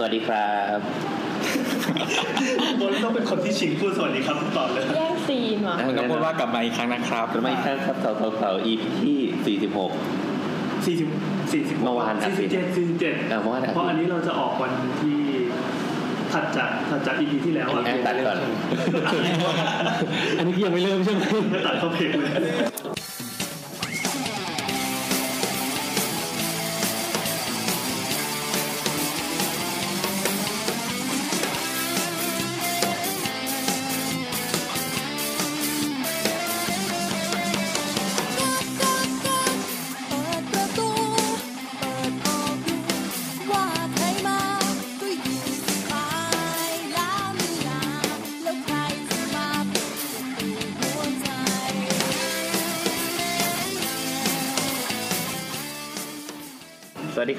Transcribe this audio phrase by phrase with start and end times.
[0.00, 0.78] สวัสดีครับ
[2.78, 11.08] โบนต้องเป็นคนที่ชิงพูดสวัสดีครับก่อนเลยแย่งซีนว่ะมันก็พูดว่ากลับมาอีกครั้งนะครับกลับมาอีกครั้งครับเสาเสาเสา EP ที่46สี่สิบ
[11.52, 15.18] สี่สิบเมื่อวานอัดสี่ผิสิดบเจ็ดสี่สิบเจ็ดอะเมื่อวานอัดผิดเพราะอันนี้เราจะออกวันที่
[16.32, 18.38] ถัดจากถัดจาก EP ที่แล้วอันนี้ตัดก่อน
[20.38, 21.22] อันนี้พี่ยังไม่เริ่มใช่ไหม
[21.52, 22.32] ไม่ตัดเข้าเพลงเลย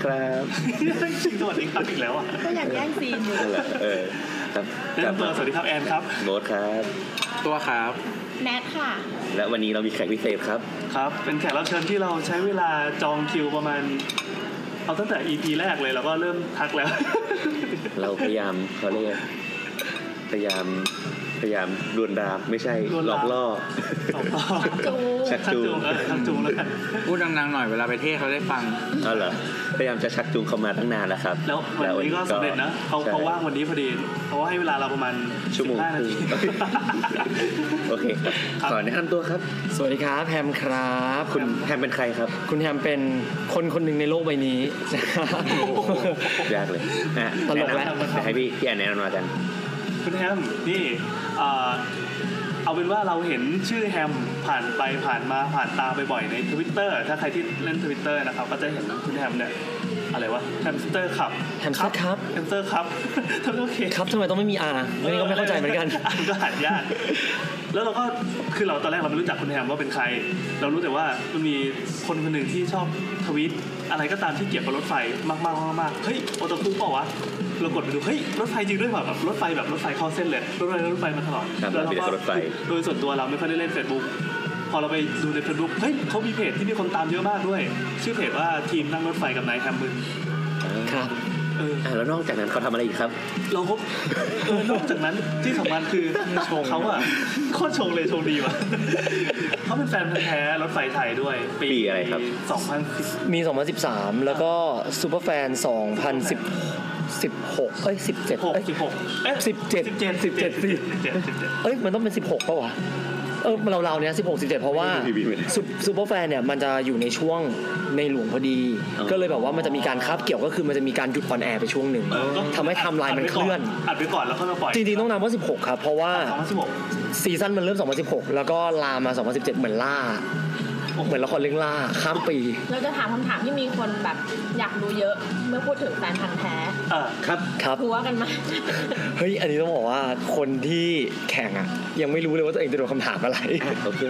[0.04, 0.44] ครับ
[1.24, 4.04] ชิงสวัสดีครับอีกแล้วอะก็อยากแย่งซีนอยู่นั่นแหละเออ
[4.56, 6.84] ครับแนะนำตัวสวัสดีครับแอนครับโบ๊ทครับ
[7.46, 7.92] ตัวครับ
[8.44, 8.92] แนทค่ะ
[9.36, 10.60] และวันนี้เรามีแขกพิเศษครับ
[10.96, 12.70] ครับ เป็นแขกรับเชิญที่เราใช้เวลา
[13.04, 13.82] จองคิวประมาณ
[14.86, 16.90] เอาตั้งแต่ EP แรกเลยเราก็เริ่มทักแล้ว
[18.02, 19.18] เราพยายามเขาเรียก
[20.32, 20.66] พยายาม
[21.42, 23.44] พยายามดวนรามไม่ใช่ลวนหลลามอกล่อ
[24.14, 24.44] สองต่อ
[24.86, 24.94] จู
[25.30, 26.68] ชักชักจูจูงงเออชักจูงแล้วกัน
[27.06, 28.62] พูดดังๆหน่อยเวลาไปเทศเขาได้ฟัง
[29.04, 29.32] เอาเหรอ
[29.78, 31.60] พยายามจะชักจูงเขามาตั้งนานแล้วครับ แล้ว
[31.96, 33.88] วันนี้ก็สำเร็จนะเขาใช่เขาว่างวันนี้พอดี
[34.28, 35.14] เขาให้เวลาเราประมาณ
[35.56, 36.56] ชั่วโมง15นาทีครึ่ง
[37.90, 39.40] โอเคครับครับขอแนะนำตัวครับ
[39.76, 43.02] สวัสดีครับแฮมครับ คุณแฮมเป็นใครครับ คุณแฮมเป็น
[43.54, 44.60] คนคนหนึ่งในโลกใบนี้
[46.56, 46.82] ยากเลย
[47.20, 49.26] อะตลกแล้วแนะนำเดี๋ยวให้พี่พี่แอนแนะนำมากัน
[50.04, 50.38] คุณแฮม
[50.70, 50.84] นี่
[51.38, 51.70] เอ่อ
[52.66, 54.12] เอาเป็นว่าเราเห็นชื่อแฮม
[54.46, 59.52] ผ่านไปผ่านมาผ่านตาไปบ่อยในทวิตเตอร์ถ้าใครที่เล่นทวิตเตอร์นะครับก็จะเห็นคุณแฮมเนี่ย
[60.14, 62.86] อะไรวะแฮมสเตอร์ขับแฮมสเตอร์ครับแฮมสเตอร์ครับ
[63.44, 64.72] ทำไมโอเคครับทำไมต้องไม่มีอา
[65.02, 66.84] อันนี้ก็ไม่เข้าใจเหมือนกันอ่านก็อ่านยาก
[67.74, 68.04] แล้วเราก็
[68.56, 70.04] คือเราตอนแรกเราไม่รู้จักคุณแฮมว่าเป็นใคร
[70.62, 71.56] เรารู้แต่ว่ามันมี
[72.08, 72.86] คนคนหนึ่งที่ชอบ
[73.26, 73.52] ทวีต
[73.92, 74.94] อะไรก็ตามที่เกี่ยวกับรถไฟ
[75.30, 77.06] มากๆมากๆเฮ้ยโอตาคุเปล่าวะ
[77.62, 82.32] เรากดไปดูเฮ้ยรถไฟจริงด้วยแบบรถไฟแบบรถไฟเข้าเส้นเลยรถไฟรถไฟมาตลอดครับแล้วเรามีแต่ก็รถไฟ
[82.68, 84.04] โดยส่วนตัวเราไม่ค่อยได้เล่น Facebook
[84.72, 87.62] พอเราไปดูใน Facebook เฮ้ยเขามีเพจที่มีคนตามเยอะมากด้วย
[88.04, 89.94] ชื่อเพจว่าทีมนั่งรถไฟกับนายแฮมมึง
[90.94, 91.10] ครับ
[91.58, 93.10] เอออะแล้วนอกจากนั้นเขาทำอะไรอีกครับ
[93.54, 93.76] เราก็
[94.48, 96.06] เออนอกจากนั้นที่สำคัญคือ
[96.70, 97.00] เขาอะ
[97.54, 98.54] โคตรชงเลยชงดีว่ะ
[99.66, 102.22] เขาเป็นแฟนพันธุ์แท้รถไฟไทยด้วย ปีอะไรครับ
[102.78, 103.40] 2010 มี
[103.84, 104.52] 2013 แล้วก็
[105.00, 105.48] ซูเปอร์แฟน
[106.28, 112.72] 2010 16 เอ้ย 17 6เอ้ย16เอ๊ะ17 17 17 17เอ้ย มันต้องเป็น 16ป่าวะ
[113.44, 117.40] เออเราเราๆเนี้ย16 17 เพราะว่าไม่ได้ซูซูเปอร์แฟนเนี่ยมันจะอยู่ในช่วง
[117.98, 118.60] ในหลวงพอดี
[118.98, 126.12] อ๋อ ก็เลยแบบว่ามันจะมีการคาบเกี่ยวก็คือมันจะมีการหยุด on air ไปช่วงหนึ่งเออก็ทำให้ไทม์ไลน์มันเคลื่อน อัดไปก่อนแล้วก็มาปล่อยจริงๆต้องนับว่า 16 ครับ เพราะว่า
[126.68, 127.78] 2016 season มันเริ่ม
[128.08, 129.98] 2016 แล้วก็ลามมา 2017 เหมือนล่า
[131.06, 132.38] เหมือนละครเรื่องล่าข้ามปี
[132.72, 134.18] เราจะถามคำถามที่มีคนแบบ
[134.60, 135.16] อยากดูเยอะ
[135.50, 138.24] เมื่อพูดถึงแฟนพันธ์แท้เออครับครับ หัวกันไหม
[139.18, 140.02] เฮ้ย อันนี้ต้องบอกว่า
[140.36, 140.88] คนที่
[141.32, 141.68] แข่งอะ
[142.02, 143.38] ยังไม่รู้เลยว่าตัวเองจะโดนคำถามอะไร
[143.86, 144.02] โอเค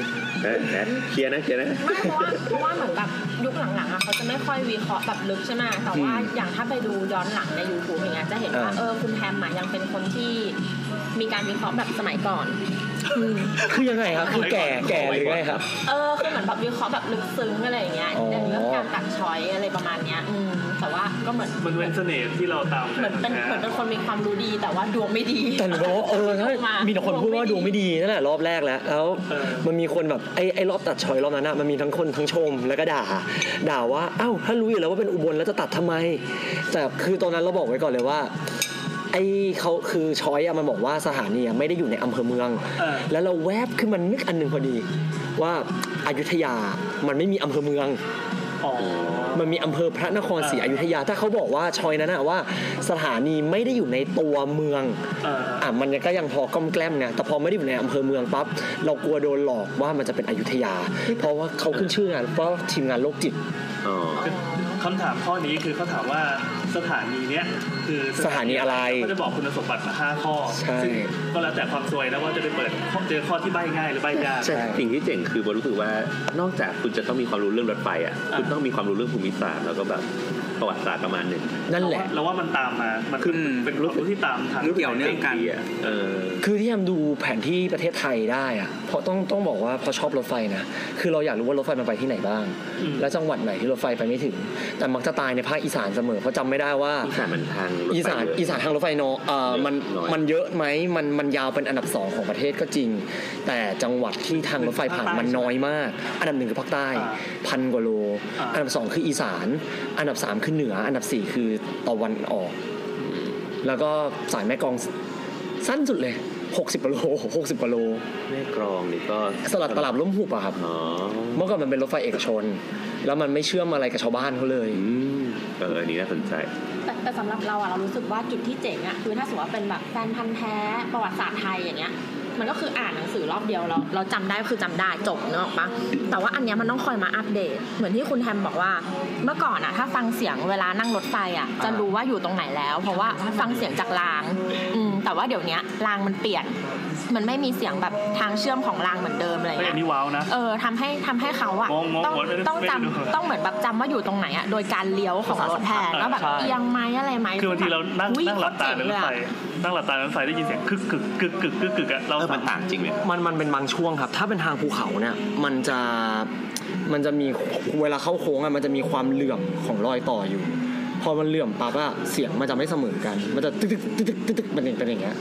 [0.46, 3.10] นะนะเคลียร์นะเคลียร์นะ ไม่เพราะว่าเพราะว่าเหมือนแบบ
[3.46, 10.34] ยุคหลังๆอะเขาจะไม่ค่อยวิเคราะห์แบบลึกใช่ไหมแต่ว่าอืมอย่างถ้าไปดูย้อนหลังใน YouTube อย่างเงี้ยจะเห็นว่าอ่า เออคุณแฮมอะยังเป็นคนที่
[11.20, 12.46] มีการวิเคราะห์แบบสมัยก่อน
[13.74, 20.50] คือยังไงครับคือแก่แก่หรือไงครับเออคือเหมือนแบบวิเคราะห์แบบลึกซึ้งอะไรอย่างเงี้ยอ๋ออย่างเรื่องการตัดช้อยอะไรประมาณเนี้ยอืม
[20.80, 33.04] แต่ว่าก็เหมือนมันเป็นเสน่ห์ที่เราตามเหมือนเป็นเหมือนเป็นคนมีความรู้ดีแต่ว่าดวงไม่ดีแต่หนูบอกว่าเออถ้ามามีแต่คนพูดว่าดวงไม่ดีนั่นแหละรอบแรกแล้วแล้วเออมันมีคนแบบไอ้ไอ้รอบตัดชอยรอบนั้นอะมันมีทั้งคนทั้งชมแล้วก็ด่า
[33.70, 35.94] ด่าว่าอ้าวถ้ารู้อยู่แล้วว่าเป็นอุบลแล้วจะตัดทำไม
[36.72, 38.20] แต่คือตอนนั้นเราบอกไว้ก่อนเลยว่า
[39.14, 39.24] ไอ้
[39.60, 42.50] เขาคือชอยอะมันบอกว่าสถานีอะไม่ได้อยู่ในอำเภอเมือง
[42.80, 44.76] เออแล้วเราแวบขึ้นมานึกอันหนึ่งพอดี
[45.42, 45.54] ว่า
[46.08, 46.54] อายุทยา
[47.08, 47.88] มันไม่มีอำเภอเมือง
[48.66, 48.74] อ๋อ
[49.40, 52.38] มันมีอำเภอพระนครศรีอยุธยา ถ้าเขาบอกว่าชอยนั้นนะว่า
[52.90, 54.84] สถานีไม่ได้อยู่ในตัวเมือง
[55.24, 58.46] เอออะมันก็ยังพอก้อมแกล้มไงแต่พอไม่ได้อยู่ในอำเภอเมืองปั๊บ
[58.86, 60.74] เรากลัวโดนหลอกว่ามันจะเป็นอยุธยา
[61.20, 63.34] เพราะว่าเขาขึ้นชื่อไงเพราะทีมงานโรคจิต
[63.88, 63.98] อ๋อ
[64.84, 66.22] คำถามข้อนี้คือเขาถามว่า
[66.78, 67.46] สถานีเนี้ย
[67.88, 70.94] คือสถานีอะไรก็จะบอกคุณสมบัติมาห้าข้อใช่ซึ่ง
[71.34, 75.90] ก็แล้วแต่ความซวยนะว่าจะไปเปิดข้อเจอข้อที่ใบง่ายหรือใบยากใช่สิ่งที่เจ๋งคือบรู้สึกว่า
[76.40, 80.02] นอกจากคุณจะต้องมีความรู้เรื่องรถไฟอะอะคุณต้องมีความรู้เรื่องภูมิศาสตร์แล้วก็แบบ
[80.60, 81.44] ประวัติศาสตร์ประมาณหนึ่ง
[81.74, 86.12] นั่นแหละเราว่ามันตามมามันคืออืมเป็นรู้ที่ตามทางรู้เกี่ยวเนื่องกันดีอะเออ
[86.46, 90.64] คือที่ทำดูแผนที่ประเทศไทยได้อะเพราะต้องต้องบอกว่าเพราะชอบรถไฟนะ
[91.00, 92.44] คือเราอยากรู้ว่ารถไฟมันไปที่ไหนบ้าง
[92.82, 94.36] อืมและจังหวัดไหนที่รถไฟไปไม่ถึง
[94.78, 100.66] แต่มักจะตายในภาคอีสานเสมอเพราะจำไม่ได้ได้ว่าอีสานมันทางรถไฟอีสานเยะอีสานทางรถไฟเนอะเอ่อมันน้อยมันเยอะไหม
[100.96, 102.90] มันมันยาวเป็นอันดับสองของประเทศก็จริง
[103.48, 105.90] แต่จังหวัดที่ทางรถไฟผ่านมันน้อยมาก
[106.20, 107.10] อันดับหนึ่งคือภาคใต้อ่า
[107.48, 107.90] พันกว่าโล
[108.40, 109.48] อ่าอันดับสองคืออีสาน
[109.98, 111.50] อันดับสามคือเหนือ อันดับสี่คือ
[111.88, 112.52] ตะวันออก
[113.68, 113.92] แล้วก็
[114.34, 114.76] สายแม่กลอง
[115.68, 116.16] สั้นสุดเลย
[116.50, 116.98] 60กว่าโล
[117.34, 117.78] 60กว่าโล
[118.32, 119.18] แม่กรองนี่ก็
[119.52, 120.76] สลัดตลับล้มหุบอะครับอ๋อ
[121.36, 122.44] เมื่อก่อนมันเป็นรถไฟเอกชน
[123.06, 125.24] แล้วมันไม่เชื่อมอะไรกับชาวบ้านเขาเลยอืม
[125.60, 126.34] เอออันนี้น่าสนใจ
[126.86, 130.56] แต่แต่สำหรับเราอะเรารู้สึกว่าจุดที่เจ๋งอะคือถ้าสมมติว่าเป็นแบบแฟนพันธ์แท้
[130.94, 131.94] ประวัติศาสตร์ไทยอย่างเงี้ย
[132.40, 135.68] มันก็คืออ่านหนังสือรอบเดียวเราเราจำได้ก็คือจำได้จบเนกอะปะ
[136.12, 138.72] แต่ว่าอันเนี้ยมันต้องคอยมาอัปเดต เหมือนที่คุณแฮมบอกว่า
[139.26, 143.10] เมื่อก่อนอะถ้าฟังเสียงเวลานั่งรถไฟอะจะรู้ว่าอยู่ตรงไหนแล้ว เพราะว่า
[143.40, 144.24] ฟังเสียงจากราง
[144.76, 146.46] อืมแต่ว่าเดี๋ยวเนี้ยรางมันเปลี่ยน
[147.16, 165.80] มันไม่มีเสียงแบบทางเชื่อมของรางเหมือนเดิมอะไรเฮ้ยเงี้อัยนนี้ว้าวนะเออทำให้ทำให้เขาอะมองมองต้องหัวไม่ได้ต้องไม่ได้จำดูต้องเหมือนแบบจำว่าอยู่ตรงไหนอะโดยการเลี้ยวของรถแทนแล้วแบบใช่เอียงไหมอะไรไหมคือบางทีเรานั่งอุ๊ยนั่งหลับตาในรถไฟโคตรเจ๋งเลยอะนั่งหลับตาในรถไฟได้ยินเสียงกึกกึกกึกกึกกึกกึกอะเราเออมันต่างจริงไหมมันมันเป็นบางช่วงครับ ถ้าเป็นทางภูเขาเนี่ยมันจะ
[166.92, 167.28] มันจะมี
[167.82, 170.44] เวลาเข้าโค้งอะมันจะมีความเหลื่อมของรอยต่ออยู่
[171.04, 175.16] พอมันเหลื่อมปั๊บอะเสียงมันจะไม่เสมอกัน มันจะตึกตึกตึกตึกตึกตึกเป็นอย่างเป็นอย่างเงี้ย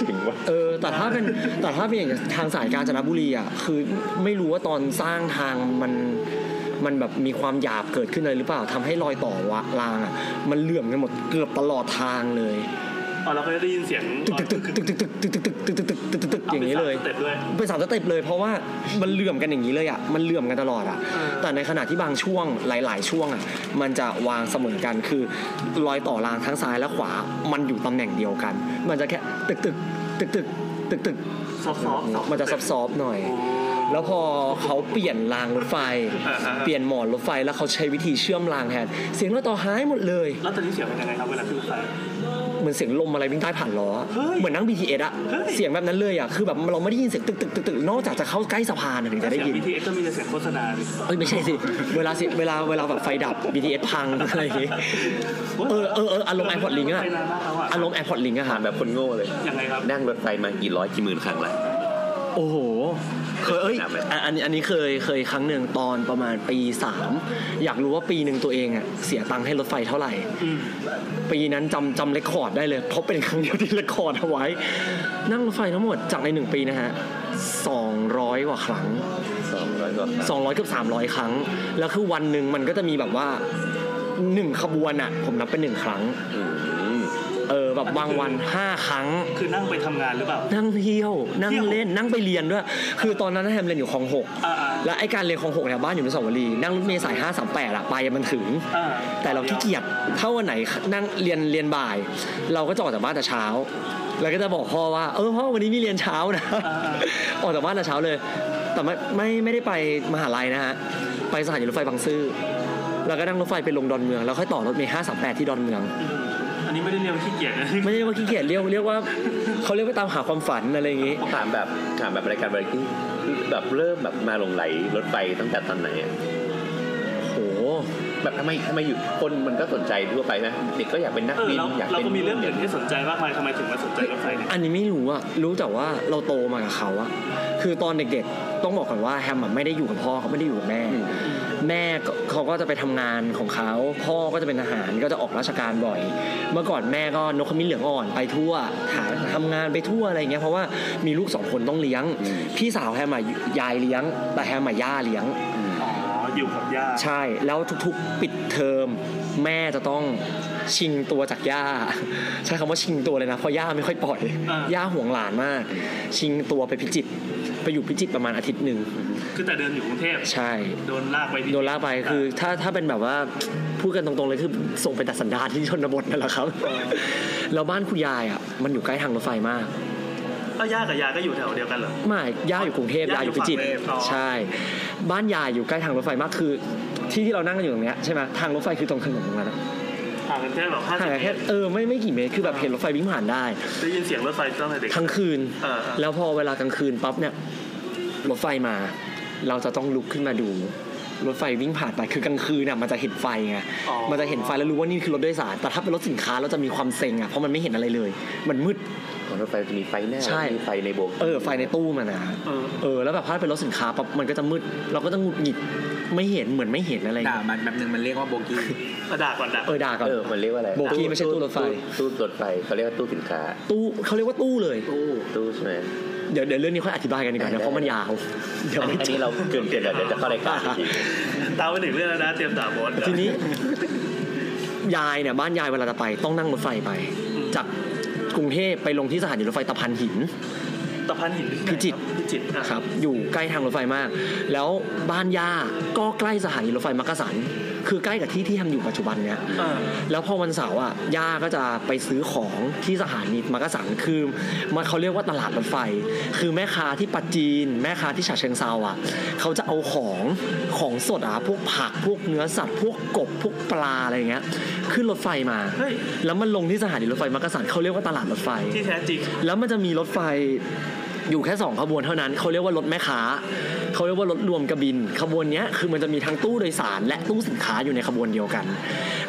[0.00, 1.24] จริงวะเออแต่ถ้าเป็น
[1.62, 3.78] แต่ถ้าเป็นอย่างทางสายกาญจนบุรีอะคือ
[4.24, 5.92] ไม่รู้ว่าตอนสร้างทางมัน
[6.84, 10.12] มันแบบมีความหยาบเกิดขึ้นเลยหรือเปล่าทำให้รอยต่อวะรางอะ
[10.50, 12.56] มันเหลื่อมกันหมดเกือบตลอดทางเลย
[13.26, 16.94] อ๋อเราก็จะได้ยินเสียงตึกตึกตึกตึกตึกตึกตึกตึกตึกตึกตึกตึกตึกตึกอย่างนี้เลย
[17.56, 18.50] เป็นสามสเต็ปเลย เพราะว่า
[19.02, 20.98] มันเหลื่อมกันอย่างนี้เลยอะมันเหลื่อมกันตลอดอะ
[21.40, 23.42] แต่ในขณะที่บางช่วงหลาย ๆ ช่วงอะ
[23.80, 25.22] มันจะวางเสมอกันคือ
[25.86, 27.10] รอยต่อรางทั้งซ้ายและขวา
[27.52, 28.54] มันอยู่ตำแหน่งเดียวกัน
[28.88, 29.76] มันจะแค่ตึกตึก
[30.20, 30.46] ตึกตึก
[30.90, 31.16] ตึกตึก
[31.64, 33.18] ซอฟต์ๆมันจะซับซอฟๆหน่อย
[33.92, 34.20] แล้วพอ
[34.62, 35.76] เขาเปลี่ยนรางรถไฟ
[36.64, 38.86] เปลี่ยนหมอนรถไฟแล้วเขาใช้วิธีเชื่อมรางแทน
[39.16, 41.72] เสียงรอยต่อหายหมดเลย แล้วตอนนี้เสียงเป็นยังไงครับเวลาขึ้นรถไฟ
[42.62, 51.54] เหมือนเสียงลมอะไรวิ่งใต้ผ่านล้อเฮ้ยเหมือนนั่ง BTS อะเฮ้ยเสียงแบบนั้นเลยอะคือแบบเราไม่ได้ยินเสียงตึกตึกตึกตึกนอกจากจะเข้าใกล้สะพานอะถึงจะได้เสียงยิน BTS ก็มีแต่เสียงโฆษณาดิเอ้ยไม่ใช่สิ
[51.96, 54.68] เวลาสิเวลาเวลาแบบไฟดับ BTS พังอะไรอย่างงี้
[55.70, 61.52] เออเออเอออารมณ์ AirPods Link อะไปนานมากแล้วอะอารมณ์ AirPods Link อะถาค่ะมแบบคนโง่เลยยังไงครับนั่งรถไฟมากี่ร้อยกี่หมื่นครั้งละ
[62.36, 62.56] โอ้โห
[63.44, 67.10] เคยเอ้ยถามไหมอันอันนี้อันนี้เคยเคยครั้งหนึ่งตอนประมาณปีสาม
[67.64, 70.12] อยากรู้ว่าปีหนึ่งตัวเองอะเสียตังค์ให้รถไฟเท่าไหร่
[70.42, 70.58] อืม
[71.32, 74.44] ปีนั้นจำจำเรคคอร์ดได้เลย เพราะเป็นครั้งเดียวที่เรคคอร์ดเอาไว้
[75.30, 76.90] นั่งรถไฟทั้งหมดจากในหนึ่งปีนะฮะ
[77.68, 78.86] สองร้อยกว่าครั้ง
[79.52, 81.32] สองร้อยกว่าครั้งสองร้อยเกือบสามร้อยครั้ง
[81.78, 83.28] แล้วคือวันหนึ่งมันก็จะมีแบบว่า
[84.34, 86.02] หนึ่งขบวนอะ ผมนับเป็นหนึ่งครั้ง
[86.34, 86.50] อืม
[87.52, 89.06] เออแบบบางวันห้าครั้ง
[89.38, 91.12] คือนั่งไปทำงานหรือเปล่า นั่งเที่ยว
[91.42, 92.64] นั่งเล่น นั่งไปเรียนด้วย
[93.00, 98.44] คือตอนนั้นแฮมเรียนอยู่คลองหกอ่าอ่าแล้วไอ้การเรียนคลองหกเนี่ยบ้านอยู่ในสระบุรีนั่งรถเมล์สายห้าสามแปดอะไปอะมันถึง
[98.76, 98.86] อ่า
[99.22, 99.82] แต่เราขี้เกียจ
[100.18, 100.54] ถ้าวันไหน
[100.92, 101.96] นั่งเรียนเรียนบ่าย
[102.54, 103.44] เราก็จะออกจากบ้านแต่เช้า
[104.20, 106.44] แล้วก็จะบอกพ่อว่า เออพ่อวันนี้มีเรียนเช้านะ
[107.42, 108.16] ออกจากบ้านแต่เช้าเลย
[108.74, 109.72] แต่ไม่ไม่ไม่ได้ไป
[110.14, 110.74] มหาลัยนะฮะ
[111.30, 112.22] ไปสถานีรถไฟบางซื่อ
[113.06, 115.92] แล้วก็นั่งรถไฟไปลงดอนเมือง แล้วค่อยต่อรถเมล์ห้าสามแปดที่ดอนเมืองอั
[116.72, 118.96] นนี้ไม่ได้เรียกว่าขี้เกียจนะไม่ใช่ว่าขี้เกียจเรียกเรียกว่า
[119.64, 121.66] เขาเรียกว่าตามหาความฝันอะไรอย่างงี้ถามแบบ
[122.00, 122.84] ถามแบบรายการบริกี้
[123.50, 124.64] แบบเริ่มแบบมาหลงไหล
[124.96, 126.41] รถไฟตั้งแต่ตอนไหนอะโห
[128.22, 137.08] แบบทำไมทำไมอยู่คนมันก็สนใจทั่วไปไหมเด็กก็อยากเป็นนักเออบินเราอยากเราเป็นก็มีเรื่องอื่นที่สนใจมากมายทำไมถึงมาสนใจรถไฟเนี่ยอันนี้ไม่รู้อะรู้แต่ว่าเราโตมากับเขาอะ
[137.62, 141.04] คือตอนเด็กๆต้องบอกก่อนว่าแฮมอะไม่ได้อยู่กับพ่อเขาไม่ได้อยู่กับแม่อืม
[141.68, 143.72] แม่ก็เขาก็จะไปทำงานของเขา
[144.04, 146.00] พ่อก็จะเป็นทหารก็จะออกราชการบ่อย
[146.52, 148.52] เมื่อก่อนแม่ก็นกขมิ้นเหลืองอ่อนไปทั่ว
[148.94, 150.62] หาทำงานไปทั่วอะไรเงี้ยเพราะว่า
[151.06, 153.22] มีลูกสองคนต้องเลี้ยงอืมพี่สาวแฮมอะ
[153.60, 154.02] ยายเลี้ยง
[154.34, 155.24] แต่แฮมอะย่าเลี้ยง
[156.42, 158.88] อ๋ออยู่กับย่าใช่ แล้วทุกๆปิดเทอม
[159.44, 160.02] แม่จะต้อง
[160.76, 161.64] ชิงตัวจากย่า
[162.46, 164.20] ใช้คำว่าชิงตัวเลยนะเพราะย่าไม่ค่อยปล่อย
[164.50, 165.62] อ่าย่าห่วงหลานมาก
[166.18, 167.10] ชิงตัวไปพิจิตร
[167.62, 168.78] ไปอยู่พิจิตรประมาณอาทิตย์หนึ่ง
[169.36, 170.50] คือแต่เดินอยู่กรุงเทพใช่
[170.88, 173.16] โดนลากไปที่โดนลากไปคือถ้าถ้าเป็นแบบว่า
[173.80, 174.52] พูดกันตรงๆเลยคือ
[174.84, 176.46] ส่งไปตัดสันดานที่ชนบทนั่นแหละครับ
[177.54, 179.64] แล้วบ้านคุณยายอะมันอยู่ใกล้ทางรถไฟมาก
[180.56, 184.30] เอาย่ากับยายก็อยู่แถวเดียวกันเหรอไม่ย่าอยู่กรุงเทพย่าย่าออยู่ยู่พิจิตรฝั่งเลยอ๋อใช่
[185.10, 186.52] บ้านยายอยู่ใกล้ทางรถไฟมากคือ
[187.12, 189.56] ที่ที่เรานั่งกันอยู่ตรงเนี้ยใช่ไหมทางรถไฟคือตรงถนนตรงนั้นอะ
[190.28, 193.44] ห่างกันแค่แบบห้าห่างสิบกันเมแค่ตรเออไม่ไม่กี่เมตรคือแบบเห็นรถไฟวิ่งผ่านได้
[193.80, 197.32] ได้ยินเสียงรถไฟตั้งแต่เด็ก ทั้งคืนเออเออ แล้วพอเวลากลางคืนปั๊บเนี่ย
[198.30, 198.74] รถไฟมา
[199.48, 200.50] เราจะต้องลุกขึ้นมาดู
[201.26, 208.10] รถไฟวิ่งผ่านไปคือกลางคืนน่ะมันจะเห็นไฟไงอ๋อ มันจะเห็นไฟแล้วรู้ว่านี่คือรถโดยสารแต่ถ้าเป็นรถสินค้าเราจะมีความเซ็งอะเพราะมันไม่เห็นอะไรเลย
[208.48, 208.76] มันมืด
[209.34, 214.62] รรถไฟจะมีไฟหน้าใช่ มีไฟในโบกเออไฟในตู้มันนะเออเออแล้วแบบถ้าเป็นรถสินค้าปั๊บมันก็จะมืด
[214.92, 215.56] เราก็จะหงุดหงิด
[216.16, 218.58] ไม่เห็นเหมือนไม่เห็นอะไรด่าเงี้ยมันแบบนึงมันเรียกว่าโบกี้
[219.10, 221.58] มาด่าก่อนด่า เออด่าก่อน เออมันเรียกว่าอะไรโบกี้ไม่ใช่ตู้รถไฟ
[221.98, 224.76] ตู้รถไฟเขาเรียกว่าตู้สินค้า ตู้เขาเรียกว่าตู้เลย
[225.36, 225.72] ตู้ใช่ไหม
[226.32, 228.10] เดี๋ยวเดี๋ยวเรื่องนี้ค่อยอธิบายกันดีกว่าได้ นะเพราะมันยาว
[228.70, 230.84] เดี๋ยวอันไม่นี้อันจนี้บเราเกินเกินเดี๋ยวจะเข้ารายการอีกที
[231.58, 233.28] ตามไปหนึ่งเรื่องแล้วนะ เตรียมด่าบอส ทีนี้
[234.96, 236.90] ยายเนี่ยบ้านยายเวลาจะไปต้องนั่งรถไฟไป
[237.56, 237.66] จาก
[238.36, 240.14] กรุงเทพไปลงที่สถานีรถไฟตะพานหิน
[241.08, 244.08] ตะพันหินที่ไหนพิจิตรพิจิตรอะครับ อยู่ใกล้ทางรถไฟมาก
[244.52, 244.68] แล้ว
[245.10, 245.50] บ้านย่า
[245.98, 247.34] ก็ใกล้สถานีรถไฟมักกะสัน
[247.88, 249.78] คือใกล้กับที่ที่ทำอยู่ปัจจุบันเนี้ยอ่า
[250.10, 254.20] แล้วพอวันเสาร์อะย่าก็จะไปซื้อของที่สถานีมักกะสันคือ
[254.74, 255.76] มันเขาเรียกว่าตลาดรถไฟ
[256.38, 258.96] คือแม่ค้าที่ปัจจีน แม่ค้าที่ฉะเชิงเซาอะ
[259.40, 260.22] เขาจะเอาของ
[260.78, 264.42] ของสดอะพวกผักพวกเนื้อสัตว์พวกกบพวกปลาอะไรอย่างเงี้ย
[264.92, 265.92] ขึ้นรถไฟมา เฮ้ย
[266.26, 270.18] แล้วมันลงที่สถานีรถไฟมักกะสันเขาเรียกว่าตลาดรถไฟ ที่แท้จริง แล้วมันจะมีรถไฟ
[271.30, 273.20] อยู่แค่สองขบวนเท่านั้นเขาเรียกว่ารถแม่ค้า
[273.94, 278.64] เขาเรียกว่ารถรวมกระบิน ขบวนนี้คือมันจะมีทั้งตู้โดยสาร และตู้สินค้าอยู่ในขบวนเดียวกัน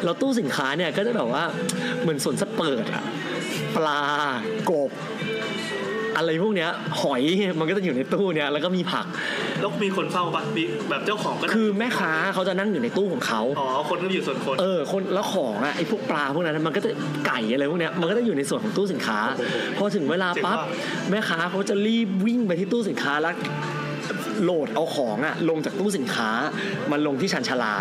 [0.04, 1.44] แล้วตู้สินค้าเนี่ยก็จะแบบว่า
[2.00, 3.04] เหมือนสวนสัตว์เปิดอะ
[3.76, 4.00] ปลา
[4.70, 4.90] กบ
[6.16, 7.22] อะไรพวกเนี้ยหอย
[7.58, 9.06] มันก็จะอยู่ในตู้เนี้ยแล้วก็มีผัก
[9.60, 16.90] แล้วมีคนเฝ้าปะมีแบบเจ้าของก็คือแม่ค้าเขาจะนั่งอยู่ในตู้ของเขาอ๋อคนก็อยู่ส่วนคน เออคนแล้วของอะไอ้พวกปลาพวกนั้นมันก็จะ
[17.26, 19.18] ไก่อะไรพวกเนี้ยมันก็จะอยู่ในส่วนของตู้สินค้า
[19.76, 20.58] พอถึงเวลาปั๊บ
[21.10, 23.34] แม่ค้าเขาจะรีบวิ่งไปที่ตู้สินค้าแล้ว
[24.42, 26.30] โหลดเอาของอะลงจากตู้สินค้า
[26.90, 27.74] มันลงที่ชันชาลา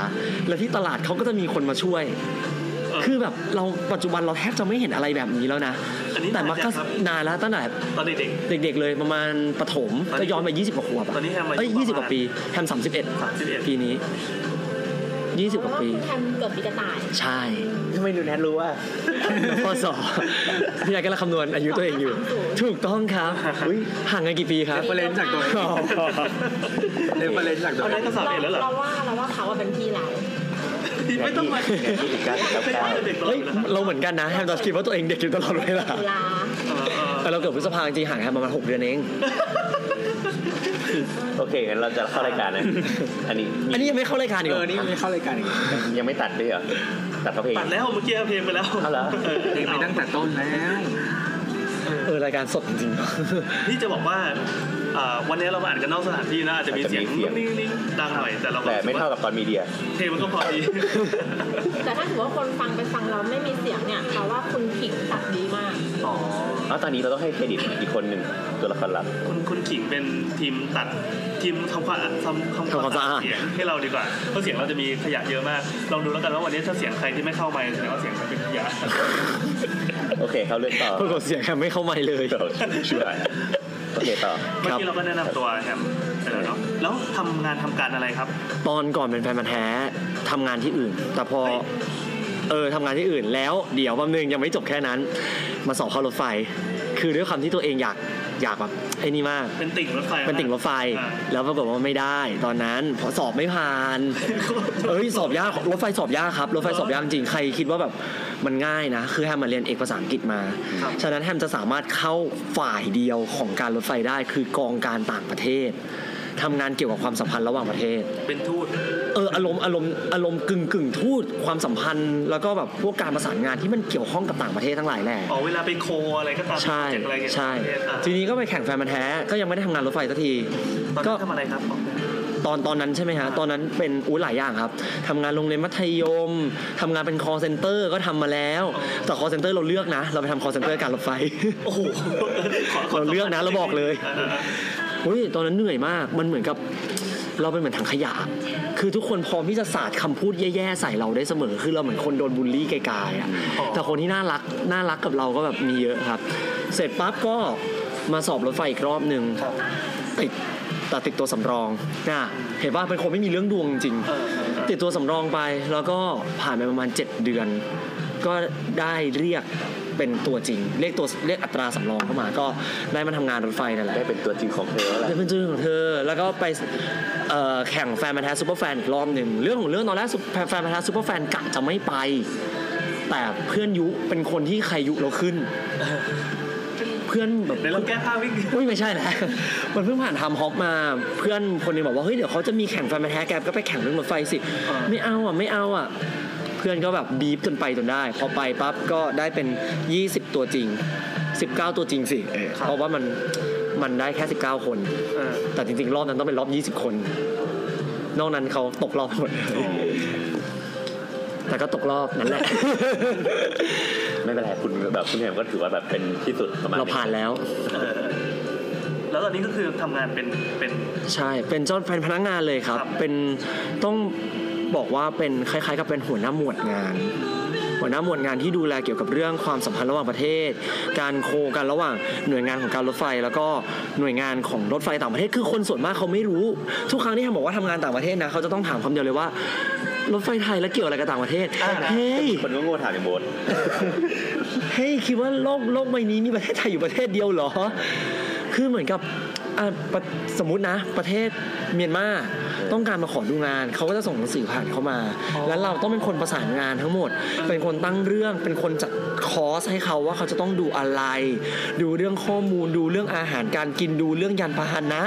[0.48, 2.63] แล้วที่ตลาดเขาก็จะมีคนมาช่วยเออ
[3.06, 5.74] คือแบบเราปัจจุบันเราแทบจะไม่เห็นอะไรแบบนี้แล้วนะ
[6.16, 7.62] อันนี้แต่มันก็นานยังครับนานแล้วตั้งแต่
[7.98, 8.14] ตอนเด็
[8.58, 12.20] กเด็กๆเลยประมาณประถมตอนนี้ก็ย้อนไป20กว่าขวบะตอนนี้แฮมอายุเอ้ยประมาณ20กว่าปี
[12.54, 12.84] แฮม31
[13.32, 13.94] 31ปีนี้
[15.40, 17.42] 20กว่าปีแทนเกิดปีกระต่าย ใช่
[17.96, 18.70] ทำไมดูแนทรู้ว่า
[19.66, 19.86] พศ
[20.86, 22.14] พี่ยายกำลังคำนวณอายุตัวเองอยู่
[22.62, 23.32] ถูกต้องครับ
[23.68, 23.80] อุ๊ย
[24.12, 25.68] ห่างกันกี่ปีครับเรฟเฟรนซ์จากตัวเองอ๋อ
[27.18, 30.06] เรฟเฟรนซ์จากตัวเอาเอได้งก็สามเอ็ดแล้วเหรอเราว่าเราว่าเขาอะเป็นพี่เรา
[31.26, 36.22] ไม่ต้องมาไงที่อีกเก้าสิบเก้าเก้าเด็กๆเฮ้ยเลยนะเราเหมือนกันนะแฮมจะคิดว่าตัวเองเด็กอยู่ตลอดเวลาตุลา
[37.22, 38.98] แต่เราเกิดพฤษภาจริงๆห่างกันประมาณ6เดือนเอง
[41.40, 42.64] โอเคงั้นเราจะเข้ารายการนะ
[43.30, 45.48] อันนี้มีอันนี้ยังไม่เข้ารายการอีกเอเหรออนี่ไม่เข้ารายการอีก
[45.98, 46.62] ยังไม่ตัดด้วยเหรอ
[47.26, 49.06] ตัดเขาเพลงตัดแล้วเมื่อกี้เอาเพลงไปแล้วเอาเหรอ
[49.54, 50.80] เพลงไปตั้งแต่ต้นแล้ว
[52.06, 54.34] เออรายการสดจริงๆนี่จะบอกว่าอ่า
[55.30, 59.62] วันนี้เรามาอ่านกันนอกสถานที่นะอาจจะมีเสียงอาจจะมีเสียงนิ่งๆดังหน่อยแต่เราก็แต่ไม่เท่ากับตอนมีเดีย
[59.96, 60.60] เพลงมันก็พอดี
[61.86, 65.74] แต่ถ้าถือว่าคนฟังไปฟังเราไม่มีเสียงเนี่ยเราว่าคุณขิงตัดดีมาก
[66.06, 66.14] อ๋อ
[66.70, 68.22] แล้วตอนนี้เราต้องให้เครดิตอีกคนหนึ่ง
[68.62, 70.04] ตัวละครหลักคุณคุณขิงเป็น
[70.40, 70.88] ทีมตัด
[71.42, 78.66] ทีมทำความทำทำความสะอาดเสียงให้เราดีกว่าเพราะเสียงเราจะมีขยะเยอะมากลองดูแล้วกันว่าวันนี้ถ้าเสียงใครที่ไม่เข้าไมค์แสดงว่าเสียงเขาเป็นขยะ
[80.22, 82.26] โอเคเขาเลือกต่อปรากฏเสียงแฮมไม่เข้าไม่เลย
[82.90, 83.16] ช่วย
[83.94, 85.80] โอเคต่อ เมื่อกี้เราก็แนะนำตัวแฮม
[86.22, 88.28] ไปแล้วเนาะแล้วทำงานทำการอะไรครับ
[88.68, 89.66] ตอนก่อนเป็นแฟนมาแท้
[90.32, 91.60] ทำงานที่อื่น แต่พอ เฮ้ย
[92.52, 95.00] เออทำงานที่อื่นแล้วเดี๋ยวแป๊บนึงยังไม่จบแค่นั้น
[95.68, 96.24] มาสอบเข้ารถไฟ
[97.00, 97.98] คือด้วยความที่ตัวเองอยาก
[98.44, 100.70] อยากแบบไอ้นี่มาก เป็นติ่งรถไฟเป็นติ่งรถไฟ
[101.00, 104.00] อ่าแล้วปรากฏว่าไม่ได้ตอนนั้นเพราะสอบไม่ผ่าน
[104.90, 107.92] เอ้ยสอบยากรถไฟสอบยากครับรถไฟสอบยากจริงใครคิดว่าแบบ
[108.46, 110.42] มันง่ายนะ คือแฮมมาเรียนเอกภาษาอังกฤษมา
[110.82, 112.14] ครับฉะนั้นแฮมจะสามารถเข้า
[112.58, 115.72] ฝ่ายเดียวของการรถไฟได้คือกองการต่างประเทศ
[116.44, 118.66] ทำงานเกี่ยวกับความสัมพันธ์ระหว่างประเทศ เป็นทูต
[119.16, 125.88] เอออารมณ์อารมณ์อารมณ์กึ่งกึ่งทูตความสัมพันธ์ แล้วก็แบบพวกการประสานงานที่มันเกี่ยวข้องกับต่างประเทศทั้งหลายแหละอ๋อเวลาไปโค
[126.20, 130.32] อะไรก็ตามใช่โปรเจกต์อะไรเกี่ยวกับใช่ประเทศอะทีนี้ก็ไปแข่งแฟนมันธุ์แท้ก็ยังไม่ได้ทำงานรถไฟสักที
[130.96, 131.62] ตอนก็นั้นทำอะไรครับ
[132.46, 134.72] ตอนตอนนั้นใช่ไหมฮะตอนนั้นเป็นอุ้ยหลายอย่างครับ
[135.08, 136.32] ทำงานโรงเรียนมัธยม
[136.82, 138.64] ทำงานเป็น call center ก็ทำมาแล้ว
[139.06, 141.10] แต่ call center เราเลือกนะ เราไปทำ call center การรถไฟ
[141.66, 141.80] โอ้โห
[142.74, 144.28] ขอขเราเลือกนะเราบอกเลยอ่า
[145.06, 146.58] อุ้ยตอนนั้นเหนื่อยมากมันเหมือนกับ
[147.42, 148.14] เราเป็นเหมือนถังขยะ
[148.80, 153.30] คือทุกคนพร้อมที่จะสาดคำพูดแย่ๆใส่เราได้เสมอ คือเราเหมือนคนโดนบูลลี่ไกลๆอะ
[153.74, 156.20] แต่คนที่น่ารัก น่ารักกับเราก็แบบมีเยอะครับ
[156.76, 157.36] เสร็จปั๊บก็
[158.14, 159.54] มาสอบรถไฟอีกรอบหนึ่งครับ
[160.20, 160.32] ติด
[160.90, 161.70] แต่ติดตัวสำรอง
[162.10, 162.22] น่ะ
[162.62, 165.40] เห็นว่าเป็นคนไม่มีเรื่องตัวจริงเออเออเออติดตัวสำรองไป
[165.74, 165.98] แล้วก็
[166.42, 167.48] ผ่านไปประมาณ 7 เดือน
[168.26, 168.34] ก็
[168.80, 169.44] ได้เรียก
[169.98, 172.46] เป็นตัวจริง เรียกตัวเรียกอัตราสำรองเข้ามา ก็
[172.94, 176.46] ได้มาทำงานรถไฟนั่นแหละได้เป็นตัวจริงของเธอแล้วแหละได้เป็นจุดของเธอ แล้วก็ไป
[177.30, 181.94] เอ่อแข่งแฟนพันธุ์แท้ซูเปอร์แฟนอีกรอบหนึ่งเรื่องของเรื่องตอนแรกซูเปอร์แฟนพันธุ์แท้ซูเปอร์แฟนกะจะไม่ไป
[183.10, 185.36] แต่เพื่อนยุเป็นคนที่ใครยุเราขึ้น
[185.80, 189.06] เพื่อนแบบเดี๋ยวเราแก้ผ้าวิ่งอุ้ยไม่ใช่แหละ
[189.76, 190.74] มันเพิ่งผ่านทำฮอปมา
[191.20, 194.38] เพื่อนคนหนึงบอกว่าเฮ้ยเดี๋ยวเขาจะมีแข่งแฟนมาแท้แกก็ไปแข่งเรื่องรถไฟสิ
[194.70, 195.88] อ่าไม่เอาอะไม่เอาอะ
[196.58, 199.48] เพื่อนก็แบบบีบจนไปจนได้ พอไปปั๊บก็ได้เป็น
[199.92, 200.68] 20 ตัวจริง
[201.22, 203.04] 19 ตัวจริงสิเออครับเพราะว่ามัน
[203.82, 204.78] มันได้แค่ 19 คน
[205.16, 206.94] เออแต่จริงๆ รอบนั้นต้องเป็นรอบ 20 คน
[208.20, 209.44] นอกนั้นเขาตกรอบหมดเลย
[211.50, 212.42] แต่ก็ตกรอบนั่นแหละ
[214.26, 217.32] ไม่เป็นไรคุณแบบคุณแฮมก็ถือว่าแบบเป็นที่สุดประมาณเราผ่านแล้ว
[217.74, 218.04] เออ
[219.12, 220.28] แล้วตอนนี้ก็คือทำงานเป็น
[220.60, 220.72] เป็น
[221.14, 223.14] ใช่เป็นเจ้าเป็นพนักงานเลยครับครับ เป็น
[223.84, 223.96] ต้อง
[224.76, 226.94] บอกว่าเป็นคล้ายๆ กับเป็นหัวหน้าหมวดงาน
[227.80, 230.50] หัวหน้าหมวดงานที่ดูแลเกี่ยวกับเรื่องความสัมพันธ์ระหว่างประเทศ
[231.00, 231.94] การโคกันระหว่าง
[232.30, 233.46] หน่วยงานของการรถไฟ แล้วก็
[234.00, 236.46] หน่วยงานของรถไฟต่างประเทศคือคนส่วนมากเขาไม่รู้
[236.92, 239.28] ทุกครั้งที่ทำบอกว่าทำงานต่างประเทศนะเขาจะต้องถามคำเดียวเลยว่า
[240.14, 241.48] รถไฟไทยแล้วเกี่ยวอะไรกับต่างประเทศ
[241.92, 243.22] เฮ้ย คนก็โง่ถามอย่างโบส
[244.74, 247.50] เฮ้ยคิดว่าโลกโลกใบนี้มีประเทศไทยอยู่ประเทศเดียวเหรอ
[248.54, 249.33] คือเหมือนกับอะประ
[250.40, 251.30] สมมุตินะ ประเทศ
[251.76, 252.08] เมียนมา
[252.72, 254.98] ต้องการมาขอดูงาน เขาก็จะส่งหนังสือผ่านเข้ามา
[255.48, 257.10] แล้วเราต้องเป็นคนประสานงานทั้งหมด
[257.48, 258.92] เป็นคนตั้งเรื่องเป็นคนจัด
[259.30, 261.02] คอร์สให้เขาว่าเขาจะต้องดูอะไร
[261.82, 265.02] ดูเรื่องข้อมูลดูเรื่องอาหารการกินดูเรื่องยานพาหนะ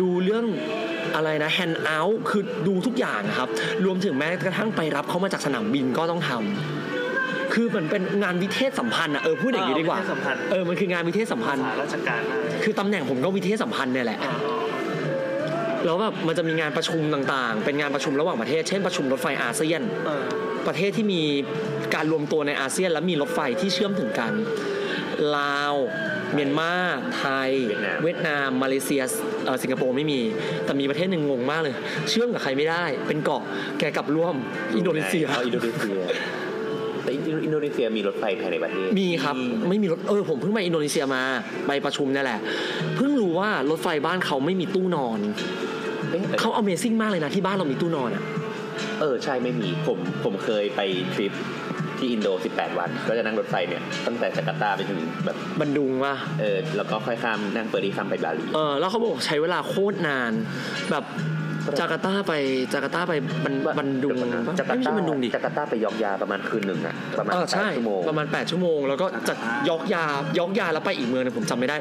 [0.00, 0.44] ดูเรื่อง
[1.16, 3.48] อะไรนะแฮนด์เอาท์คือดูทุกอย่างครับ
[3.84, 6.77] รวมถึงแม้กระทั่งไปรับเขามาจากสนามบินก็ต้องทำ
[7.60, 14.34] คือมันเป็นงานวิเทศสัมพันธ์อะเออพูดอย่างนี้ดีกว่า วิเทศสัมพันธ์ เออมันคืองานวิเทศสัมพันธ์สายราชการมากคือตำแหน่งผมก็วิเทศสัมพันธ์เนี่ยแหละอ๋อ
[15.84, 20.24] แล้วแบบมันจะมีงานประชุมต่างๆ เป็นงานประชุมระหว่างประเทศ เช่นประชุมรถไฟอาเซียน เออ
[20.66, 21.22] ประเทศที่มี
[21.94, 24.32] การรวมตัวในอาเซียน และมีรถไฟที่เชื่อมถึงกัน
[25.36, 25.74] ลาว
[26.34, 26.72] เมียนมา
[27.16, 27.50] ไทย
[28.02, 29.02] เวียดนาม มาเลเซีย
[29.44, 30.20] เอ่อสิงคโปร์ไม่มี
[30.64, 31.74] แต่มีประเทศหนึ่งงงมากเลย
[32.08, 33.42] เชื่อมกับใครไม่ได้ เป็นเกาะ
[33.78, 34.34] แกกลับร่วม
[34.76, 36.47] อินโดนีเซีย เอาอินโดนีเซียแต่
[37.48, 39.36] อินโดนีเซียมีรถไฟภายในประเทศมีครับ
[39.68, 41.22] ไม่มีรถเออผมเพิ่งไปอินโดนีเซียมา
[41.66, 42.40] ไปประชุมเนี่ยแหละ
[42.96, 45.18] เพิ่งรู้ว่ารถไฟบ้านเขาไม่มีตู้นอน
[46.10, 48.22] เอ๊ะแต่เขา Amazing มากเลยนะที่บ้านเรามีตู้นอนอะ
[49.00, 50.80] เออใช่ไม่มีผมผมเคยไป
[51.14, 51.32] ทริป
[51.98, 60.32] ที่อินโด 18 วัน ก็จะนั่งรถไฟเนี่ย ตั้งแต่จาการ์ตาไปถึงแบบบันดุงว่ะเออ แล้วก็ค่อยข้ามนั่งเฟอร์รี่ข้ามไปบาหลีเออ แล้วเขาบอกใช้เวลาโคตรนาน
[60.90, 61.04] แบบ
[61.78, 62.32] จาการ์ตาไป
[62.72, 63.12] จาการ์ตาไป
[63.44, 64.16] บันบันดุง
[64.48, 70.04] ปะจากาไม่ร์ใช่ตาบันดุงดิจาการ์ตาไปยอกยาประมาณคืนหนึ่งอะประมาณเออแปใช่ดชั่วโมงประมาณ8ชั่วโมง แล้วก็จากยอกยา
[70.38, 71.76] ยอกยาแล้วไปอีกเมืองหนึงผมจำไม่ได้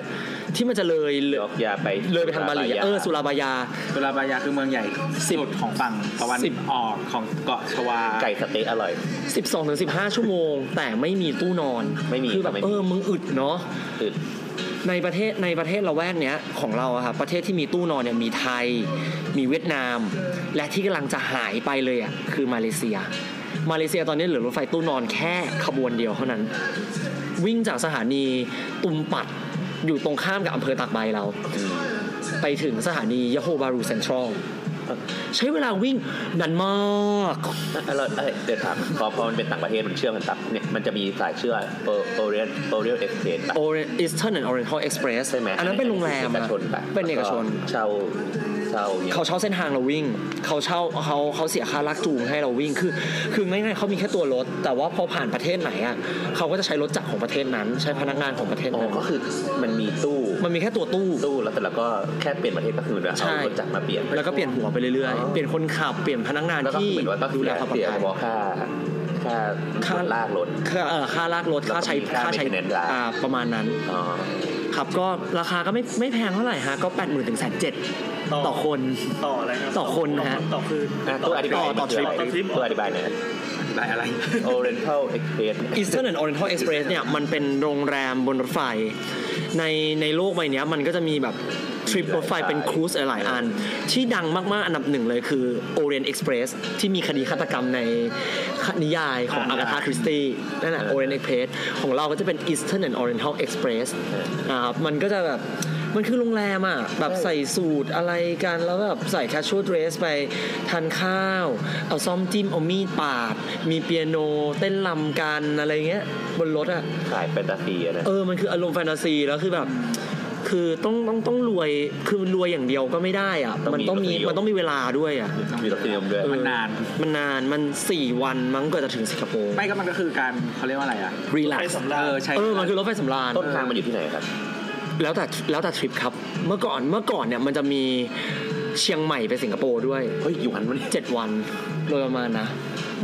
[0.55, 3.51] ที่มันจะเลยเลยยอกยาไปเลยไปทางบาหลีอะเออสุราบายา
[3.93, 4.83] สุราบายาคือเมืองใหญ่
[5.29, 8.91] สิบสุดของฝั่งตะวันสิบออกของเกาะชวาไก่สะเต๊ะอร่อย
[9.31, 13.55] 12ถึง15 ชั่วโมง แต่ไม่มีตู้นอนไม่มีคือแบบไม่มีเออมึงอึดเนาะ
[13.99, 14.11] คือ
[14.89, 18.65] ในประเทศในประเทศละแวกเนี้ยของเราอะครับประเทศที่มีตู้นอนเนี่ยมีไทย
[19.37, 19.97] มีเวียดนาม
[20.55, 22.97] และที่กำลังจะหายไปเลยอะคือมาเลเซีย
[23.71, 26.41] มาเลเซียตอนนี้เหลือรถไฟตู้นอนแค่ขบวนเดียวเท่านั้น
[27.45, 28.25] วิ่งจากสถานี
[28.83, 29.27] ตุมปัด
[29.85, 31.23] อยู่ตรงข้ามกับอำเภอตากใบเรา
[32.41, 34.27] ไปถึงสถานียะโฮบารูเซ็นทรัล
[35.35, 35.95] ใช้เวลาวิ่ง
[36.39, 36.73] นานมา
[37.33, 37.35] ก
[37.89, 41.55] อร่อยเอ้ยเดี๋ยวถามพอพอมันเป็นต่างประเทศมันเชื่อมกันตับเนี่ยมันจะมีสายเชื่อ
[42.15, 47.85] โอเรียนโอเรียนเอ็กซ์เพรส Orient Eastern and Oriental Express ใช่ไหมอันนั้นเป็นโรงแรมเอกอะชนปะเป็นเอกชนเช่า
[48.66, 50.05] เช่าเนี่ยเขาเช่าเส้นทางเราวิ่ง
[50.45, 52.91] เขาเช่าเขาเขาเสียค่าลากจูงให้เราวิ่งคือ
[53.33, 55.95] คือง่ายๆเขามีแค่ตัวรถ แต่ว่าพอผ่านประเทศไหนอะ
[56.37, 59.19] เขาก็จะใช้รถจักรของประเทศนั้น ใช้พนักงานของประเทศอ๋อนั้นก็คือ
[59.63, 61.85] มันมีตู้มันมีแค่ตัวตู้ตู้แล้วแต่ละก็
[62.21, 68.35] แค่เปลี่ยนประเทศก็คือเหมือนว่าใช่เอารถจักรมาเปลี่ยนแล้วก็เปลี่ยนหัวไปเรื่อยอ๋อๆเปลี่ยนคนขับเปลี่ยนพนักงานแล้วก็ที่เหมือนว่าก็ดูเสีแลยความปลอเสียดภัยเฉพาะค่า
[69.25, 69.37] ค่า
[69.85, 74.01] ค่าลากรถค่าเอ่อค่าลากรถค่าใช้แล้วก็มีค่าค่าใช้ maintenance ร้านอ่าประมาณนั้นอ๋อ
[74.77, 75.07] ครับก็
[75.39, 77.73] ราคาก็ไม่ไม่แพงเท่าไหร่ฮะก็แปดหมื่นถึงแสนเจ็ด
[78.47, 78.79] ต่อคน
[79.25, 83.03] ต่ออะไรครับต่อคนนะฮะต่อคืนอะตัวอธิบายต่อต่อคือทริปอะไรต่อทริปตัวอธิบายหน่อย
[83.75, 84.03] ได้อะไร
[84.55, 88.59] Oriental Express Eastern and Oriental Express เนี่ยมันเป็นโรงแรมบนรถไฟ
[89.59, 89.63] ใน
[90.01, 91.35] ในโลกใบเนี้ยมันก็จะมีแบบ
[91.89, 93.43] ทริปรถไฟเป็นครูซหลายๆอัน
[93.91, 95.45] ที่ดังมากๆอันดับหนึ่งเลยคือ
[95.81, 96.47] Orient Express
[96.79, 97.79] ที่มีคดีฆาตกรรมใน
[98.83, 100.23] นิยายของอากาธาคริสตี้
[100.61, 101.47] นั่นแหละ Orient Express
[101.81, 103.87] ของเราก็จะเป็น Eastern and Oriental Express
[104.49, 105.41] นะครับมันก็จะแบบ
[105.95, 108.13] มันคือโรงแรมอะแบบใส่สูทอะไร
[108.45, 110.07] กันแล้วแบบใส่ casual dress ไป
[110.69, 111.47] ทานข้าว
[111.87, 113.35] เอาซ่อมจิ้มเอามีดปาด
[113.69, 114.17] มีเปียโน
[114.59, 116.03] เต้นรำกันอะไรเงี้ย
[116.39, 119.67] บนรถอะขายแฟนตาซีอะนะเออมันคืออารมณ์แฟนตาซีแล้วคือแบบ
[120.49, 121.69] คือต้องต้องต้องรวย
[122.07, 125.29] คือรวยอย่างเดียวก็ไม่ได้อะมันต้องมีมันต้องมีเวลาด้วยอะ
[125.63, 126.67] มีรถนิยมด้วยเออมันนาน
[127.01, 134.23] มันนานมันสี่วันมั้งกว่าจะถึงสิงคโปร์ไม่ก็มันก็คือการเขาเรียกว่าอะไรอะรีแลไปกซ์สำราญเออใช่เออมันคือรถไฟสำราญต้นทางมันอยู่ที่ไหนครับ
[135.01, 136.13] แล้วแต่แล้วแต่ทริปครับ
[136.47, 137.83] เมื่อก่อนเมื่อก่อนเนี่ยมันจะมี
[138.81, 141.29] เชียงใหม่ไปสิงคโปร์ด้วยเฮ้ยอยู่หันมันเจ็ดวัน
[141.89, 142.47] โดยประมาณนะ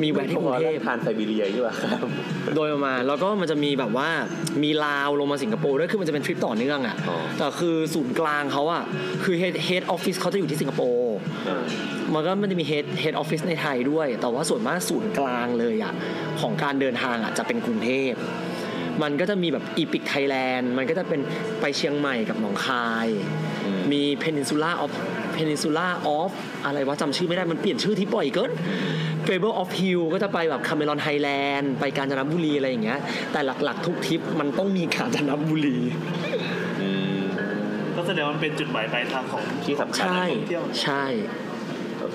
[0.02, 2.08] มีแวะที่กรุงเทพทรานส์ไซบีเรียใช่ป่ะครับ
[2.56, 4.10] โดยประมาณแล้วก็มันจะมีแบบว่า
[4.64, 8.84] มีลาวลงมาสิงคโปร์ด้วยคือมันจะเป็นทริปต่อเนื่องอะอ๋อแต่คือศูนย์กลางเขาอะ
[9.24, 11.64] คือ head head office เขาจะอยู่ที่สิงคโปร์เออ
[12.14, 15.94] มันก็มันจะมี head head office ในไทยด้วย แต่ว่าส่วนมากศูนย์กลางเลยอะ
[16.42, 18.12] ของการเดินทางอะจะเป็นกรุงเทพ
[19.02, 21.22] มันก็จะมีแบบ Epic Thailand มันก็จะเป็น
[21.62, 23.08] ไปเชียงใหม่กับหนองคาย
[23.66, 24.92] อืมมี Peninsula of
[25.38, 25.88] Peninsula
[26.20, 26.32] of
[26.66, 28.52] อะไรวะจำชื่อไม่ได้มันเปลี่ยนชื่อที่บ่อยเกิน
[29.28, 33.00] Fable of Hill ก็จะไปแบบคาเมรอนไฮแลนด์ไปกาญจนบุรีอะไรอย่างเงี้ย
[33.32, 35.78] แต่หลักๆ ทุกทริปมันต้องมีกาญจนบุรี
[36.82, 37.22] อืม
[37.96, 41.04] ก็แสดงว่ามันเป็นจุดหมายปลายทางของที่สำคัญใช่ท่องเที่ยวใช่
[41.43, 41.43] โอ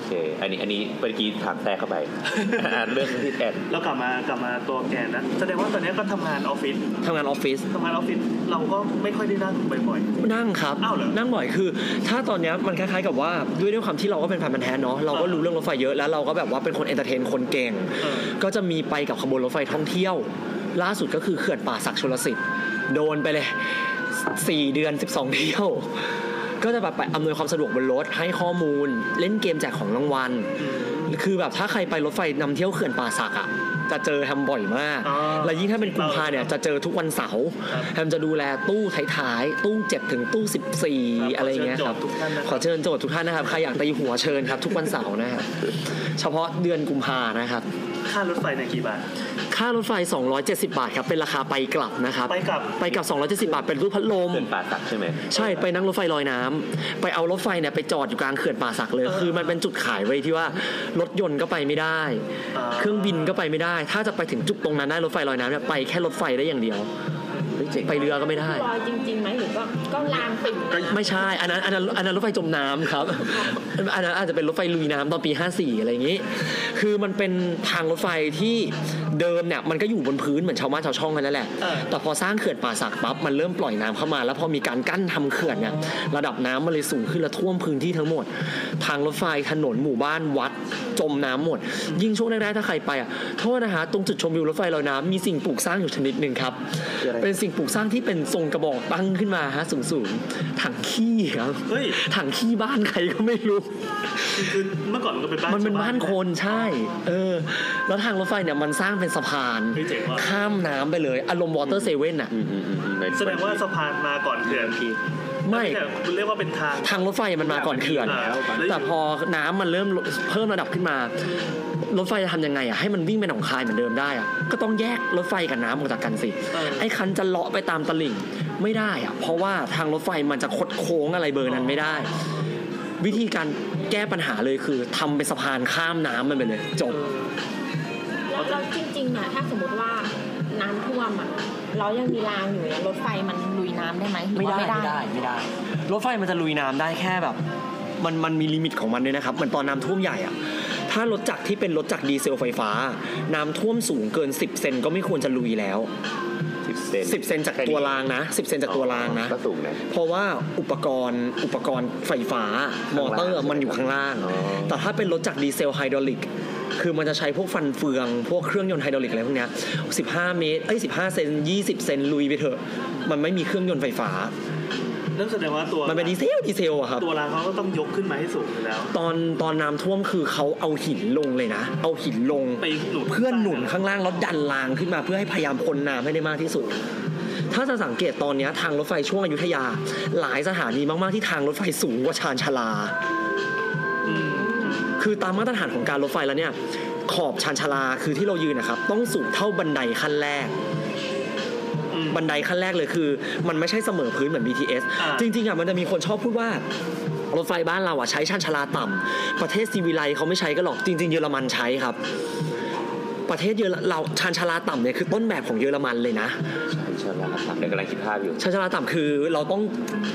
[0.09, 1.95] เค อันนี้อันนี้เมื่อกี้ถามแทรกเข้าไป
[2.75, 8.19] อ่านเรื่องที่แทนแล้วกลับมากลับมาตัวแกนนะแสดงว่าตอนนี้ก็ทำงานออฟฟิศทำงานออฟฟิศทำงานออฟฟิศ
[8.51, 9.99] เราก็ไม่ค่อยได้นั่งบ่อย
[10.33, 11.69] นั่งครับอ้าวเหรอนั่งบ่อยคือ
[12.07, 20.15] ถ้าตอนเนี้ยมันคล้ายๆกับว่าด้วยด้วยความที่เราก็เป็นแฟนพันธุ์แท้เนาะเราก็รู้เรื่องรถไฟเยอะแล้วเราก็แบบว่าเป็นคน entertain คนเก่งๆเออก็จะมีไปกับขบวนรถไฟท่องเที่ยว
[20.83, 22.45] ล่าสุดก็คือเขื่อนป่าศักดิ์ชลสิทธิ์
[22.93, 23.47] โดนไปเลย
[24.09, 25.67] 4เดือน 12 เที่ยว
[26.63, 28.87] ก็จะแบบไปอำนวยความสะดวกบนรถให้ข้อมูล
[29.19, 30.31] เล่นเกมแจกของรางวัล
[31.23, 33.47] คือแบบถ้าใครไปรถไฟนำเที่ยวเขื่อนป่าสักอะ
[33.91, 38.81] จะเจอแฮมบ่อยมากอ๋อแล้วยิ่งถ้าเป็นกุมภาเนี่ยจะเจอทุกวันเสาร์ครับแฮมจะดูแลตู้
[39.17, 40.63] ท้ายๆตู้เจ็ดถึงตู้ครับ
[40.95, 41.95] 14 อะไรอย่างเงี้ยครับ
[42.49, 45.43] ขอเชิญโจทย์ทุกท่านนะครับขอเชิญโจทย์ทุกท่านนะครับใครอยากตีหัวเชิญครับทุกวันเสาร์นะครับ
[46.19, 47.63] เฉพาะเดือนกุมภานะครับ
[48.11, 48.99] ค่ารถไฟในยกี่บาท
[49.57, 49.93] ค่ารถไฟ
[50.35, 60.47] 270 บาทครับ เป็นราคาไปกลับนะครับ ไปกลับ ไปกลับ 270 บาท เป็นรูปพัดลมเขื่อนป่าสักใช่ไหม ใช่ ไปนั่งรถไฟลอยน้ำไปเอารถไฟเนี่ยไปจอดอยู่กลางเขื่อนป่าสักเลยเออคือมันเป็นจุดขายไว้ที่ว่า
[60.99, 62.01] รถยนต์ก็ไปไม่ได้
[62.57, 66.77] อ่าเครื่องบินก็ไปไม่ได้ถ้าจะไปถึงจุดตรงนั้นได้รถไฟลอยน้ำเนี่ยไปแค่รถไฟได้อย่างเดียว
[67.87, 70.55] ไปเรือก็ไม่ได้ลอยจริงๆไหมหรือก็ก็ลามปิ่ม
[70.95, 73.05] ไม่ใช่อันนั้นอันนั้นอันนั้นรถไฟจมน้ำครับ
[73.95, 76.17] อันนั้นอาจจะเป็นรถไฟลุยน้ำตอนปี 54 อะไรอย่างนี้
[76.79, 77.31] คือมันเป็น
[77.71, 78.07] ทางรถไฟ
[78.39, 78.55] ที่
[79.19, 85.73] เดิมเนี่ยมันก็อยู่บนพื้นเหมือนชาวบ้านชาวช่องกันนั่นแหละเออแต่พอสร้างเขื่อนป่าสักปั๊บมันเริ่มปล่อยน้ำเข้ามา แล้วพอมีการกั้นทำเขื่อนเนี่ย
[86.15, 88.23] ระดับน้ำมันเลยสูงขึ้นและท่วมพื้นที่ทั้งหมด
[88.85, 90.51] ทางรถไฟถนนหมู่บ้านวัด
[90.99, 91.59] จมน้ำหมด
[92.01, 96.53] ยิ่งช่วงแรกๆถ้าใครไปอะโทษนะฮะตรงจุดชมวิวรถไฟลอยน้ำมีสิ่งปลูกสร้างอยู่ชนิดหนึ่งครับ
[97.01, 103.59] คืออะไรเป็นสิ่งปลูกสร้างที่เป็นทรงกระบอกตั้งขึ้นมาฮะสูงๆถังขี้ครับเฮ้ยถังขี้บ้านใครก็ไม่รู้
[104.53, 106.63] คือเมื่อก่อนมันก็เป็นบ้านมันเป็นชวบ้านคนใช่
[107.07, 107.33] เออ
[107.87, 114.67] แล้วทางรถไฟเนี่ยมันสร้างเป็นสะพานเฮ้ยเจ๋งว่ะข้ามน้ำไปเลย อารมณ์วอเตอร์เซเว่นอะอืมอืมอืมอืมในแสดงว่าสะพานมาก่อนเขื่อน
[115.51, 118.23] ไม่แต่คุณเรียกว่าเป็นทาง ทางรถไฟมันมาก่อนเขื่อนอ่า
[118.69, 118.99] แต่พอ
[119.35, 120.97] น้ำมันเริ่มลดเพิ่มระดับขึ้นมา
[121.97, 128.13] รถไฟจะทำยังไงอะให้มันวิ่งไปหนองคายเหมือนเดิมได้อะก็ต้องแยกรถไฟกับน้ำออกจากกันสิเออไอ้คันจะเลาะไปตามตลิ่ง
[128.63, 131.93] ไม่ได้อะเพราะว่าทางรถไฟมันจะคดโค้งอะไรเบอร์นั้นไม่ได้
[133.05, 133.47] วิธีการ
[133.91, 136.93] แก้ปัญหาเลยคือทำเป็นสะพานข้ามน้ำมันไปเลย จบ
[138.31, 139.91] แล้วแล้วจริงๆอะถ้าสมมติว่า
[140.61, 141.29] น้ำท่วมอะ
[141.79, 145.37] เรายังมีรางอยู่เนี่ยรถไฟมันลุยน้ำได้ไหมหรือไม่ว่าได้ไม่ได้ ไม่ได้
[145.91, 147.35] รถไฟมันจะลุยน้ำได้แค่แบบ
[148.05, 150.33] มันมันมี limit ของมันด้วยนะครับเหมือนตอนน้ำท่วมใหญ่อะ
[150.91, 152.69] ถ้ารถจักรที่เป็นรถจักรดีเซลไฟฟ้า
[153.35, 155.79] น้ำท่วมสูงเกิน 10 เซนก็ไม่ควรจะลุยแล้ว
[156.69, 160.23] สิบเซน10 เซนจากตัวรางนะ 10 เซนจากตัวรางนะ ก็สูงนะ เพราะว่า
[160.59, 162.43] อุปกรณ์อุปกรณ์ไฟฟ้า
[162.97, 164.35] มอเตอร์ข้างล่างมันอยู่ข้างล่าง อ๋อ
[164.67, 166.21] แต่ถ้าเป็นรถจักรดีเซลไฮดรอลิก
[166.81, 169.49] คือมันจะใช้พวกฟันเฟือง พวกเครื่องยนต์ไฮดรอลิกอะไรพวกเนี้ย
[169.93, 171.27] 15 เมตร เอ้ย 15 เซน
[171.59, 172.57] 20 เซนลุยไปเถอะ
[173.11, 174.09] มันไม่มีเครื่องยนต์ไฟฟ้า
[175.19, 186.63] นั่นแสดงว่าตัวมันเป็นดีเซลดีเซลอะครับตัวรางเขาก็ต้องยกขึ้นมาให้สูงอยู่แล้ว ตอนตอนน้ำท่วมคือเขาเอาหินลงเลยนะ เอาหินลงไปหนุนเพื่อหนุนข้างล่างแล้วดันรางขึ้นมาเพื่อให้พยายามพ้นน้ำให้ได้มากที่สุด
[187.53, 189.63] ถ้าจะสังเกตตอนเนี้ยทางรถไฟช่วงอยุธยา
[190.19, 192.69] หลายสถานีมากๆที่ทางรถไฟสูงกว่าชานชาลา
[194.07, 194.29] อืม
[195.03, 196.51] คือตามมาตรฐานของการรถไฟแล้วเนี่ย
[197.13, 200.68] ขอบชานชาลาคือที่เรายืนนะครับ ต้องสูงเท่าบันไดขั้นแรกอืม
[202.15, 203.09] บันไดขั้นแรกเลยคือ
[203.47, 206.49] มันไม่ใช่เสมอพื้นเหมือน BTS อ่าจริงๆอะมันจะมีคนชอบพูดว่า
[207.37, 211.95] รถไฟบ้านเราอะใช้ชานชาลาต่ำประเทศซีวิไลเขาไม่ใช้กันหรอกจริง ๆ เยอรมันใช้ครับ
[213.29, 216.27] ประเทศเยอรเราชานชาลาต่ำเนี่ยคือต้นแบบของเยอรมันเลยนะ
[216.99, 219.61] ใช่แล้วครับเดี๋ยวกำลังคิดภาพอยู่ชานชาลาต่ำคือเราต้อง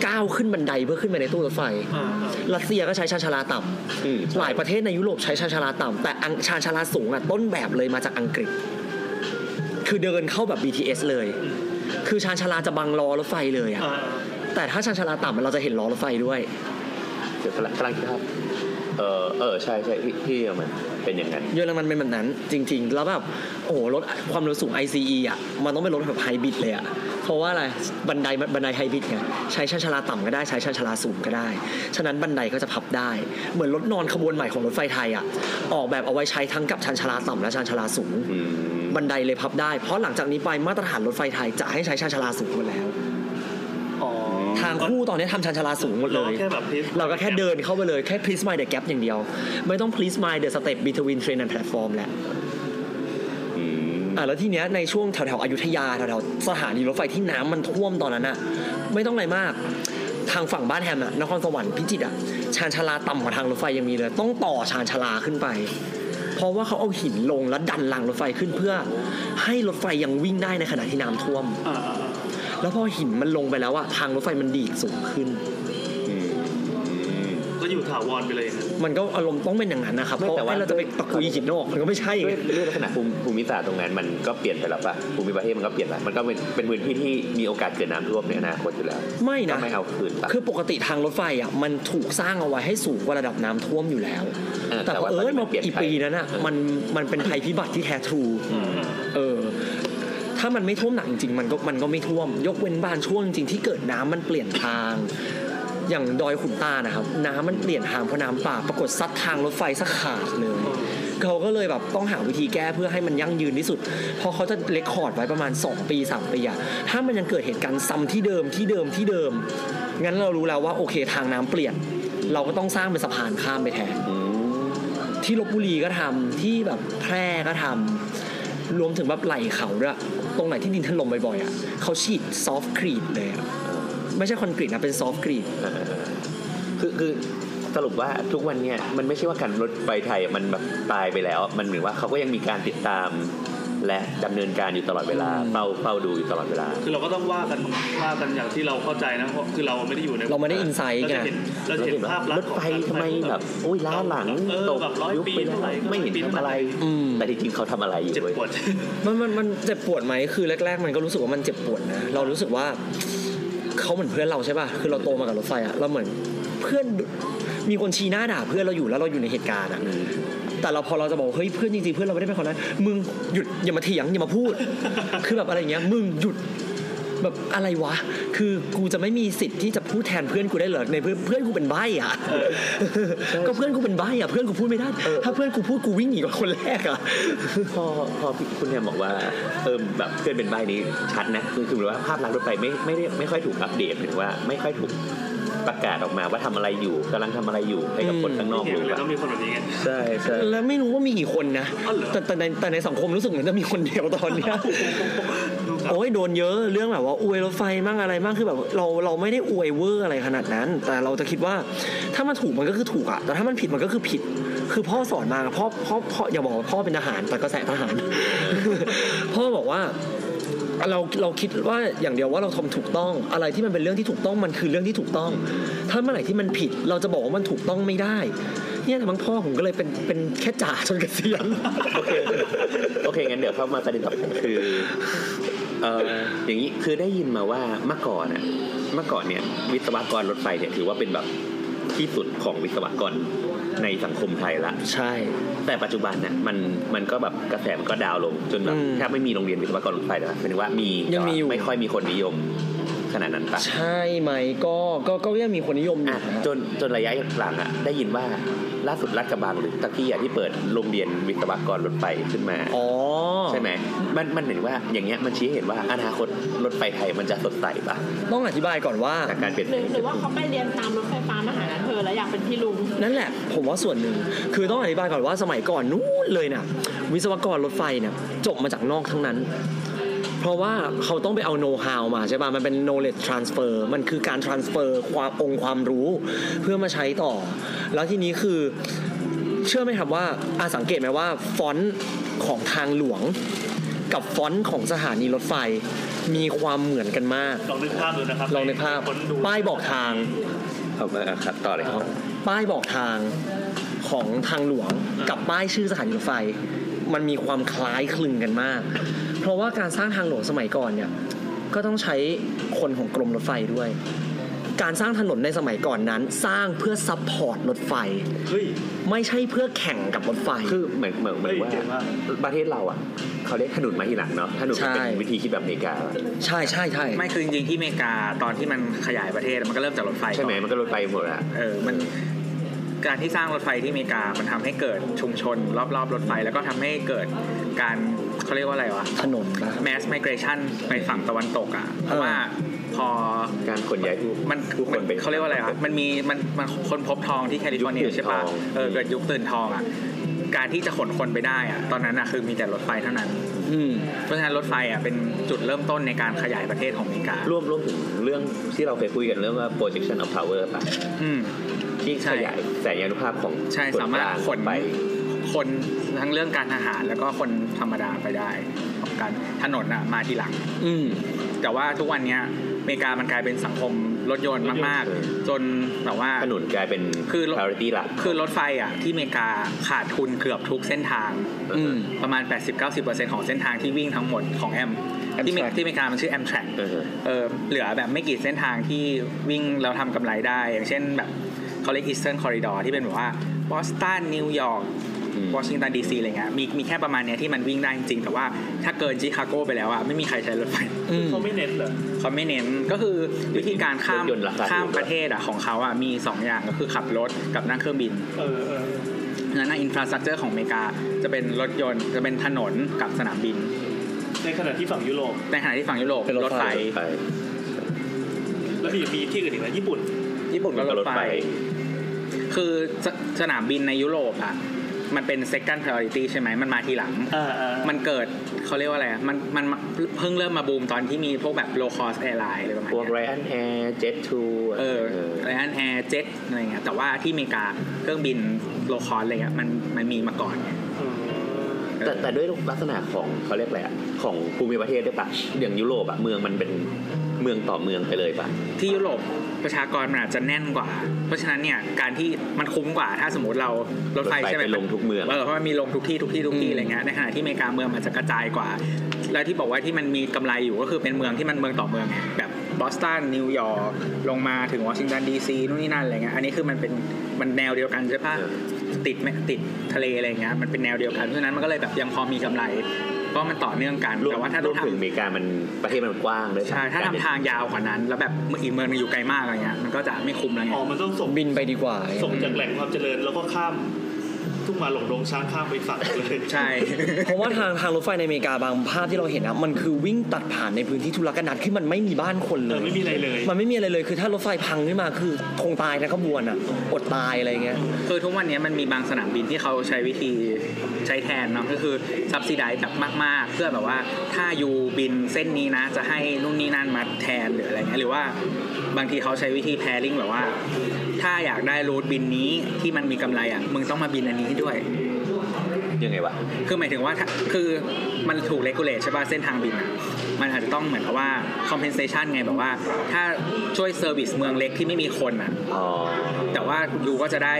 [0.07, 1.63] ก้าวขึ้นบันไดเพื่อขึ้นไปในตู้รถไฟ
[1.95, 3.59] อ่าอ่ารัสเซียก็ใช้ชานชาลาต่
[4.05, 8.49] อืมำหลายประเทศในยุโรปใช้ชานชาลาต่ำแต่อังชานชาลาสูงอะต้นแบบเลยมาจากอังกฤษ
[9.89, 11.27] คือเดินเข้าแบบ BTS เลย
[12.09, 13.95] คือชานชาลาจะบังล้อรถไฟเลยอะอ่า
[14.55, 16.41] แต่ถ้าชานชาลาต่ำเราจะเห็นล้อรถไฟด้วย
[17.41, 18.21] เดี๋ยวกำลังกำลังคิดภาพ
[18.99, 20.69] เออเออใช่ใช่ที่ที่มัน
[21.05, 23.23] เป็นอย่างนั้น เยอรมันเป็นแบบนั้น จริง ๆ แล้วแบบ
[23.67, 24.03] โอ้โหรถ
[24.33, 26.85] ความเร็วสูง ICE อะมันต้องเป็นรถแบบไฮบริดเลยอะ
[27.23, 27.65] เพราะว่าอะไร
[28.09, 29.17] บันไดบันไดไฮบริดไง
[29.53, 31.49] ใช้ชานชาลาต่ำก็ได้ใช้ชานชาลาสูงก็ได้
[31.97, 33.11] ฉะนั้นบันไดก็จะพับได้
[33.55, 35.25] เหมือนรถนอนขบวนใหม่ของรถไฟไทยอะ
[35.75, 38.49] ออกแบบเอาไว้ใช้ทั้งกับชานชาลาต่ำและชานชาลาสูงอืม
[38.97, 43.14] บันไดเลยพับได้ เพราะหลังจากนี้ไปมาตรฐานรถไฟไทยจะให้ใช้ชานชาลาสูงหมดแล้วอ๋อ
[44.61, 49.19] ทางคู่ตอนนี้ทำชานชาลาสูงหมดเลยเราแค่แบบ please เราก็แค่เดินเข้าไปเลยแค่ please mind the gap อย่างเดียว
[49.69, 52.11] ไม่ต้อง please mind the step between train and platform แหละ
[53.59, 53.65] อื
[54.01, 58.37] มอ่าแล้วทีเนี้ยในช่วงแถวแถวๆอยุธยาแถวแถวๆสถานีรถไฟที่น้ำมันท่วมตอนนั้นอะ
[58.95, 59.53] ไม่ต้องอะไรมาก
[60.33, 62.15] ทางฝั่งบ้านแฮมอะนครสวรรค์พิจิตรอะ
[62.57, 65.49] ชานชาลาต่ำกว่าทางรถไฟยังมีเลย ต้องต่อชานชาลาขึ้นไป
[66.37, 68.75] เพราะว่าเขาเอาหินลงแล้วดันรางรถไฟขึ้นเพื่อ
[69.45, 72.04] ให้รถไฟยังวิ่งได้ในขณะที่น้ำท่วมอ่าอ่าอ่า
[72.65, 75.29] แล้วพอหินมันลงไปแล้วอะทางรถไฟมันดีดสูงขึ้น
[76.09, 76.27] อืม
[76.89, 76.95] อื
[77.29, 94.23] มก็อยู่ถาวรไปเลยนะมันก็อารมณ์ต้องเป็นอย่างนั้นนะครับ ไม่เพราะแต่ว่าว่าเราจะไปตะกุยหินออกมันก็ไม่ใช่ด้ไงวยด้วยลักษณะภูมิภูมิศาสตร์ตรงนั้นมันก็เปลี่ยนไปแล้วป่ะภูมิประเทศมันก็เปลี่ยนแล้วมันก็เป็นเป็นพื้นที่ที่มีโอกาสเกิดน้ำท่วมในอนาคตอยู่แล้วไม่ก็นะ ไม่เอาคืนป่ะ คือปกติทางรถไฟอะมันถูกสร้างเอาไว้ให้สูงกว่าระดับน้ำท่วมอยู่แล้ว
[94.71, 96.55] เออแต่แต่พอว่าเอตอนนี้อมัมานเปลี่ยนอีไป ปีนั้นอะมัน
[96.97, 98.23] มันเป็นภัยพิบัติที่แท้ทรู
[98.53, 99.37] อืมอืมเออ
[100.39, 104.93] ถ้ามันไม่ท่วมหนักจริงมันก็มันก็ไม่ท่วม ยกเว้นบางช่วงจริงที่เกิดน้ำมันเปลี่ยนทาง
[105.91, 110.57] อย่างดอยขุนตานะครับน้ำมันเปลี่ยนทางเพราะน้ำป่า ปรากฏซัดทางรถไฟสักขาดเลย
[111.23, 113.79] เขาก็เลยแบบต้องหาวิธีแก้เพื่อให้มันยั่งยืนที่สุด
[114.19, 116.57] เพราะเขาจะ record ไว้ประมาณ 2 ปี 3 ปีอะ
[116.91, 119.33] ถ้ามันยังเกิดเหตุการณ์ซ้ำที่เดิมที่เดิมที่เดิม
[120.05, 121.75] งั้นเรารู้แล้วว่าโอเคทางน้ำเปลี่ยน
[122.33, 123.95] เราก็ต้องสร้างเป็นสะพานข้ามไปแทน
[125.25, 128.04] ที่ลพบุรีก็ทำที่แบบแพร่ก็ทำ
[128.81, 129.97] รวมถึงแบบไหล่เขาด้วย
[130.37, 131.51] ตรงไหนที่ดินถล่มบ่อยๆอะ
[131.83, 133.45] เขาฉีด shotcreteเลยอะ
[134.19, 135.45] ไม่ใช่คอนกรีตนะเป็น shotcrete
[136.81, 137.13] คือคือ
[137.75, 143.09] สรุปว่าทุกวันเนี่ยมันไม่ใช่ว่าการรถไฟไทยมันแบบตายไปแล้ว มันเหมือนว่าเขาก็ยังมีการติดตาม
[143.87, 147.59] และดำเนินการอยู่ตลอดเวลาเฝ้าเฝ้าดูอยู่ตลอดเวลา คือเราก็ต้องว่ากัน
[148.03, 151.37] ว่ากันอย่างที่เราเข้าใจนะเพราะคือเราไม่ได้อยู่ในเราไม่ได้อินไซต์เรากัจะนเห็น
[151.69, 156.51] เราจะเห็นภาพลักรษถณ์ของไฟการทำไมแบบโอ้ยล้าหลังเออตกแบบร้อยยุบปีไปเท่าไหร่ไม่เห็นทำอะไร
[156.85, 158.49] อืมแต่จริงๆเขาทำอะไรอยู่เจ็บเว้ยปวด
[159.05, 162.67] มันมันมันเจ็บปวดไหมคือแรก ๆ มันก็รู้สึกว่ามันเจ็บปวดนะเรารู้สึกว่า
[163.81, 166.07] เขาเหมือนเพื่อนเราใช่ป่ะคือเราโตมากับรถไฟอะเราเหมือน
[166.63, 166.85] เพื่อน
[167.71, 170.05] มีคนชี้หน้าด่าเพื่อนเราอยู่แล้วเราอยู่ในเหตุการณ์อะอืม
[170.65, 172.97] แต่เราพอเราจะบอกเฮ้ยเพื่อนจริงๆเพื่อนเราไม่ได้เป็นคนนั้นมึง
[173.35, 174.53] หยุดอย่ามาเถียงอย่ามาพูด
[175.27, 176.37] คือแบบอะไรอย่างเงี้ยมึงหยุด
[177.23, 177.95] แบบอะไรวะ
[178.37, 182.13] คือกูจะไม่มีสิทธิ์ที่จะพูดแทนเพื่อนกูได้เหรอในเพื่อนเพื่อนกูเป็นใบ้อะ
[183.47, 184.89] ก็เพื่อนกูเป็นใบ้อะเพื่อนกูพูดไม่ได้
[185.25, 186.99] ถ้าเพื่อนกูพูดกูวิ่งหนีกว่าคนแรกอะ
[187.75, 187.85] พอ
[188.21, 189.11] พอพี่คุณแฮมบอกว่า
[189.65, 190.79] เออแบบเพื่อนเป็นใบนี้
[191.13, 194.91] ชัดนะ คือคือว่าภาพลักษณ์รถไฟไม่ไม่ได้ไม่ค่อยถูกอัปเดตหรือว่าไม่ค่อยถูก
[195.69, 204.55] ประกาศออกมาว่าทำอะไรอยู่กำลังทำอะไรอยู่ให้กับคนข้างนอกเห็นรู้เลยว่าต้องมีคนแบบนี้ไงใช่ใช่แล้วไม่รู้ว่ามีกี่คนนะอ๋อเหรอแต่แต่ในแต่ในสังคมรู้สึกเหมือนจะมีคนเดียวตอนเนี้ย
[205.69, 211.55] ดูครับโอ้ยโดนเยอะเรื่องแบบว่าอวยรถไฟมั่งอะไรมั่งคือแบบเราเราไม่ได้อวยเวอร์อะไรขนาดนั้น แต่เราจะคิดว่า
[212.15, 214.21] ถ้ามันถูกมันก็คือถูกอะแต่ถ้ามันผิดมันก็คือผิด
[214.73, 217.95] คือพ่อสอนมาพ่อพ่อพ่ออย่าบอกว่าพ่อเป็นทหารแต่ก็แสทหาร
[219.35, 219.81] พ่อบอกว่า
[220.91, 225.31] เราเราคิดว่าอย่างเดียวว่าเราทำถูกต้อง อะไรที่มันเป็นเรื่องที่ถูกต้องมันคือเรื่องที่ถูกต้อง
[225.91, 228.19] ถ้าเมื่อไหร่ที่มันผิด เราจะบอกว่ามันถูกต้องไม่ได้
[228.87, 231.47] เนี่ยแต่บางพ่อผมก็เลยเป็นเป็นแค่จ่าจนเกษียณ
[231.97, 232.11] โอเค
[233.07, 234.59] โอเคงั้นเดี๋ยวเข้ามาประเด็นต่อไปคือ
[235.83, 236.11] เออ
[236.47, 238.43] อย่างนี้คือได้ยินมาว่าเมื่อก่อนอะ
[238.95, 241.27] เมื่อก่อนเนี่ยวิศวกรรถไฟเนี่ยถือว่าเป็นแบบ
[241.97, 243.13] ที่สุดของวิศวกร
[243.83, 245.13] ในสังคมไทยละ ใช่
[245.67, 246.57] แต่ปัจจุบันเนี่ยมัน
[246.95, 252.35] มันก็แบบกระแสมันก็ดาวน์ลงจนแบบอืมแทบไม่มีโรงเรียนวิศวกรรถไฟแล้วหมายถึงว่ามียังมีอยู่แต่ว่าไม่ค่อยมีคนนิยม
[253.15, 254.31] ขนาดนั้นปะใช่ไหม
[254.65, 254.77] ก็
[255.09, 258.25] ก็ก็ยังมีคนนิยมอยู่อะนะจนจนระยะหลังอะได้ยินว่า
[258.89, 262.87] ล่าสุดรัฐกระบังหรือตะกี้อะที่เปิดโรงเรียนวิศวกรรถไฟขึ้นมาอ๋อ
[263.51, 263.71] ใช่ไหม
[264.17, 266.29] มันมันเห็นว่าอย่างเงี้ยมันชี้ให้เห็นว่าอนาคต
[266.65, 267.97] รถไฟไทยมันจะสดใสปะ
[268.33, 274.15] ต้องอธิบายก่อนว่าจากการเปลี่ยนหแปลรืองหรือว่าเขาไปเรียนตามรถไฟฟ้ามาหาเธอแล้วอยากเป็นพี่ลุงนั่นแหละ ผมว่าส่วนหนึ่ง
[274.55, 276.65] คือต้องอธิบายก่อนว่าสมัยก่อนนู้นเลยเนี่ย
[277.15, 278.15] วิศวกรรถไฟเนี่ย
[278.47, 279.37] จบมาจากนอกทั้งนั้น
[280.45, 286.09] เพราะว่าเขาต้องไปเอาโน้ตฮาวมาใช่ป่ะ มันเป็น knowledge transfer มันคือการ transfer ความองค์ความรู้
[286.63, 287.33] เพื่อมาใช้ต่อ
[287.95, 288.61] แล้วทีนี้คือ
[289.69, 290.25] เชื่อไหมครับว่า
[290.61, 291.95] อาสังเกตไหมว่าฟอนต์
[292.47, 293.21] ของทางหลวง
[294.15, 295.55] กับฟอนต์ของสถานีรถไฟ
[296.37, 300.13] มีความเหมือนกันมาก ลองนึกภาพดูนะครับลองในภาพคนดูป้ายบอกทาง
[300.97, 302.03] เอามาอะครับต่อเลยครับ
[302.49, 303.17] ป้ายบอกทาง
[304.11, 304.91] ของทางหลวง
[305.31, 306.33] กับป้ายชื่อสถานีรถไฟ
[307.15, 308.81] มันมีความคล้ายคลึงกันมาก
[309.41, 311.11] เพราะว่าการสร้างทางหลวงสมัยก่อนเนี่ย
[311.75, 312.17] ก็ต้องใช้
[312.79, 313.89] คนของกรมรถไฟด้วย
[314.83, 317.95] การสร้างถนนในสมัยก่อนนั้น สร้างเพื่อ support รถไฟ
[318.49, 318.67] เฮ้ย
[319.11, 322.03] ไม่ใช่เพื่อแข่งกับรถไฟ คือเหมือนเหมือนเหมือนว่าเฮ้ยเจ๋งมาก
[322.45, 322.99] ประเทศเราอะ
[323.47, 325.95] เขาเรียกถนนมาทีหลังเนาะถนนมันเป็นใช่วิธีคิดแบบอเมริกา
[326.47, 328.13] ใช่ใช่ใช่ไม่คือจริงๆที่อเมริกา
[328.43, 331.97] ตอนที่มันขยายประเทศมันก็เริ่มจากรถไฟใช่ไหมก่อนมันก็รถไฟหมดอะเออมัน
[333.07, 335.57] การที่สร้างรถไฟที่อเมริกา มันทำให้เกิดชุมชน
[335.97, 337.27] รอบๆรถไฟ แล้วก็ทำให้เกิด
[337.83, 337.97] การ
[338.45, 342.33] เขาเรียกว่าอะไรวะถนนนะ mass migration ไปฝั่งตะวันตกอะเพราะว่า
[342.97, 343.09] พอ
[343.69, 349.83] การขนย้ายผู้มันผู้คนไปเขาเรียกว่าอะไรวะมันมีมันมันคนพบทองที่แคลิฟอร์เนียุยคตื่นใช่ปะทองเออเกิดยุคตื่นทองอะ
[350.57, 353.29] การที่จะขนคนไปได้อะตอนนั้นอะคือมีแต่รถไฟเท่านั้น
[353.73, 353.93] อือืม
[354.25, 355.15] เพราะฉะนั้นรถไฟอะเป็น
[355.51, 358.43] จุดเริ่มต้นในการขยายประเทศของอเมริการวมรวมถึงเรื่อง
[358.77, 360.83] ที่เราเคยคุยกันเรื่องว่า projection of power ป่ะ
[361.23, 361.41] อืม
[362.03, 364.71] ที่ใช่ขยายแสงยานุภาพของใช่ส่วนสามารถกลงขนไป
[365.55, 365.67] คน
[366.21, 368.51] ทั้งเรื่องการทหารแล้วก็คนธรรมดาไปได้
[369.01, 370.53] ของการถนนอะมาทีหลัง
[370.85, 371.07] อืม
[371.63, 372.41] แต่ว่าทุกวันเนี้ย
[372.83, 373.93] อเมริกามันกลายเป็นสังคม
[374.31, 375.63] รถยนต์มากๆ จน
[376.05, 377.03] แบบว่าถนนกลายเป็น
[377.33, 379.49] คือรถ priority หลักคือรถไฟอะที่อเมริกา
[379.89, 381.31] ขาดทุนเกือบทุกเส้นทาง
[381.77, 382.43] อืมประมาณ
[382.89, 384.91] 80-90%ของเส้นทางที่วิ่งทั้งหมดของแอม
[385.47, 389.03] ที่เม Amtrak ที่อเมริกามันชื่อ Amtrak เออเออเหลือแบบไม่กี่เส้นทางที่
[389.51, 391.31] วิ่งแล้วทำกำไรได้ อย่างเช่นแบบ
[391.85, 393.29] เขาเรียก Eastern Corridor ที่เป็นแบบว่า
[393.71, 394.85] บอสตันนิวยอร์ก
[395.37, 398.45] อืมวอชิงตันดีซีอะไรเงี้ยมีมีแค่ประมาณเนี้ยที่มันวิ่งได้จริงๆแต่ว่า
[398.85, 400.77] ถ้าเกินชิคาโกไปแล้วอะไม่มีใครใช้รถไฟ
[401.13, 403.17] อืมเขาไม่เน้นเหรอเขาไม่เน้นก็คือ
[403.57, 408.85] วิธีการข้ามรถยนต์ราคาถูกข้ามประเทศอะของเขาอะมี 2 อย่างก็คือขับรถกับนั่งเครื่องบินเออเออ
[409.57, 410.83] นั้นอินฟราสตรักเจอร์ของอเมริกา
[411.23, 413.57] จะเป็นรถยนต์จะเป็นถนนกับสนามบิน
[414.45, 416.65] ในขณะที่ฝั่งยุโรปในขณะที่ฝั่งยุโรปเป็นรถไฟ
[416.97, 417.03] ไป
[418.81, 419.99] แล้วมีมีที่อื่นอีกไหมญี่ปุ่น
[420.55, 421.23] ญี่ปุ่นก็รถรถไฟไฟ
[422.55, 422.73] คือ
[423.05, 423.07] ส
[423.41, 424.55] สนามบินในยุโรปอะ
[425.17, 428.27] มันเป็น second priority ใช่ไหมมันมาทีหลังอ่าอ่ามันเกิด
[428.67, 429.65] เขาเรียกว่าอะไรอะมันมัน
[430.19, 434.41] เพิ่งเริ่มมาบูมตอนที่มีพวกแบบ low cost airline อะไรประมาณพวกเนี้ย Ryan Air Jet to
[434.79, 435.01] เออ
[435.45, 437.65] Ryanair เจ็ตอะไรเงี้ยแต่ว่าที่อเมริกา
[438.03, 438.39] เครื่องบิน
[438.89, 440.71] low cost อะไรเงี้ยมันมันมีมาก่อนไง
[442.05, 445.27] แต่แต่ด้วยลักษณะของเขาเรียกอะไรอะของภูมิประเทศด้วยปะ
[445.61, 446.71] อย่างยุโรปอะเมืองมันเป็น
[447.45, 448.47] เมืองต่อเมืองไปเลยปะ
[448.81, 449.21] ที่ยุโรป
[449.65, 450.89] ประชากรมันอาจจะแน่นกว่า
[451.27, 452.29] เพราะฉะนั้นเนี่ยการที่
[452.59, 453.71] มันคุ้มกว่าถ้าสมมติเรา
[454.19, 458.69] รถไฟใช่ไหมไปลงทุกเมืองเออเพราะมันมีลงทุกที่ทุกที่ทุกที่อืมอะไรเงี้ยในขณะที่อเมริกาเมืองมันจะกระจายกว่า
[459.33, 463.93] แล้วที่บอกว่าที่มันมีกำไรอยู่ก็คือเป็นเมืองที่มันเมืองต่อเมืองไงแบบบอสตันนิวยอร์ก
[464.31, 466.93] ลงมาถึงวอชิงตันดีซีนู่นนี่นั่นอะไรเงี้ยอันนี้คือมันเป็น
[467.41, 468.51] มันแนวเดียวกันใช่ปะเออ
[469.07, 469.61] ติดไหมติด
[469.95, 472.63] ทะเลอะไรเงี้ยมันเป็นแนวเดียวกันเพราะฉะนั้นมันก็เลยแบบยังพอมีกำไร
[473.35, 475.45] เพราะมันต่อเนื่องกันรวมแต่ว่าถ้ารวต้อมงถึงอทำเมริกามัน
[475.83, 483.75] ประเทศมันกว้างด้วยใช่ถ้าทำทางยาวกว่านั้น แล้วแบบอีกเมืองหนึงอยู่ไกลมากอะไรเงี้ยมันก็จะไม่คุ้มแล้วไงอ๋อมันต้องส่งบินไปดีกว่า ส่งจากแหล่งความเจริญแล้วก็ข้าม
[484.67, 486.69] ทุ่งมาหลงดงช้างข้ามไปอีกฝั่งเลยใช่
[487.27, 496.59] เพราะว่าทางทางรถไฟในอเมริกาบางภาพที่เราเห็นอะมันคือวิ่งตัดผ่านในพื้นที่ทุรกันดารที่มันไม่มีบ้านคนเอเลอยไม่มีอะไรเลย มันไม่มีอะไรเลยคือถ้ารถไฟพังขึ้นมาคือคงตายทั้งขบวนอะ
[496.93, 500.31] อดตายอะไรเงี้ย คือทุกวันนี้มันมีบางสนามบินที่เขาใช้วิธี
[501.07, 501.95] ใช้แทนเนาะก็คือ
[502.33, 502.93] ซับซิได้แบบ
[503.25, 503.99] มาก ๆ เพื่อแบบว่า
[504.35, 508.23] ถ้าอยู่บินเส้นนี้นะจะให้นู่นนี่นั่นมาแทนหรืออะไรเงี้ยหรือว่า
[508.97, 510.43] บางทีเขาใช้วิธีแพริ่งแบบว่า
[511.23, 514.77] ถ้าอยากได้รูทบินนี้ที่มันมีกำไรอะมึงต้องมาบินอันนี้ด้วย
[516.05, 516.35] ยังไงวะ
[516.69, 517.69] คือหมายถึงว่าถ้าคือ
[518.29, 519.89] มันถูก regulate ใช่ป่ะเส้นทางบินอะ
[520.41, 521.29] มันอาจจะต้องเหมือนกับว่า
[521.71, 522.71] compensation ไงแบบว่า
[523.13, 523.23] ถ้า
[523.77, 525.87] ช่วย service เมืองเล็กที่ไม่มีคนอะอ๋อ
[526.55, 527.55] แต่ว่า you ก็จะได้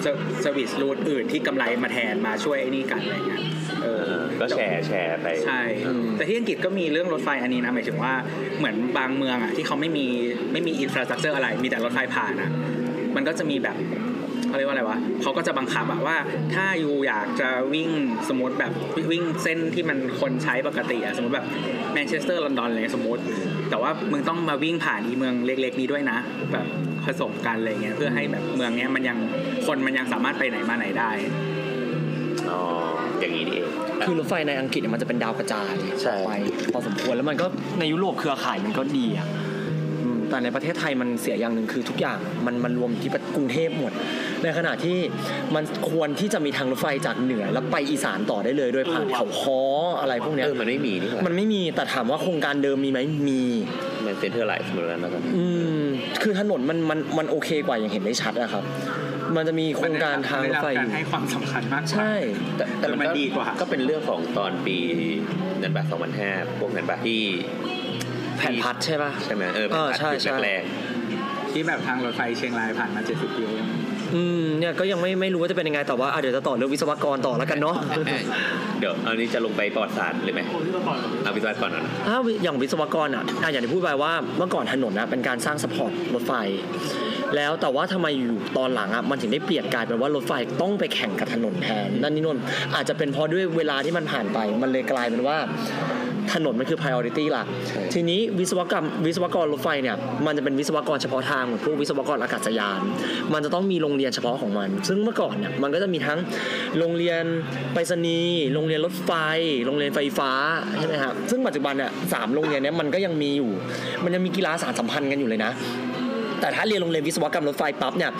[0.00, 3.40] service route อื่นที่กำไรมาแทนมาช่วยไอ้นี่กันอะไรเงี้ย
[3.82, 5.60] เอเอออก็แชร์แชร์ไปใช่
[6.16, 8.12] แต่ที่อังกฤษก็มีเรื่องรถไฟอันนี้นะหมายถึงว่า
[8.58, 10.06] เหมือนบางเมืองอะที่เขาไม่มี
[10.52, 12.50] ไม่มี infrastructure อะไร มีแต่รถไฟผ่านอะ
[13.16, 13.76] มันก็จะมีแบบ
[14.54, 16.16] เขาเรียกว่าอะไรวะเขาก็จะบังคับอะว่า
[16.54, 17.90] ถ้ายูอยากจะวิ่ง
[18.28, 18.72] สมมติแบบ
[19.12, 21.46] วิ่งเส้นที่มันคนใช้ปกติอะสมมติแบบ
[21.92, 23.22] แมนเชสเตอร์ลอนดอนอะไรเลยสมมติ
[23.70, 26.18] แต่ว่ามึงต้องมาวิ่งผ่านอีเมืองเล็ก ๆ นี้ด้วยนะ
[26.52, 26.66] แบบ
[27.06, 29.18] ผสมกันอะไรเงี้ยเพื่อให้แบบเมืองเนี้ยมันยัง
[29.66, 31.10] คนมันยังสามารถไปไหนมาไหนได้
[32.50, 32.60] อ๋อ
[33.20, 33.68] อย่างนี้นี่เอง
[34.06, 36.32] คือรถไฟในอังกฤษเนี่ยมันจะเป็นดาวกระจายใช่ไป
[36.72, 37.46] พอสมควรแล้วมันก็
[37.80, 39.53] ในยุโรปเครือข่ายมันก็ดีอะอืม
[40.30, 43.92] แต่ในประเทศไทยมันเสียอย่างหนึ่งคือทุกอย่างมันมันรวมที่กรุงเทพหมด
[44.42, 44.98] ในขณะที่
[45.54, 49.60] มันควรที่จะมีทางรถไฟจากเหนือแล้วไปอีสานต่อได้เลยโดยผ่านเขาค้อ
[50.00, 53.42] อะไรพวกเนี้ยเออมันไม่มีนี่หว่ามันไม่มีแต่ถามว่าโครงการเดิมมีไหมมี
[54.06, 55.46] มัน centralize เหมือนกันแล้วกันอื
[55.82, 55.84] ม
[56.22, 58.64] คือถนนมันมันมันโอเคกว่าอย่างเห็นได้ชัดอะครับ
[59.36, 62.14] มันจะมีโครงการทางรถไฟอการยู่ให้ความสำคัญมากกว่าใช่
[62.56, 64.76] แต่แต่มันมันก็ดีกว่า ก็เป็นเรื่องของตอนปี
[65.60, 65.86] นั้นแบบ
[66.22, 67.20] 2005พวกนั้นแบบที่
[67.82, 70.62] แผ่นพัดใช่ป่ะใช่ไหมเออเออแผ่นพัดใช่ยุคใช่แรก
[71.52, 73.68] ที่แบบทางรถไฟเชียงรายผ่านมา70ปีแล้วยัง
[74.14, 86.32] อืมเนี่ยก็ยังไม่ไม่รู้ว่าจะเป็นยังไงแต่ว่าอะเดี๋ยวจะต่อเรื่องวิศวกรต่อแล้วกันเนาะๆเดี๋ยวอันนี้จะลงไปประวัติศาสตร์เลยไหมโอ้ที่เราก่อนเอาวิศวกรก่อนนะถ้าอย่างวิศวกรอะอะอย่างที่พูดไปว่าเมื่อก่อนถนนนะเป็นการสร้างสปอร์ตรถไฟ
[87.36, 90.32] แล้วแต่ว่าทำไมอยู่ตอนหลังอะมันถึงได้เปลี่ยนกลายเป็นว่ารถไฟ
[90.62, 92.38] ต้องไปแข่งกับถนนแทนนั่นนี่นู่น
[92.74, 95.36] อาจจะเป็นเพราะด้วยเวลาที่มันผ่านไป มันเลยกลายเป็นว่า
[96.32, 97.46] ถนนมันคือ priority หลัก
[97.94, 99.96] ทีนี้วิศวกรรมวิศวกรรถไฟเนี่ย
[100.26, 102.80] มันจะเป็นวิศวกรเฉพาะทางเหมือนพวกวิศวกรอากาศยาน
[103.32, 106.18] มันจะต้องมีโรงเรียนเฉพาะของมัน ซึ่งเมื่อก่อนเนี่ยมันก็จะมีทั้ง
[106.78, 107.22] โรงเรียน
[107.72, 109.10] ไปรษณีย์โรงเรียนรถไฟ
[109.66, 110.30] โรงเรียนไฟฟ้า
[110.78, 113.50] ใช่ไหมครับซึ่งปัจจุบันเนี่ยสามโรงเรียนเนี้ยมันก็ยังมีอยู่
[114.04, 115.52] มันยังมีกีฬาสารสัมพันธ์กันอยู่เลยนะ
[116.40, 118.12] แต่ถ้าเรียนโรงเรียนวิศวกรรมรถไฟปั๊บเนี่ย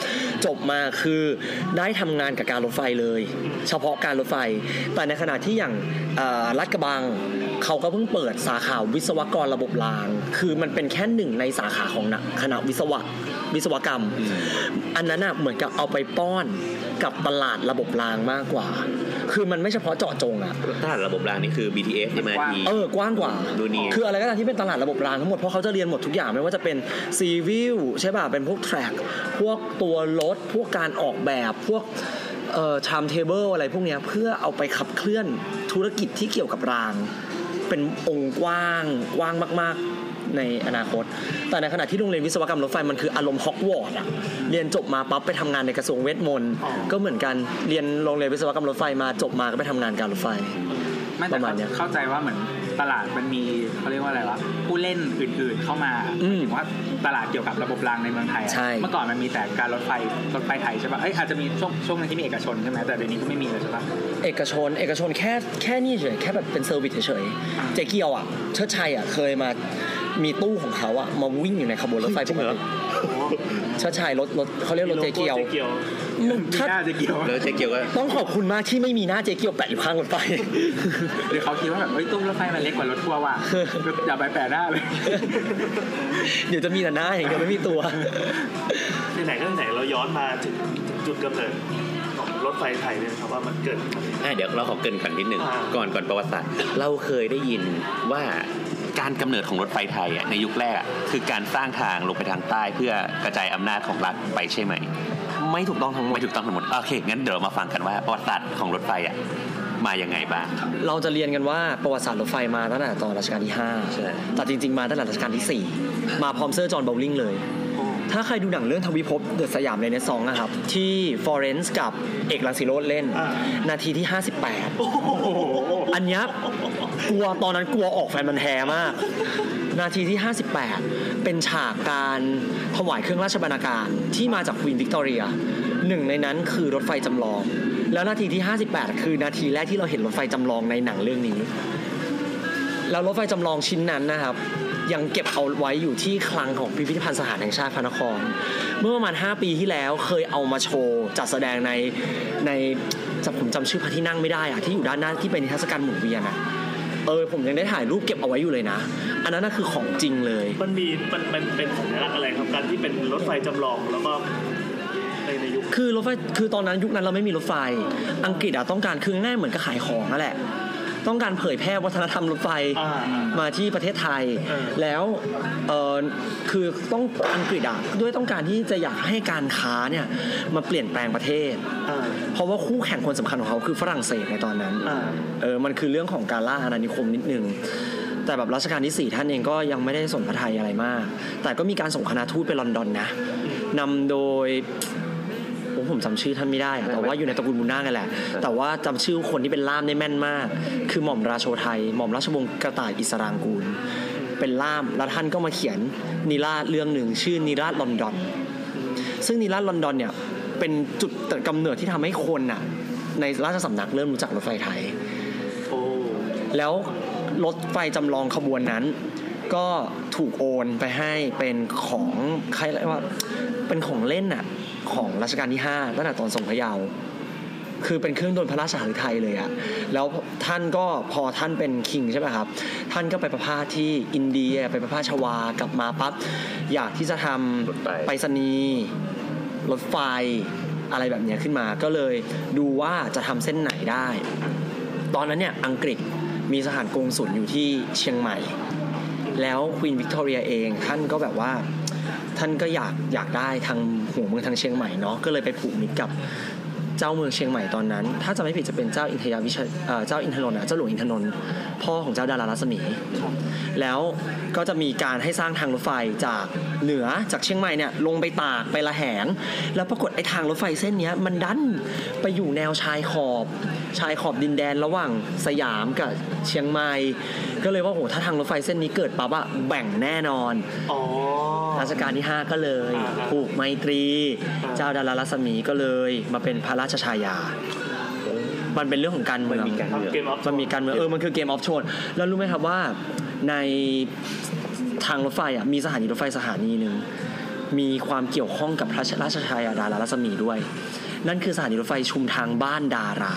[0.45, 1.23] จบมาคือ
[1.79, 3.21] ได้ทำงานกับการรถไฟเลย
[3.69, 4.37] เฉพาะการรถไฟ
[4.95, 5.75] แต่ในขณะที่อย่าง
[6.59, 7.03] รัฐกระบัง
[7.65, 10.07] เขาก็เพิ่งเปิดสาขาวิศวกรระบบราง
[10.39, 12.07] คือมันเป็นแค่หนึ่งในสาขาของ
[12.43, 13.01] คณะวิศวะ
[13.55, 14.03] วิศวกรรม
[14.97, 16.45] อันนั้นอะเหมือนกับเอาไปป้อน
[17.05, 18.69] กับตลาดระบบรางมากกว่า
[19.33, 26.77] คือมันไม่เฉพาะเจาะจงอะถ้าระบบรางนี่คือ BTS ใช่ไหมกว้างที่เออกว้างกว่าดูนี่คืออะไรก็ตามที่เป็นตลาดระบบรางทั้งหมดเพราะเขาจะเรียนหมดทุกอย่างไม่ว่าจะเป็น
[27.19, 28.93] civil ใช่ป่ะเป็นพวก track
[29.41, 31.83] พวกตัวรถพวกการออกแบบพวก
[32.55, 35.27] เอ่อ timetable อะไรพวกเนี้ยเพื่อเอาไปขับเคลื่อน
[35.73, 36.95] ธุรกิจที่เกี่ยวกับราง
[37.69, 38.85] เป็นองค์กว้าง
[39.17, 41.05] กว้างมาก ๆ ในอนาคต
[41.51, 44.07] แต่ในขณะที่โรงเรียนวิศวกรรมรถไฟมันคืออารมณ์ฮอกวอตส์อะ
[44.51, 47.35] เรียนจบมาปั๊บไปทำงานในกระทรวงเวทมนต์อ๋อก็เหมือนกัน
[47.69, 50.29] เรียนโรงเรียนวิศวกรรมรถไฟมาจบมาก็ไปทำงานการรถไฟ
[51.19, 52.37] ไม่แต่ประมาณเนี้ยเข้าใจว่าเหมือน
[52.81, 53.43] ตลาดมันมี
[53.79, 56.65] เขาเรียกว่าอะไรวะผู้เล่นอื่นๆเข้ามาอืมหมายถึงว่า
[57.07, 59.93] ตลาดเกี่ยวกับระบบรางในเมืองไทยอะใช่ เมื่อก่อนมันมีแต่การรถไฟ
[60.35, 63.83] รถไฟไทยใช่ปะเอ้ยอาจจะมีช่วงช่วงนึงที่มีเอกชนใช่ไหมแต่เดี๋ยวนี้ก็ไม่มีเลยใช่ปะ
[64.25, 69.49] เอกชนเอกชนแค่แค่นี่เฉยแค่แบบเป็น service เฉยๆเจ๊เกียวอะเชิดชัยอะเคยมา
[70.25, 72.57] มีตู้ของเขาอะมาวิ่งอยู่ในขบวนรถไฟปกติ
[73.79, 75.69] เชิดชัยรถรถเขาเรียกรถเจ๊เกียว โลโก้เจเกียว
[76.31, 80.17] มึงมีถ้าหน้าจะเกี่ยวแล้วเจ๊เกียวก็ต้องขอบคุณมากที่ไม่มีหน้าเจเกียวแปะอยู่ข้างรถไฟ
[81.31, 83.35] หรือเขาคิดว่าแบบเฮ้ยตู้รถไฟมันเล็กกว่ารถทัวร์ว่ะ
[84.07, 84.83] อย่าไปแปะหน้าเลย
[86.49, 87.79] เดี๋ยวจะมีแต่หน้าอย่างเดียวไม่มีตัว
[89.27, 90.55] ไหนๆก็ไหนๆเราย้อนมาถึง
[91.07, 91.53] จุดกำเนิด
[92.19, 93.89] ของรถไฟไทยเนี่ยนะครับว่ามันเกิดมา
[94.25, 96.51] อะเดี๋ยวเราขอเกรินก่อนนิดหนึ่งอ่าก่อนก่อนประวัติศาสตร์
[96.81, 97.63] เราเคยได้ยิน
[98.13, 98.23] ว่า
[99.01, 102.93] การกำเนิดของรถไฟไทยอะในยุคแรกอะคือการสร้างทางลงไปทางใต้เพื่อ
[103.25, 104.75] กระจายอำนาจของรัฐไปใช่ไหม
[105.55, 109.15] ไม่ถูกต้องทั้งหมดไม่ถูกต้องทั้งหมดโอเคงั้นเดี๋ยวเรามาฟังกันว่าประวัติศาสตร์ของรถไฟอะ
[109.87, 110.47] มายังไงบ้าง
[110.87, 113.71] เราจะเรียนกันว่าประวัติศาสตร์รถไฟมาตั้งแต่ตอนรัชกาลที่ใช่
[114.13, 117.35] 5แต่จริง ๆ มาตั้งแต่รัชกาลที่ 4 มาพร้อมเซอร์จอห์นเบาว์ริงเลย
[117.77, 120.93] โอ้ถ้าใครดูหนังเรื่องทวิภพ The Siam Renaissance นะครับ ที่
[121.25, 121.93] ฟลอเรนซ์กับ
[122.29, 123.31] เอก รังสิโรจน์เล่นอ่า
[123.71, 124.07] นาทีที่
[124.81, 126.23] 58 อันเนี้ย
[127.11, 128.93] กลัวตอนนั้นกลัวออกแฟนมันแท้มาก
[129.81, 130.19] นาทีที่
[130.71, 132.21] 58 เป็นฉากการ
[132.77, 133.87] ถวายเครื่องราชบรรณาการ
[134.17, 135.23] ที่มาจากควีนวิกตอเรีย
[135.89, 137.43] หนึ่งในนั้นคือรถไฟจำลอง
[137.93, 138.43] แล้วนาทีที่
[138.73, 141.39] 58 คือนาทีแรกที่เราเห็นรถไฟจำลองในหนังเรื่องนี้
[142.91, 144.35] แล้วรถไฟจำลองชิ้นนั้นนะครับ
[144.93, 148.19] ยังเก็บเอาไว้อยู่ที่คลังของพิพิธภัณฑ์สถานแห่งชาติพระนคร
[148.81, 151.71] เมื่อประมาณ 5 ปีที่แล้วเคยเอามาโชว์จัดแสดงใน
[152.47, 152.51] ใน
[153.25, 156.37] จำผมจำชื่อพระที่นั่งไม่ได้อะที่อยู่ด้านหน้าที่เป็นนิทรรศการหมุนเวียนอะ
[157.07, 158.79] เออผมยังได้ถ่ายรูปเก็บเอาไว้อยู่เลยนะ
[159.25, 164.13] อันนั้นน่ะคือของจริงเลย มันมีมันมันเป็นสัญลักษณ์อะไรครับการที่เป็นรถไฟจำลองแล้วก็
[165.25, 167.55] ในในยุคคือรถไฟคือตอนนั้นยุคนั้นเราไม่มีรถไฟ
[168.27, 170.35] อังกฤษอะต้องการคือง่ายเหมือนกับขายของนั่นแหละ
[171.09, 172.51] ต้องการเผยแพร่วัฒนธรรมรถไฟ
[172.81, 173.03] อ่า
[173.39, 175.03] มาที่ประเทศไทยเออแล้ว
[175.69, 175.97] เออ
[176.51, 180.07] คือต้องอังกฤษอะด้วยต้องการที่จะอยากให้การค้าเนี่ย
[180.55, 181.55] มาเปลี่ยนแปลงประเทศ
[181.91, 184.99] อ่าเพราะว่าคู่แข่งคนสำคัญของเขาคือฝรั่งเศสในตอนนั้นอ่า
[185.43, 187.45] เออมันคือเรื่องของการล่าอาณานิคมนิดนึง
[188.27, 191.03] แต่แบบรัชกาลที่สี่ท่านเองก็ยังไม่ได้ส่งพระไทยอะไรมาก
[191.43, 193.09] แต่ก็มีการส่งคณะทูตไปลอนดอนนะ
[193.79, 195.14] นำโดยโอ้
[195.91, 198.09] ผมจำชื่อท่านไม่ได้อะแต่ว่าอยู่ในตระกูลบุญนาคกันแหละ
[198.43, 200.47] แต่ว่าจำชื่อคนที่เป็นล่ามได้แม่นมาก
[200.91, 203.65] คือหม่อมราโชไทย หม่อมราชวงศ์กระต่ายอิสรางกูล
[204.39, 205.79] เป็นล่ามแล้วท่านก็มาเขียน
[206.31, 208.15] นิราศเรื่องหนึ่งชื่อนิราศลอนดอน
[209.27, 210.13] ซึ่งนิราศลอนดอนเนี่ย
[210.59, 211.13] เป็นจุด
[211.49, 212.61] กำเนิดที่ทำให้คนน่ะ
[213.21, 214.81] ในราชสำนักเริ่มรู้จักรถไฟไทย
[215.69, 215.81] โอ้
[216.57, 216.73] แล้ว
[217.45, 218.85] รถไฟจำลองขบวนนั้น
[219.55, 219.67] ก็
[220.17, 221.57] ถูกโอนไปให้เป็น
[221.87, 222.09] ของ
[222.55, 223.03] ใครเรียกว่า
[223.69, 224.45] เป็นของเล่นน่ะ
[224.93, 226.87] ของรัชกาลที่ 5 ตั้งแต่ตอนทรงพระเยาว์
[227.87, 229.51] คือเป็นเครื่องดนตร์พระราชหฤทัยเลยอะ
[229.95, 230.07] แล้ว
[230.47, 232.47] ท่านก็พอท่านเป็นคิงใช่ไหมครับ
[232.93, 236.13] ท่านก็ไปประพาสที่อินเดียไปประพาสชวากลับมาปั๊บ
[236.75, 238.81] อยากที่จะทำไปรษณีย์
[239.71, 239.97] รถไฟ
[240.93, 242.15] อะไรแบบนี้ขึ้นมา ก็เลย
[242.59, 244.07] ดูว่าจะทำเส้นไหนได้
[245.15, 245.99] ตอนนั้นเนี่ยอังกฤษ
[246.53, 247.69] มีสถานกงสุลอยู่ที่
[247.99, 248.37] เชียงใหม่
[249.41, 251.53] แล้วควีนวิกตอเรียเองท่านก็แบบว่า
[252.39, 253.81] ท่านก็อยากอยากได้ทาง
[254.15, 256.11] หัวเมืองทางเชียงใหม่เนาะก็เลยไปผูกมิตรกับ
[256.99, 261.31] เจ้าเมืองเชียงใหม่ตอนนั้น ถ้าจะไม่ผิดจะเป็นเจ้าอินทยาวิชัยเอ่อเจ้าอินทนนท์นะเจ้าหลวงอินทนนท์
[261.83, 262.81] พ่อของเจ้าดารารัศมี
[263.81, 263.99] แล้ว
[264.57, 265.91] ก็จะมีการให้สร้างทางรถไฟ
[266.27, 266.45] จาก
[266.85, 269.27] เหนือจากเชียงใหม่เนี่ยลงไปตากไปละแหง
[269.77, 271.61] แล้วปรากฏไอ้ทางรถไฟเส้นเนี้ยมันดัน
[272.23, 273.47] ไปอยู่แนวชายขอบ
[273.99, 275.11] ชายขอบดินแดนระหว่าง
[275.47, 276.11] สยามกับ
[276.49, 276.93] เชียงใหม่
[277.65, 280.55] ก็เลยว่าโหถ้าทางรถไฟเส้นนี้เกิดปั๊บอะแบ่งแน่นอน
[280.93, 281.01] อ๋อ
[281.81, 284.03] รัชกาลที่ 5 ก็เลยอ่าฮะผูกไมตรี
[284.65, 287.37] อ่าเจ้าดารารัศมีก็เลยมาเป็นพระราชชายา
[288.79, 291.83] มันเป็นเรื่องของการเมือง มันมีการเมืองเกมออฟมันมีการเมือง เออ มันคือเกมออฟโชน
[292.17, 292.79] แล้วรู้ไหมครับว่า
[293.49, 293.55] ใน
[295.07, 296.95] ทางรถไฟอะมีสถานีรถไฟสถานีหนึ่ง
[297.79, 300.59] มีความเกี่ยวข้องกับพระราชชายาดารารัศมีด้วย
[301.29, 303.35] นั่นคือสถานีรถไฟชุมทางบ้านดารา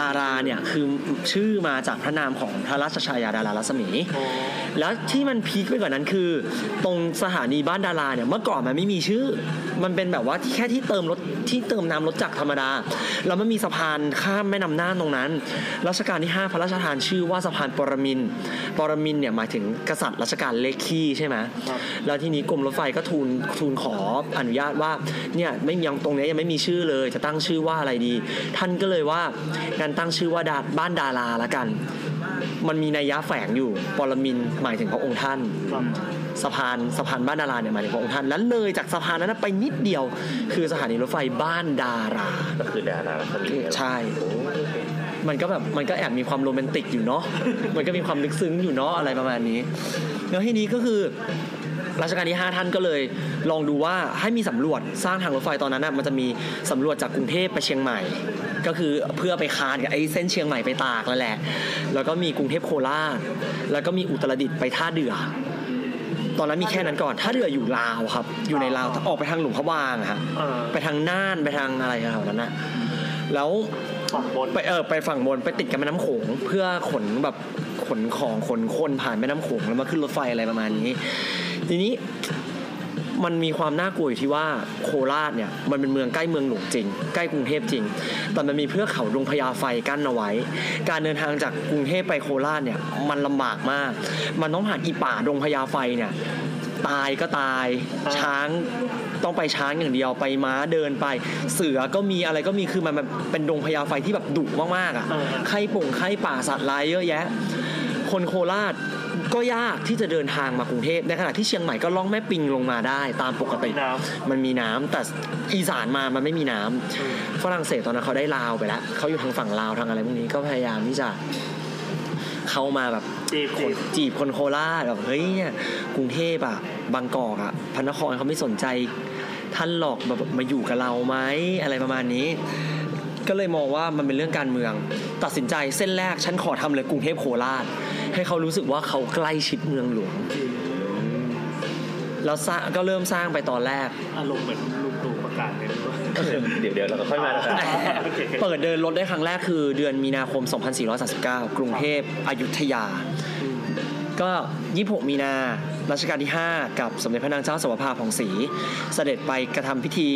[0.00, 0.84] ดาราเนี่ยคือ
[1.32, 3.88] ชื่อมาจากพระนามของพระราชชายาดารารัศมี
[4.78, 6.30] แล้วที่มันพีคไปกว่านั้นคือ
[6.84, 9.24] ตรงสถานีบ้านดาราเนี่ยเมื่อก่อนมันไม่มีชื่อ
[9.84, 11.18] มันเป็นแบบว่าแค่ที่เติมรถ
[11.50, 12.70] ที่เติมน้ำรถจักรธรรมดา
[13.26, 15.30] แล้วมันมีสะพานข้ามแม่น้ำน่านตรงนั้น
[15.88, 18.28] รัชกาลที่ 5 พระราชทานชื่อว่าสะพานปรมินทร์
[18.78, 21.36] ปรมินทร์เนี่ยหมายถึงกษัตริย์รัชกาลเลขคี่ใช่ไหม
[22.06, 23.28] แล้วทีนี้กรมรถไฟก็ทูล
[23.58, 23.96] ทูลขอ
[24.38, 24.92] อนุญาตว่า
[25.36, 28.14] เนี่ยไม่ยังตรงเนี้ยยังไม่มีชื่อเลยจะตั้งชื่อว่าอะไรดี
[28.56, 29.22] ท่านก็เลยว่า
[29.80, 31.66] การตั้งชื่อว่าดาบ้านดาราละกัน
[32.68, 35.38] มันมีนัยยะแฝงอยู่ปรมินทร์หมายถึงพระองค์ท่าน
[36.42, 40.04] สะพานสะพานบ้านดาราเนี่ยหมายถึงพระองค์ท่านแล้วเลยจากสะพานนั้นนะไปนิดเดียว
[40.54, 43.94] คือสถานีรถไฟบ้านดารา ก็คือดารารัศมีใช่
[45.28, 47.22] มันก็แบบมันก็แอบมีความโรแมนติกอยู่เนาะ
[47.76, 49.60] มันก็มีความลึกซึ้งอยู่เนาะอะไรประมาณนี้
[50.30, 51.00] แล้วทีนี้ก็คือ
[52.02, 53.00] รัชกาลที่ 5 ท่านก็เลย
[53.50, 56.26] ลองดูว่าให้มีสำรวจสร้างทางรถไฟตอนนั้นน่ะมันจะมี
[56.70, 58.00] สำรวจจากกรุงเทพไปเชียงใหม่
[58.66, 61.36] ก็คือเพื่อไปคานกับไอ้เส้นเชียงใหม่ไปตากนั่นแหละ
[61.94, 63.18] แล้วก็มีกรุงเทพโคราช
[63.72, 65.14] แล้วก็มีอุตรดิตถ์ไปท่าเดือ
[66.38, 72.50] ตอนนั้นมีแค่นั้นก่อนท่าเรืออยู่ลาวครับ อยู่ในลาวออกไปทางหลวงพระบางอะฮะเออไปทางน่านไปทางอะไรแถวนั้นนะ
[73.34, 73.50] แล้ว
[74.14, 77.36] ฝั่งบนไปเออไปฝั่งบนไปติดกับแม่น้ำโขงเพื่อขนแบบ
[77.86, 80.94] ขนของขนคนผ่านแม่น้ำโขงแล้วมาขึ้นรถไฟอะไรประมาณนี้
[81.68, 81.92] ทีนี้
[83.24, 84.46] มันมีความน่ากลัวอยู่ที่ว่า
[84.84, 87.84] โคราชเนี่ยมันเป็นเมืองใกล้เมืองหลวงจริง ใกล้กรุงเทพจริง
[88.32, 90.30] แต่มันมีเพื่อกเขาดงพญาไฟกั้นเอาไว้
[90.90, 93.90] การเดินทางจากกรุงเทพไปโคราชเนี่ยมันลำบากมาก
[94.40, 96.12] มันต้องผ่านอีป่าดงพญาไฟเนี่ย
[96.88, 97.66] ตายก็ตาย
[98.18, 98.46] ช้าง
[99.24, 101.06] ต้องไปช้างอย่างเดียวไปม้าเดินไป
[101.54, 104.44] เสือก็มีอะไรก็มีคือมันแบบเป็นดงพญาไฟที่แบบดุ
[104.76, 107.24] มากๆอะเออไข้ป่งไข้ป่าสัตว์ร้ายเยอะแยะ
[108.10, 108.74] คนโคราช
[109.34, 113.90] ก็ยากที่จะเดินทางมากรุงเทพในขณะที่เชียงใหม่ก็ล่องแม่ปิงลงมาได้ ตามปกติน้
[114.30, 115.00] มันมีน้ำแต่
[115.54, 121.08] อีสานมามันไม่มีน้ำฝรั่งเศสตอนนั้นเขาได้ลาวไปแล้วเขาอยู่ทางฝั่งลาวทางอะไรพวกนี้ก็พยายามที่จะ
[122.50, 125.52] เข้ามาแบบจีบคนจีบคนโคราชแบบเฮ้ยเนี่ย
[125.96, 126.56] กรุงเทพอะ
[126.94, 128.66] บางกอกอะพระนครเขาไม่สนใจ
[129.56, 131.16] ท่านหรอกแบบมาอยู่กับเราไหม
[131.62, 132.26] อะไรประมาณนี้
[133.28, 134.72] ก็เลยมองว่ามันเป็นเรื่องการเมือง
[135.24, 137.64] ตัดสินใจเส้นแรกฉันขอทำเลยกรุงเทพโคราช
[138.14, 140.14] ให้เขารู้สึกว่าเขาใกล้ชิดเมืองหลวง
[142.24, 145.94] แล้วสร้างก็เริ่มสร้างไปตอนแรกอารมณ์เหมือนลุงตู่ประกาศเลยนะว่า
[146.62, 147.54] เดี๋ยวเดี๋ยวเราก็ค่อยมาแล้วกัน
[148.04, 150.42] โอเคเปิดเดินรถได้ครั้งแรกคือ เดือนมีนาคม
[151.00, 152.84] 2439 กรุงเทพอยุธยา
[154.20, 154.30] ก็
[154.70, 155.32] 26มีนา
[155.92, 158.28] รัชกาลที่ 5 กับสมเด็จพระนางเจ้าสวภาผ่องศรี
[158.94, 160.08] เสด็จไปกระทำพิธี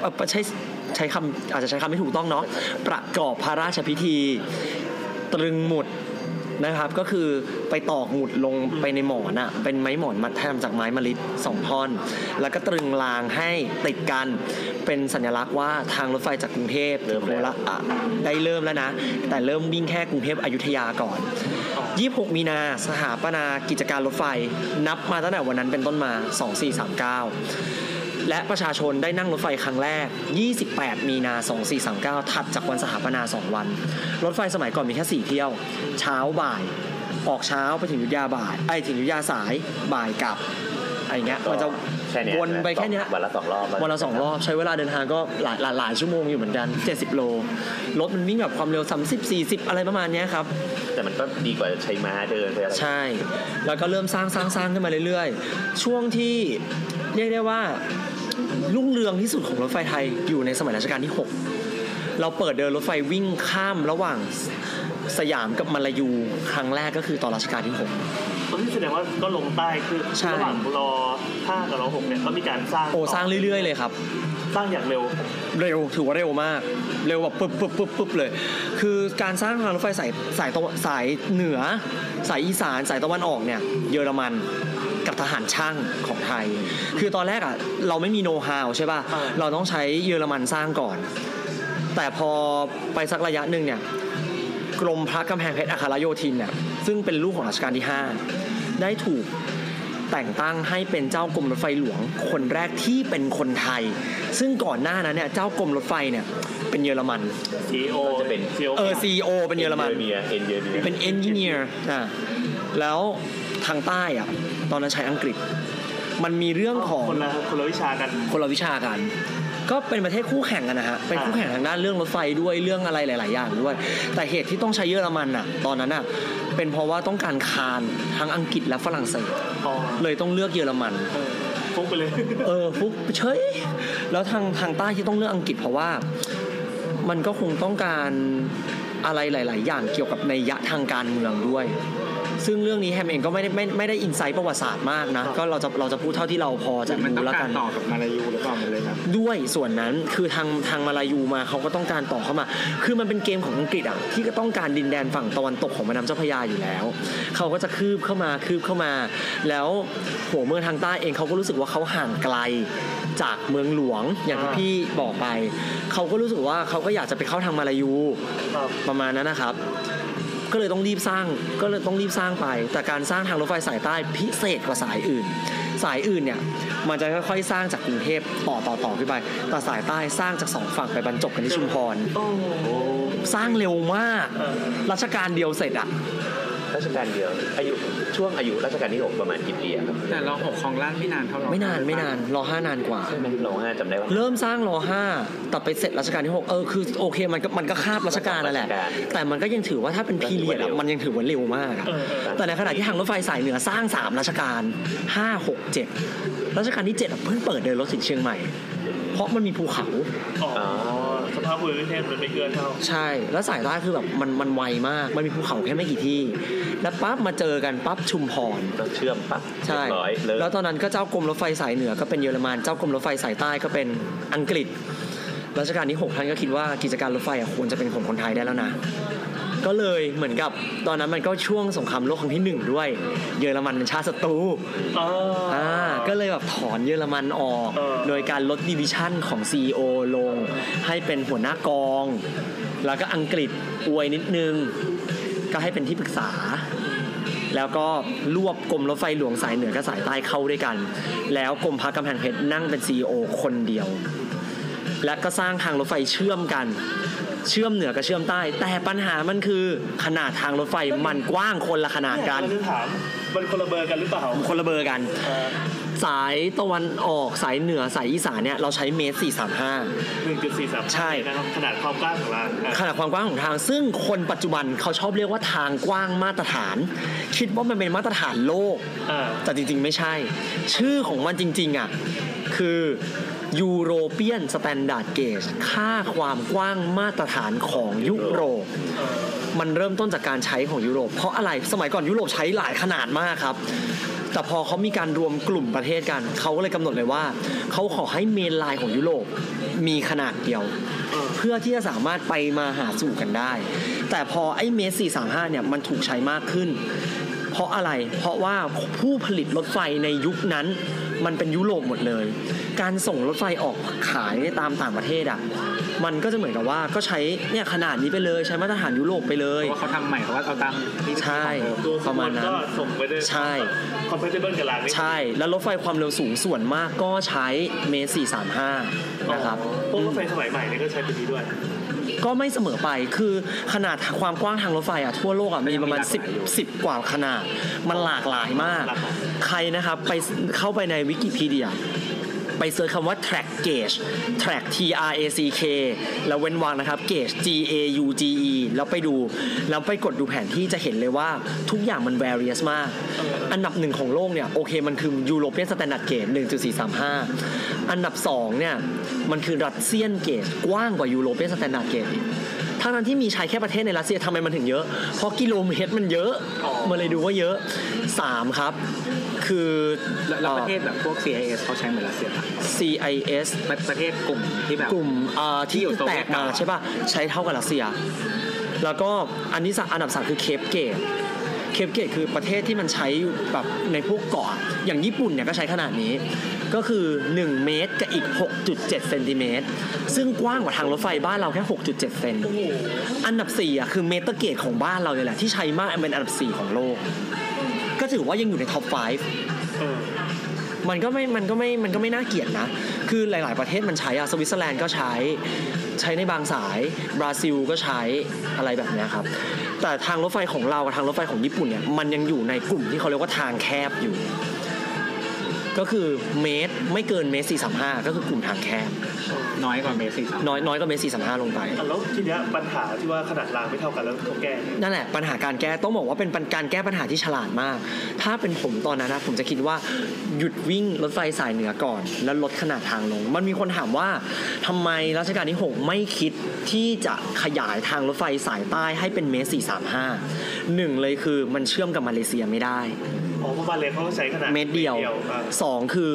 [0.00, 0.40] เอ่อใช้
[0.96, 2.44] ใช้คำอาจจะใช้คำไม่ถูกต้องเนาะ
[2.88, 4.16] ประกอบพระราชพิธี
[5.34, 5.88] ตรึงหมุด
[6.64, 7.28] นะครับก็คือ
[7.70, 11.12] ไปตอกหมุดลงไปในหมอนอะเป็นไม้หมอนมัดแทมจากไม้มะลิ
[11.46, 11.90] สองท่อน
[12.40, 13.50] แล้วก็ตรึงรางให้
[13.86, 14.26] ติดกัน
[14.86, 17.56] เป็นสัญลักษณ์ว่าทางรถไฟจากกรุงเทพเริ่มโคแล้วราช
[18.24, 18.90] ได้เริ่มแล้วนะ
[19.28, 21.18] แต่เริ่มวิ่งแค่กรุงเทพอยุธยาก่อน
[21.76, 24.24] 26 มีนาสถาปนากิจการรถไฟ
[24.86, 26.12] นับมาตั้งแต่วันนั้นเป็นต้นมา
[27.08, 27.93] 2439
[28.28, 30.06] และประชาชนได้นั่งรถไฟครั้งแรก
[30.58, 31.34] 28 มีนา
[32.22, 33.66] 2439 ถัดจากวันสถาปนา 2 วัน
[34.24, 35.50] รถไฟสมัยก่อนมีแค่ 4 เที่ยว
[36.00, 36.62] เช้าบ่าย
[37.28, 39.52] ออกเช้าไปถึงอยุธยาบ่าย ไอ้ถึงอยุธยาสาย
[39.94, 40.38] บ่ายกลับ
[41.06, 41.66] อะไรเงี้ยมันจะ
[42.10, 47.22] แค่เนี้ยวนไปแค่เนี้ยวันละสองรอบวันละสองรอบใช้เวลาเดินทางก็หลายหลายหลายชั่วโมงอยู่เหมือนกัน 70 โล
[48.00, 50.44] รถมันวิ่งแบบความเร็ว 30 40 อะไรประมาณเนี้ยครับ
[50.94, 53.00] แต่มันก็ดีกว่าใช้ม้าเดินไปอะไรใช่
[53.66, 56.36] แล้วก็เริ่มสร้างสร้างสร้างขึ้นมาเรื่อยๆ ช่วงที่
[57.14, 57.60] เรียกได้ว่า
[58.74, 61.12] รุ่งเรืองที่สุดของรถไฟไทยอยู่ในสมัยรัชกาลที่
[61.66, 64.18] 6 เราเปิดเดินรถไฟวิ่งข้ามระหว่าง
[65.18, 66.08] สยามกับมาลายู
[66.52, 70.90] ครั้งแรกก็คือตอนรัชกาลที่ 6 ที่แสดงว่าก็ลงใต้คือใช่ ระหว่างรอ
[71.48, 73.90] ห้ากับรอหกเนี่ยก็มีการสร้าง6โอ้สร้างเรื่อย ๆ เลยครับ
[74.54, 75.02] สร้างอย่างเร็ว
[75.60, 76.60] เร็วถือว่าเร็วมาก
[77.08, 78.30] เร็วแบบปึ๊บปึ๊บปึ๊บปึ๊บเลย
[78.80, 81.60] คือการสร้างทางรถไฟสายสายตะวันสายเหนือ
[82.28, 83.60] สายอีสานสายตะวันออกเนี่ย
[83.92, 84.32] เยอรมัน
[85.06, 85.74] กับทหารช่าง
[86.06, 86.46] ของไทย
[86.98, 87.54] คือตอนแรกอะ
[87.88, 90.96] เราไม่มีโน้ตฮาวใช่ป่ะอ่าเราต้องใช้เยอรมันสร้างก่อน
[91.96, 92.30] แต่พอ
[92.94, 93.80] ไปสักระยะหนึ่งเนี่ย
[94.13, 94.13] ก
[94.88, 96.52] รมพระกำแพงเพชรอัครโยธินเนี่ย
[96.86, 97.84] ซึ่งเป็นลูกของรัชกาลที่
[98.32, 99.24] 5 ได้ถูก
[100.12, 103.82] แต่งตั้งให้เป็นเจ้ากรมรถไฟหลวงคนแรกที่เป็นคนไทย
[104.38, 106.24] ซึ่งก่อนหน้านั้นเนี่ยเจ้ากรมรถไฟเนี่ย
[106.70, 107.20] เป็นเยอรมัน
[107.70, 112.00] CEO ก็จะเป็น CEO เออ CEO เป็นเยอรมันเมียเอ็นเยอเมียเป็น engineer อะ
[112.80, 113.00] แล้ว
[113.66, 114.28] ทางใต้อะ
[114.70, 115.36] ตอนนั้นใช้อังกฤษ
[116.24, 118.98] มันมีเรื่องของคนละคนละวิชากันคนละวิชากัน
[119.70, 123.74] ก็เป็นประเทศคู่แข่งกันนะฮะเป็นคู่แข่งทางด้านเรื่องรถไฟด้วยเรื่องอะไรหลาย ๆ อย่างด้วย
[124.14, 126.02] แต่เหตุที่ต้องใช้เยอรมันอะ ตอนนั้นอะ
[126.56, 127.82] เป็นเพราะว่าต้องการคาน
[128.18, 129.28] ทั้งอังกฤษและฝรั่งเศส
[129.66, 131.30] อ๋อเลยต้องเลือกเยอรมันเออ
[131.74, 132.10] พกไปเลย
[132.46, 133.40] เออฟุกเฉย
[134.12, 135.88] แล้วทางทางใต้ที่ต้องเลือกอังกฤษเพราะว่า
[137.08, 138.10] มันก็คงต้องการ
[139.06, 141.64] อะไรหลาย ๆ อย่างเกี่ยวกับในยยะทางการเมืองด้วย
[142.46, 152.44] ซึ่งเรื่องนี้แฮมเองก็ไม่ได้ไม่ไม่ได้อินไซต์ประวัติศาสตร์มากนะ ก็เราจะเราจะพูดเท่าที่เราพอจะมันต้อรู้งแล้วกากัรน ต่อกับมาลายูหรือเปล่ามันเลยครับ ด้วยส่วนนั้นคือทางทางมาลายูมาเขาก็ต้องการต่อเข้ามา
[152.84, 156.84] คือมันเป็นเกมของอังกฤษอะที่ก็ต้องการดินแดนฝั่งตะวันตกของแม่น้ำเจ้าพระยาอยู่แล้ว
[157.36, 158.92] เขาก็จะคืบเข้ามาคืบเข้ามา
[159.48, 159.68] แล้ว
[160.30, 162.36] หัวเมืองทางใต้เองเขาก็รู้สึกว่าเขาห่างไกล
[163.22, 165.26] จากเมืองหลวงอย่างที่พี่บอกไป
[165.92, 167.92] เขาก็รู้สึกว่าเขาก็อยากจะไปเข้าทางมาลายู
[168.54, 169.54] ครับ ประมาณนั้นนะครับ
[170.54, 171.26] ก็เลยต้องรีบสร้าง
[171.62, 175.24] ก็เลยต้องรีบสร้างไป แต่การสร้างทางรถไฟสายใต้พิเศษกว่าสายอื่น
[175.84, 176.40] สายอื่นเนี่ย
[176.88, 179.14] มันจะค่อยๆสร้างจากกรุงเทพต่อต่อต่อขึ้นไป
[179.48, 182.66] แต่สายใต้สร้างจากสองฝั่งไปบรรจบกันที่ชุมพรโอ้โห
[183.34, 184.54] สร้างเร็วมากเออ
[184.90, 185.88] รัชกาลเดียวเสร็จอะ
[186.76, 187.72] รัชกาลเดียว อายุ
[188.16, 195.02] ช่วงอายุรัชกาลที่หกประมาณกี่ปีอะครับแต่เราหกของล้านไม่นานเท่าเราไม่นานไม่นานรอห้านานกว่า ใช่ไหมรอห้าจำได้ว่า เริ่มสร้างรอห้า
[195.50, 204.62] แต่ไปเสร็จรัชกาลที่หกเออคือโอเคมันก็มันก็คาบรัชกาลนั่นแหละ รัชกาลแต่มันก็ยังถือว่าถ้าเป็นพีเรียดอะมันยังถือว่าเร็วมากอะเออเออแต่ในขณะที่ทางรถไฟสายเหนือสร้างสามรัชกาล
[205.16, 205.88] ห้าหกเจ็ด
[206.58, 208.36] รัชกาลที่เจ็ดอะเพิ่งเปิดเดินรถถึงเชียงใหม่
[209.14, 209.86] เพราะมันมีภูเขา
[210.42, 210.50] อ๋อ
[211.44, 216.20] สภาพภูมิประเทศมันไม่เกินเท่า ใช่ แล้วสายใต้คือแบบมันมันไวมาก มันมีภูเขาแค่ไม่กี่ที่
[216.82, 223.86] แล้วปั๊บมาเจอกันปั๊บชุมพรก็เชื่อมปั๊บใช่เรียบร้อยเลิกแล้วตอนนั้นก็เจ้ากรมรถไฟสายเหนือก็เป็นเยอรมัน เจ้ากรมรถไฟสายใต้ก็เป็น
[224.34, 224.66] อังกฤษ
[225.58, 228.70] รัชกาลที่ 6 ท่านก็คิดว่ากิจการรถไฟอะควรจะเป็นของคนไทยได้แล้วนะ
[229.66, 230.50] ก็เลยเหมือนกับ
[230.86, 232.88] ตอนนั้นมันก็ช่วงสงครามโลกครั้งที่หนึ่งด้วย
[233.40, 234.36] เยอรมันเป็นชาติศัตรู
[234.98, 235.08] อ๋อ
[235.54, 235.70] อ่อ่า
[236.08, 239.80] ก็เลยแบบถอนเยอรมันออกเออโดยการลดดิวิชั่นของ CEO
[240.16, 240.34] ลง
[240.86, 242.04] ให้เป็นหัวหน้ากอง
[242.86, 243.50] แล้วก็อังกฤษ
[243.88, 244.54] อวยนิดนึง
[245.52, 246.30] ก็ให้เป็นที่ปรึกษา
[247.56, 247.86] แล้วก็
[248.36, 250.76] รวบกรมรถไฟหลวงสายเหนือกับสายใต้เข้าด้วยกัน
[251.34, 253.86] แล้วกรมพักกำแพงเพชรนั่งเป็น CEO คนเดียว
[255.04, 256.66] และก็สร้างทางรถไฟเชื่อมกัน
[257.50, 259.64] เชื่อมเหนือกับเชื่อมใต้ แต่ปัญหามันคือ
[260.04, 260.76] ขนาดทางรถไฟ
[261.06, 262.86] มันกว้างคนละขนาดกันเราจะถาม
[263.34, 265.48] มันคนละเบอร์กันหรือเปล่าคนละเบอร์กันเออ
[266.04, 269.16] สายตะวันออกสายเหนือสายอีสานเนี่ยเราใช้เมตร
[269.70, 276.76] 435หนึ่งจุดสี่สามใช่นะครับขนาดความกว้างของเราอะขนาดความกว้างของทาง ซึ่งคนปัจจุบันเขาชอบเรียกว่าทางกว้างมาตรฐาน
[277.36, 278.76] คิดว่ามันเป็นมาตรฐานโลก
[279.10, 280.14] อ่าแต่จริงๆไม่ใช่
[280.74, 281.88] ชื่อของมันจริงๆอะ
[282.56, 282.80] คือ
[283.62, 288.64] European Standard Gauge ค่าความกว้างมาตรฐานของยุโรป
[289.58, 293.56] มันเริ่มต้นจากการใช้ของยุโรป เพราะอะไรสมัยก่อนยุโรปใช้หลายขนาดมากครับ
[294.32, 297.24] แต่พอเขามีการรวมกลุ่มประเทศกัน เขาก็เลยกำหนดเลยว่า
[297.72, 299.24] เขาขอให้เมนไลน์ของยุโรป
[299.86, 300.62] มีขนาดเดียว
[301.10, 303.52] เออเพื่อที่จะสามารถไปมาหาสู่กันได้
[304.10, 306.68] แต่พอไอ้เมส435เนี่ยมันถูกใช้มากขึ้น
[307.52, 308.56] เพราะอะไรเพราะว่า
[308.98, 310.66] ผู้ผลิตรถไฟในยุคนั้น
[311.26, 312.24] มันเป็นยุโรปหมดเลย
[312.80, 313.76] การส่งรถไฟออก
[314.10, 315.40] ขายตามต่างประเทศอะ
[316.04, 317.18] มันก็จะเหมือนกับว่าก็ใช้
[317.52, 320.72] เนี่ยขนาดนี้ไปเลยใช้มาตรฐานยุโรปไปเลเพยราะว่าเขาทำใหม่เขาว่าเอาตาม
[321.06, 323.50] ที่ใช่ของเดิมตัวประมาณนั้นก็ส่งไปได้ใช่
[324.10, 327.46] compatible กับรางนี้ใช่ แล้วรถไฟความเร็วสูงส่วนมากก็ใช้
[327.88, 328.16] เมตร
[328.72, 329.56] 435 นะครับ
[329.90, 331.42] พวกรถไฟสมัยใหม่เนี่ยก็ใช้ตัวนี้ด้วย
[332.24, 333.34] ก็ไม่เสมอไปคือ
[333.74, 337.42] ขนาดความกว้างทางรถไฟอะทั่วโลกอะมีประมาณ 10 10 กว่าขนาด
[337.88, 339.14] มันหลากหลายมากหลากหลาย
[339.46, 340.12] ใครนะครับไป
[340.56, 341.68] เข้าไปในวิกิพีเดีย
[342.58, 343.94] ไปเซิร์ชคำว่า track gauge
[344.42, 344.76] track T
[345.10, 345.62] R A C K
[346.28, 347.74] แล้วเว้นวรรคนะครับ gauge G A
[348.04, 349.14] U G E แล้วไปดู
[349.70, 351.28] แล้วไปกดดูแผนที่จะเห็นเลยว่า
[351.70, 352.88] ทุกอย่างมัน various มาก
[353.52, 356.30] อันดับหนึ่งของโลกเนี่ยโอเคมันคือ European Standard Gauge
[357.10, 358.74] 1.435 อันดับสองเนี่ย
[359.30, 362.24] มันคือรัสเซียนเกจกว้างกว่า European Standard Gauge อีก
[362.86, 364.84] ทั้งนั้นที่มีใช้แค่ประเทศในรัสเซียทำไมมันถึงเยอะ
[365.16, 366.32] เพราะกิโลเมตรมันเยอะ
[366.64, 367.54] อ๋อมันเลยดูว่าเยอะ
[368.20, 368.72] สามครับ
[369.46, 369.70] คือ
[370.28, 372.42] แล้วแล้วประเทศแบบพวก CIS เขาใช้เหมือนรัสเซียปะ
[372.76, 376.78] CIS ประประเทศกลุ่มที่แบบกลุ่มเอ่อที่ที่อยู่แตกมาโซเวียตใช่ป่ะ
[377.10, 377.82] ใช้เท่ากับรัสเซีย
[378.84, 379.10] แล้วก็
[379.54, 383.06] อันที่สามอันดับสามคือ Cape gauge Cape gauge คือประเทศที่มันใช้
[383.52, 384.48] แบบในพวกเกาะ
[384.86, 386.12] อย่างญี่ปุ่นเนี่ยก็ใช้ขนาดนี้
[386.74, 387.04] ก็คือ
[387.34, 388.26] 1 เมตรกับอีก
[388.66, 389.66] 6.7เซนติเมตร
[390.16, 392.36] ซึ่งกว้างกว่าทางรถไฟบ้านเราแค่ 6.7 เซน
[393.26, 396.96] อันดับ4อะคือ metre gauge ของบ้านเราเนี่ยแหละที่ใช้มากเป็นอันดับ 4 ของโลก
[398.00, 398.84] ก็ถือว่ายังอยู่ใน top
[399.70, 402.66] 5 มันก็ไม่ มันก็ไม่ มันก็ไม่น่าเกลียดนะ
[403.10, 405.12] คือหลาย ๆ ประเทศมันใช้อะสวิตเซอร์แลนด์ก็ใช้
[406.00, 406.78] ใช้ในบางสาย
[407.20, 408.00] บราซิลก็ใช้
[408.56, 409.24] อะไรแบบเนี้ยครับ
[409.82, 414.14] แต่ทางรถไฟของเรากับทางรถไฟของญี่ปุ่นเนี่ย มันยังอยู่ในกลุ่มที่เขาเรียกว่าทางแคบอยู่
[415.78, 416.06] ก็คือ
[416.42, 418.90] เมตรไม่เกินเมตร435ก็คือกลุ่มทางแคบ
[419.64, 427.76] น้อยกว่าเมตรสี่สามน้อยน้อยกว่าเมตร435ลงไปอะแล้วทีเนี้ยปัญหาที่ว่าขนาดรางไม่เท่ากันแล้วเขาแก้ไงนั่นแหละปัญหาการแก้ต้องบอกว่าเป็นการแก้ปัญหาที่ฉลาดมาก
[428.22, 429.76] ถ้าเป็นผมตอนนั้นนะผมจะคิดว่า
[430.38, 434.08] หยุดวิ่งรถไฟสายเหนือก่อน แล้วลดขนาดทางลง มันมีคนถามว่า
[434.66, 436.32] ทำไมรัชกาลที่ 6 ไม่คิด
[436.70, 439.48] ที่จะขยายทางรถไฟสายใต้ให้เป็นเมตร
[440.12, 442.80] 435หนึ่งเลยคือมันเชื่อมกับมาเลเซียไม่ได้
[443.44, 445.12] อ๋อเพราะบาเลนเขาก็ใช้ขนาดเมตรเดียวอะ
[445.62, 446.12] สองคือ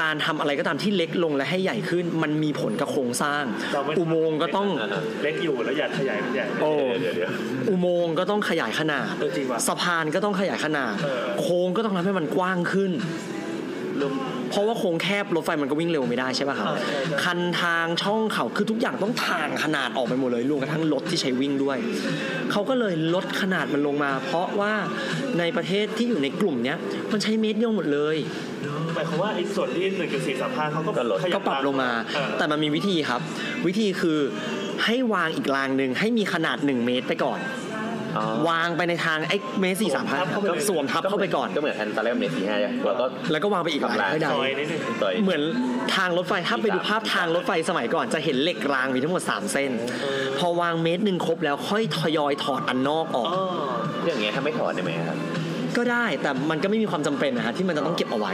[0.00, 4.68] การทำอะไรก็ตามที่เล็กลงและให้ใหญ่ขึ้น มันมีผลกับโครงสร้าง เราไม่ อุโมงค์ก็ต้อง
[5.22, 6.70] เล็กอยู่แล้วอยากขยายมันใหญ่โอ้
[7.00, 7.30] เดี๋ยวเดี๋ยว
[7.70, 12.92] อุโมงค์ก็ต้องขยายขนาด เออจริงว่ะสะพานก็ต้องขยายขนาด เออ โค้งก็ต้องทำให้มันกว้างขึ้น
[14.00, 14.12] รวม
[14.50, 21.78] เพราะว่าโค้งแคบรถไฟมันก็วิ่งเร็วไม่ได้ใช่ป่ะครับอ่าใช่ใช่คันทางช่องเขาคือทุกอย่างต้องทางขนาดออกไปหมดเลยรวมกระทั่งรถที่ใช้วิ่งด้วย
[22.52, 24.72] เขาก็เลยลดขนาดมันลงมา เพราะว่า
[25.38, 26.78] ในประเทศที่อยู่ในกลุ่มเนี้ย
[27.12, 28.16] มันใช้เมตรเดียวหมดเลย
[28.94, 30.90] หมายความว่าไอ้ส่วนที่หนึ่งจุดสี่สามห้าเขาก็
[31.22, 33.20] ขยัก็ปรับลงมาเออแต่มันมีวิธีครับ
[33.66, 34.18] วิธีคือ
[34.84, 37.71] ให้วางอีกรางหนึ่งให้มีขนาด 1 เมตรไปก่อนอ๋อ
[38.48, 40.20] วางไปในทางไอ้เมตรสี่สามห้า
[40.68, 42.56] สวมทับเข้าไปก่อนก็เหมือนอันตอนแรกเมตรสี่ห้า
[42.86, 45.42] แล้วก็แล้วก็วางไปอีกหลายให้ได้ซอยนิดนึงต่อยเหมือน
[45.96, 49.70] ทางรถไฟถ้าไปดูภาพทางรถไฟสมัยก่อนจะเห็นเหล็กรางมีทั้งหมด 3 เส้น
[50.38, 53.42] พอวางเมตรหนึ่งครบแล้วค่อยทยอยถอดอันนอกออกอ๋อ
[54.02, 55.18] เรื่องเงี้ยถ้าไม่ถอดได้ไหมครับ
[55.76, 58.32] ก็ได้แต่มันก็ไม่มีความจำเป็นนะฮะที่มันจะต้องเก็บเอาไว้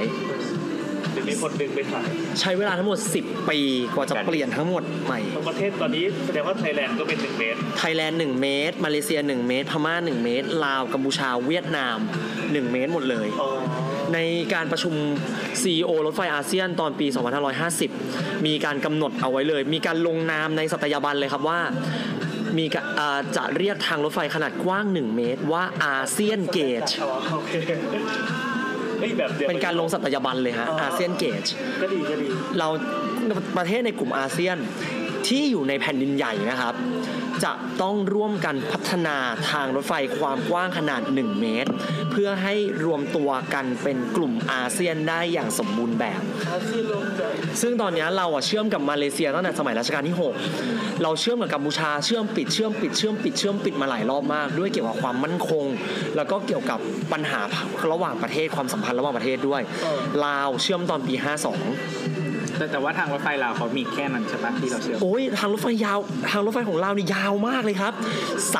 [1.19, 2.05] เดี๋ยวมีคนดึงไปถ่าย
[2.41, 3.59] ใช้เวลาทั้งหมด 10 ปี
[3.95, 11.97] กว่าจะเปลี่ยนทั้งหมดใหม่ทั้งประเทศตอนนี้แสดงว่าไทยแลนด์ก็เป็นหนึ่งเมตรไทยแลนด์1เมตร มาเลเซีย 1 เมตร พม่า 1 เมตร ลาวกัมพูชาเวียดนาม
[12.35, 13.51] 1 เมตรหมดเลยอ๋อ
[14.15, 14.19] ใน
[14.55, 14.95] การประชุม
[15.63, 17.07] CEO รถไฟอาเซียนตอนปี
[17.77, 21.61] 2550 มีการกำหนดเอาไว้เลย มีการลงนามในสัตยาบันเลยครับว่า
[22.59, 26.83] มีกะอ่าจะเรียกทางรถไฟขนาดกว้าง 1 เมตรว่าอาเซียน gauge
[29.01, 31.45] อ๋อโอเคเฮ้ยแบบเดียวเป็นการลงสัตยาบันเลยฮะอาเซียนเกจ
[31.81, 32.29] ก็ดีก็ดี
[32.59, 32.69] เรา
[33.57, 34.57] ประเทศในกลุ่มอาเซียน
[35.29, 36.75] ที่อยู่ในแผ่นดินใหญ่นะครับ
[37.45, 39.17] จะต้องร่วมกันพัฒนา
[39.51, 41.71] ทางรถไฟความกว้างขนาด 1 เมตร
[42.13, 46.21] เพื่อให้รวมตัวกันเป็นกลุ่มอาเซียนได้อย่างสมบูรณ์แบบ
[46.51, 47.23] อาเซียนลงใจ
[47.63, 50.17] ซึ่งตอนนี้เราอะเชื่อมกับมาเลเซียตั้งแต่สมัยรัชกาลที่
[50.59, 55.65] 6 เราเชื่อมกับกัมพูชาเชื่อมปิดเชื่อมปิดเชื่อมปิดเชื่อมปิดมาหลายรอบมาก ด้วยเกี่ยวกับความมั่นคง
[56.17, 56.79] แล้วก็เกี่ยวกับ
[57.13, 57.41] ปัญหา
[57.93, 61.15] ระหว่างประเทศความสัมพันธ์ระหว่างประเทศด้วยเออลาวเชื่อมตอนปี
[61.65, 62.08] 52
[62.59, 65.99] แต่แต่ว่าทางรถไฟเราวเขามีแค่นั้นใช่ปะที่เราเชื่อมโอ้ยทางรถไฟยาว
[66.31, 67.93] ทางรถไฟของเรานี่ยาวมากเลยครับ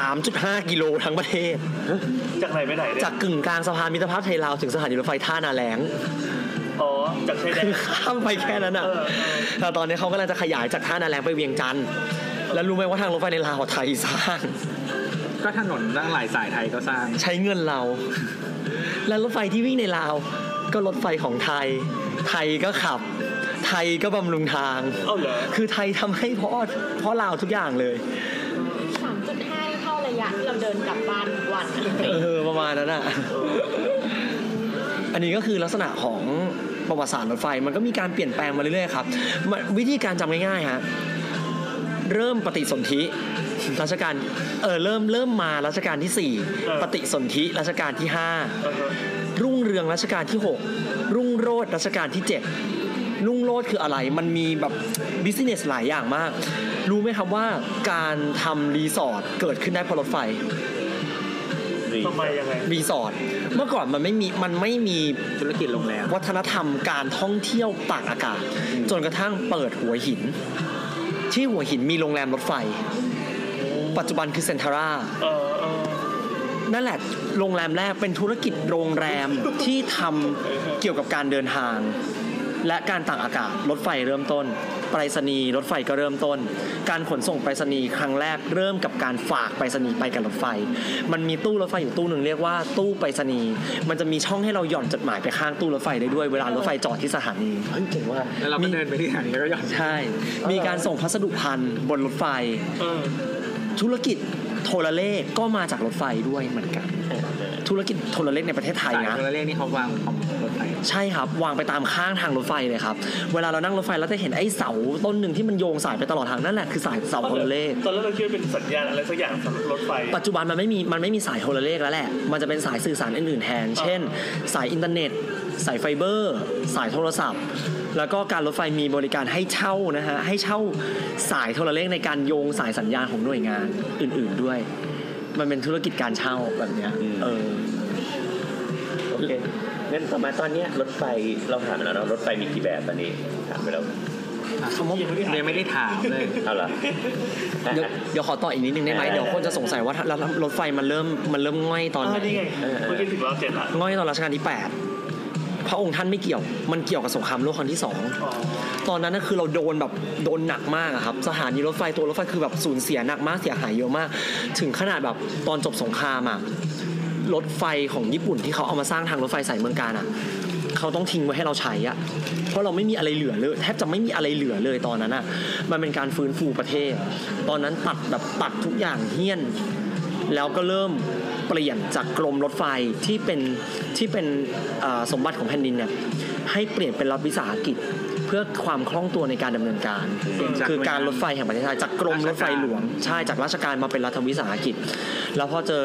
[0.01, 1.55] 3.5 กิโลทั้งประเทศ
[2.43, 5.79] จากไหนไปไหนเนี่ยจากกึ่งกลางสะพานมิตรภาพไทยลาวถึงสถานีรถไฟท่านาแหลง
[6.83, 6.91] อ๋อ
[7.29, 9.07] จากชายแดน คือข้ามไปแค่นั้นอะเออเออ
[9.61, 11.87] แต่ตอนนี้เขากำลังจะขยายจากท่านาแหลงไปเวียงจันทร์
[12.55, 14.41] แล้วรู้ไหมว่าทางรถไฟในลาวไทยสร้าง
[15.45, 17.81] ก็ถนนตั้งหลายสายไทยก็สร้าง ใช้เงินเรา
[19.09, 20.15] และรถไฟที่วิ่งในลาว
[20.73, 21.67] ก็รถไฟของไทย
[22.29, 23.01] ไทยก็ขับ
[23.67, 26.53] ไทยก็บำรุงทางเอ้าเหรอ คือไทยทำให้เพราะ
[26.99, 27.97] เพราะลาวทุกอย่างเลย
[28.89, 31.83] 3.5เท่าระยะที่เราเดินกลับบ้านทุกวันอะ
[32.23, 33.03] เออประมาณนั้นอะ
[35.15, 36.21] อันนี้ก็คือลักษณะของ
[36.89, 39.05] ประวัติศาสตร์รถไฟมันก็มีการเปลี่ยนแปลงมาเรื่อยๆครับ
[39.51, 40.81] มันวิธีการจำง่ายๆฮะ
[42.15, 43.03] เริ่มปฏิสนธิ
[43.83, 44.15] รัชกาล
[44.63, 48.31] เออเริ่มเริ่มมารัชกาลที่4ปฏิสนธิรัชกาลที่อ่าฮะ
[48.99, 50.41] 5รุ่งเรืองรัชกาลที่
[50.79, 52.88] 6 รุ่งโรจน์รัชกาลที่ 7
[53.27, 54.73] รุ่งโรจน์คืออะไร มันมีแบบ
[55.25, 56.31] business หลายอย่างมาก
[56.91, 57.47] รู้ไหมครับว่า
[57.93, 60.17] การทำรีสอร์ทเกิดขึ้นได้เพราะรถไฟ
[62.07, 63.13] ทำไมยังไงรีสอร์ท
[63.57, 64.99] เมื่อก่อนมันไม่มีมันไม่มี
[65.41, 68.41] ธุรกิจโรงแรมวัฒนธรรมการท่องเที่ยวตากอากาศ
[68.91, 70.21] จนกระทั่งเปิดหัวหิน
[71.33, 72.53] ที่หัวหินมีโรงแรมรถไฟ
[73.99, 74.89] ปัจจุบันคือเซนทาร่า
[75.23, 75.83] เออเออ
[76.73, 76.99] นั่นแหละ
[77.39, 79.29] โรงแรมแรกเป็นธุรกิจโรงแรม
[79.65, 81.77] ที่ทำเกี่ยวกับการเดินทาง
[82.67, 84.45] และการต่างอากาศรถไฟเริ่มต้น
[84.91, 86.39] ไปรษณีย์รถไฟก็เริ่มต้น
[86.91, 90.47] การขนส่งไปรษณีย์ครั้งแรกเริ่มกับการฝากไปรษณีย์ไปกับรถไฟ
[91.13, 93.53] มันมีตู้รถไฟอยู่ตู้หนึ่งเรียกว่าตู้ไปรษณีย์
[93.89, 99.95] มันจะมีช่องให้เราหย่อนจดหมายไปข้างตู้รถไฟได้ด้วยเวลารถไฟจอดที่สถานีเฮ้ยเจ๋งว่าแล้วเราก็เดินไปที่ไหนก็หย่อนใช่
[100.51, 102.25] มีการส่งพัสดุพันธุ์บนรถไฟ
[102.81, 103.01] เออ
[103.81, 104.17] ธุรกิจ
[104.65, 106.87] โทรเลขก็มาจากรถไฟด้วยเหมือนกัน
[107.69, 112.97] ธุรกิจโทรเลขในประเทศไทยสายนะ โทรเลขนี่เขาวางของรถไฟใช่ครับ วางไปตามข้างทางรถไฟเลยครับ
[113.35, 114.71] เวลาเรานั่งรถไฟเราจะเห็นไอ้เสา
[115.05, 124.01] ต้นหนึ่งที่มันโยงสายไปตลอดทางนั่นแหละคือสายเสาโทรเลข ตอนแรกเราคิดว่าเป็นสัญญาณอะไรสักอย่างสำหรับรถไฟ ปัจจุบันมันไม่มีมันไม่มีสายโทรเลขแล้วแหละ มันจะเป็นสายสื่อสารอื่นๆแทน เช่น
[124.55, 125.11] สายอินเทอร์เน็ต
[125.67, 126.35] สายไฟเบอร์
[126.77, 127.43] สายโทรศัพท์
[127.97, 130.59] แล้วก็การรถไฟมีบริการให้เช่านะฮะ ให้เช่า
[131.31, 133.67] สายโทรเลขในการโยงสายสัญญาณของหน่วยงาน
[134.01, 134.59] อื่น ๆด้วย
[135.39, 137.45] มันเป็นธุรกิจการเช่าแบบเนี้ยอืมเออ
[139.13, 139.33] โอเค
[139.93, 141.03] งั้นต่อมาตอนเนี้ยรถไฟ
[141.51, 143.11] เราถามไปแล้วเนอะรถไฟมีกี่แบบตอนนี้
[143.51, 143.83] ถามไปแล้ว
[144.77, 146.69] คำว่ายังไม่ได้ถามเลยเอาเหรอ
[147.67, 154.98] อะเดี๋ยวอะเดี๋ยวขอต่ออีกนิดนึงได้ไหมได้เดี๋ยวคนจะสงสัยว่าแล้วรถไฟมันเริ่มมันเริ่มง่อยตอนไหนอ่านี่ไงเออเออเมื่อกี้ถึงรอบเจ็ดละง่อยตอนรัชกาลที่8
[155.69, 156.43] พระองค์ท่านไม่เกี่ยว
[156.73, 157.97] มันเกี่ยวกับสงครามโลกครั้งที่สอง
[158.89, 159.93] ตอนนั้นน่ะคือเราโดนแบบ
[160.25, 164.09] โดนหนักมากอะครับ สถานีรถไฟตัวรถไฟคือแบบสูญเสียหนักมากเสียหายเยอะมาก
[164.59, 165.17] ถึงขนาดแบบ
[165.49, 166.39] ตอนจบสงครามอะ
[167.35, 167.65] รถไฟ
[167.95, 170.07] ของญี่ปุ่นที่เขาเอามาสร้างทางรถไฟสายเมืองการอะ
[170.79, 171.97] เขาต้องทิ้งไว้ให้เราใช้อะ
[172.49, 175.25] เพราะเราไม่มีอะไรเหลือเลยแทบจะไม่มีอะไรเหลือเลยตอนนั้นอะ
[175.71, 176.93] มันเป็นการฟื้นฟูประเทศ
[177.49, 179.41] ตอนนั้นตัดแบบตัดทุกอย่างเฮี้ยน
[180.35, 180.91] แล้วก็เริ่ม
[181.49, 182.65] เปลี่ยนจากกรมรถไฟ
[183.07, 183.41] ที่เป็น
[183.99, 184.27] ที่เป็น
[184.81, 185.91] เอ่อสมบัติของแผ่นดินเนี่ย
[186.53, 187.77] ให้เปลี่ยนเป็นรัฐวิสาหกิจ
[188.27, 190.05] เพื่อความคล่องตัวในการดำเนินการ
[190.59, 194.75] จากคือการรถไฟแห่งประเทศไทยจากกรมรถไฟหลวงใช่จากราชการมาเป็นรัฐวิสาหกิจ
[195.37, 195.85] แล้วพอเจอ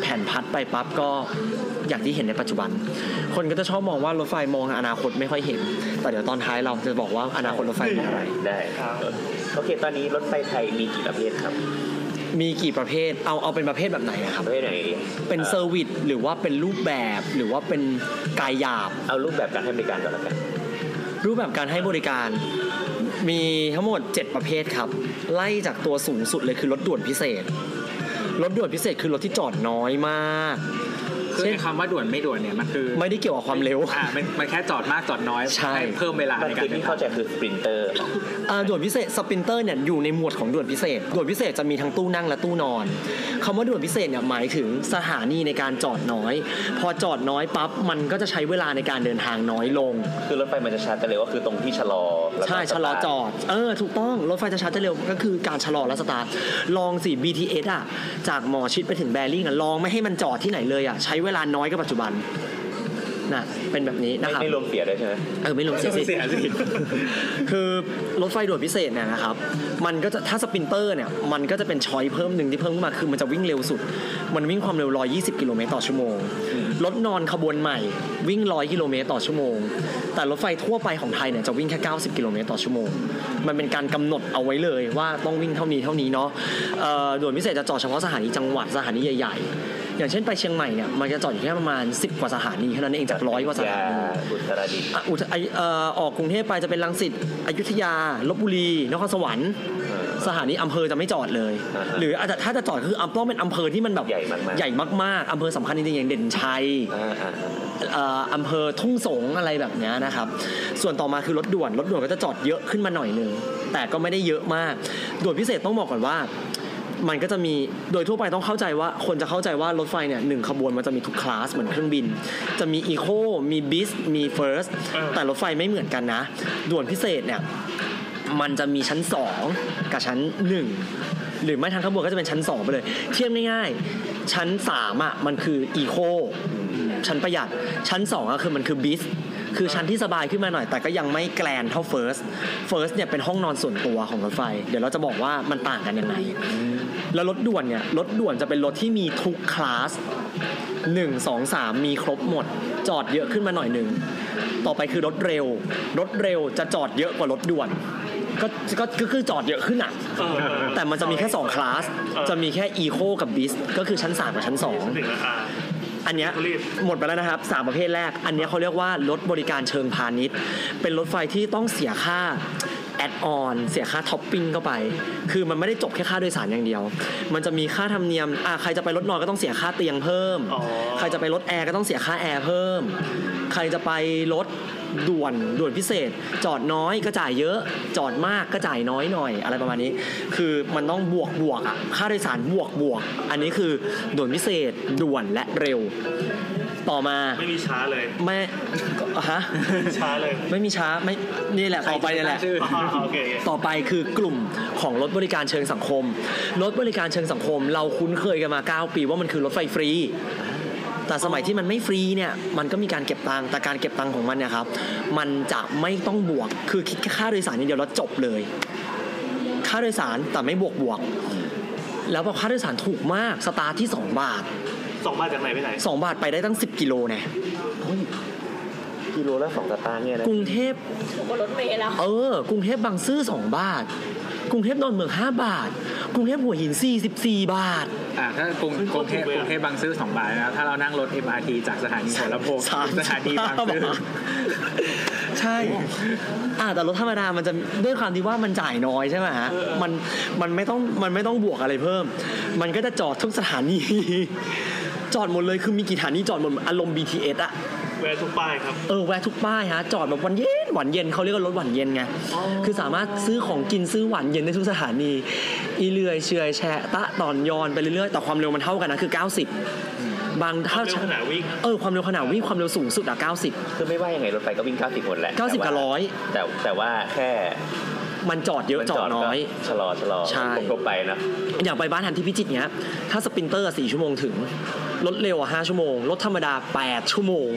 [0.00, 1.08] แผ่นพัดไปปั๊บก็
[1.88, 2.70] อย่างที่เห็นในปัจจุบัน
[3.34, 5.60] คนก็จะชอบมองว่ารถไฟมองอนาคตไม่ค่อยเห็น
[6.00, 8.58] แต่เดี๋ยวตอนท้ายเราจะบอกว่าอนาคตรถไฟเป็นอะไรได้
[9.54, 11.54] โอเคตอนนี้รถไฟไทยมีกี่ประเภทครับ
[12.40, 14.92] มีกี่ประเภท เอาเอาเป็นประเภทแบบไหนอะครับ ประเภทไหนดี
[15.28, 17.82] เป็น service หรือว่าเป็นรูปแบบหรือว่าเป็น
[18.40, 20.34] กายหยาบ เอารูปแบบการให้บริการก่อนแล้วกัน
[21.26, 22.28] รูปแบบการให้บริการ
[23.28, 23.40] มี
[23.74, 24.88] ทั้งหมด 7 ประเภทครับ
[25.34, 27.44] ไล่จากตัวสูงสุดเลยคือรถด่วนพิเศษ
[28.42, 30.56] รถด่วนพิเศษคือรถที่จอดน้อยมาก
[30.98, 30.99] คือ
[31.36, 37.88] เช่นไอ้คำว่าด่วนไม่ด่วนเนี่ยมันคือไม่ได้เกี่ยวกับความเร็วอ่ามันมันแค่จอดมากจอดน้อยใช่เพิ่มเวลามันในกาคืรอเดินที่ทาเข้างใจคือสปรินเตอร์
[38.50, 42.84] อ่าด่วนพิเศษสปรินเตอร์เนี่ยอยู่ในหมวดของด่วนพิเศษ ด่วนพิเศษจะมีทั้งตู้นั่งและตู้นอน
[43.44, 46.34] คำว่าด่วนพิเศษเนี่ยหมายถึงสถานีในการจอดน้อย
[46.80, 49.92] พอจอดน้อยปั๊บมันก็จะใช้เวลาในการเดินทางน้อยลง
[50.28, 52.04] คือรถไฟมันจะชาร์จแต่เร็วก็คือตรงที่ชะลอ
[52.38, 56.26] แล้วก็ใช่ชะลอจอดเออถูกต้องรถไฟจะชาร์จจะเร็วก็คือการชะลอและสตาร์ท
[56.76, 57.82] ลองสิ BTS อะ
[58.28, 62.12] จากหมอชิตไปถึงแบริ่งอะลองไม่ให้มันจอดที่ไหนเลยอะใช้เวลาน้อยกว่าปัจจุบัน
[63.34, 66.38] น่ะเป็นแบบนี้ไม่นะครับ ไม่รวมเสียด้วยใช่ไหมเออไม่รู้เสียสิเสียสิ
[67.50, 67.68] คือ
[68.22, 69.34] รถไฟด่วนพิเศษเนี่ยนะครับ
[69.86, 73.80] มันก็จะถ้า sprinter เนี่ยมันก็จะเป็น choice เพิ่มหนึ่งที่เพิ่มขึ้นมาคือมันจะวิ่งเร็วสุด
[74.34, 76.16] มันวิ่งความเร็ว 120 กิโลเมตรต่อชั่วโมง
[76.84, 77.78] รถนอนขบวนใหม่
[78.28, 79.56] วิ่ง 100 กิโลเมตรต่อชั่วโมง
[80.14, 82.88] แต่รถไฟทั่วไปของไทยเนี่ยจะวิ่งแค่ 90 กิโลเมตรต่อชั่วโมง
[83.46, 86.28] มันเป็นการกำหนดเอาไว้เลยว่าต้องวิ่งเท่านี้เท่านี้เนาะ
[86.80, 93.94] เอ่อด่วนพิเศษจะจอดเฉพาะสถานีจังหวัดสถานีใหญ่ ๆ อย่างเช่นไปเชียงใหม่เนี่ยมันจะจอดอยู่แค่ประมาณ 10 กว่าสถานีเท่านั้นเองจากร้อยกว่าสถานี
[94.30, 97.12] อุตรดิตถ์อะอุทไอเอ่อออกกรุงเทพไปจะเป็นรังสิต
[97.46, 97.92] อยุธยา
[98.28, 104.70] ลบบุรีนครสวรรค์เออสถานีอำเภอจะไม่จอดเลยอ่าฮะหรืออาจจะถ้าจะจอดคือต้องเป็นอำเภอที่มันแบบใหญ่มากๆใหญ่
[105.02, 107.50] มากๆอำเภอสำคัญจริงๆอย่างเด่นชัยอ่าอ่าอ่า
[107.94, 110.26] เอ่ออำเภอทุ่งสงอะไรแบบเนี้ยนะครับ
[110.82, 113.30] ส่วนต่อมาคือรถด่วนรถด่วนก็จะจอดเยอะขึ้นมาหน่อยหนึง
[113.72, 114.74] แต่ก็ไม่ได้เยอะมาก
[115.24, 116.16] ด่วนพิเศษต้องบอกก่อนว่า
[117.08, 117.54] มันก็จะมี
[117.92, 122.04] โดยทั่วไปต้องเข้าใจว่าคนจะเข้าใจว่ารถไฟเนี่ยหนึ่งขบวนมันจะมีทุกคลาสเหมือนเครื่องบิน
[122.60, 123.06] จะมี eco
[123.50, 124.64] มี biz มี first
[125.14, 126.22] แต่รถไฟไม่เหมือนกันนะ
[126.70, 127.40] ด่วนพิเศษเนี่ย
[128.40, 129.00] มันจะมีชั้น
[129.46, 130.18] 2 กับชั้น
[130.82, 135.96] 1 หรือไม่ทางขบวนก็จะเป็นชั้น 2 ไปเลย เทียบง่ายๆ ชั้น 3 อะ มันคือ eco
[137.06, 137.48] ชั้นประหยัด
[137.88, 139.00] ชั้น2ก็คือมันคือ biz
[139.56, 142.16] คือชั้นที่สบายขึ้นมาหน่อย แต่ก็ยังไม่ grand เท่า first
[142.68, 146.14] first เนี่ยเป็นห้องนอนส่วนตัวของรถไฟ เดี๋ยวเราจะบอกว่ามันต่างกันยังไง
[147.14, 149.90] แล้วรถด่วนเนี่ยรถด่วนจะเป็นรถที่มีทุกคลาส
[150.58, 152.46] 1 2 3มีครบหมด
[152.88, 153.88] จอดเยอะขึ้นมาหน่อยหนึ่ง
[154.66, 155.44] ต่อไปคือรถเร็ว
[155.98, 157.68] รถเร็วจะจอดเยอะกว่ารถด่วน
[158.42, 158.46] ก็
[158.80, 161.84] ก็ก็คือจอดเยอะขึ้นอะเออเออแต่มันจะมีแค่ 2 คลาส
[162.28, 165.20] จะมีแค่ eco กับ biz ก็คือชั้น 3 กับชั้น2ถึงแล้ว
[166.06, 170.34] อ่าอันเนี้ยรีบหมดไปแล้วนะครับ3ประเภทแรก อันเนี้ยเขาเรียกว่ารถบริการเชิงพาณิชย์
[170.82, 172.20] เป็นรถไฟที่ต้องเสียค่า
[172.96, 174.72] add-on เสียค่าท็อปปิ้งเข้าไป
[175.32, 176.82] คือมันไม่ได้จบแค่ค่าโดยสารอย่างเดียว
[177.34, 180.60] มันจะมีค่าธรรมเนียมอะใครจะไปรถนอนก็ต้องเสียค่าเตียงเพิ่มอ๋อ
[180.98, 182.80] ใครจะไปรถแอร์ก็ต้องเสียค่าแอร์เพิ่ม
[183.52, 183.90] ใครจะไป
[184.34, 184.46] รถ
[185.08, 186.10] ด่วนด่วนพิเศษ
[186.44, 187.58] จอดน้อยก็จ่ายเยอะ
[187.96, 189.90] จอดมากก็จ่ายน้อยหน่อย อะไรประมาณนี้
[190.36, 193.72] คือมันต้องบวกบวกอะค่าโดยสารบวกบวก อันนี้คือ
[194.16, 194.72] ด่วนพิเศษ
[195.02, 195.80] ด่วนและเร็ว
[196.90, 198.38] ต่อมาไม่มีช้าเลยไม่
[199.30, 199.40] ฮะ
[200.00, 201.14] ช้าเลยไม่มีช้าไม่
[201.58, 204.36] นี่แหละต่อไปนี่แหละชื่ออ๋อโอเคโอเคต่อไปคือกลุ่ม
[204.80, 206.04] ของรถบริการเชิงสังคม
[206.62, 209.90] รถบริการเชิงสังคม เราคุ้นเคยกันมา 9 ปีว่ามันคือรถไฟฟรี
[211.10, 214.66] แต่สมัยที่มันไม่ฟรีเนี่ยมันก็มีการเก็บตังค์แต่การเก็บตังค์ของมันเนี่ยครับ
[215.18, 218.40] มันจะไม่ต้องบวกคือคิดแค่ค่าโดยสารอย่างเดียวแล้วจบเลย
[219.68, 221.00] ค่าโดยสารแต่ไม่บวกบวก
[222.12, 224.42] แล้วพอค่าโดยสารถูกมากสตาร์ทที่ 2 บาท
[225.06, 227.22] สองบาทจากไหนไปไหน 2 บาทไปได้ตั้ง 10 กิโลเนี่ย
[229.16, 230.74] กิโลละสองสตางค์เนี่ยนะกรุงเทพ
[231.16, 233.84] ถูกกว่ารถเมล์แล้ว เออ กรุงเทพบางซื่อ 2 บาท
[234.52, 235.68] กรุงเทพนอนเมือง 5 บาท
[236.14, 236.72] กรุงเทพหัวหิน
[237.12, 237.86] 44 บาท
[238.18, 243.92] อ่าถ้ากรุงกรุงเทพกรุงเทพบางซื่อ2บาทนะครับถ้าเรานั่งรถ MRT จากสถานีหัวลำโพงสามสถานีบางซื่อ
[245.40, 245.58] ใช่
[246.60, 247.52] อ่าแต่รถธรรมดามันจะ
[247.84, 249.50] ด้วยความที่ว่ามันจ่ายน้อยใช่ไหมฮะ
[249.82, 249.90] มัน
[250.40, 252.04] มันไม่ต้องมันไม่ต้องบวกอะไรเพิ่ม
[252.60, 253.78] มันก็จะจอดทุกสถานี
[255.14, 257.52] จอดหมดเลยคือมีกี่สถานีจอดหมดอารมณ์ BTS อะ
[258.02, 262.02] แวะทุกป้ายครับ เออแวะทุกป้ายฮะจอดแบบวันเย็นหวานเย็นเขาเรียกว่ารถหวานเย็นไง
[262.34, 265.12] อ๋อคือสามารถซื้อของกินซื้อหวานเย็นได้ทุกสถานี
[265.80, 276.00] อีเลื่อยเชอยแชะตะตอนยอนไปเรื่อยๆแต่ความเร็วมันเท่ากันนะคือ 90 บางเร็ถ้าวขนาดวิ่งเออความเร็วขนาดวิ่งความเร็วสูงสุดอะ90 คือไม่ว่ายังไงรถไฟก็วิ่ง 90หมดแหละ90กับแต่ว่าร้อย
[276.32, 277.30] แต่แต่ว่าแค่
[278.30, 281.18] มันจอดเยอะมันจอดน้อยก็ชะลอชะลอใช่ทั่วไปนะ
[281.64, 282.68] อย่างไปบ้านทันที่พิจิตรเนี้ย
[283.10, 284.34] ถ้า sprinter สี่ชั่วโมงถึง
[285.06, 286.52] รถเร็วอะห้าชั่วโมง รถธรรมดา
[286.82, 287.50] 8 ชั่วโมง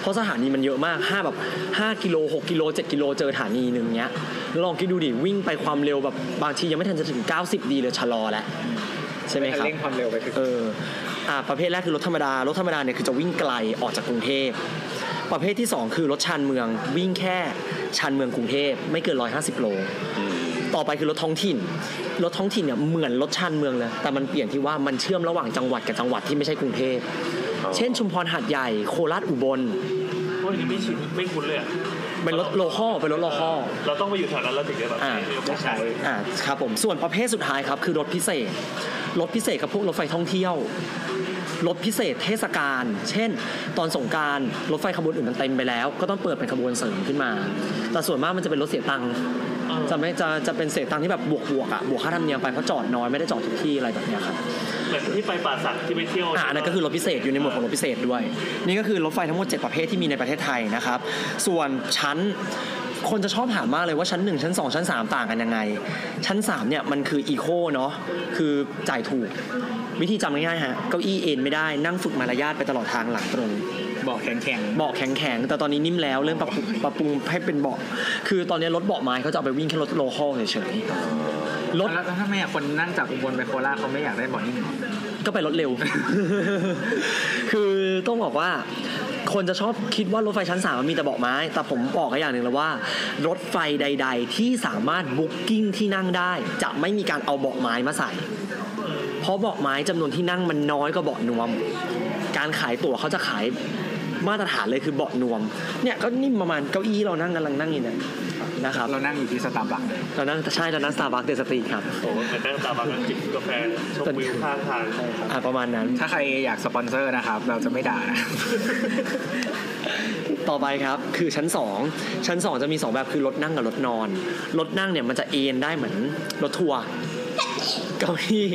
[0.00, 1.36] เพราะสถานีมันเยอะมาก5แบบ
[1.68, 4.10] 5กิโล6กิโล7กิโลเจอสถานีหนึ่งเนี้ย
[4.52, 8.44] แล้วลองคิดดูดิ วิ่งไปความเร็วแบบบางทียังไม่ทันจะถึง 90 ดีเลยชะลอแล้ว
[9.30, 10.60] ใช่ไหมครับ เร่งความเร็วไปถึงเออ
[11.28, 14.50] อ่าประเภทแรกคือรถธรรมดา รถธรรมดาเนี่ยคือจะวิ่งไกลออกจากกรุงเทพ
[15.32, 16.66] ประเภทที่ 2 คือรถชานเมือง
[16.96, 17.36] วิ่งแค่
[17.98, 19.66] ชานเมืองกรุงเทพไม่เกิน 150 โล
[20.74, 21.56] ต่อไปคือรถท้องถิ่น
[22.24, 26.98] รถท้องถิ่นเนี่ยเหมือนรถชานเมืองเลยแต่มันเปลี่ยนที่ว่ามันเชื่อมระหว่างจังหวัดกับจังหวัดที่ไม่ใช่กรุงเทพ
[27.64, 29.60] อ๋อเช่นชุมพรหาดใหญ่โคราชอุบล
[30.40, 31.68] โอ้ยนี่ไม่ชินไม่คุ้นเลยอะ
[32.24, 33.56] เป็นรถ local เป็นรถ local
[33.86, 35.74] เราต้องไปอยู่แถวนั้นแล้วถึงจะแบบอ่ามีโอกาสใช้
[36.06, 36.16] อ่า
[36.46, 38.50] ครับผมส่วนประเภทสุดท้ายครับคือรถพิเศษ
[39.20, 40.54] รถพิเศษกับพวกรถไฟท่องเที่ยว
[41.66, 43.30] รถพิเศษเทศกาล เช่น
[43.78, 44.40] ตอนสงกราร
[44.72, 47.30] รถไฟขบวนอื่นมันเต็มไปแล้ว ก็ต้องเปิดเป็นขบวนเสริมขึ้นมา
[47.92, 49.10] แต่ส่วนมากมันจะเป็นรถเสียตังค์
[49.70, 54.36] อ่าจะไม่จะจะเป็นเสียตังค์ที่แบบบวกบวกๆอะบวกค่าธรรมเนียมไปเพราะจอดน้อยไม่ได้จอดทุกที่อะไรแบบเนี้ยครับ
[54.88, 58.22] เหมือนที่ไปป่าสักที่ไปเที่ยวอ่าอันนั้นก็คือรถพิเศษอยู่ในหมวดของรถพิเศษด้วย
[58.66, 60.98] นี่ก็คือรถไฟทั้งหมด 7 ประเภทที่มีในประเทศไทยนะครับ
[61.46, 62.18] ส่วนชั้น
[63.10, 65.58] คนจะชอบถามมากเลยว่าชั้น 1 ชั้น 2 ชั้น 3 ต่างกันยังไง
[66.26, 67.90] ชั้น 3 เนี่ยมันคืออีโคเนาะ
[68.36, 68.52] คือ
[68.88, 69.28] จ่ายถูก
[70.00, 73.50] วิธีจำง่ายๆฮะเก้าอี้เอ็นไม่ได้นั่งฝึกมารยาทไปตลอดทางหลังตรง
[74.08, 77.78] บอกแข็งแข็งเบาะแข็งๆแต่ตอนนี้นิ่มแล้วเริ่มปรับปรุงปรับปรุงให้เป็นเบาะ
[78.28, 84.72] คือตอนนี้รถเบาะไม้เขาจะเอาไปวิ่งแค่รถโลคอลเฉยๆรถแล้วถ้าไม่อยากคนนั่งจากอุบลไปโคราชเขาไม่อยากได้เบอดนิ่งเหรอ
[85.26, 85.70] ก็ไปรถเร็ว
[87.52, 87.70] คือ
[88.06, 88.50] ต้องบอกว่า
[89.32, 92.68] คนจะชอบคิดว่ารถไฟชั้นสามมันมีแต่เบาะไม้ แต่ผมบอกกันอย่างหนึ่งแล้วว่า
[93.26, 98.10] รถไฟใด ๆ ที่สามารถ booking ที่นั่งได้ จะไม่มีการเอาเบาะไม้มาใส่
[99.20, 101.48] เพราะเบาะไม้จำนวนที่นั่งมันน้อยกว่าเบาะนวม
[102.36, 103.44] การขายตั๋วเขาจะขาย
[104.28, 105.40] มาตรฐานเลยคือเบาะนวม
[105.82, 107.96] เนี่ยก็นิ่มประมาณเก้าอี้เรานั่งกำลังนั่งอยู่เนี่ย
[108.66, 109.82] นะครับเรานั่งอยู่ที่สตาร์บัค
[110.16, 113.50] เรานั่งใช่เรานั่งสตาร์บัคเดสตรีครับโอ้โหเหมือนนั่งตาบังนั่งจิบกาแฟ
[113.96, 114.82] ชมวิวข้างทาง
[115.30, 118.18] อ่าประมาณนั้น ถ้าใครอยากสปอนเซอร์นะครับ เราจะไม่ด่านะ
[120.48, 121.46] ต่อไปครับคือชั้น
[121.86, 124.08] 2 ชั้น 2 จะมี 2 แบบคือรถนั่งกับรถนอน
[124.58, 125.94] รถนั่งเนี่ยมันจะเอนได้เหมือน
[126.42, 126.80] รถทัวร์
[127.98, 128.46] เก้าอี้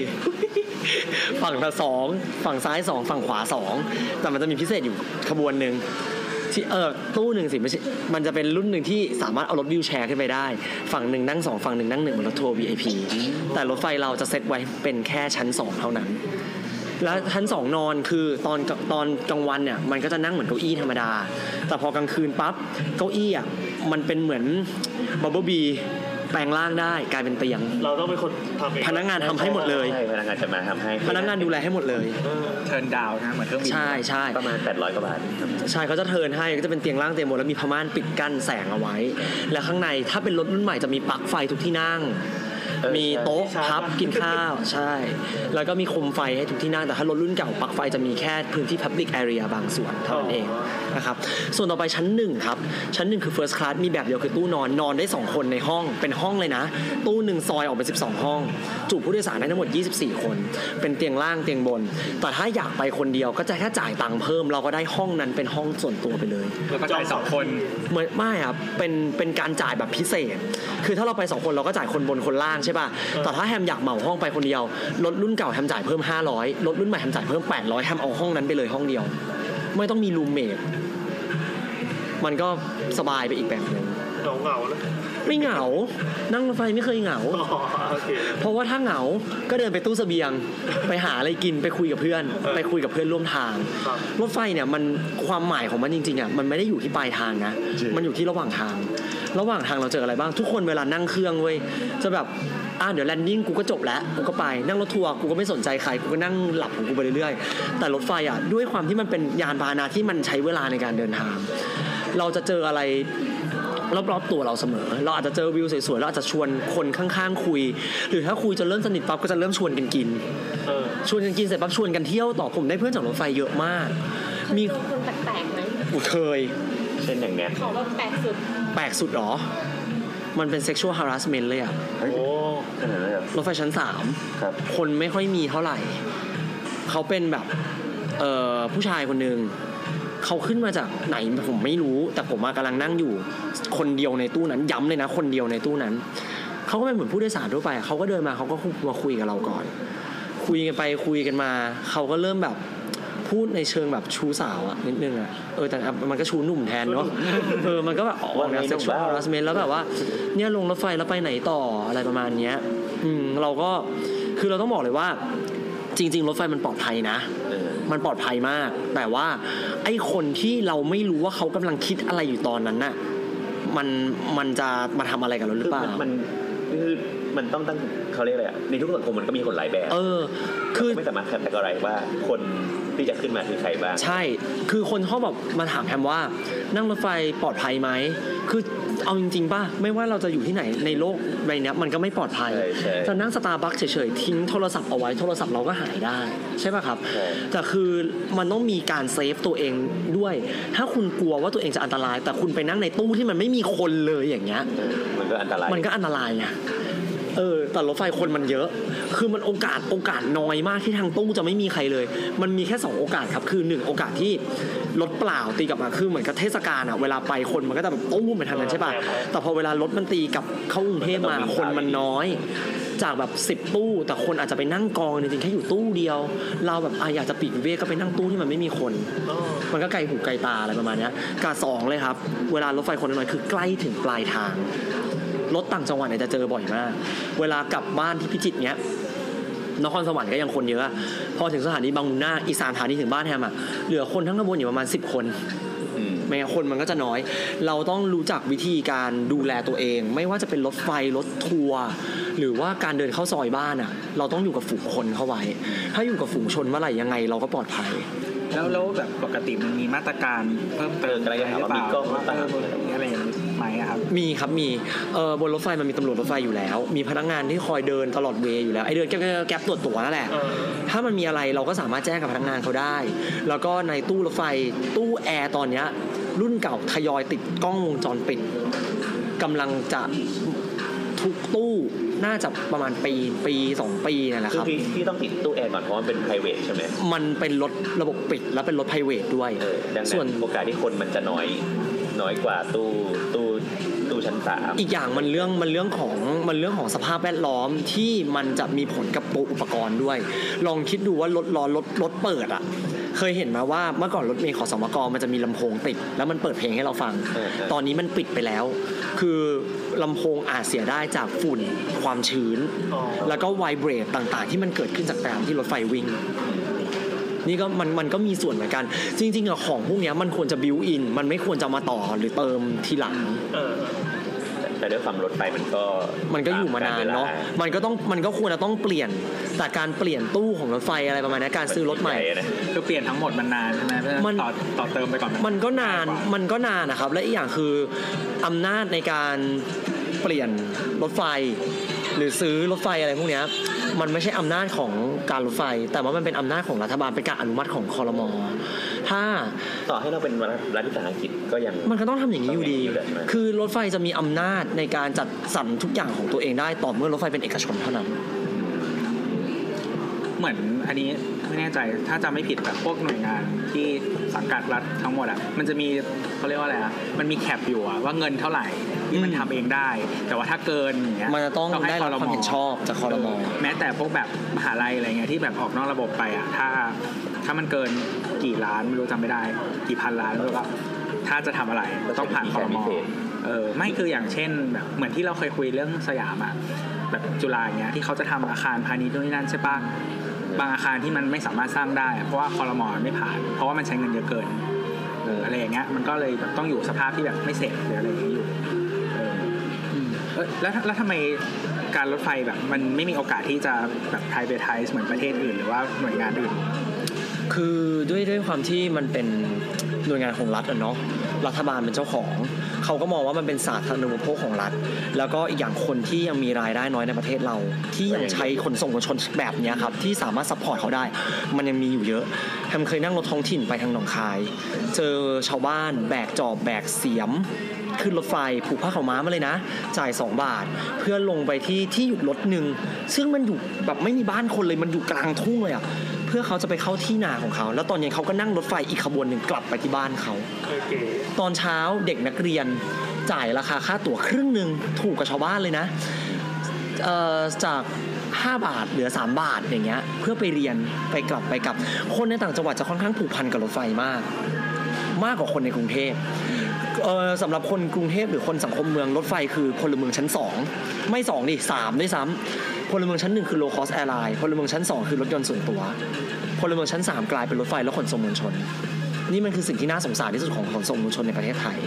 [1.42, 2.06] ฝั่งละสอง
[2.46, 3.74] ฝั่งซ้ายสองฝั่งขวาสอง
[4.22, 4.96] แต่มันจะมีพิเศษอยู่
[5.30, 5.74] ขบวนหนึ่ง
[6.54, 7.80] ที่เออตู้หนึ่งสิไม่ใช่
[8.14, 10.46] มันจะเป็นรุ่นหนึ่งที่สามารถเอารถวิวแชร์ขึ้นไปได้
[10.94, 12.84] ฝั่งหนึ่งนั่งสองฝั่งหนึ่งนั่งหนึ่งเหมือนรถทัวร์ VIP
[13.54, 16.10] แต่รถไฟเราจะเซตไว้เป็นแค่ชั้นสองเท่านั้น
[17.04, 18.60] แล้วชั้นสองนอนคือตอน
[18.92, 21.10] ตอนกลางวันเนี่ยมันก็จะนั่งเหมือนเก้าอี้ธรรมดา
[21.68, 22.54] แต่พอกลางคืนปั๊บ
[22.98, 23.46] เก้าอี้อะ
[23.92, 24.44] มันเป็นเหมือน
[25.22, 25.62] Bumblebee
[26.32, 32.06] แปลงร่างได้กลายเป็นเตียง เราต้องเป็นคนทำเองพนักงานทำให้หมดเลย ใช่พนักงานจะมาทำให้พนักงานดูแลให้หมดเลย
[32.68, 35.20] turn down นะเหมือนเครื่องบินใช่ใช่ประมาณ 800กว่าบาท
[35.72, 38.96] ใช่เขาจะ turn ให้ก็จะเป็นเตียงล่างเตียงบนแล้วมีผ้าม่านปิดกั้นแสงเอาไว้
[39.52, 42.47] แล้วข้างในถ้าเป็นรถรุ่นใหม่จะมีปลั๊กไฟทุกที่นั่งเออ
[42.96, 44.92] มีโต๊ะพับกินข้าวใช่
[45.56, 50.46] แล้วก็มีโคมไฟให้ทุกที่นั่งแต่ถ้ารถรุ่นเก่าปลั๊กไฟจะมีแค่พื้นที่ Public Area บางส่วนเท่านั้นเอง
[50.96, 51.16] นะครับ
[51.56, 52.58] ส่วนต่อไปชั้นหนึ่งครับ
[52.96, 56.64] ชั้นหนึ่งคือ First Class มีแบบเดียวคือตู้นอนนอนได้ 2 คนในห้องเป็นห้องเลยนะ
[57.08, 58.42] ตู้หนึ่งซอยออกเป็น12 ห้อง
[58.90, 60.38] จุผู้โดยสารได้ทั้งหมด 24 คน
[60.82, 61.82] เป็นเตียงล่างเตียงบน
[62.22, 67.46] แต่ถ้าอยากไปคนเดียวก็จะแค่จ่ายตังค์เพิ่มเราก็ได้ห้องนั้นเป็นห้องส่วนตัวไปเลยแล้วก็จ่ายสองคน
[67.94, 70.38] ไม่ไม่ครับเป็นเป็นการจ่ายแบบพิเศษ
[70.86, 72.88] คือถ้าเราไปสองคนเราก็จ่ายคนบนคนล่างใช่ป่ะ
[73.24, 74.62] แต่ถ้าแฮมอยากเหมาห้องไปคนเดียว
[75.06, 76.02] รถรุ่นเก่าแฮมจ่ายเพิ่ม
[76.34, 79.04] 500รถรุ่นใหม่แฮมจ่ายเพิ่ม 800แฮมเอาห้องนั้นไปเลยห้องเดียว
[79.78, 80.58] ไม่ต้องมีรูมเมท
[82.26, 82.48] มันก็
[83.00, 83.86] สบายไปอีกแบบหนึง
[84.24, 84.80] เหงาเหงาๆนะ
[85.28, 85.62] ไม่เหงา
[86.34, 87.60] นั่งรถไฟไม่เคยเหงาอ๋อ
[87.92, 88.10] โอเค
[88.40, 89.00] เพราะว่าถ้าเหงา
[89.50, 90.32] ก็เดินไปตู้เสบียง
[90.88, 93.54] ไปหาอะไรกินไปคุยกับเพื่อนเออไปคุยกับเพื่อนร่วมทาง
[93.86, 94.84] ครับรถไฟเนี่ยมัน
[95.26, 97.54] ความหมายของมันจริงๆอะมันไม่ได้อยู่ที่ปลายทางนะ
[97.96, 98.76] มันอยู่ที่ระหว่างทาง
[99.40, 101.56] ระหว่างทางเราเจออะไรบ้าง ทุกคนเวลานั่งเครื่องเว้ย
[102.04, 102.26] จะแบบ
[102.82, 111.36] อ่าเดี๋ยว landing กูก็จบแล้ว กูก็ไป นั่งรถทัวร์ กูก็ไม่สนใจใคร กูก็นั่งหลับของกูไปเรื่อยๆ แต่รถไฟอะ ด้วยความที่มันเป็นยานพาหนะที่มันใช้เวลาในการเดินทาง
[112.20, 112.82] เราจะเจออะไร
[114.12, 117.62] รอบๆตัวเราเสมอ เราอาจจะเจอวิวสวยๆเราอาจจะชวนคนข้างๆคุย
[118.10, 120.08] หรือถ้าคุยจนเริ่มสนิทปั๊บก็จะเริ่มชวนกันกิน
[120.68, 123.88] เออชวนกันกินเสร็จปั๊บชวนกันเที่ยวต่อผมได้เพื่อนจากรถไฟเยอะมาก
[124.58, 125.60] มีเคยเจอคนแปลกๆไหม
[125.94, 126.40] อุยเคย
[127.04, 128.36] เช่นอย่างเนี้ยเขาแบบแปลกสุด
[128.76, 129.32] แปลกสุดเหรอ
[130.40, 132.10] มันเป็น sexual harassment เลยอะโอ้
[132.82, 134.04] ขนาดนั้นเหรอรถไฟชั้นสาม
[134.42, 135.78] ครับคนไม่ค่อยมีเท่าไหร่
[136.90, 137.46] เขาเป็นแบบ
[138.20, 139.38] เอ่อผู้ชายคนหนึ่ง
[140.28, 141.18] เขาขึ้นมาจากไหน
[141.50, 143.12] ผมไม่รู้ แต่ผมมากำลังนั่งอยู่
[143.78, 145.94] คนเดียวในตู้นั้นย้ำเลยนะ คนเดียวในตู้นั้น
[146.68, 148.56] เขาก็เป็นเหมือนผู้โดยสารทั่วไปเขาก็เดินมาเขาก็
[148.88, 149.64] มาคุยกับเราก่อน
[150.46, 151.52] คุยกันไปคุยกันมา
[151.90, 152.56] เขาก็เริ่มแบบ
[153.30, 155.78] พูดในเชิงแบบชูสาวอะนิดนึงอะเออแต่
[156.10, 157.08] มันก็ชูหนุ่มแทนเนาะ
[157.66, 159.82] เออมันก็แบบออกแนว sexual harassment แล้วแบบว่า
[160.36, 162.56] เนี่ยลงรถไฟแล้วไปไหนต่ออะไรประมาณเนี้ย
[163.06, 163.70] อืมเราก็
[164.40, 165.08] คือเราต้องบอกเลยว่า
[165.98, 167.18] จริง ๆ รถไฟมันปลอดภัยนะ
[167.50, 169.28] เออ มันปลอดภัยมาก แต่ว่า
[169.86, 172.94] ไอ้คนที่เราไม่รู้ว่าเขากำลังคิดอะไรอยู่ตอนนั้นน่ะ
[173.78, 173.88] มัน
[174.38, 174.70] มันจะ
[175.00, 176.10] มาทำอะไรกับเราหรือเปล่ามันมัน
[176.84, 176.96] คือ
[177.38, 177.78] มันต้องตั้ง
[178.14, 180.20] เขาเรียกอะไรอะในทุกสังคมมันก็มีคนหลายแบบ เออ
[180.78, 181.96] คือไม่สามารถ categorize ว่า
[182.28, 182.40] คน
[182.98, 184.20] ที่จะขึ้นมาคือใครบ้าง ใช่
[184.72, 186.20] คือคนเขาแบบมาถามแฮมว่า
[186.76, 187.08] นั่งรถไฟ
[187.42, 187.90] ปลอดภัยไหม
[188.50, 188.62] คือ
[189.06, 196.20] เอาจริงๆป่ะ ไม่ว่าเราจะอยู่ที่ไหนในโลกใบเนี้ยมันก็ไม่ปลอดภัยใช่ใช่จะนั่งสตาร์บัคเฉยๆ ทิ้งโทรศัพท์เอาไว้โทรศัพท์เราก็หายได้
[196.60, 197.90] ใช่ป่ะครับใช่แต่คือ
[198.38, 199.74] มันต้องมีการ save ตัวเอง
[200.18, 200.34] ด้วย
[200.76, 206.46] ถ้าคุณกลัวว่าตัวเองจะอันตราย แต่คุณไปนั่งในตู้ที่มันไม่มีคนเลยอย่างเงี้ยเออมันก็อันตราย มันก็อันตรายไง
[207.38, 208.68] เออแต่รถไฟคนมันเยอะ
[209.18, 212.06] คือมันโอกาสโอกาสน้อยมากที่ทางตู้จะไม่มีใครเลย
[212.42, 214.32] มันมีแค่สองโอกาสครับ คือหนึ่งโอกาสที่
[215.02, 218.92] รถเปล่าตีกลับมาคือเหมือนกับเทศกาลอะเวลาไปคนมันก็จะแบบตู้มไปทางนั้นใช่ป่ะ
[219.32, 222.26] แต่พอเวลารถมันตีกลับเข้ากรุงเทพมาคนมันน้อย
[223.04, 226.20] จากแบบสิบตู้ แต่คนอาจจะไปนั่งกองจริงๆแค่อยู่ตู้เดียว
[226.66, 228.94] เราแบบอะอยากจะปีกวิเวกก็ไปนั่งตู้ที่มันไม่มีคน
[229.74, 231.12] มันก็ไกลหูไกลตาอะไรประมาณเนี้ย
[231.44, 232.16] กาสองเลยครับ
[232.54, 234.54] เวลารถไฟคนน้อยๆคือใกล้ถึงปลายทาง
[235.56, 236.92] รถต่างจังหวัดเนี่ยจะเจอบ่อยมาก
[237.40, 238.78] เวลากลับบ้านที่พิจิตรเนี้ย
[239.84, 240.92] นครสวรรค์ก็ยังคนเยอะ
[241.38, 243.54] พอถึงสถานีบางมุนนาอีกสามสถานีถึงบ้านแฮมอะ
[243.88, 245.26] เหลือคนทั้งขบวนอยู่ประมาณ 10 คน
[245.98, 247.20] อืมไม่งั้นคนมันก็จะน้อย
[247.68, 251.84] เราต้องรู้จักวิธีการดูแลตัวเอง ไม่ว่าจะเป็นรถไฟรถทัวร์
[252.40, 255.42] หรือว่าการเดินเข้าซอยบ้านอะเราต้องอยู่กับฝูงคนเข้าไว้
[255.94, 257.92] ถ้าอยู่กับฝูงชนเมื่อไหร่ยังไง เราก็ปลอดภัย
[258.54, 260.42] แล้วแล้วแบบปกติมันมีมาตรการ
[260.76, 262.36] เพิ่มเติมเออกำลังจะถามว่ามีกล้องหรือเปล่า
[262.94, 263.37] อะไรอย่างนี้ไห
[263.78, 264.68] มอะครับมีครับมี
[265.16, 270.48] เออบนรถไฟมันมีตำรวจรถไฟอยู่แล้ว มีพนักงานที่คอยเดินตลอดเวย์อยู่แล้วไอเดินแก๊บแก๊บแก๊บตรวจตั๋วนั่นแหละเออ
[270.90, 272.98] ถ้ามันมีอะไรเราก็สามารถแจ้งกับพนักงานเขาได้
[273.50, 274.44] แล้วก็ในตู้รถไฟ
[274.98, 275.86] ตู้แอร์ตอนเนี้ย
[276.42, 278.40] รุ่นเก่าทยอยติดกล้องวงจรปิด
[279.44, 280.02] กำลังจะ
[281.22, 281.74] ทุกตู้
[282.26, 283.14] น่าจะประมาณปี
[283.46, 286.82] ปีสองปีนั่นแหละคืคอรับพี่พี่ต้องติดตู้แอร์ก่อนเพราะมันเป็น private ใช่ไหม
[287.14, 287.72] มันเป็นรถ
[288.02, 291.46] ระบบปิดและเป็นรถไพรเวทด้วยเออดังส่นั้วนนโอกาสที่คนมันจะน้อย
[292.22, 292.90] น้อยกว่าตู้
[293.34, 293.47] ตู้ตู้
[294.28, 296.16] ชั้นสามอีกอย่างมันเรื่องมันเรื่องของ
[296.48, 300.18] มันเรื่องของสภาพแวดล้อมที่มันจะมีผลกับตัวอุปกรณ์ด้วย
[300.68, 302.64] ลองคิดดูว่ารถล้อรถรถเปิดอะ
[303.18, 308.64] เคยเห็นมาว่าเมื่อก่อนรถเมล์ขอสมกมันจะมีลำโพงติด แล้วมันเปิดเพลงให้เราฟังเออเออตอนนี้มันปิดไปแล้ว
[309.20, 309.40] คือ
[310.04, 311.60] ลำโพงอาจเสียได้จากฝุ่น
[312.04, 312.60] ความชื้น
[312.94, 316.06] อ๋อแล้วก็ไวเบรตต่างๆ ที่มันเกิดขึ้นจากการที่รถไฟวิ่ง
[317.48, 318.84] นี่ก็มันมันก็มีส่วนเหมือนกัน
[319.20, 323.16] จริงๆอะของพวกเนี้ยมันควรจะบิวอิน มันไม่ควรจะมาต่อหรือเติมทีหลัง
[323.56, 323.76] เออ
[324.80, 325.84] แต่ด้วยความรถไฟมันก็
[326.34, 327.28] มันก็อยู่มานานเนาะ
[327.62, 329.10] มันก็ต้องมันก็ควรจะต้องเปลี่ยน
[329.58, 334.50] แต่การเปลี่ยนตู้ของรถไฟอะไรประมาณนี้การซื้อรถใหม่นะคือเปลี่ยนทั้งหมดมันนานใช่ไหมเพื่อมันต่อ
[334.80, 337.74] ต่อเติมไปก่อนไหมันก็นานมันก็นานนะครับ และอีกอย่างคือ
[338.46, 339.36] อำนาจในการ
[340.22, 340.50] เปลี่ยน
[341.02, 341.24] รถไฟ
[342.18, 343.44] หรือซื้อรถไฟอะไรพวกเนี้ย
[344.02, 344.92] มันไม่ใช่อำนาจของ
[345.32, 345.64] การรถไฟ
[345.94, 348.28] แต่ว่ามันเป็นอำนาจของรัฐบาลเป็นการอนุมัติของคอรมอ
[349.10, 349.22] ถ้า
[349.90, 350.34] ต่อให้เราเป็น
[350.76, 358.08] รัฐวิสาหกิจก็ยังมันก็ต้องทำอย่างนี้อยู่ดีต้องอย่างนี้อยู่แล้วใช่ไหมคือรถไฟจะมีอำนาจในการจัดสรรทุกอย่างของตัวเองได้ต่อเมื่อรถไฟเป็นเอกชนเท่านั้น
[360.38, 363.88] เหมือนอันนี้ไม่ แน่ใจถ้าจำไม่ผิดแบบพวกหน่วยงานที่
[364.36, 365.88] สังกัดรัฐทั้งหมดอะมันจะมี
[366.38, 368.68] เขาเรียกว่าอะไรอะมันมีแคปอยู่อะว่าเงินเท่าไหร่
[369.10, 369.90] ที่มันอืมทำเองได้
[370.28, 374.28] แต่ว่าถ้าเกินอย่างเงี้ยมันจะต้องให้ได้รับความเห็นชอบจากคอรมอ แม้แต่พวกแบบ
[374.58, 376.68] มหาลัยอะไรเงี้ยที่แบบออกนอกระบบไปอะถ้า
[377.46, 377.92] ถ้ามันเกิน
[378.44, 379.42] กี่ล้านไม่รู้จำไม่ได้
[379.88, 380.66] กี่พันล้านไม่รู้ก็
[381.28, 381.84] ถ้าจะทำอะไร
[382.20, 382.84] ต้องผ่านคอรมอ
[383.46, 386.54] เออไม่คืออย่างเช่นแบบเหมือนที่เราเคยคุยเรื่องสยามอะ
[387.12, 389.76] แบบจุฬาอย่างเงี้ยที่เขาจะทำอาคารพาณิชย์นู่นนี่นั่นใช่ปะ
[390.60, 394.48] บางอาคารที่มันไม่สามารถสร้างได้ เพราะว่าคอรมอไม่ผ่าน เพราะว่ามันใช้เงินเยอะเกิน
[395.26, 398.46] เอออะไรอย่างเงี้ยมันก็เลยแบบต้องอยู่สภาพที่แบบไม่เสร็จหรืออะไรอย่างเงี้ยอยู่
[400.34, 401.14] เออแล้วแล้วทำไม
[401.96, 403.74] การรถไฟแบบมันไม่มีโอกาสที่จะ
[404.12, 406.54] แบบ privatize เหมือนประเทศอื่น หรือว่าหน่วยงานอื่น
[407.54, 407.78] คือ
[408.10, 409.28] ด้วยด้วยความที่มันเป็น
[410.08, 410.96] หน่วยงานของรัฐอะเนาะ
[411.48, 412.32] รัฐบาลเป็นเจ้าของ
[412.86, 414.72] เขาก็มองว่ามันเป็นสาธารณูปโภคของรัฐ
[415.18, 417.56] แล้วก็อีกอย่างคนที่ยังมีรายได้น้อยในประเทศเรา
[417.96, 421.04] ที่ยังใช้ขนส่งมวลชนแบบนี้ครับที่สามารถ support เขาได้
[421.58, 422.24] มันยังมีอยู่เยอะ
[422.70, 424.40] แฮมเคยนั่งรถท้องถิ่นไปทางหนองคาย
[424.96, 425.16] เจอ
[425.48, 427.32] ชาวบ้านแบกจอบแบกเสียม
[428.02, 428.36] ขึ้นรถไฟ
[428.68, 429.56] ผูกผ้าขาวม้ามาเลยนะ
[429.98, 430.66] จ่าย 2 บาท
[431.00, 432.66] เพื่อลงไปที่ที่หยุดรถหนึ่ง
[433.16, 435.84] ซึ่งมันอยู่แบบไม่มีบ้านคนเลยมันอยู่กลางทุ่งเลยอะ
[436.28, 440.34] เพื่อเขาจะไปเข้าที่นาของเขา แล้วตอนเย็นเขาก็นั่งรถไฟอีกขบวนหนึ่งกลับไปที่บ้านเขา
[440.70, 440.92] โอเค
[441.40, 442.66] ตอนเช้าเด็กนักเรียน
[443.32, 444.70] จ่ายราคาค่าตั๋วครึ่งหนึ่ง
[445.02, 445.86] ถูกกับชาวบ้านเลยนะ
[447.04, 447.82] เอ่อจาก
[448.24, 450.76] 5 บาทเหลือ 3 บาทอย่างเงี้ยเพื่อไปเรียน
[451.12, 451.76] ไปกลับไปกลับ
[452.16, 454.22] คนในต่างจังหวัดจะค่อนข้างผูกพันกับรถไฟมาก
[455.26, 456.14] มากกว่าคนในกรุงเทพ
[457.04, 460.28] เออสำหรับคนกรุงเทพหรือคนสังคมเมืองรถไฟคือพลเมืองชั้น
[460.70, 465.82] 2 ไม่ 2ดิสามด้วยซ้ำพลเมืองชั้นหนึ่งคือ low cost airline พลเมืองชั้น 2 คือรถยนต์ส่วนตัว
[466.62, 468.54] พลเมืองชั้น 3 กลายเป็นรถไฟและขนส่งมวลชน
[469.32, 471.78] นี่มันคือสิ่งที่น่าสงสารที่สุดของขนส่งมวลชนในประเทศไทย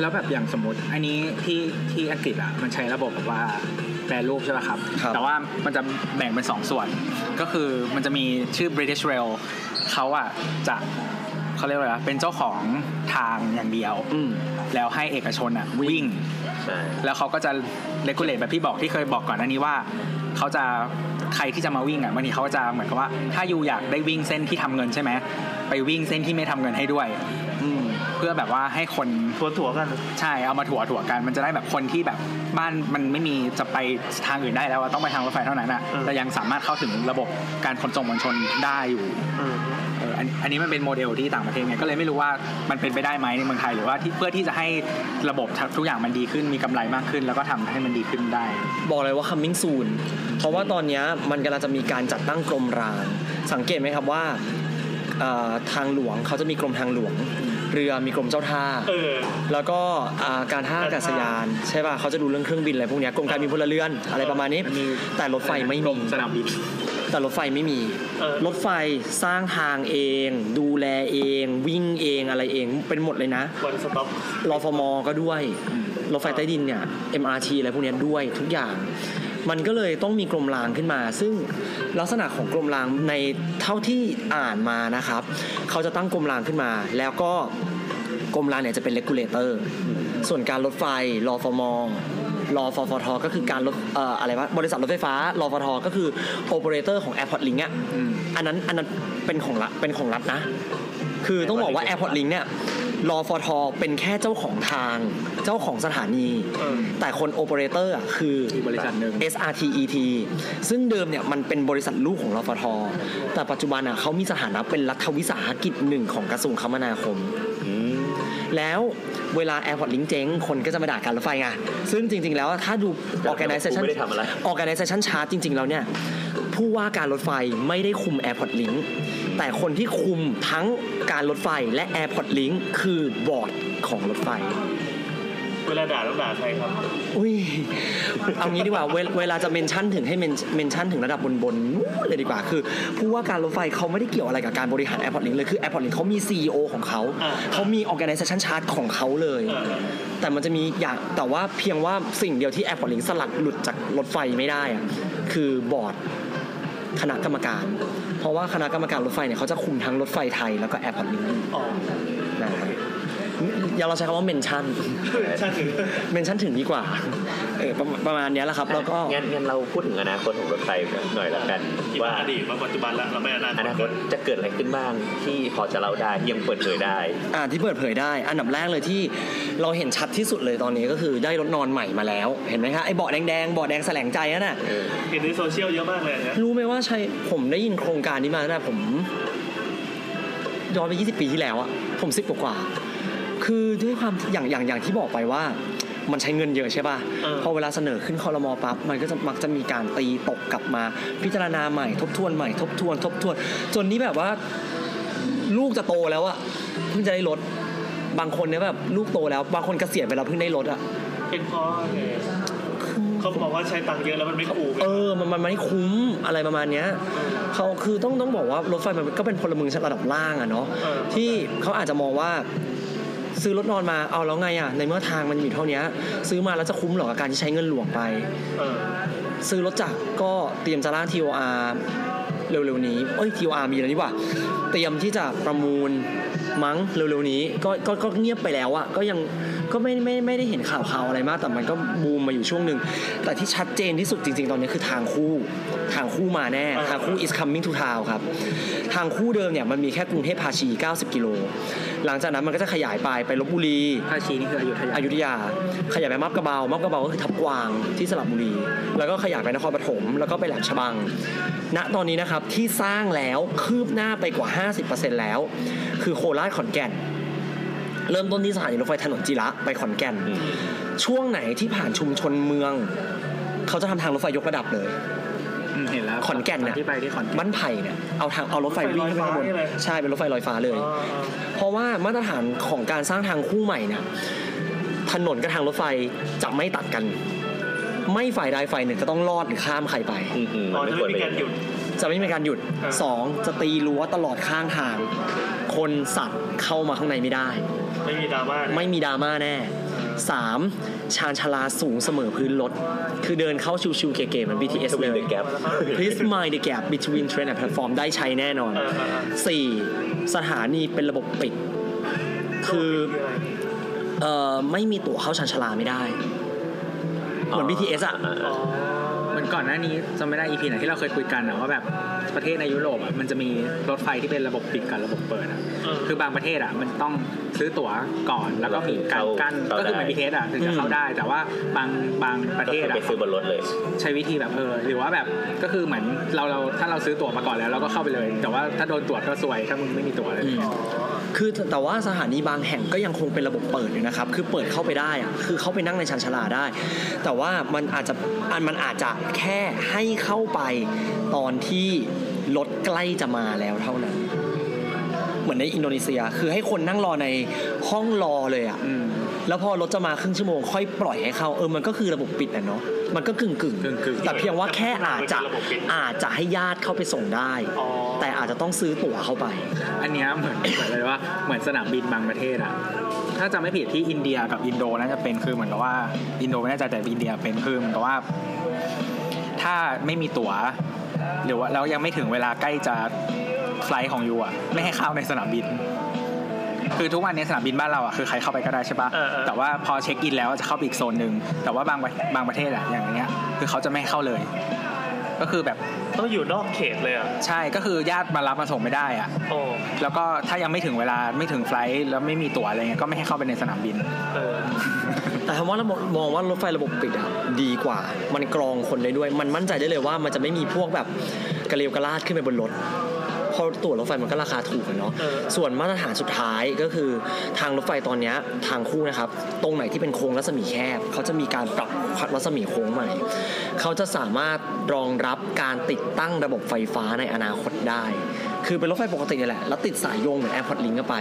[0.00, 1.60] แล้วแบบอย่างสมมติ อันนี้ที่
[1.92, 3.40] ที่อังกฤษอะมันใช้ระบบแบบว่า
[4.06, 5.34] แปรรูปใช่ไหมครับ ครับแต่ว่า
[5.64, 5.82] มันจะ
[6.16, 6.86] แบ่งเป็นสองส่วน
[7.40, 8.24] ก็คือมันจะมี
[8.56, 9.28] ชื่อ British Rail
[9.92, 10.28] เขาอะ
[10.68, 10.76] จะ
[11.62, 12.60] เขาเรียกว่าอะไรวะเป็นเจ้าของ
[13.14, 14.30] ทางอย่างเดียว อืม
[14.74, 16.04] แล้วให้เอกชนอะวิ่ง
[16.64, 17.50] ใช่ แล้วเขาก็จะ
[18.04, 19.74] เลกูเลตแบบที่บอกที่เคยบอกก่อนหน้านี้ว่า
[20.38, 20.62] เขาจะ
[21.34, 25.10] ใครที่จะมาวิ่งอะบางทีเขาก็จะเหมือนกับว่า ถ้ายูอยากได้วิ่งเส้นที่ทำเงินใช่ไหม
[25.70, 27.06] ไปวิ่งเส้นที่ไม่ทำเงินให้ด้วย
[27.62, 27.82] อืม
[28.16, 29.08] เพื่อแบบว่าให้คน
[29.38, 29.88] ถั่วถั่วๆกัน
[30.20, 32.18] ใช่เอามาถั่วถั่วกันมันจะได้แบบคนที่แบบ
[32.58, 33.78] บ้านมันไม่มีจะไป
[34.26, 37.28] ทางอื่นได้แล้วอะต้องไปทางรถไฟเท่านั้นอะอืม แต่ยังสามารถเข้าถึงระบบ
[37.64, 38.34] การขนส่งมวลชน
[38.64, 39.04] ได้อยู่
[39.40, 42.30] อืมเอออันอันนี้มันเป็นโมเดลที่ต่างประเทศไงก็เลยไม่รู้ว่า
[42.70, 44.66] มันเป็นไปได้ไหมในเมืองไทยหรือว่าที่เพื่อที่จะให้
[45.30, 48.44] ระบบทุกอย่างมันดีขึ้นมีกำไรมากขึ้น แล้วก็ทำให้มันดีขึ้นได้
[48.90, 49.86] บอกเลยว่า coming soon
[50.38, 53.04] เพราะว่าตอนเนี้ยมันกำลังจะมีการจัดตั้งกรมราง
[53.52, 54.22] สังเกตไหมครับว่า
[55.20, 57.14] เอ่อทางหลวงเขาจะมีกรมทางหลวง
[57.74, 59.12] เรือมีกรมเจ้าท่าเออ
[59.52, 59.80] แล้วก็
[60.22, 64.86] อ่าการท่าอากาศยาน ใช่ป่ะเขาจะดูเรื่องเครื่องบินอะไรพวกเนี้ยกรมการบินพลเรือนอะไรประมาณนี้มันมี
[65.16, 66.46] แต่รถไฟไม่มีสนามบิน
[67.12, 67.80] แต่รถไฟไม่มี
[68.20, 68.68] เออรถไฟ
[69.22, 70.28] สร้างทางเอง
[70.58, 74.08] ดูแลเอง วิ่งเองอะไรเองเป็นหมดเลยนะ one stop
[74.50, 75.42] รฟมก็ด้วย
[76.12, 76.82] รถไฟใต้ดินเนี่ย
[77.22, 78.74] MRT อะไรพวกเนี้ยด้วยทุกอย่าง
[79.50, 81.32] มันก็เลยต้องมีกรมรางขึ้นมา ซึ่ง
[81.98, 83.14] ลักษณะของกรมรางใน
[83.62, 84.02] เท่าที่
[84.36, 85.22] อ่านมานะครับ
[85.70, 87.32] เขาจะตั้งกรมรางขึ้นมา แล้วก็
[88.34, 89.58] กรมรางเนี่ยจะเป็น regulator
[90.28, 90.84] ส่วนการรถไฟ
[91.28, 91.62] รอฟม
[92.56, 96.08] รอฟฟทก็คือการรถเอ่ออะไรวะบริษัทรถไฟฟ้ารฟฟทก็คือ
[96.48, 98.86] โอเปอเรเตอร์ของ Airport Link อะอืมอันนั้นอันนั้น
[99.26, 100.40] เป็นของรัฐเป็นของรัฐนะ
[101.26, 102.44] คือต้องบอกว่า Airport Link เนี่ย
[103.10, 103.48] รฟท
[103.78, 104.96] เป็นแค่เจ้าของทาง
[105.44, 106.28] เจ้าของสถานี
[106.60, 109.96] เออแต่คนโอเปอเรเตอร์อะคืออีกบริษัทหนึ่ง SRTET
[110.68, 112.64] ซึ่งเดิมเนี่ยมันเป็นบริษัทลูกของรฟท
[113.34, 117.16] แต่ปัจจุบันอะเขามีสถานะเป็นรัฐวิสาหกิจหนึ่งของกระทรวงคมนาคม
[117.64, 118.00] อืม
[118.56, 118.80] แล้ว
[119.36, 121.48] เวลา Airport Link เจ๊งคนก็จะมาด่าการรถไฟไง
[121.92, 122.88] ซึ่งจริง ๆ แล้วถ้าดู
[123.32, 125.82] organization ไม่ได้ทำอะไร organization chart จริง ๆ แล้วเนี่ย
[126.54, 127.30] ผู้ว่าการรถไฟ
[127.68, 128.76] ไม่ได้คุม Airport Link
[129.38, 130.66] แต่คนที่คุมทั้ง
[131.12, 133.50] การรถไฟและ Airport Link คือบอร์ด
[133.88, 134.28] ของรถไฟ
[135.68, 136.70] เวลาด่าต้องด่าใครครับ
[137.16, 137.34] อุ้ย
[138.38, 142.60] เอางี้ดีกว่า เวเวลาจะเมนชั่นถึงให้เมนเมนชั่นถึงระดับบนบนๆนู้นเลยดีกว่า คือ
[142.98, 149.78] ผู้ว่าการรถไฟเขาไม่ได้เกี่ยวอะไรกับการบริหาร Airport Link เลย คือ Airport Link เขามี CEO ของเขา อ่า เขามี organization chart ของเขาเลย เออ
[150.20, 154.82] แต่มันจะมีอย่างแต่ว่าเพียงว่าสิ่งเดียวที่ Airport Link สลัดหลุดจากรถไฟไม่ได้อะ
[155.32, 155.94] คือบอร์ด
[157.00, 157.64] คณะกรรมการ
[158.20, 161.24] เพราะว่าคณะกรรมการรถไฟเนี่ยเขาจะคุมทั้งรถไฟไทยแล้วก็ Airport Link
[161.54, 161.62] อ๋อ
[162.42, 162.68] นะครับ
[163.76, 164.64] อย่าเราใช้คำว่าเมนชั่น
[165.38, 165.68] ใช่ถึง
[166.12, 166.82] เมนชั่นถึงดีกว่า
[167.58, 170.70] เออประประมาณเนี้ยแหละครับ แล้วก็งั้นงั้นเราพูดถึงอนาคตของรถไฟ
[171.16, 171.60] หน่อยละกัน
[171.92, 174.92] ที่ว่าว่าอดีตมาปัจจุบันแล้วเราไม่อนาคอตนาคตจะเกิดอะไรขึ้นบ้าง
[175.24, 176.98] ที่พอจะเล่าได้ยังเปิดเผยได้
[177.34, 179.00] อ่าที่เปิดเผยได้ อันดับแรกเลยที่
[179.62, 186.98] เราเห็นชัดที่สุดเลยตอนนี้ก็คือได้รถนอนใหม่มาแล้ว เห็นไหมคะไอ้เบาะแดงๆเบาะแดงแสลงใจนั่นน่ะเออเห็นในโซเชียลเยอะมากเลยอันเนี้ยรู้ไหมว่าใช่
[187.30, 188.78] ผมได้ยินโครงการนี้มาตั้งแต่ผม
[190.76, 191.68] ย้อนไป 20 ปีที่แล้วอะ
[192.00, 192.91] ผมสิบกว่าๆ
[193.44, 195.42] คือด้วยความอย่างอย่างอย่างที่บอกไปว่า
[196.12, 200.82] มันใช้เงินเยอะใช่ป่ะเออพอเวลาเสนอขึ้นคอรมอปั๊บมันก็จะมักจะมีการตีตกกลับมา
[201.22, 203.34] พิจารณาใหม่ทบทวนใหม่ทบทวน ทบทวน
[203.74, 204.28] จนนี้แบบว่า
[205.58, 206.36] ลูกจะโตแล้วอะ
[206.90, 207.38] เพิ่งจะได้รถ
[208.18, 210.78] บางคนเนี่ยแบบลูกโตแล้ว บางคนเกษียณไปแล้วเพิ่งได้รถอะ
[211.30, 211.98] เป็นเพราะอะไร
[213.20, 215.92] เขาบอกว่าใช้ตังค์เยอะแล้วมันไม่คุ้มเออมันมันไม่คุ้ม
[216.26, 216.86] อะไรประมาณเนี้ย
[217.54, 221.30] เขาคือต้องต้องบอกว่ารถไฟมันก็เป็นพลเมืองชั้นระดับล่างอะเนาะเออที่
[221.62, 222.30] เขาอาจจะมองว่า
[223.42, 225.80] ซื้อรถนอนมาเอาแล้วไงอะในเมื่อทางมันอยู่เท่านี้
[226.28, 228.00] ซื้อมาแล้วจะคุ้มหรอกับการที่ใช้เงินหลวงไป
[229.48, 230.32] ซื้อรถจักรก็
[230.62, 231.56] เตรียมจะร่าง TOR
[232.50, 234.10] เร็วๆนี้เอ้ย TOR มีแล้วนี่ว่า
[234.72, 235.90] เตรียมที่จะประมูล
[236.64, 237.70] มั้งเร็วๆนี้ก็
[238.02, 239.18] ก็เงียบไปแล้วอะก็ยัง
[239.72, 241.74] ก็ไม่ไม่ไม่ได้เห็นข่าวข่าวอะไรมาก แต่มันก็
[242.04, 242.78] บูมมาอยู่ช่วงหนึ่ง
[243.24, 245.32] แต่ที่ชัดเจนที่สุดจริง ๆ ตอนนี้คือทางคู่
[245.94, 248.20] ทางคู่มาแน่ ทางคู่ is coming to town ครับ
[248.94, 251.26] ทางคู่เดิมเนี่ยมันมีแค่กรุงเทพภาชี 90 กิโล
[252.06, 253.80] หลังจากนั้นมันก็จะขยายไปไปลบบุรี
[254.10, 255.34] ภาชีนี่คืออยุธยาอยุธยา
[255.94, 257.68] ขยายไปมับกระเบา มับกระเบาก็คือทับกวาง
[257.98, 258.52] ที่สระบุรี
[258.98, 260.94] แล้วก็ขยายไปนครปฐม แล้วก็ไปแหลมฉบัง
[261.76, 264.48] ณ ตอนนี้นะครับที่สร้างแล้วคืบหน้าไปกว่า
[264.84, 265.38] 50%แล้ว
[266.02, 266.92] คือโคราชขอนแก่น
[268.10, 270.14] เริ่มต้นที่สถานีรถไฟถนนจิระไปขอนแก่น
[271.04, 272.72] ช่วงไหนที่ผ่านชุมชนเมือง
[273.68, 274.88] เขาจะทำทางรถไฟยกระดับเลย
[275.76, 280.90] อืมเห็นแล้วขอนแก่นเนี่ยที่ไปที่ขอนแก่นบ้านไผ่เนี่ยเอาทางเอารถไฟวิ่งขึ้นไปข้างบนรถไฟลอยฟ้านี่เลยใช่เป็นรถไฟลอยฟ้าเลยอ๋อ
[281.56, 284.02] เพราะว่ามาตรฐานของการสร้างทางคู่ใหม่เนี่ย
[285.12, 285.84] ถนนกับทางรถไฟ
[286.42, 287.04] จะไม่ตัดกัน
[288.12, 291.50] ไม่ฝ่ายใดฝ่ายหนึ่งจะต้องลอดหรือข้ามใครไปอืมอืมอ๋อมันจะไม่ควไม่รมีเป็นการหยุด
[292.00, 294.96] จะไม่มีการหยุดอ่าสองจะตีรั้วตลอดข้างทาง
[295.76, 297.48] คนสัตว์เข้ามาข้างในไม่ได้
[298.06, 299.56] ไม่มีดราม่าเนี่ยไม่มีดราม่าแน่
[300.30, 300.58] สาม
[301.16, 302.72] ชานชาลาสูงเสมอพื้นรถ
[303.24, 305.44] คือเดินเข้าชิวๆเก๋ๆเหมือน BTS ทวิเลนเดยอะแกป
[305.96, 309.64] Please mind the gap between train and platform ได้ใช้แน่นอนเออเออเออสี่
[310.34, 311.54] สถานีเป็นระบบปิด
[312.68, 312.90] คือ
[314.22, 316.02] เอ่อไม่มีตั๋วเข้าชานชาลาไม่ได้
[317.48, 318.91] เหมือน BTS อะอ๋อเหมือน
[319.54, 321.82] ก่อนหน้านี้จำไม่ได้อีพีไหนที่เราเคยคุยกันอะว่าแบบ
[322.36, 323.48] ประเทศในยุโรปอะมันจะมี
[323.90, 327.12] รถไฟที่เป็นระบบปิดกับระบบเปิดอะเออคือบางประเทศอะมันต้อง
[327.58, 327.90] ซื้อตั๋ว
[328.30, 331.40] ก่อนแล้วก็มีการกั้นเข้าก็คือเหมือนได้บีเทสอะถึงจะเข้าได้ แต่ว่า
[331.76, 331.88] บาง
[332.24, 333.60] บางประก็เทศคืออะไปซื้อบนรถเลย
[334.00, 335.26] ใช้วิธีแบบเออหรือว่าแบบ
[335.62, 336.04] ก็คือเหมือน
[336.36, 340.60] เราเราถ้าเราซื้อตั๋วมาก่อนแล้วเราก็เข้าไปเลย แต่ว่าถ้าโดนตรวจก็ซวยถ้ามึงไม่มีตั๋วเลยอืม
[341.36, 346.64] คือแต่ว่าสถานีบางแห่งก็ยังคงเป็นระบบเปิดอยู่นะครับ คือเปิดเข้าไปได้อะคือเข้าไปนั่งในชานชาลาได้
[347.24, 348.14] แต่ว่ามันอาจจะ
[348.52, 349.60] อันมันอาจจะแค่
[349.90, 350.60] ให้เข้าไป
[351.36, 351.88] ตอนที่
[352.56, 354.16] รถใกล้จะมาแล้วเท่านั้น
[355.42, 357.28] เหมือนในอินโดนีเซีย คือให้คนนั่งรอใน
[357.90, 358.78] ห้องรอเลยอะ่ะ
[359.48, 362.80] แล้วพอรถจะมาครึ่งชั่วโมงค่อยปล่อยให้เข้าเออมันก็คือระบบปิดอะเนาะ
[363.16, 367.88] มันก็กึ่งกึ่งกึ่งๆแต่เพียงว่าแค่อาจจะเป็นระบบปิดอาจจะให้ญาติเข้าไปส่งได้อ๋อ
[368.20, 369.46] แต่อาจจะต้องซื้อตั๋วเข้าไป
[370.02, 372.72] อันเนี้ยเหมือนเหมือนเลยว่าเหมือนสนามบินบางประเทศอะ
[373.38, 375.94] ถ้าจะไม่ผิดที่อินเดียกับอินโดน่าจะเป็นคือเหมือนกับว่า
[376.42, 378.16] อินโดไม่แน่ใจแต่อินเดียเป็นคือเหมือนกับว่า
[379.62, 379.74] ถ้า
[380.06, 380.50] ไม่มีตั๋ว
[381.46, 382.94] หรือว่าแล้วยังไม่ถึงเวลาใกล้จะ
[383.84, 385.66] flight ของ you อะไม่ให้เข้าในสนามบิน
[386.96, 391.32] คือทุกวันนี้สนามบินบ้านเราอะคือใครเข้าไปก็ได้ใช่ปะเออเออแต่ว่าพอเช็คอินแล้วจะเข้าไปอีกโซนหนึ่ง
[391.64, 391.98] แต่ว่าบาง
[392.34, 393.28] บางประเทศอะอย่างเงี้ย
[393.58, 394.40] คือเขาจะไม่ให้เข้าเลย
[395.40, 395.78] ก็คือแบบ
[396.18, 399.60] ต้องอยู่นอกเขตเลยอะใช่ก็คือญาติมารับมาส่งไม่ได้อะโอ้
[400.02, 403.96] แล้วก็ถ้ายังไม่ถึงเวลาไม่ถึงไฟลท์แล้วไม่มีตั๋วอะไรเงี้ยก็ไม่ให้เข้าไปในสนามบิน
[404.34, 404.56] เออ
[405.44, 407.28] แต่คำว่าระบบมองว่ารถไฟระบบปิดอะ
[407.62, 407.98] ดีกว่า
[408.34, 411.06] มันกรองคนได้ด้วย มันมั่นใจได้เลยว่ามันจะไม่มีพวกแบบ
[411.70, 417.10] กระเลวกระลาดขึ้นไปบนรถเพราะตั๋วรถไฟมันก็ราคาถูกอะเนาะเออส่วนมาตรฐานสุดท้ายก็คือ
[417.58, 418.36] ทางรถไฟตอนเนี้ย
[418.68, 419.28] ทางคู่นะครับ
[419.62, 421.88] ตรงไหนที่เป็นโค้งรัศมีแคบ เขาจะมีการปรับ
[422.34, 423.08] รัศมีโค้งใหม่
[423.80, 424.58] เขาจะสามารถ
[424.94, 428.04] รองรับการติดตั้งระบบไฟฟ้าในอนาคตได้
[428.66, 431.16] คือเป็นรถไฟปกตินี่แหละ แล้วติดสายโยงเหมือน Airport Link เข้าไป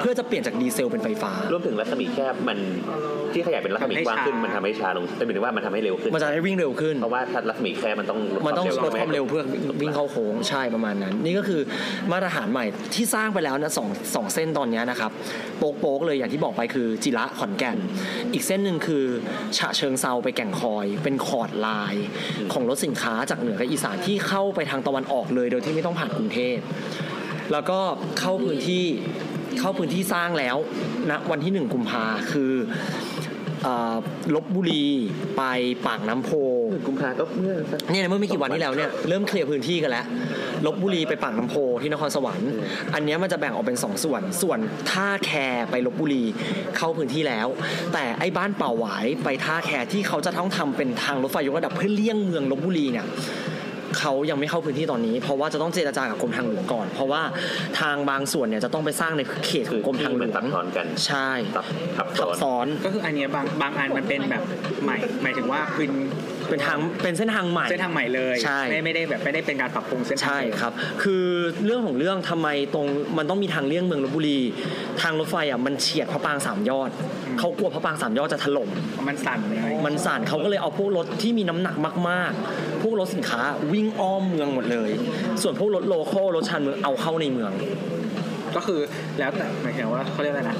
[0.00, 2.58] เพื่อจะเปลี่ยนจากดีเซลเป็นไฟฟ้ารวมถึงรัศมีแคบมัน
[3.32, 9.44] ที่ขยายเป็นรัศมีกว้างขึ้นทำให้ช้ามัมันทำให้ช้าลงแต่หมายถึงว่ามันทำให้เร็วขึ้น มันจะให้วิ่งเร็วขึ้น เพราะว่าถ้ารัศมีแคบมันต้องลดมันต้องลดความเร็วใช่ไหเพื่อ
[9.82, 11.60] วิ่งเข้าโค้งใช่ประมาณนั้น นี่ก็คือ
[12.12, 12.64] มาตรฐานใหม่
[12.94, 15.10] ที่สร้างไปแล้วนะสองสองเส้นตอนเนี้ยนะครับ
[15.58, 17.76] โป๊กโป๊กเลยอย่างที่บอกไปคือจิระขอนแก่น
[18.32, 19.04] อีกเส้นหนึ่งคือ
[19.58, 22.06] ฉะเชิงเทราไปแก่งคอย เป็น chord line
[22.52, 26.56] ของรถสินค้าจากเหนือกับอีสานที่เข้าไปทางตะวันออกเลย โดยที่ไม่ต้องผ่านกรุงเทพ
[27.52, 27.78] แล้วก็
[28.18, 28.84] เข้าพื้นที่
[29.60, 30.56] เข้าพื้นที่สร้างแล้ว
[31.10, 32.52] นะวันที่หนึ่งกุมภาคือ
[33.62, 33.96] เอ่อ
[34.34, 34.86] ลพบุรี
[35.36, 35.42] ไป
[35.86, 36.30] ปากน้ำโพ
[36.86, 40.06] กุมภาก็เมื่อสักเนี่ยเมื่อไม่กี่วันที่แล้วเนี่ยเริ่มเคลียร์พื้นที่กันแล้ว
[40.66, 42.50] ลพบุรีไปปากน้ำโพที่นครสวรรค์
[42.94, 44.58] อันเนี้ยมันจะแบ่งออกเป็น 2 ส่วน ส่วน
[44.90, 45.30] ท่าแค
[45.70, 46.22] ไปลพบุรี
[46.76, 47.46] เข้าพื้นที่แล้ว
[47.92, 53.06] แต่ไอ้บ้านป่าหวายไปท่าแคที่เขาจะต้องทำเป็นทางรถไฟยกระดับเพื่อเลี่ยงเมืองลพบุรีเนี่ย
[53.98, 57.22] เขายังไม่เข้าพื้นที่ตอนนี้ เพราะว่าจะต้องเจรจากับกรมทางหลวงก่อน เพราะว่า
[57.80, 61.66] ทางบางส่วนเนี่ยจะต้องไปสร้างในเขตของกรมทางหลมันวซับงซ้อนกันใช่ซับ
[61.98, 64.42] ซับซัซ้บอนซ้อนก็คืออันเนี้ยบางบางอันมันเป็นแบบ
[64.82, 65.90] ใหม่หมายถึงว่าพื้น
[66.50, 70.72] เป็นทางเป็นเส้นทางใหม่ เส้นทางใหม่เลยใช่ ไม่ไม่ได้แบบไม่ได้เป็นการปรับปรุงเส้นทางใช่ครับ
[71.02, 71.24] คือ
[71.64, 72.86] เรื่องของเรื่องทำไมตรง
[73.18, 74.40] มันต้องมีทางเลี่ยงเมืองลบบุรี
[75.02, 76.90] ทางรถไฟอะมันเฉียดพระปรางสามยอด
[77.38, 78.68] เขากลัวพระปรางสามยอดจะถล่ม
[79.08, 81.76] มันสั่นเลยมันสั่นเขาก็เลยเอาพวกรถที่มีน้ำหนัก
[82.10, 83.40] มาก ๆ พวกรถสินค้า
[83.72, 84.90] วิ่งอ้อมเมืองหมดเลย
[85.42, 87.52] ส่วนพวกรถโลคอลรถชานเมืองเอาเข้าในเมือง
[88.56, 88.80] ก็คือ
[89.18, 90.58] แล้วแต่หมายถึงว่าเขาเรียกอะไรนะ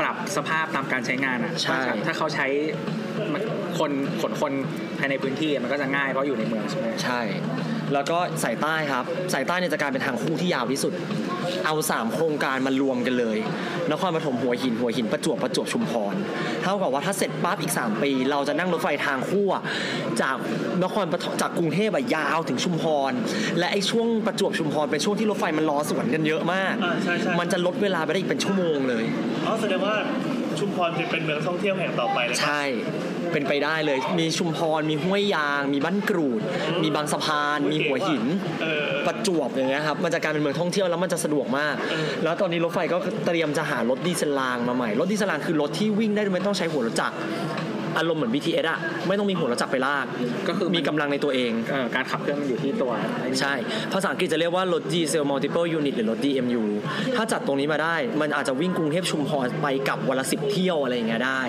[0.00, 2.46] ปรับสภาพตามการใช้งานอะใช่ถ้าถ้าเขาใช้
[3.78, 3.90] คน
[4.20, 4.52] ขนคน
[4.98, 7.20] ภายในพื้นที่อะมันก็จะง่ายเพราะอยู่ในเมืองใช่ไหมใช่
[7.94, 10.92] แล้วก็สายใต้ครับสายใต้เนี่ยจะกลายเป็นทางคู่ที่ยาวที่สุด
[11.66, 13.38] เอา 3 โครงการมารวมกันเลย
[13.92, 16.14] นครปฐมหัวหินหัวหินประจวบประจวบชุมพร
[16.62, 19.62] เท่ากับว่าถ้าเสร็จปั๊บอีก 3 ปี เราจะนั่งรถไฟทางคู่อะ
[20.20, 20.36] จาก
[20.82, 23.12] นครปฐมจากกรุงเทพอะยาวถึงชุมพร
[23.58, 29.04] และไอ้ช่วงประจวบชุมพรเป็นช่วงที่รถไฟมันรอสวนกันเยอะมากอ่าใช่ใช่มันจะลดเวลาไปได้อีกเป็นชั่วโมงเลย
[29.46, 29.94] อ๋อแสดงว่า
[30.60, 32.62] ชุมพรจะเป็นเมืองท่องเที่ยวแห่งต่อไปเลยใช่
[33.32, 36.40] เป็นไปได้เลย มีชุมพร มีห้วยยาง มีบ้านกรูด
[36.82, 38.24] มีบางสะพาน มีหัวหิน
[38.62, 41.74] เออประจวบอย่างเงี้ยครับ มันจะกลายเป็นเมืองท่องเที่ยวแล้วมันจะสะดวกมาก
[42.22, 47.16] แล้วตอนนี้รถไฟก็เตรียมจะหารถดีเซลรางมาใหม่ รถดีเซลรางคือรถที่วิ่งได้โดยไม่ต้องใช้หัวรถจักร
[47.98, 50.06] อารมณ์เหมือน BTS อะไม่ต้องมีหัวรถจักรไปลาก
[50.48, 53.54] ก็คือมีกำลังในตัวเอง เอ่อการขับเคลื่อนมันอยู่ที่ตัวไอ้นี่ใช่
[53.92, 56.62] ภาษาอังกฤษจะเรียกว่ารถ diesel multiple unit หรือรถ DMU
[57.16, 61.42] ถ้าจัดตรงนี้มาได้ มันอาจจะวิ่งกรุงเทพชุมพรไปกลับวันละสิบเที่ยวอะไรอย่างเงี้ยได้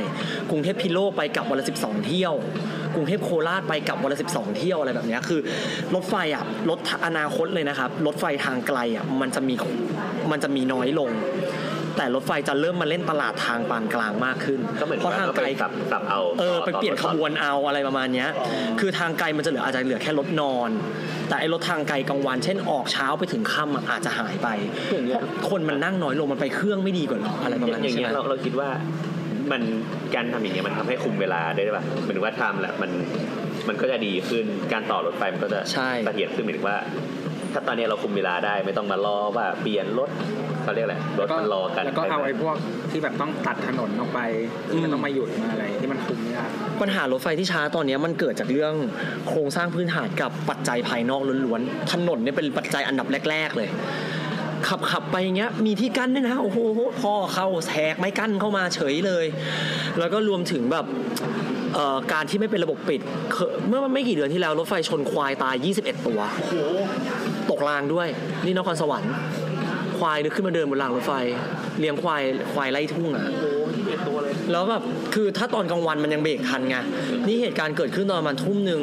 [0.49, 2.33] กรุงเทพพิโลกไปกลับวันละ12เที่ยว
[2.95, 5.39] กรุงเทพโคราชไปกลับวันละ12เที่ยวอะไรแบบเนี้ยคือ
[5.95, 9.55] รถไฟอะ รถอนาคตเลยนะครับ รถไฟทางไกลอะ มันจะมี
[10.31, 11.09] มันจะมีน้อยลง
[11.97, 18.29] แต่รถไฟจะเริ่มมาเล่นตลาดทางปานกลางมากขึ้นก็เหมือนเพราะทางไกลสับสับเอาเออต่ไปเปลี่ยนขบวนต่อเอาอะไรประมาณเนี้ย
[18.79, 20.69] คือทางไกลมันจะเหลืออาจจะเหลือแค่รถนอน
[21.29, 24.47] แต่ไอ้รถทางไกลกลางวันเช่นออกเช้าไปถึงค่ำอะอาจจะหายไป
[25.07, 28.69] เพราะคนมันนั่งน้อยลงมันไปเครื่องไม่ดีกว่าเหรออะไรประมาณอนี้ย่างใช่เงี้ไหยมเราเราคิดว่า
[29.51, 29.61] มัน
[30.15, 32.91] การทำอย่างเงี้ยมันทำให้คุมเวลาได้ป่ะเหมือนว่าทำแหละมัน
[33.67, 36.77] มันก็จะดีขึ้นการต่อรถไฟมันก็จะใช่เสถียรขึ้นหมายถึงว่า
[37.57, 40.09] ถ้าตอนนี้เราคุมเวลาได้ไม่ต้องมารอว่าเปลี่ยนรถ
[40.63, 42.55] เขาเรียกอะไรรถมันรอกันแล้วก็เอาไอ้พวก
[42.91, 44.19] ที่แบบต้องตัดถนนออกไป
[44.71, 46.45] ที่มันต้องมาหยุดมาอะไรที่มันคุมไม่ได้
[46.81, 48.73] ปัญหารถไฟที่ช้าตอนเนี้ยมันเกิดจากเรื่อง
[49.29, 53.69] โครงสร้างพื้นฐานกับปัจจัยภายนอกล้วนๆถนนเนี่ยเป็นปัจจัยอันดับแรก ๆ เลย
[54.67, 56.57] ขับขับไปอย่างเงี้ยมีที่กั้นด้วยนะโอ้โห
[57.01, 59.25] พ่อเข้าแทกไม่กั้นเข้ามาเฉยเลย
[59.99, 60.85] แล้วก็รวมถึงแบบ
[61.75, 63.01] เอ่อการที่ไม่เป็นระบบปิด
[63.33, 66.53] เคยเมื่อไม่กี่เดือนที่แล้วรถไฟชนควายตาย 21 ตัวโอ้โห
[67.51, 68.07] ตกรางด้วย
[68.45, 69.11] นี่นครสวรรค์
[69.97, 71.13] ควายนึกขึ้นมาเดินบนรางรถไฟ
[71.79, 72.21] เลี้ยงควาย
[72.53, 73.45] ควายไล่ทุ่งอะโอ้โห
[73.75, 74.83] ที่เป็นตัวเลยแล้วแบบ
[75.13, 76.77] คือถ้าตอนกลางวันมันยังเบรกทันไง
[77.27, 78.81] นี่เหตุการณ์เกิดขึ้นตอนประมาณทุ่มหนึ่ง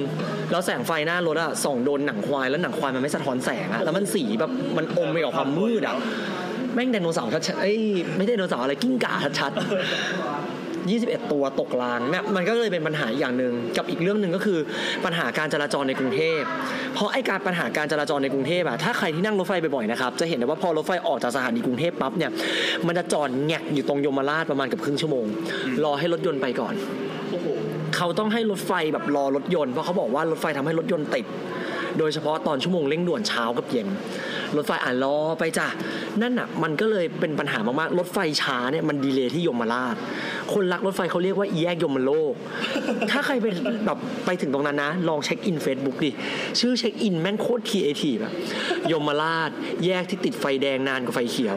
[0.51, 5.97] แล้วแสงไฟหน้ารถอะส่องโดนหนังควายแล้วหนังควายมันไม่สะท้อนแสงอะแล้วมันสีแบบมันอมไปกับความมืดอะ
[6.75, 7.81] แม่งไดโนเสาร์ชัดๆเอ้ย
[8.17, 10.54] ไม่ใช่ไดโนเสาร์อะไรกิ้งก่าชัดๆ
[10.93, 14.59] 21 ตัวตกรางเนี่ยมันก็เลยเป็นปัญหาอีกอย่างหนึ่งกับอีกเรื่องหนึ่งก็คือ
[15.05, 16.41] ปัญหาการจราจรในกรุงเทพ
[16.95, 22.31] เพราะไอ้การปัญหาการจราจรในกรุงเทพอะถ้าใครที่นั่งรถไฟบ่อยๆนะครับจะเห็นได้ว่าพอรถไฟออกจากสถานีกรุงเทพปั๊บเนี่ย
[22.87, 25.27] มันจะจอดแงกอยู่ตรงยมราชประมาณเกือบครึ่งชั่วโมง
[25.85, 26.75] รอให้รถยนต์ไปก่อน
[27.31, 27.47] โอ้โห
[27.97, 31.27] เขาต้องให้รถไฟแบบรอรถยนต์เพราะเขาบอกว่ารถไฟทำให้รถยนต์ติด
[31.99, 33.89] โดยเฉพาะตอนชั่วโมงเร่งด่วนเช้ากับเย็น
[34.57, 35.67] รถไฟอ่านรอไปจ้ะ
[36.23, 39.97] นั่นอะมันก็เลยเป็นปัญหามากๆ รถไฟช้าเนี่ยมัน delay ที่ยมราช
[40.53, 42.35] คนรักรถไฟเขาเรียกว่าแยกยมโลก
[43.11, 43.47] ถ้าใครไป
[43.87, 46.11] แบบไปถึงตรงนั้นนะ ลองเช็คอิน Facebook ดิ
[46.61, 48.33] ชื่อเช็คอินแม่งโคตรครีเอทีฟอะ
[48.93, 49.51] ยมราช
[49.87, 51.57] แยกที่ติดไฟแดงนานกว่าไฟเขียว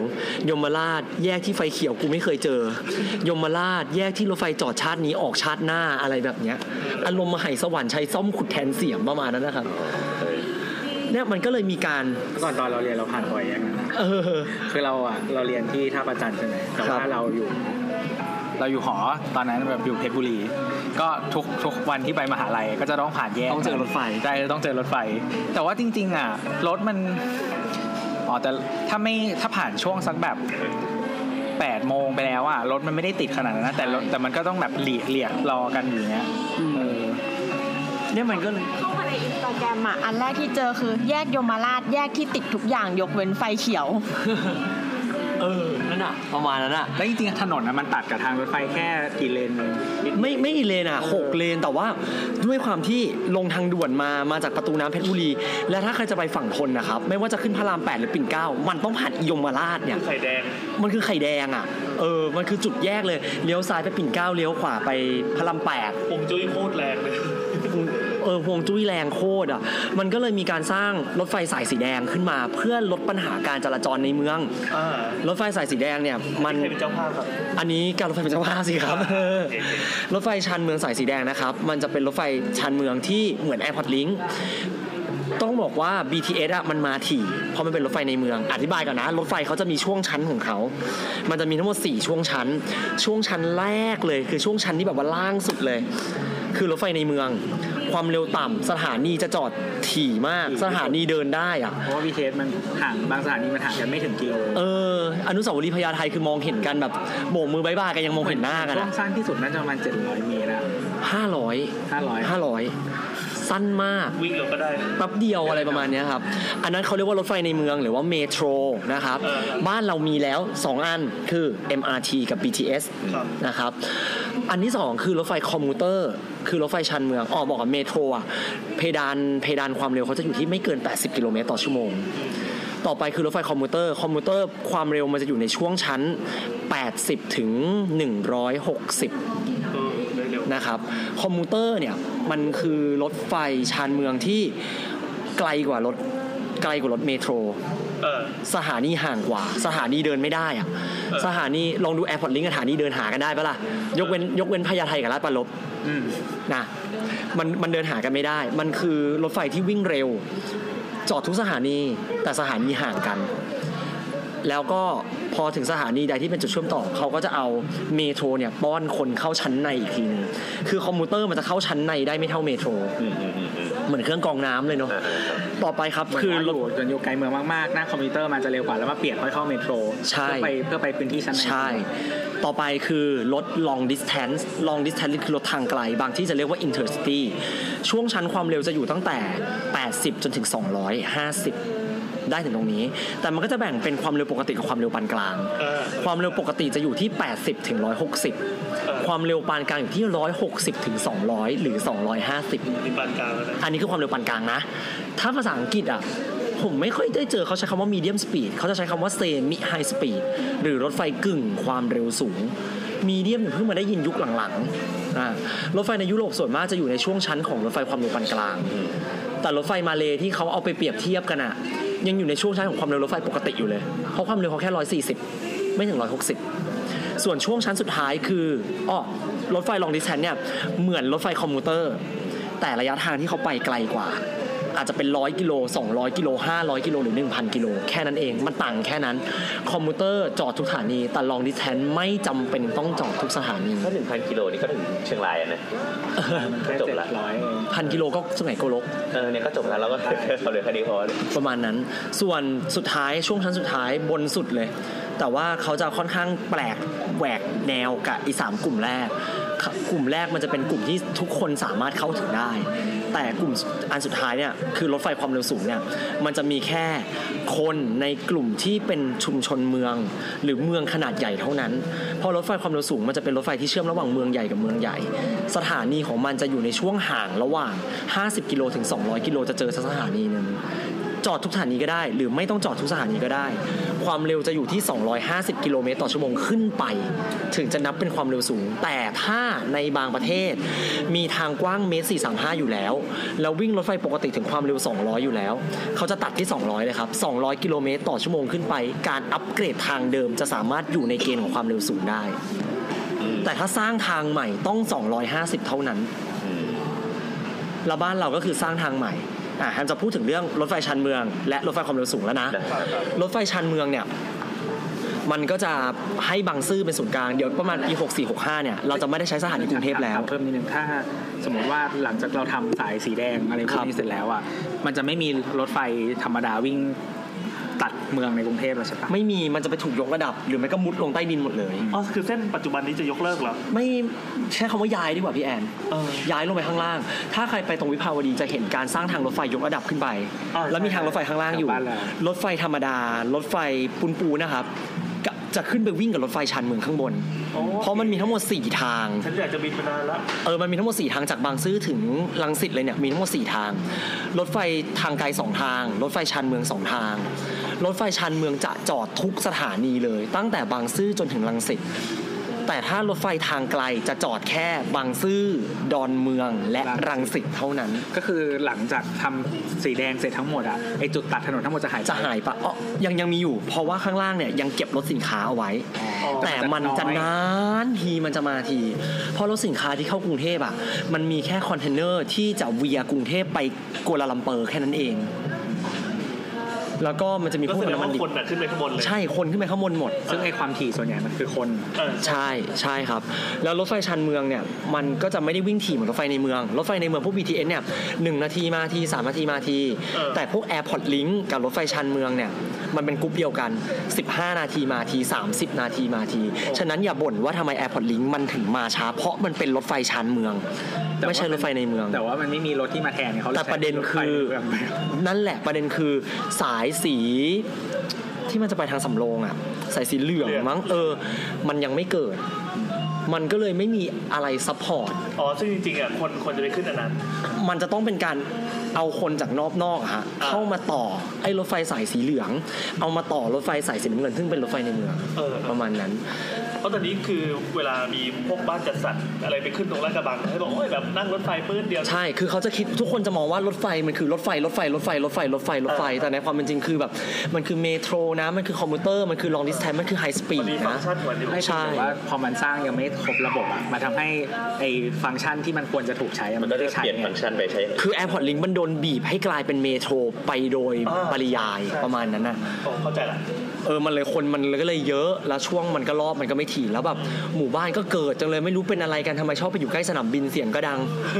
[0.49, 2.61] ยมราช แยกที่ไฟเขียวกูไม่เคยเจอ
[3.29, 6.57] ยมราช แยกที่รถไฟจอดชาตินี้ออกชาติหน้าอะไรแบบเนี้ย
[7.07, 9.65] อารมณ์มหายสวรรค์ใช้ซ่อมขุดแทนเสียมประมาณนั้นนะครับ
[11.07, 12.03] เออเนี่ยมันก็เลยมีการ
[12.43, 14.21] ก่อนตอนเราเรียนเราผ่านบ่อยอย่างนั้นนะเออ
[14.71, 17.47] คือเราอะเราเรียนที่ท่าประจันทร์ใช่ไหมแต่ครัว่าบเราอยู่
[18.59, 18.97] เราอยู่หอ
[19.35, 20.37] ตอนนั้นแบบอยู่เพชรบุรี
[20.99, 24.95] ก็ทุกทุกวันที่ไปมหาลัยก็จะต้องผ่านแยกต้องเจอรถไฟใช่ต้องเจอรถไฟ
[25.53, 26.29] แต่ว่าจริง ๆ อะ
[26.67, 26.97] รถมัน
[28.27, 28.49] อ๋อแต่
[28.89, 30.37] ถ้าไม่ถ้าผ่านช่วงสักแบบ
[31.59, 36.25] แปดโมงไปแล้วอะรถมันไม่ได้ติดขนาดนั้นนะแต่รถแต่มันก็ต้องแบบเหลียเลียรอกันอยู่เนี้ย
[38.17, 43.87] เออเนี่ยมันก็เลยเข้ามาในอินสตาแกรมอะอันแรกที่เจอคือแยกยมราชแยกที่ติดทุกอย่างยกเว้นไฟเขียว
[45.41, 48.87] เออ นั่นอะประมาณนั้นอะแล้วจริงๆถนนนะมันตัดกับทางรถไฟแค่
[49.19, 49.71] กี่เลนเอง
[50.03, 51.87] นิดไม่ไม่กี่เลนอะหกเลนแต่ว่า
[52.45, 53.01] ด้วยความที่
[53.37, 55.29] ลงทางด่วนมามาจากประตูน้ำเพชรบุรี
[55.69, 60.41] และถ้าใครจะไปฝั่งทนนะครับ ไม่ว่าจะขึ้นพระรามแปดหรือปิ่นเกล้ามันต้องผ่านยมราชเนี่ย ไข่แดง
[60.81, 61.65] มันคือไข่แดงอะ
[61.99, 64.89] เออ มันคือจุดแยกเลย เลี้ยวซ้ายไปปิ่นเกล้า เลี้ยวขวาไป
[65.37, 67.15] พระรามแปดวงจุ้ยโคตรแรงเลย
[68.27, 69.61] เออห่วงจุ้ยแรงโคตรอะ
[69.99, 74.39] มันก็เลยมีการสร้างรถไฟสายสีแดงขึ้นมา เพื่อลดปัญหาการจราจรในเมือง
[74.75, 77.25] อ่ารถไฟสายสีแดงเนี่ยมันใครเป็นเจ้าภาพครับ
[77.59, 79.43] อันนี้การรถไฟเป็นเจ้าภาพสิครับเออ
[80.13, 82.21] รถไฟชานเมืองสายสีแดงนะครับ มันจะเป็นรถไฟ
[82.59, 84.11] ชานเมืองที่เหมือน Airport Link
[85.41, 90.57] ต้องบอกว่า BTS อะมันมาถี่ เพราะมันเป็นรถไฟในเมือง อธิบายก่อนนะ รถไฟเขาจะมีช่วงชั้นของเขา
[91.29, 92.47] มันจะมีทั้งหมด 4 ช่วงชั้น
[93.03, 95.79] ช่วงชั้นแรกเลย คือช่วงชั้นที่แบบว่าล่างสุดเลย
[96.57, 97.29] คือรถไฟในเมือง
[97.91, 99.51] ความเร็วต่ำสถานีจะจอด
[99.89, 102.47] ถี่มาก สถานีเดินได้อะเพราะว่า BTS มัน
[102.81, 104.61] ห่างบางสถานีมันห่างกันไม่ถึงกิโลเอ
[104.97, 104.97] อ
[105.27, 106.93] อนุสาวรีย์พญาไทคือมองเห็นกันแบบ
[107.31, 110.61] โบกมือ bye bye กันยังมองเห็นหน้ากันช่วอะงสั้นที่สุดน่าจะประมาณ700เมตรอะ
[111.11, 111.55] ห้าร้อย
[111.91, 112.61] 500ห้าร้อย
[113.49, 116.21] สั้นมากวิ่งเราก็ได้แป๊บเดียวอะไรประมาณเนี้ยครับ
[116.63, 118.45] อันนั้นเขาเรียกว่ารถไฟในเมืองหรือว่า metro
[118.93, 121.01] นะครับเออบ้านเรามีแล้ว 2 อัน
[121.31, 121.45] คือ
[121.79, 122.83] MRT กับ BTS
[123.13, 123.71] ครับนะครับ
[124.49, 126.09] อันที่ 2 คือรถไฟ commuter
[126.47, 128.23] คือรถไฟชานเมืองอ๋อบอกกับ metro อะ
[128.77, 131.89] เพดานเพดานความเร็วเขาจะอยู่ที่ไม่เกิน 80 กิโลเมตรต่อชั่วโมง
[132.87, 136.01] ต่อไปคือรถไฟ commuter commuter ความเร็วมันจะอยู่ในช่วงชั้น
[136.67, 137.51] 80 ถึง
[138.17, 140.79] 160เออได้เร็วนะครับ
[141.21, 141.95] commuter เนี่ย
[142.31, 143.33] มันคือรถไฟ
[143.71, 144.41] ชานเมืองที่
[145.39, 145.95] ไกลกว่ารถ
[146.63, 147.31] ไกลกว่ารถ metro
[148.03, 148.21] เออ
[148.55, 150.67] สถานีห่างกว่า สถานีเดินไม่ได้อะ
[151.11, 153.55] เออสถานีลองดู Airport Link สถานีเดินหากันได้ปะล่ะ
[153.99, 155.47] ยกเว้นยกเว้นพญาไทกับราชปรารภ
[155.87, 156.03] อืม
[156.53, 156.63] นะ
[157.37, 160.07] มันมันเดินหากันไม่ได้ มันคือรถไฟที่วิ่งเร็ว
[161.09, 161.77] จอดทุกสถานี
[162.23, 163.17] แต่สถานีห่างกัน
[164.49, 164.81] แล้วก็
[165.35, 167.47] พอถึงสถานีใดที่เป็นจุดเชื่อมต่อเขาก็จะเอา
[167.95, 170.23] metro เนี่ยป้อนคนเข้าชั้นในอีกทีหนึ่ง
[170.69, 172.69] คือ commuter มันจะเข้าชั้นในได้ไม่เท่า metro
[173.01, 179.71] อืมอืมอืมอืมเหมือนเครื่องกรองน้ำเลยเนาะอ่าๆครับต่อไปครับคืคือออรถอยู่จนอยู่ไกลเมืองมากๆหน้า commuter มันจะเร็วกว่าแล้วมาเปลี่ยนค่อยเข้า metro
[180.11, 181.67] ใช่เพื่อไปเพื่อไปพื้นที่ชั้นในใช่
[182.45, 187.19] ต่อไปคือรถ long distance long distance คือรถทางไกล บางที่จะเรียกว่า intercity
[187.89, 189.17] ช่วงชั้นความเร็วจะอยู่ตั้งแต่
[189.71, 190.45] 80 จนถึง
[191.11, 191.86] 250
[192.31, 192.83] ได้ถึงตรงนี้
[193.21, 197.77] แต่มันก็จะแบ่งเป็นความเร็วปกติกับความเร็วปานกลางเออความเร็วปกติจะอยู่ที่ 80ถึง
[198.41, 200.05] 160 ความเร็วปานกลางอยู่ที่
[200.45, 200.95] 160ถึง
[201.29, 201.75] 200 หรือ
[202.31, 204.59] 250มีปานกลางแล้วนะอันนี้คือความเร็วปานกลางนะ
[205.19, 206.01] ถ้าภาษาอังกฤษอะ
[206.61, 210.21] ผมไม่ค่อยได้เจอเขาใช้คำว่า medium speed เขาจะใช้คำว่า semi high speed
[210.61, 212.39] หรือรถไฟกึ่งความเร็วสูง
[213.09, 215.27] medium เนี่ยเพิ่งมาได้ยินยุคหลังๆอ่า
[215.75, 218.55] รถไฟในยุโรปส่วนมากจะอยู่ในช่วงชั้นของรถไฟความเร็วปานกลาง
[219.41, 221.53] แต่รถไฟมาเลที่เขาเอาไปเปรียบเทียบกันอะ
[222.07, 223.81] ยังอยู่ในช่วงชั้นของความเร็วรถไฟปกติอยู่เลย
[224.13, 224.71] เพราะความเร็วเขาแค่
[225.23, 225.99] 140ไม่ถึง
[226.61, 228.47] 160ส่วนช่วงชั้นสุดท้ายคือ
[228.89, 228.99] อ้อ
[229.55, 230.35] รถไฟลองดิสแทนเนี่ย
[230.81, 231.93] เหมือนรถไฟ commuter
[232.61, 234.07] แต่ระยะทางที่เขาไปไกลกว่า
[234.77, 235.53] อาจจะเป็นร้อยกิโล
[235.85, 239.15] 200กิโล500กิโลหรือ1,000กิโลแค่นั้นเอง มันต่างแค่นั้น
[239.71, 245.61] commuter จอดทุกสถานี แต่ long distance ไม่จำเป็นต้องจอดทุกสถานีถ้าหนึ่งพันกิโลนี่ก็ถึงเชียงรายอะนะ
[246.65, 248.83] แค่จบเจ็ดละร้อยเองพันกิโลก็สุไหงโกลก
[249.13, 249.97] เออเนี่ยก็จบแล้วเราก็
[250.41, 251.77] เขาเลยคดีพอเลยประมาณนั้น
[252.21, 252.41] ส่วน
[252.75, 254.67] สุดท้ายช่วงชั้นสุดท้ายบนสุดเลย
[255.19, 256.77] แต่ว่าเขาจะค่อนข้างแปลก
[257.17, 259.07] แหวกแนวกับอีสามกลุ่มแรก
[259.91, 262.51] กลุ่มแรกมันจะเป็นกลุ่มที่ทุกคนสามารถเข้าถึงได้
[263.13, 263.53] แต่กลุ่ม
[263.91, 265.81] อันสุดท้ายเนี่ยคือรถไฟความเร็วสูงเนี่ย
[266.25, 266.85] มันจะมีแค่
[267.57, 269.95] คนในกลุ่มที่เป็นชุมชนเมือง
[270.43, 271.71] หรือเมืองขนาดใหญ่เท่านั้น
[272.19, 274.97] เพราะรถไฟความเร็วสูงมันจะเป็นรถไฟที่เชื่อมระหว่างเมืองใหญ่กับเมืองใหญ่
[275.55, 277.73] สถานีของมันจะอยู่ในช่วงห่างระหว่าง
[278.15, 280.45] 50 กิโลถึง 200 กิโลจะเจอสถานีหนึ่ง
[281.27, 283.45] จอดทุกสถานีก็ได้ หรือไม่ต้องจอดทุกสถานีก็ได้
[284.05, 284.81] ความเร็วจะอยู่ที่
[285.23, 286.83] 250 กิโลเมตรต่อชั่วโมงขึ้นไป
[287.55, 289.41] ถึงจะนับเป็นความเร็วสูง แต่ถ้า
[289.73, 290.53] ในบางประเทศ
[291.15, 292.93] มีทางกว้างเมตร 435 อยู่แล้ว
[293.41, 295.53] แล้ววิ่งรถไฟปกติถึงความเร็ว 200 อยู่แล้ว
[295.95, 298.75] เขาจะตัดที่ 200 เลยครับ 200 กิโลเมตรต่อชั่วโมงขึ้นไป
[299.07, 302.21] การอัปเกรดทางเดิมจะสามารถอยู่ในเกณฑ์ของความเร็วสูงได้
[303.43, 304.79] แต่ถ้าสร้างทางใหม่ต้อง
[305.23, 305.99] 250 เท่านั้น
[307.87, 309.13] แล้วบ้านเราก็คือสร้างทางใหม่
[309.61, 314.05] อะแฮมจะพูดถึงเรื่องรถไฟชันเมือง และรถไฟความเร็วสูงแล้วนะได้ครับรถไฟชันเมืองเนี่ย
[315.31, 315.73] มันก็จะ
[316.27, 317.93] ให้บางซื่อเป็นศูนย์กลางเดี๋ยวประมาณปี
[318.29, 320.83] 64-65 เนี่ย เราจะไม่ได้ใช้สถานีกรุงเทพแล้วถามเพิ่มนิดนึงถ้า
[321.45, 324.41] สมมติว่าหลังจากเราทำสายสีแดงอะไรพวครักบนี้เสร็จแล้วอะ
[324.85, 325.29] มันจะไม่มี
[325.59, 325.79] รถไฟ
[326.23, 326.77] ธรรมดาวิ่ง
[327.81, 333.85] ตัดเมืองในกรุงเทพแล้วใช่ปะไม่มีมันจะไปถูกยกระดับ หรือไม่ก็มุดลงใต้ดินหมดเลยอ๋อคือเส้นปัจจุบันนี้จะยกเลิกเหรอไม่
[334.53, 336.97] ใช้คำว่าย้ายดีกว่าพี่แอนเออย้ายลงไปข้างล่าง
[337.33, 340.07] ถ้าใครไปตรงวิภาวดีจะเห็นการสร้างทางรถไฟยกระดับขึ้นไป
[340.55, 341.95] อ่าแล้วมีทางรถไฟข้างล่างอยู่แถวบ้านเรา
[342.27, 342.95] รถไฟธรรมดา
[343.35, 343.55] รถไฟ
[343.99, 345.06] ปูนปูนนะครับกะ
[345.55, 347.13] จะขึ้นไปวิ่งกับรถไฟชันเมืองข้างบน
[347.53, 351.99] โอ้เพราะมันมีทั้งหมด 4 ทาง ฉันอยากจะบินไปนานละเออมันมีทั้งหมด 4 ทางจากบางซื่อถึง
[352.43, 353.71] ลังสิตเลยเนี่ยมีทั้งหมด 4 ทาง
[354.39, 354.57] รถไฟ
[355.01, 357.15] ทางไกล2ทาง รถไฟชันเมือง 2 ทาง
[357.85, 361.79] รถไฟชันเมืองจะจอดทุกสถานีเลย ตั้งแต่บางซื่อจนถึงลังสิต
[362.67, 365.43] แต่ถ้ารถไฟทางไกลจะจอดแค่บางซื่อ
[365.93, 372.73] ดอนเมืองและรังสิตเท่านั้น ก็คือหลังจากทำสีแดงเสร็จทั้งหมดอะไอจุดตัดถนนทั้งหมดจะหายไปจะหายปะอ๋อ
[373.05, 375.71] ยังยังมีอยู่ เพราะว่าข้างล่างเนี่ยยังเก็บรถสินค้าเอาไว้
[376.23, 377.37] อ๋อแต่มันจะนา
[377.85, 378.79] นทีมันจะมาที
[379.33, 380.73] เพราะรถสินค้าที่เข้ากรุงเทพอะ
[381.13, 383.59] มันมีแค่คอนเทนเนอร์ที่จะเวียกรุงเทพไป
[384.07, 385.15] กัวลาลัมเปอร์แค่นั้นเอง
[387.03, 391.67] แล้วก็มันจะมีก็พวกแสดงน้ำมัว่านดิบคนน่ะขึ้นไปข้างบนเลยใช่คนขึ้นไปข้างบนหมด ซึ่งไอความถี่ส่วนใหญ่มันคือคน
[391.97, 392.47] เออใช่
[392.81, 393.21] ใช่ครับ
[393.63, 394.63] แล้วรถไฟชานเมืองเนี่ย
[394.95, 397.81] มันก็จะไม่ได้วิ่งถี่เหมือนรถไฟในเมือง รถไฟในเมืองพวก BTS เนี่ย
[398.23, 399.79] หนึ่งนาทีมาทีสามนาทีมาที
[400.35, 402.51] แต่พวก Airport Link กับรถไฟชานเมืองเนี่ย
[402.95, 403.71] มันเป็นกรุ๊ปเดียวกัน
[404.15, 405.17] 15 นาทีมาที
[405.49, 406.41] 30 นาทีมาที
[406.77, 410.53] ฉะนั้นอย่าบ่นว่าทำไม Airport Link มันถึงมาช้า เพราะมันเป็นรถไฟชานเมือง
[411.19, 414.63] แต่ว่าไม่ใช่รถไฟในเมือง แต่ว่ามันไม่มีรถที่มาแทนเนี่ยเขาเลยแต่ประเด็นคือใช้รถไฟเมือง
[415.27, 416.13] นั่นแหละประเด็นคือ
[416.61, 417.15] สายสี
[418.49, 419.55] ที่มันจะไปทางสำโรงอะ
[419.95, 421.09] สายสีเหลืองมั้งเออ
[421.67, 422.37] มันยังไม่เกิด
[423.33, 424.03] มันก็เลยไม่มี
[424.33, 427.11] อะไร support อ๋อซึ่งจริงๆอะคนคนจะไปขึ้นอันนั้น
[427.69, 428.37] มันจะต้องเป็นการ
[428.95, 431.03] เอาคนจากนอกนอกๆอะฮะอ่าเข้ามาต่อ
[431.43, 432.49] ไอ้รถไฟสายสีเหลือง
[433.01, 436.11] เอามาต่อรถไฟสายสีน้ำเงินซึ่งเป็นรถไฟในเมืองเออประมาณนั้น
[436.79, 437.43] เพราะตอนนี้คือ
[437.75, 439.15] เวลามีพวกบ้านจัดสรร
[439.45, 447.11] อะไรไปขึ้นตรงลาดกระบังให้บอกโอ้ยแบบนั่งรถไฟปื๊ดเดียวใช่คือเขาจะคิดทุกคนจะมองว่ารถไฟมันคือรถไฟรถไฟรถไฟรถไฟรถไฟรถไฟแต่ในความเป็นจริงคือแบบ
[447.55, 454.27] มันคือเมโทรนะมันคือคอมพิวเตอร์มันคือลองดิสแทนมันคือไฮสปีมัดนมีฟังนะก์ชันเหมือนอยู่ไม่ใช่ใช่แต่ว่าพอมันสร้างยังไม่ครบระบบอะมันทำให้
[454.79, 454.83] ไอ
[455.23, 460.13] ฟังก์ชันที่มันควรจะถูกใช้อะมัมันนก็ไม่จะได้ใช้เปลี่ยนไงฟังก์ชันไปใช้คือ Airport Link มันโดนบีบให้กลายเป็นเมโทร
[460.47, 460.95] ไปโดย
[461.31, 463.37] ปริยายประมาณนั้นน่ะโอ้เข้าใจละ
[463.87, 467.17] เออมันเลยคนมันก็เลยเยอะแล้วช่วงมันก็รอบมันก็ไม่ถี่แล้วแบบ
[467.57, 470.99] หมู่บ้านก็เกิดจังเลยไม่รู้เป็นอะไรกันทำไมชอบไปอยู่ใกล้สนามบินเสียงก็ดัง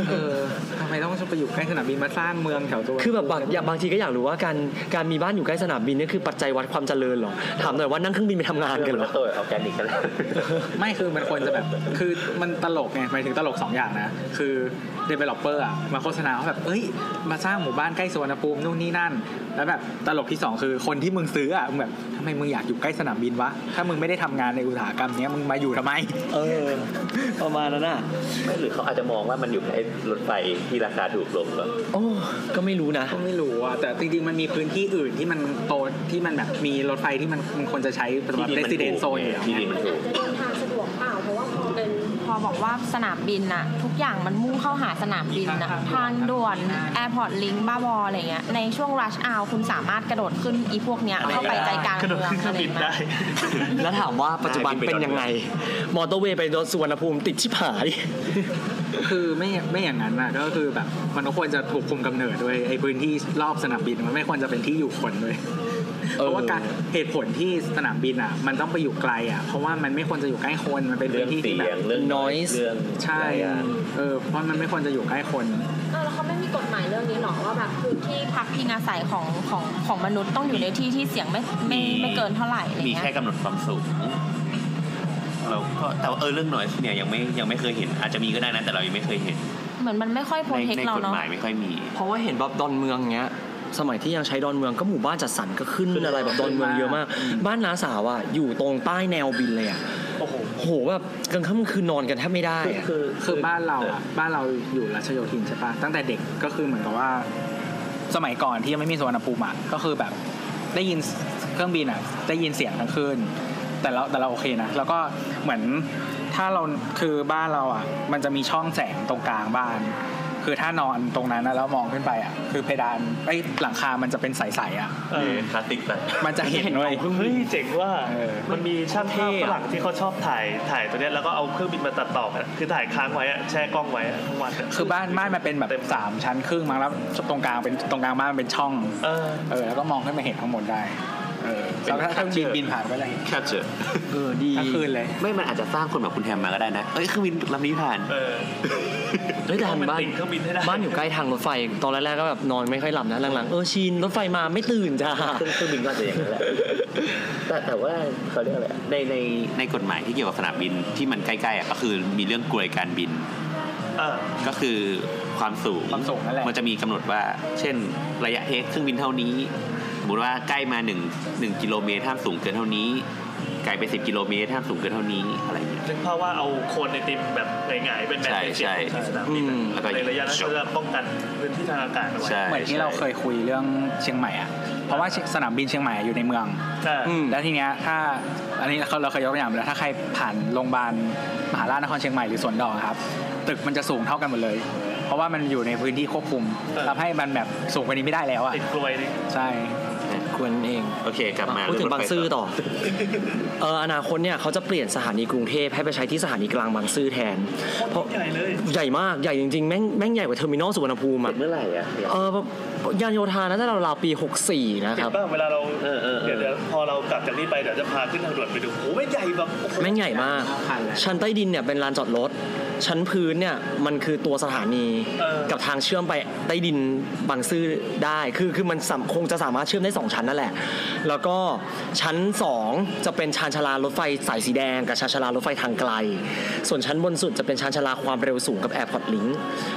[0.10, 0.34] เออ
[0.82, 4.56] ทำไมต้องไปอยู่ใกล้สนามบินมาสร้างเมืองแถวตัวคือแบบบางอย่างบางทีก็อยากรู้ว่าการ
[4.96, 7.34] การมีบ้านอยู่ใกล้สนามบินนี่คือปัจจัยวัดความเจริญเหรอ
[7.64, 10.00] ถามหน่อยว่านั่งเครื่องบินไปทำงานกันเหรอ ตัวออร์แกนิกกันแล้ว
[10.80, 11.66] ไม่คือมันควรจะแบบ
[12.00, 12.12] คือ
[12.42, 14.54] มันตลกไงหมายถึงตลกสองอย่างนะ คือ
[15.12, 16.82] developer อะมาโฆษณาว่าแบบ เอ้ย
[17.32, 19.14] มาสร้างหมู่บ้านใกล้สุวรรณภูมินู่นนี่นั่น
[19.56, 25.94] แล้วแบบตลกที่สองคือคนที่มึงซื้ออะมึงแบบทำไมมึงอยากอยู่ใกล้สนามบินวะ ถ้ามึงไม่ได้ทำงานในอุตสาหกรรมเนี้ยมึงมาอยู่ทำไม
[26.34, 26.68] เออ
[27.42, 28.00] ประมาณนั้นน่ะ
[28.46, 29.80] ไม่หรือเขาอาจจะมองว่ามันอยู่ใกล้
[30.12, 30.32] รถไฟ
[30.70, 32.04] ที่ราคาถูกลงหรอโอ้
[32.56, 35.74] ก็ไม่รู้นะ ก็ไม่รู้อะแต่จริงๆมันมีพื้นที่อื่นที่มันโต
[36.12, 40.00] ที่มันแบบมีรถไฟที่มันมันควรจะใช้สำหรับ resident zone อยู่แล้วที่ดินมันถูกไง
[41.00, 41.90] เดินทางสะดวกเปล่าเพราะว่าพอเป็น
[42.26, 46.58] พอบอกว่าสนามบินอะทุกอย่างมันมุ่งเข้าหาสนามบินอะทางด่วน
[46.94, 52.92] Airport Link บ้าบออะไรเงี้ยในช่วงรัชอ r คุณสามารถกระโดดขึ้นอีพวกเนี้ยเข้าไปใจกลางกระโดดเมืองขึ้นเครื่องบินได้
[53.84, 55.24] แล้วถามว่าปัจจุบันเป็นยังไง
[55.96, 57.88] มอเตอร์เวย์ไปรถสุวรรณภูมิติดชิบหาย
[59.10, 65.36] คือไม่ไม่อย่างนั้นนะก็คือแบบมันก็ควรจะถูกคุมกำเนิดด้วยไอ้พื้นที่รอบสนามบินมันไม่ควรจะเป็นที่อยู่คนด้วย
[66.18, 66.62] เออเพราะว่าการ
[66.94, 73.64] เหตุผลที่สนามบินอะ มันต้องไปอยู่ไกลอะ เพราะว่ามันไม่ควรจะอยู่ใกล้คนมันเป็นเรื่พื้องนที่เสีที่แบยงบเรื่อง noise เรื่องใช่หลายอย่าง
[73.98, 75.46] เออเพราะมันไม่ควรจะอยู่ใกล้คน
[75.92, 83.82] เออแล้วเขาไม่มีกฎหมายเรื่องนี้หรอว่าแบบพื้นที่พักพิงอาศัยของของของมนุษย์ต้องอยู่ในที่ที่เสียงไม่ไม่ไม่เกินเท่าไหร่อะไรมีเงี้แค่ยกำหนดความสูง
[85.50, 89.38] เราก็แต่ว่าเออเรื่องน้อยเนี่ยยังไม่ยังไม่เคยเห็น อาจจะมีก็ได้นะแต่เรายังไม่เคยเห็น
[89.82, 93.30] เหมือนมันไม่ค่อยโปรในเทคในเรากฎเนาะหมายไม่ค่อยมี เพราะว่าเห็นแบบดอนเมืองเงี้ย
[93.80, 97.06] สมัยที่ยังใช้ดอนเมืองก็หมู่บ้านจัดสรรก็ขึ้นขึ้นอะไรแบบดอนเมืองเยอะมาก
[97.46, 99.80] บ้านน้าสาวอะอยู่ตรงใต้แนวบินเลยอะ
[100.20, 101.04] โอ้โหโหแบบ
[101.34, 104.42] กลางค่ำกลางคืนนอนกันแทบไม่ได้อะคือคือบ้านเราอะบ้านเรา
[104.74, 107.10] อยู่รัชโยธินใช่ปะตั้งแต่เด็กก็คือเหมือนกับว่า
[108.16, 110.12] สมัยก่อนที่ยังไม่มีสวนภูมิอะก็คือแบบ
[110.76, 111.00] ได้ยิน
[111.54, 113.18] เครื่องบินอะ ได้ยินเสียงทั้งคืน
[113.82, 115.00] แต่เราแต่เราโอเคนะแล้วก็
[115.44, 115.62] เหมือน
[116.36, 116.62] ถ้าเรา
[117.00, 119.80] คือบ้านเราอะ มันจะมีช่องแสงตรงกลางบ้าน
[120.50, 136.92] คือถ้านอนตรงนั้นนะแล้วมองขึ้นไปอะคือเพดานไอ้ยหลังคามันจะเป็นใสๆอะเออคลาสสิกแบบมันจะเห็นเลยเฮ้ยเจ๋งว่าเออมันมีช่างภาพฝรั่งที่เขาชอบถ่ายถ่ายตัวเนี้ยแล้วก็เอาเครื่องบินมาตัดต่อกันอะคือถ่ายค้างไว้อะแช่กล้องไว้อะทั้งวันอะคือบ้านบ้านมันเป็นแบบสามชั้นครึ่งมั้งแล้ว
[137.30, 138.72] ตรงกลางเป็นตรงกลางบ้านมันเป็นช่อง
[139.06, 140.82] เออเออแล้วก็มองขึ้นมาเห็นข้างบนได้
[141.48, 143.68] เออแล้วถ้าเครื่องบินบินผ่านไปเลยแคปเจอร์
[144.12, 148.34] เออดีทั้งคืนเลย ไม่มันอาจจะสร้างคนแบบคุณแฮมมาก็ได้นะ เอ้ยเครื่องบินลำนี้ผ่าน เออ
[149.48, 151.50] เฮ้ยแต่มันบ้านติดเครื่องบินให้ได้บ้านอยู่ใกล้ทางรถไฟ
[151.84, 156.42] ตอนแรกๆก็แบบนอนไม่ค่อยหลับนะหลังๆเออชินรถไฟมาไม่ตื่นจ้าเครื่องเครื่องบินก็อาจจะอย่างนั้นแหละ
[157.48, 157.94] แต่แต่ว่า
[158.32, 159.16] เขาเรียกอะไรในใน
[159.58, 163.12] ในกฎหมายที่เกี่ยวกับสนามบินที่มันใกล้ๆอะก็คือมีเรื่องกลวยการบิน
[164.00, 164.18] เออ
[164.48, 164.78] ก็คือ
[165.40, 167.22] ความสูงความสูงนั่นแหละมันจะมีกำหนดว่า
[167.60, 167.76] เช่น
[168.26, 169.34] ระยะเทคเครื่องบินเท่านี้
[169.77, 169.77] ส
[170.08, 170.80] มมติว่าใกล้มา
[171.20, 172.90] 1 1กิโลเมตรห้ามสูงเกินเท่านี้
[173.66, 177.48] ไกลไป10กิโลเมตรห้ามสูงเกินเท่านี้อะไรอย่างเงี้ยนึกภาพว่าเอาโคนไอติมแบบ
[177.86, 181.04] หงายๆเป็นแบบใช่เฉียงๆใช่ที่สนามบินอะอืมแล้วก็ในระยะนั้นเขาจะป้องกัน
[181.40, 183.64] พื้นที่ทางอากาศเอาไว้ใช่เหมือนที่เราเคยคุยเรื่อง
[184.02, 184.50] เชียงใหม่อะ
[184.88, 186.46] เพราะว่าสนามบินเชียงใหม่อยู่ในเมือง
[186.84, 187.96] ใช่อืมแล้วทีเนี้ยถ้า
[188.62, 190.94] อันนี้เราเราเคยยกตัวอย่างไปแล้วถ้าใครผ่านโรงพยาบาล
[191.54, 192.98] มหาราชนครเชียงใหม่หรือสวนดอกอะครับ
[193.48, 194.58] ตึกมันจะสูงเท่ากันหมดเลย
[195.06, 196.44] เพราะว่ามันอยู่ในพื้นที่ควบคุม
[196.88, 199.48] ทำให้มันแบบสูงกว่านี้ไม่ได้แล้วอะติดกรวยนี่ใช่
[199.86, 199.87] ก
[200.38, 202.44] รวยนั่นเองโอเคกลับมาพูดถึงเรื่บางรถไฟบางซื่อต่อ
[203.62, 207.38] เอออนาคตเนี่ยเขาจะเปลี่ยนสถานีกรุงเทพให้ไปใช้ที่สถานีกลางบางซื่อแทน
[207.92, 212.28] เพราะใหญ่เลยใหญ่มากใหญ่จริงๆแม่งแม่งใหญ่กว่า terminal สุวรรณภูมิเสร็อะจเมื่อไหร่อะเออ
[213.02, 214.10] งานโยธาน่าจะราวๆปี
[214.50, 222.30] 64 นะคเห็นป่ะเวลาเราเออเออเออเดี๋ยวเดี๋ยวพอเรากลับจากนี่ไปเดี๋ยวจะพาขึ้นทางด่วนไปดูโอ้โหแม่งใหญ่แบบโอ้โหแม่งใหญ่มากผ่านแล้วชั้นใต้ดินเนี่ยเป็นลานจอดรถ
[222.86, 223.56] ชั้นพื้นเนี่ย
[223.86, 224.86] มันคือตัวสถานี
[225.22, 226.14] เออกับทางเชื่อมไป
[226.48, 226.78] ใต้ดิน
[227.30, 227.64] บางซื่อ
[228.06, 230.52] ได้ คือคือมันสามคงจะสามารถเชื่อมได้ 2 ชั้นนั่นแหละ
[231.08, 231.38] แล้วก็
[232.02, 232.18] ชั้น
[232.62, 235.92] 2 จะเป็นชานชาลารถไฟสายสีแดงกับชานชาลารถไฟทางไกล
[236.70, 239.26] ส่วนชั้นบนสุดจะเป็นชานชาลาความเร็วสูงกับ Airport Link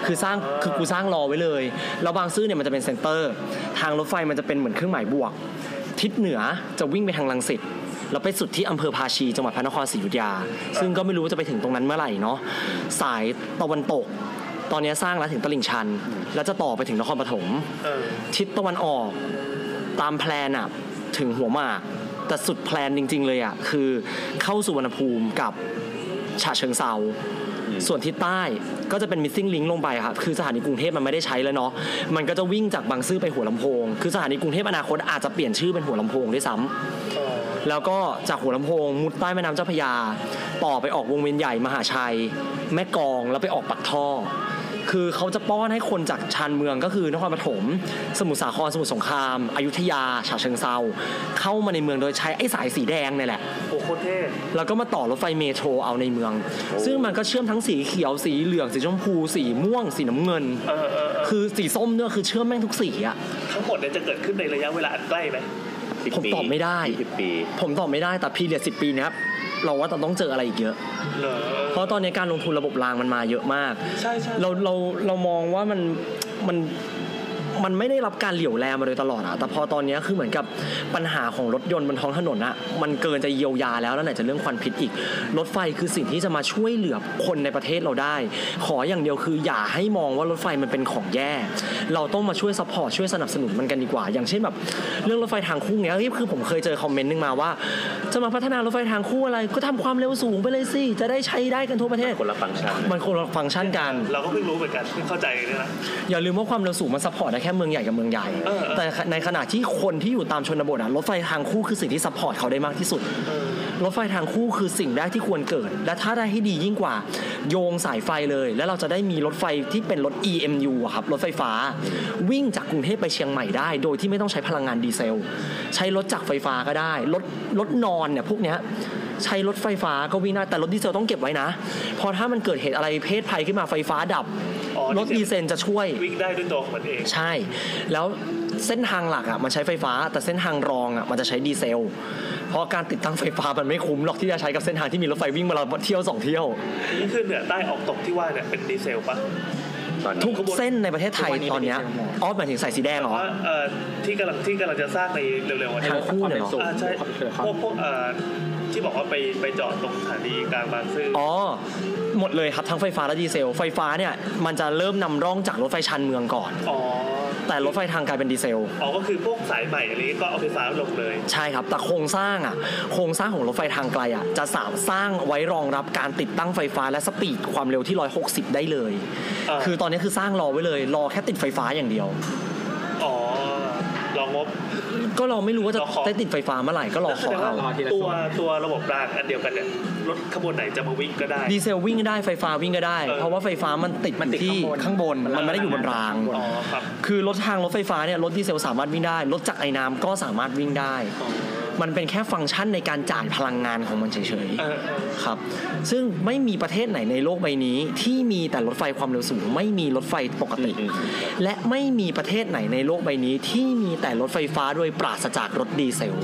[0.06, 1.62] คือสร้างคือกูสร้างรอไว้เลย
[2.02, 3.30] แล้วบางซื่อเนี่ยมันจะเป็น center
[3.80, 5.32] ทางรถไฟมันจะเป็นเหมือนเครื่องหมายบวก
[6.00, 6.40] ทิศเหนือ
[6.78, 7.60] จะวิ่งไปทางรังสิต
[8.12, 10.30] แล้วไปสุดที่อำเภอภาชีจังหวัดพระนครศรีอยุธยา
[10.80, 12.38] ซึ่งก็ไม่รู้ว่าจะไปถึงตรงนั้นเมื่อไหร่เนาะ
[13.00, 13.22] สาย
[13.60, 14.04] ตะวันตก
[14.72, 15.86] ตอนนี้สร้างแล้วถึงตลิ่งชัน
[16.34, 17.44] แล้วจะต่อไปถึงนครปฐม
[17.84, 18.02] เออ
[18.36, 19.08] ทิศตะวันออก
[20.00, 20.68] ตาม plan อะ
[21.18, 21.78] ถึงหัวหมาก
[22.28, 23.88] แต่สุด plan จริง ๆ เลยอะคือ
[24.42, 25.52] เข้าสุวรรณภูมิกับ
[26.42, 26.92] ฉะเชิงเซา
[27.86, 28.40] ส่วนทิศใต้
[28.92, 31.70] ก็จะเป็น missing link ลงไปครับคือสถานีกรุงเทพมันไม่ได้ใช้แล้วเนาะ
[32.16, 37.98] มันก็จะวิ่งจากบางซื่อไปหัวลำโพง คือสถานีกรุงเทพอนาคตอาจจะเปลี่ยนชื่อเป็นหัวลำโพงด้วยซ้ำเออแล้วก็
[38.28, 39.92] จากหัวลำโพงมุดใต้แม่น้ำเจ้าพระยา
[40.64, 42.16] ต่อไปออกวงเวียนใหญ่มหาชัย
[42.74, 44.06] แม่กลองแล้วไปออกปักท่อ
[44.90, 47.62] คือเขาจะป้อนให้คนจากชานเมืองก็คือนครปฐม
[48.18, 50.76] สมุทรสาครสมุทรสงครามอยุธยาฉะเชิงเซา
[51.40, 53.40] เข้ามาในเมืองโดยใช้ไอ้สายสีแดงเนี่ยแหละ
[53.70, 54.18] โอ้โหโคตรเท่
[54.56, 56.32] แล้วก็มาต่อรถไฟเมโทรเอาในเมือง
[56.84, 63.16] ซึ่งมันก็เชื่อมทั้งสีเขียวสีเหลืองสีชมพู สีม่วง สีน้ำเงินเออเออเออคือสีส้มเนี่ยคือเชื่อมแม่งทุกสีอะ
[63.52, 65.38] ทั้งหมดเนี่ยจะเกิดขึ้นในระยะเวลาอันใกล้ไหม
[66.04, 67.28] สิบผมปีตอบไม่ได้สิบปี
[67.60, 69.10] ผมตอบไม่ได้แต่พีเรียดสิปีเนี้ย
[69.64, 70.74] เราว่าต้องเจออะไรอีกเยอะ
[71.20, 71.36] เหรอ
[71.72, 74.74] เพราะตอนนี้การลงทุนระบบรางมันมาเยอะมาก ใช่ใช่ เราเรา
[75.06, 75.80] เรามองว่ามัน
[76.48, 76.56] มัน
[77.64, 80.44] มันไม่ได้รับการเหลียวแลมาโดยตลอดอะแต่พอตอนนี้คือเหมือนกับ
[80.94, 84.92] ปัญหาของรถยนต์บนท้องถนนอะมันเกินจะเยียวยาแล้วแล้วไหนจะเรื่องควันพิษอีก
[85.38, 86.96] รถไฟคือสิ่งที่จะมาช่วยเหลือ
[87.26, 88.16] คนในประเทศเราได้
[88.66, 91.32] ขออย่างเดียวคืออย่าให้มองว่ารถไฟมันเป็นของแย่
[91.94, 94.54] เราต้องมาช่วย support ช่วยสนับสนุนมันกันดีกว่า อย่างเช่นแบบ
[95.06, 97.50] เรื่องรถไฟทางคู่เนี้ยเฮ้ยคือผมเคยเจอคอมเมนต์หนึ่งมาว่า
[98.12, 105.68] จะมาพัฒนารถไฟทางคู่อะไร ก็ทำความเร็วสูงไปเลยสิจะได้ใช้ได้กันทั่วประเทศคนละฟังก์ชันมันคนละฟังก์ชันกัน เราก็เพิ่งรู้เหมือนกันเพิ่งเข้าใจเนี่ยนะ
[106.10, 113.46] อย่าลืมว่าความเร็วสูงมัน support ได้แค่เมืองใหญ่กับเมืองใหญ่เออเออแต่ในขณะที่คนที่อยู่ตามชนบทอะรถไฟทางคู่คือสิ่งที่ support เขาได้มากที่สุดเออ
[113.84, 116.94] รถไฟทางคู่คือสิ่งแรกที่ควรเกิด และถ้าได้ให้ดียิ่งกว่า
[117.50, 121.50] โยงสายไฟเลย แล้วเราจะได้มีรถไฟที่เป็นรถ EMU อะครับรถไฟฟ้า
[122.30, 125.16] วิ่งจากกรุงเทพไปเชียงใหม่ได้ โดยที่ไม่ต้องใช้พลังงานดีเซล
[125.74, 127.22] ใช้รถจักรไฟฟ้าก็ได้ รถ
[127.58, 128.58] รถนอนเนี่ยพวกเนี้ย
[129.24, 131.48] ใช้รถไฟฟ้าก็วิ่งได้แต่รถดีเซลต้องเก็บไว้นะ
[131.96, 134.59] เพอถ้ามันเกิดเหตุอะไรเพศภัยขึ้นมาไฟฟ้าดับอ๋อ
[134.98, 137.32] รถดีเซลจะช่วยวิ่งได้ด้วยตัวของมันเองใช่
[137.92, 138.06] แล้ว
[138.66, 141.80] เส้นทางหลักอะมันใช้ไฟฟ้า แต่เส้นทางรองอะมันจะใช้ดีเซล
[142.48, 146.44] เพราะการติดตั้งไฟฟ้ามันไม่คุ้มหรอกที่จะใช้กับเส้นทางที่มีรถไฟวิ่งมาเราเที่ยวสองเที่ยว
[147.00, 149.16] นี่คือเหนือใต้ออกตกที่ว่าเนี่ยเป็นดีเซลปะ
[150.04, 151.78] ตอนนี้ทุกเส้นในประเทศไทยตอนเนี้ย
[152.22, 153.64] อ๋อหมายถึงสายสีแดงเหรอว่าเอ่อ
[154.04, 156.90] ที่กำลังที่กำลังจะสร้างในเร็วๆวันนี้ทางคู่เนี่ยเหรออ่าใช่
[157.44, 158.06] พวกพวกเอ่อ
[158.72, 161.30] ที่บอกว่าไปไปจอดตรงสถานีกลางบางซื่อออ๋อ
[162.18, 164.12] หมดเลยครับทั้งไฟฟ้าและดีเซล ไฟฟ้าเนี่ย
[164.46, 166.78] มันจะเริ่มนำร่องจากรถไฟชันเมืองก่อน อ๋อ
[167.48, 172.54] แต่รถไฟทางไกลเป็นดีเซล อ๋อก็คือพวกสายใหม่อะไรนี้ก็เอาไฟฟ้าลงเลย ใช่ครับ แต่โครงสร้างอะ
[172.92, 178.92] โครงสร้างของรถไฟทางไกลอะ จะสามารถสร้างไว้รองรับการติดตั้งไฟฟ้าและสปีดความเร็วที่ 160 ได้เลย
[179.50, 182.06] อ่า คือตอนนี้คือสร้างรอไว้เลย รอแค่ติดไฟฟ้าอย่างเดียว
[183.04, 183.14] อ๋อ
[184.18, 184.46] ลองงบ
[185.18, 188.06] ก็เราไม่รู้ว่าจะรอขอได้ติดไฟฟ้าเมื่อไหร่ก็รอแล้วขแสอดงว่าเอาตัว
[188.40, 189.66] ตัวระบบรางอันเดียวกันเนี่ย
[190.08, 201.28] รถขบวนไหนจะมาวิ่งก็ได้ดีเซลวิ่งได้ไฟฟ้าวิ่งก็ได้เออเพราะว่าไฟฟ้ามันติดมันติดที่ข้างบนข้างบนมันไม่ได้อยู่บนรางอ๋อครับคือรถทางรถไฟฟ้าเนี่ยรถดีเซลสามารถวิ่งได้ รถจักรไอ้น้ำก็สามารถวิ่งได้อ๋อ
[201.82, 204.24] มันเป็นแค่ฟังก์ชันในการจ่ายพลังงานของมันเฉย
[204.60, 205.38] เออเออๆครับ
[205.90, 210.90] ซึ่งไม่มีประเทศไหนในโลกใบนี้ ที่มีแต่รถไฟความเร็วสูง ไม่มีรถไฟปกติอืม
[211.42, 216.16] และไม่มีประเทศไหนในโลกใบนี้ ที่มีแต่รถไฟฟ้าโดยปราศจากรถดีเซล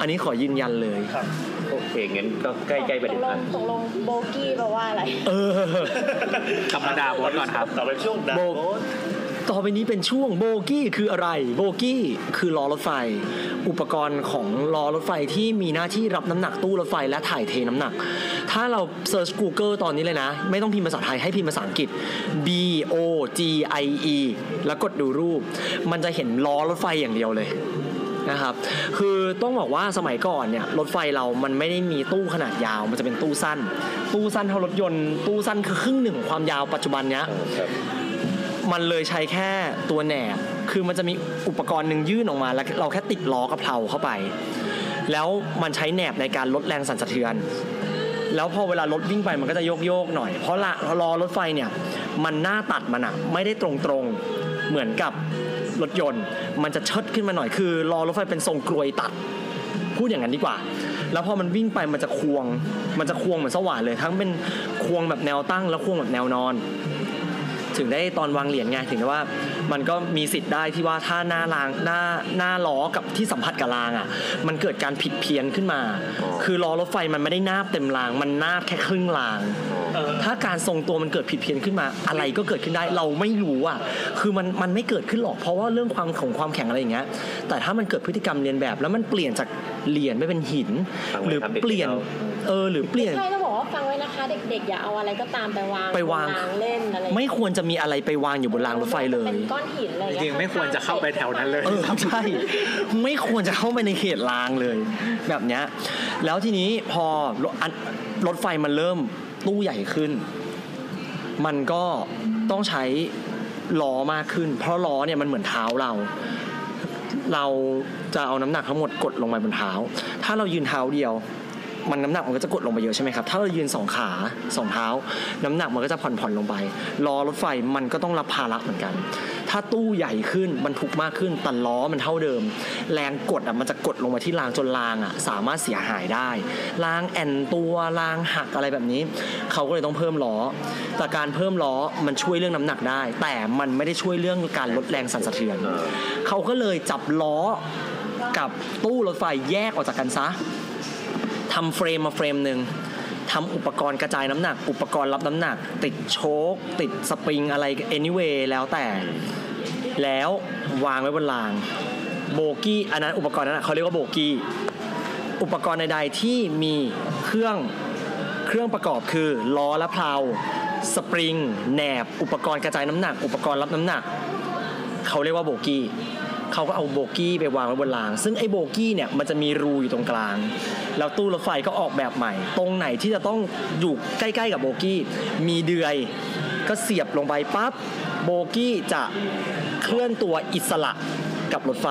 [0.00, 1.26] อันนี้ขอยืนยันเลยครับ
[1.72, 5.50] โอเคงั้นก็ใกล้ๆประเด็นตกลละงตกลงโบกี้แปลว่าอะไร เออ
[6.72, 8.80] กลับมาด่าโบอสก่อนครับต่อไปช่วงด่าโบโบส
[9.50, 12.02] ต่อไปนี้เป็นช่วงโบกี้คืออะไร โบกี้
[12.36, 12.90] คือล้อรถไฟ
[13.68, 17.92] อุปกรณ์ของล้อรถไฟที่มีหน้าที่รับน้ำหนักตู้รถไฟและถ่ายเทน้ำหนัก
[18.50, 21.88] ถ้าเราเซิร์ช Google ตอนนี้เลยนะ ไม่ต้องพิมพ์ภาษาไทยให้พิมพ์ภาษาอังกฤษ
[22.46, 22.48] B
[22.92, 22.96] O
[23.38, 23.40] G
[23.84, 23.86] I
[24.16, 24.18] E
[24.66, 25.40] แล้วกดดูรูป
[25.90, 27.48] มันจะเห็นล้อรถไฟอย่างเดียวเลย
[28.30, 28.54] นะครับ
[28.98, 33.58] คือต้องบอกว่าสมัยก่อนเนี่ยรถไฟเรามันไม่ได้มีตู้ขนาดยาว มันจะเป็นตู้สั้น
[34.14, 37.24] ตู้สั้นเท่ารถยนต์ ตู้สั้นคือครึ่งหนึ่งของความยาวปัจจุบันเนี้ย
[38.72, 39.50] มันเลยใช้แค่
[39.90, 40.36] ตัวแหนบ
[40.70, 41.14] คือมันจะมี
[41.48, 44.10] อุปกรณ์หนึ่งยื่นออกมา แล้วเราแค่ติดล้อกระเพราเข้าไป
[45.12, 45.28] แล้ว
[45.62, 47.34] มันใช้แหนบในการลดแรงสั่นสะเทือน
[48.36, 51.70] แล้วพอเวลารถวิ่งไปมันก็จะโยกโยกๆหน่อย เพราะละรอรถไฟเนี่ย
[52.24, 53.70] มันหน้าตัดมันอะไม่ได้ตร
[54.02, 55.12] งๆเหมือนกับ
[55.82, 56.22] รถยนต์
[56.62, 59.12] มันจะเชิดขึ้นมาหน่อยคือรอรถไฟเป็นทรงกลวยตัด
[59.96, 60.56] พูดอย่างนั้นดีกว่า
[61.12, 62.44] แล้วพอมันวิ่งไปมันจะควง
[62.98, 64.30] มันจะควงเหมือนสว่านเลย ทั้งเป็น
[64.84, 66.54] ควงแบบแนวตั้ง แล้วควงแบบแนวนอน
[67.78, 69.22] ถึงได้ตอนวางเหรียญไงถึงได้ว่า
[69.72, 72.00] มันก็มีสิทธิ์ได้ที่ว่าถ้าหน้ารางหน้า
[72.38, 74.06] หน้าล้อกับที่สัมผัสกับรางอะ
[74.46, 75.80] มันเกิดการผิดเพี้ยนขึ้นมา
[76.44, 79.40] คือล้อรถไฟมันไม่ได้นาบเต็มราง มันนาบแค่ครึ่งราง
[79.94, 83.78] เออถ้าการทรงตัวมันเกิดผิดเพี้ยนขึ้นมา อะไรก็เกิดขึ้นได้เราไม่รู้อะ
[84.20, 87.06] คือมันมันไม่เกิดขึ้นหรอกเพราะว่าเรื่องความของความแข็งอะไรอย่างเงี้ย
[87.48, 89.48] แต่ถ้ามันเกิดพฤติกรรมเรียนแบบ แล้วมันเปลี่ยนจาก
[89.90, 90.70] เหรียญไม่เป็นหิน
[91.14, 91.88] ฟังไว้หรือครับเด็กๆเปลี่ยน
[92.46, 102.20] เราเออหรือเปลี่ยนใช่ต้องบอกว่าฟังไว้นะคะ เด็กๆอย่าเอาอะไรก็ตามไปวางไปวางบนรเล่นอะไรไม่ควรจะมีอะไรไปวางอยู่บนรางรถไฟเลยเป็นก้อนหินอะไรจอย่าริเยงๆไม่ควรจะเข้าไปแถวนั้นเลยเออใช่
[103.02, 104.76] ไม่ควรจะเข้าไปในเขตรางเลย
[105.28, 105.62] แบบเนี้ย
[106.24, 107.06] แล้วทีนี้พอ
[107.44, 107.72] รถอัน
[108.26, 108.98] รถไฟมันเริ่ม
[109.46, 110.10] ตู้ใหญ่ขึ้น
[111.46, 111.84] มันก็
[112.50, 112.84] ต้องใช้
[113.80, 115.92] ล้อมากขึ้น เพราะล้อเนี่ยมันเหมือนเท้าเรา
[117.34, 117.46] เรา
[118.14, 119.72] จะเอาน้ำหนักทั้งหมดกดลงไปบนเท้า
[120.24, 121.12] ถ้าเรายืนเท้าเดียว
[121.90, 124.10] มันน้ำหนักมันก็จะกดลงไปเยอะใช่ไหมครับ ถ้าเรายืนสองขา
[124.56, 124.86] สองเท้า
[125.44, 126.54] น้ำหนักมันก็จะผ่อนผ่อนลงไป
[127.06, 127.46] ล้อรถไฟ
[127.76, 128.94] มันก็ต้องรับภาระเหมือนกัน
[129.50, 132.42] ถ้าตู้ใหญ่ขึ้นบรรทุกมากขึ้นแต่ล้อมันเท่าเดิม
[132.92, 136.28] แรงกดอะมันจะกดลงมาที่รางจนรางอะสามารถเสียหายได้
[136.84, 139.00] รางแอนตัวรางหักอะไรแบบนี้
[139.52, 140.36] เขาก็เลยต้องเพิ่มล้อ
[140.96, 141.74] แต่การเพิ่มล้อ
[142.06, 145.58] มันช่วยเรื่องน้ำหนักได้ แต่มันไม่ได้ช่วยเรื่องการลดแรงสั่นสะเทือน
[146.26, 147.38] เขาก็เลยจับล้อ
[148.38, 148.50] กับ
[148.84, 150.28] ตู้รถไฟแยกออกจากกันซะ
[151.54, 152.58] ทำเฟรมมาเฟรมหนึ่ง
[153.32, 156.20] ทำอุปกรณ์กระจายน้ำหนัก อุปกรณ์รับน้ำหนัก ติดโช
[156.52, 157.64] คติดสปริงอะไร
[157.96, 158.86] anyway แล้วแต่
[160.02, 160.30] แล้ว
[160.84, 161.50] วางไว้บนราง
[162.34, 164.34] โบกี้อันนั้นอุปกรณ์นั้นเขาเรียกว่าโบกี้
[165.42, 166.74] อุปกรณ์ใดๆที่มี
[167.24, 167.56] เครื่อง
[168.46, 170.12] เครื่องประกอบคือล้อและเพลา
[170.94, 171.36] สปริง
[171.74, 174.02] แหนบ อุปกรณ์กระจายน้ำหนัก อุปกรณ์รับน้ำหนัก
[175.08, 175.82] เขาเรียกว่าโบกี้
[176.52, 180.36] เขาก็เอาโบกี้ไปวางไว้บนราง ซึ่งไอ้โบกี้เนี่ยมันจะมีรูอยู่ตรงกลาง
[180.98, 183.38] แล้วตู้รถไฟก็ออกแบบใหม่ ตรงไหนที่จะต้อง
[183.80, 184.98] อยู่ใกล้ๆกับโบกี้
[185.48, 185.96] มีเดือย
[186.68, 187.72] ก็เสียบลงไปปั๊บ
[188.24, 189.02] โบกี้จะ
[189.84, 190.92] เคลื่อนตัวอิสระ
[191.52, 191.88] กับรถไฟ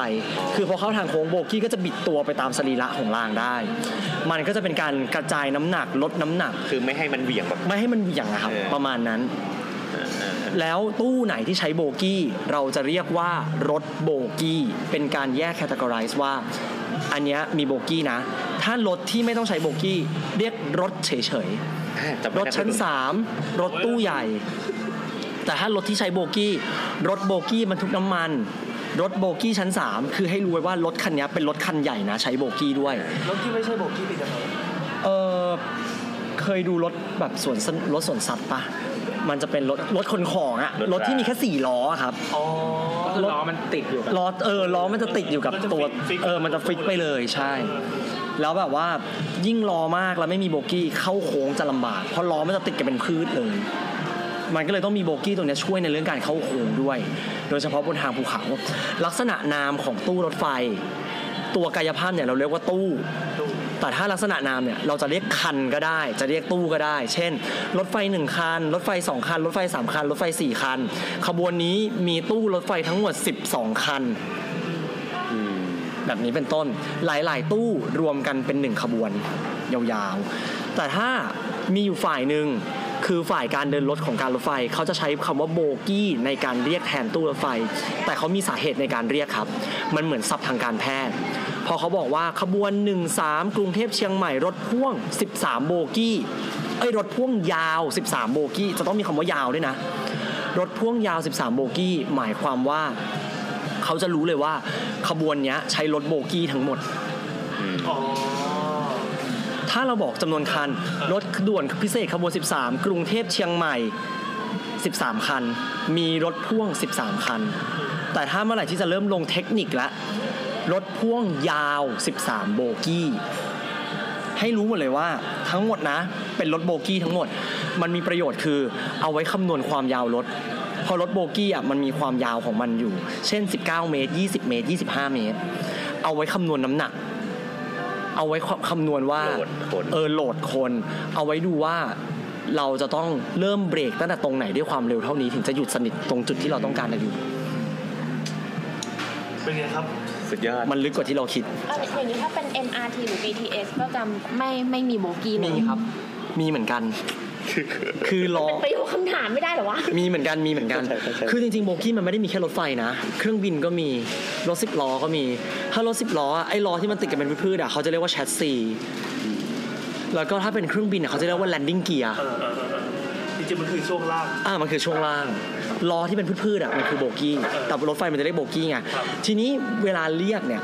[0.56, 3.56] คือพอเข้าทางโค้งโบกี้ก็จะบิดตัวไปตามสรีระของรางได้
[4.32, 9.22] มันก็จะเป็นการกระจายน้ำหนักลดน้ำหนัก คือไม่ให้มันเหวี่ยงแบบไม่ให้มันเหวี่ยงอะครับเออประมาณนั้น
[10.60, 12.22] แล้วตู้ไหนที่ใช้โบกี้
[12.52, 13.32] เราจะเรียกว่า
[13.70, 14.62] รถโบกี้
[14.92, 16.34] เป็นการแยกแคตตากร i z e ว่า
[17.14, 18.20] อันเนี้ยมีโบกี้นะ
[18.64, 20.00] ถ้ารถที่ไม่ต้องใช้โบกี้
[20.38, 21.12] เรียกรถเฉ
[21.48, 21.50] ย
[22.00, 22.70] อ่าจำๆไม่รถได้ชั้น
[23.16, 24.24] 3 รถตู้ใหญ่
[25.46, 26.54] แต่ถ้ารถที่ใช้โบกี้
[27.10, 28.32] รถโบกี้บรรทุกน้ำมัน
[29.02, 32.94] รถโบกี้ชั้น 3 คือให้รู้ไว้ว่ารถคันเนี้ยเป็นรถคันใหญ่นะ ใช้โบกี้ด้วย
[33.30, 34.36] รถที่ไม่ใช่โบกี้เป็นยังไง
[35.06, 35.10] เอ
[35.46, 35.48] อ
[36.42, 38.62] เคยดูรถแบบสวนสนรถสวนสัตว์ปะ
[39.30, 42.44] มันจะเป็นรถรถขนของอะรถที่มีแค่สี่ล้ออะครับ อ๋อ
[43.06, 47.52] ก็คือล้อมันติดอยู่กับ ล้อเออล้อมันจะติดอยู่กับมันจะตัวฟิกๆเออมันจะฟิกไปเลยใช่
[48.42, 48.88] แล้วแบบว่า
[49.48, 53.56] ยิ่งล้อมากแล้วไม่มีโบกี้เข้าโค้งจะลำบาก เพราะล้อมันจะติดกันเป็นพืชเลย
[54.56, 56.98] มันก็เลยต้องมีโบกี้ตรงเนี้ยช่วยในเรื่องการเข้าโค้งด้วย
[57.50, 58.42] โดยเฉพาะบนทางภูเขา
[59.06, 60.46] ลักษณะนามของตู้รถไฟ
[61.56, 62.88] ตัวกายภาพเนี่ยเราเรียกว่าตู้
[63.80, 67.32] แต่ถ้าลักษณะนามเนี่ยเราจะเรียกคันก็ได้ จะเรียกตู้ก็ได้ เช่น
[67.78, 70.80] รถไฟหนึ่งคัน รถไฟสองคัน รถไฟสามคัน รถไฟสี่คัน
[71.28, 71.78] ขบวนนี้
[72.08, 73.14] มีตู้รถไฟทั้งหมด
[73.50, 74.04] 12 คัน
[76.06, 76.68] แบบนี้เป็นต้น
[77.06, 77.70] หลาย ๆ ตู้
[78.02, 79.12] รวมกันเป็นหนึ่งขบวน
[79.74, 81.10] ยาวๆ แต่ถ้า
[81.74, 82.48] มีอยู่ฝ่ายหนึ่ง
[83.06, 87.48] คือฝ่ายการเดินรถของการรถไฟ เขาจะใช้คำว่าโบกี้ในการเรียกแทนตู้รถไฟ
[88.06, 89.48] แต่เขามีสาเหตุในการเรียกครับ
[89.96, 91.16] มันเหมือนศัพท์ทางการแพทย์
[91.66, 92.72] พอเขาบอกว่าขบวน
[93.14, 94.94] 13 กรุงเทพเชียงใหม่รถพ่วง
[95.30, 96.16] 13 โบกี้
[96.80, 99.76] เอ้ยรถพ่วงยาว 13 โบกี้ จะต้องมีคำว่ายาวด้วยนะ
[100.60, 102.82] รถพ่วงยาว 13 โบกี้ หมายความว่า
[103.84, 104.54] เขาจะรู้เลยว่า
[105.10, 106.78] ขบวนนี้ใช้รถโบกี้ทั้งหมด
[109.70, 110.70] ถ้าเราบอกจำนวนคัน
[111.12, 113.76] รถด่วนพิเศษขบวน 13 กรุงเทพเชียงใหม่
[114.52, 115.44] 13 คัน
[115.98, 116.68] มีรถพ่วง
[116.98, 117.42] 13 คัน
[118.14, 119.88] แต่ถ้าเมื่อไหร่ที่จะเริ่มลงเทคนิคละ
[120.74, 121.84] รถพ่วงยาว
[122.20, 123.08] 13 โบกี้
[124.40, 125.08] ให้รู้หมดเลยว่า
[125.52, 126.00] ทั้งหมดนะ
[126.38, 127.28] เป็นรถโบกี้ทั้งหมด
[127.82, 128.60] มันมีประโยชน์คือ
[129.02, 130.26] เอาไว้คำนวณความยาวรถ
[130.84, 132.94] เพอรถโบกี้อะมันมีความยาวของมันอยู่
[133.28, 135.38] เช่น 19 เมตร 20 เมตร 25 เมตร
[136.04, 136.92] เอาไว้คำนวณน้ำหนัก
[138.18, 138.38] เอาไว้
[138.70, 140.72] คำนวณว่าโหลดคนเออโหลดคน
[141.16, 141.76] เอาไว้ดูว่า
[142.58, 143.10] เราจะต้อง
[143.40, 147.14] เริ่มเบรกตั้งแต่ตรงไหนด้วยความเร็วเท่านี้ถึงจะหยุดสนิทตรงจุดที่เราต้องการจะหยุด
[149.44, 149.86] เป็นไงครับ
[150.32, 154.02] สุดยอด มันลึกกว่าที่เราคิดเอาอย่างนี้ถ้าเป็น MRT หรือ BTS ก็จะ
[154.38, 155.80] ไม่ไม่มีโบกี้เลยมีครับ
[156.40, 156.84] มีเหมือนกัน
[158.08, 162.90] คือล้อเป็นประโยคคำถามไม่ได้เหรอวะ มีเหมือนกัน มีเหมือนกัน ใช่ใช่ใช่ คือจริงๆ โบกี้มันไม่ได้มีแค่รถไฟนะ
[163.20, 163.90] เครื่องบินก็มี
[164.50, 165.24] รถสิบล้อก็มี
[165.74, 168.54] ถ้ารถสิบล้ออะไอ้ล้อที่มันติดกันเป็นพรืดๆอะเขาจะเรียกว่าแชสซี
[170.16, 172.95] แล้วก็ถ้าเป็นเครื่องบินอะเขาจะเรียกว่า landing gear เออเออเออเออ
[173.48, 175.26] จริงๆมันคือช่วงล่าง อ่ามันคือช่วงล่าง
[175.90, 177.36] ล้อที่เป็นพืชๆอะมันคือโบกี้
[177.68, 179.50] แต่รถไฟมันจะเรียกโบกี้ไงครับ ทีนี้
[179.84, 180.62] เวลาเรียกเนี่ย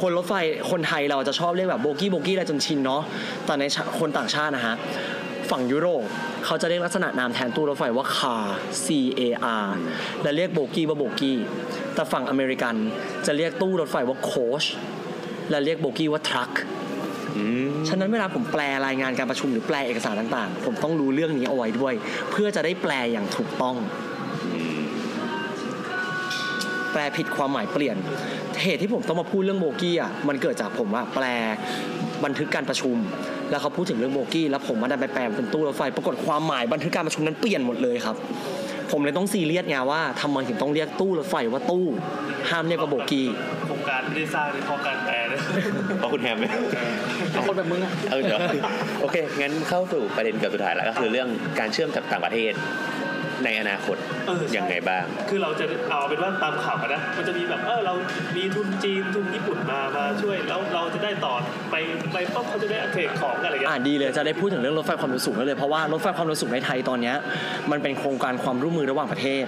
[0.00, 0.34] คนรถไฟ
[0.70, 3.02] คนไทยเราจะชอบเรียกแบบโบกี้โบกี้อะไรจนชินเนาะ
[3.46, 4.74] แต่ในชาคนต่างชาตินะฮะ
[5.50, 6.04] ฝั่งยุโรป
[6.44, 8.46] เขาจะเรียกลักษณะนามแทนตู้รถไฟว่า car
[8.84, 8.86] C
[9.20, 9.22] A
[9.64, 9.68] R
[10.22, 11.38] และเรียกโบกี้ว่าโบกี้
[11.94, 12.74] แต่ฝั่งอเมริกัน
[13.26, 14.66] จะเรียกตู้รถไฟว่า coach
[15.50, 16.52] และเรียกโบกี้ว่า truck
[16.89, 16.89] อืม
[17.88, 21.94] ฉะนั้นเวลาผมแปลรายงานการประชุมหรือแปลเอกสารต่างๆ ผมต้องรู้เรื่องนี้เอาไว้ด้วย
[22.30, 23.76] เพื่อจะได้แปลอย่างถูกต้อง
[26.92, 27.96] แปลผิดความหมายเปลี่ยน
[28.62, 31.24] เหตุที่ผมต้องมาพูดเรื่องโบกี้อะมันเกิดจากผมอะแปล
[32.24, 32.96] บันทึกการประชุม
[33.50, 38.16] แล้วเขาพูดถึงเรื่องโบกี้ แล้วผมมาดันไปแปลเป็นตู้รถไฟ ปรากฏความหมายบันทึกการประชุมนั้นเปลี่ยนหมดเลยครับ
[38.90, 41.84] ผมเลยต้องซีเรียสไงว่าทำไมถึงต้องเรียกตู้รถไฟว่าตู้
[42.50, 43.26] ห้ามเรียกว่าโบกี้
[43.66, 45.38] โครงการไม่ได้สร้างในเพราะการแปลนะ
[45.98, 46.44] เพราะคุณแฮมไหม
[47.32, 48.38] เอาคนแบบมึงอะเออเดี๋ยว
[49.00, 52.52] โอเคงั้นเข้าสู่ประเด็นเกือบสุดท้ายแล้วก็คือเรื่องการเชื่อมกับต่างประเทศ
[53.44, 53.96] ในอนาคต
[54.26, 57.94] เออใช่ ยังไงบ้าง คือเราจะเอาเป็นว่าตามข่าวกันนะ มันจะมีแบบเออเรา
[58.36, 61.34] มีทุนจีนทุนญี่ปุ่นมามาช่วยแล้วเราจะได้ต่อ
[61.70, 61.74] ไป
[62.12, 67.16] ไปปั๊บเขาจะได้เทรดของกันอะไรอย่างอ่าเงี้ยดีเลยจะได้พูดถึงเรื่องรถไฟความเร็วสูงได้เลยเพราะว่ารถไฟความเร็วสูงในไทยตอนเนี้ย
[67.70, 69.44] มันเป็นโครงการความร่วมมือระหว่างประเทศ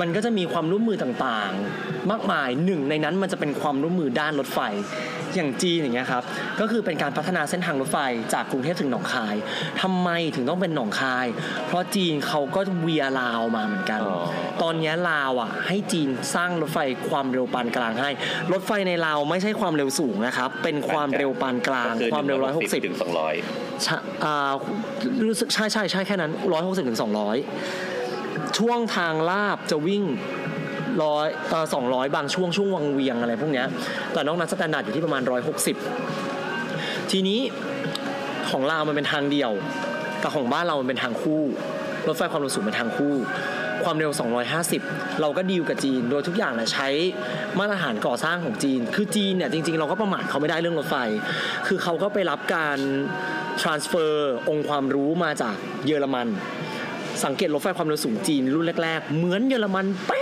[0.00, 4.60] มันก็จะมีความร่วมมือต่างๆ มากมายหนึ่งในนั้นมันจะเป็นความร่วมมือด้านรถไฟ
[5.36, 6.22] อย่างจีนอย่างเงี้ยครับ
[6.60, 7.98] ก็คือเป็นการพัฒนาเส้นทางรถไฟ
[8.34, 9.34] จากกรุงเทพถึงหนองคาย
[9.82, 11.26] ทำไมถึงต้องเป็นหนองคาย
[11.66, 14.22] เพราะจีนเขาก็เวียลาวมาเหมือนกันอ๋อ
[14.62, 16.78] ตอนเนี้ยลาวอะ ให้จีนสร้างรถไฟ
[17.08, 18.10] ความเร็วปานกลางให้
[18.52, 23.34] รถไฟในลาวไม่ใช่ความเร็วสูงนะครับ เป็นความเร็วปานกลางก็คือความเร็ว160ถึงสองร้อย
[23.82, 24.52] ใช่อ่า
[25.28, 27.36] รู้สึกใช่ใช่ใช่แค่นั้นร้อยหกสิบถึงสองร้อย
[28.58, 30.04] ช่วงทางลาบจะวิ่ง
[31.04, 33.66] ร้อยเออสองร้อยบางช่วงช่วงวังเวียงอะไรพวกเนี้ย
[34.12, 35.76] แต่นอกนั้น standard อยู่ที่ประมาณร้อยหกสิบ
[37.10, 37.40] ทีนี้
[38.50, 39.50] ของลาวมันเป็นทางเดียว
[40.20, 41.42] แต่ของบ้านเรามันเป็นทางคู่
[42.08, 43.14] รถไฟความเร็วสูงเป็นทางคู่
[43.84, 44.12] ความเร็ว
[44.66, 46.88] 250 เราก็ดีลกับจีน โดยทุกอย่างเนี่ยใช้
[47.58, 50.96] มาตรฐานก่อสร้างของจีน คือจีนเนี่ยจริง ๆ เราก็ประมาทเขาไม่ได้เรื่องรถไฟ
[51.66, 52.78] คือเขาก็ไปรับการ
[53.62, 54.12] transfer
[54.48, 55.56] องค์ความรู้มาจาก
[55.86, 56.28] เยอรมัน
[57.24, 60.21] สังเกตรถไฟความเร็วสูงจีนรุ่นแรก ๆ เหมือนเยอรมันเป๊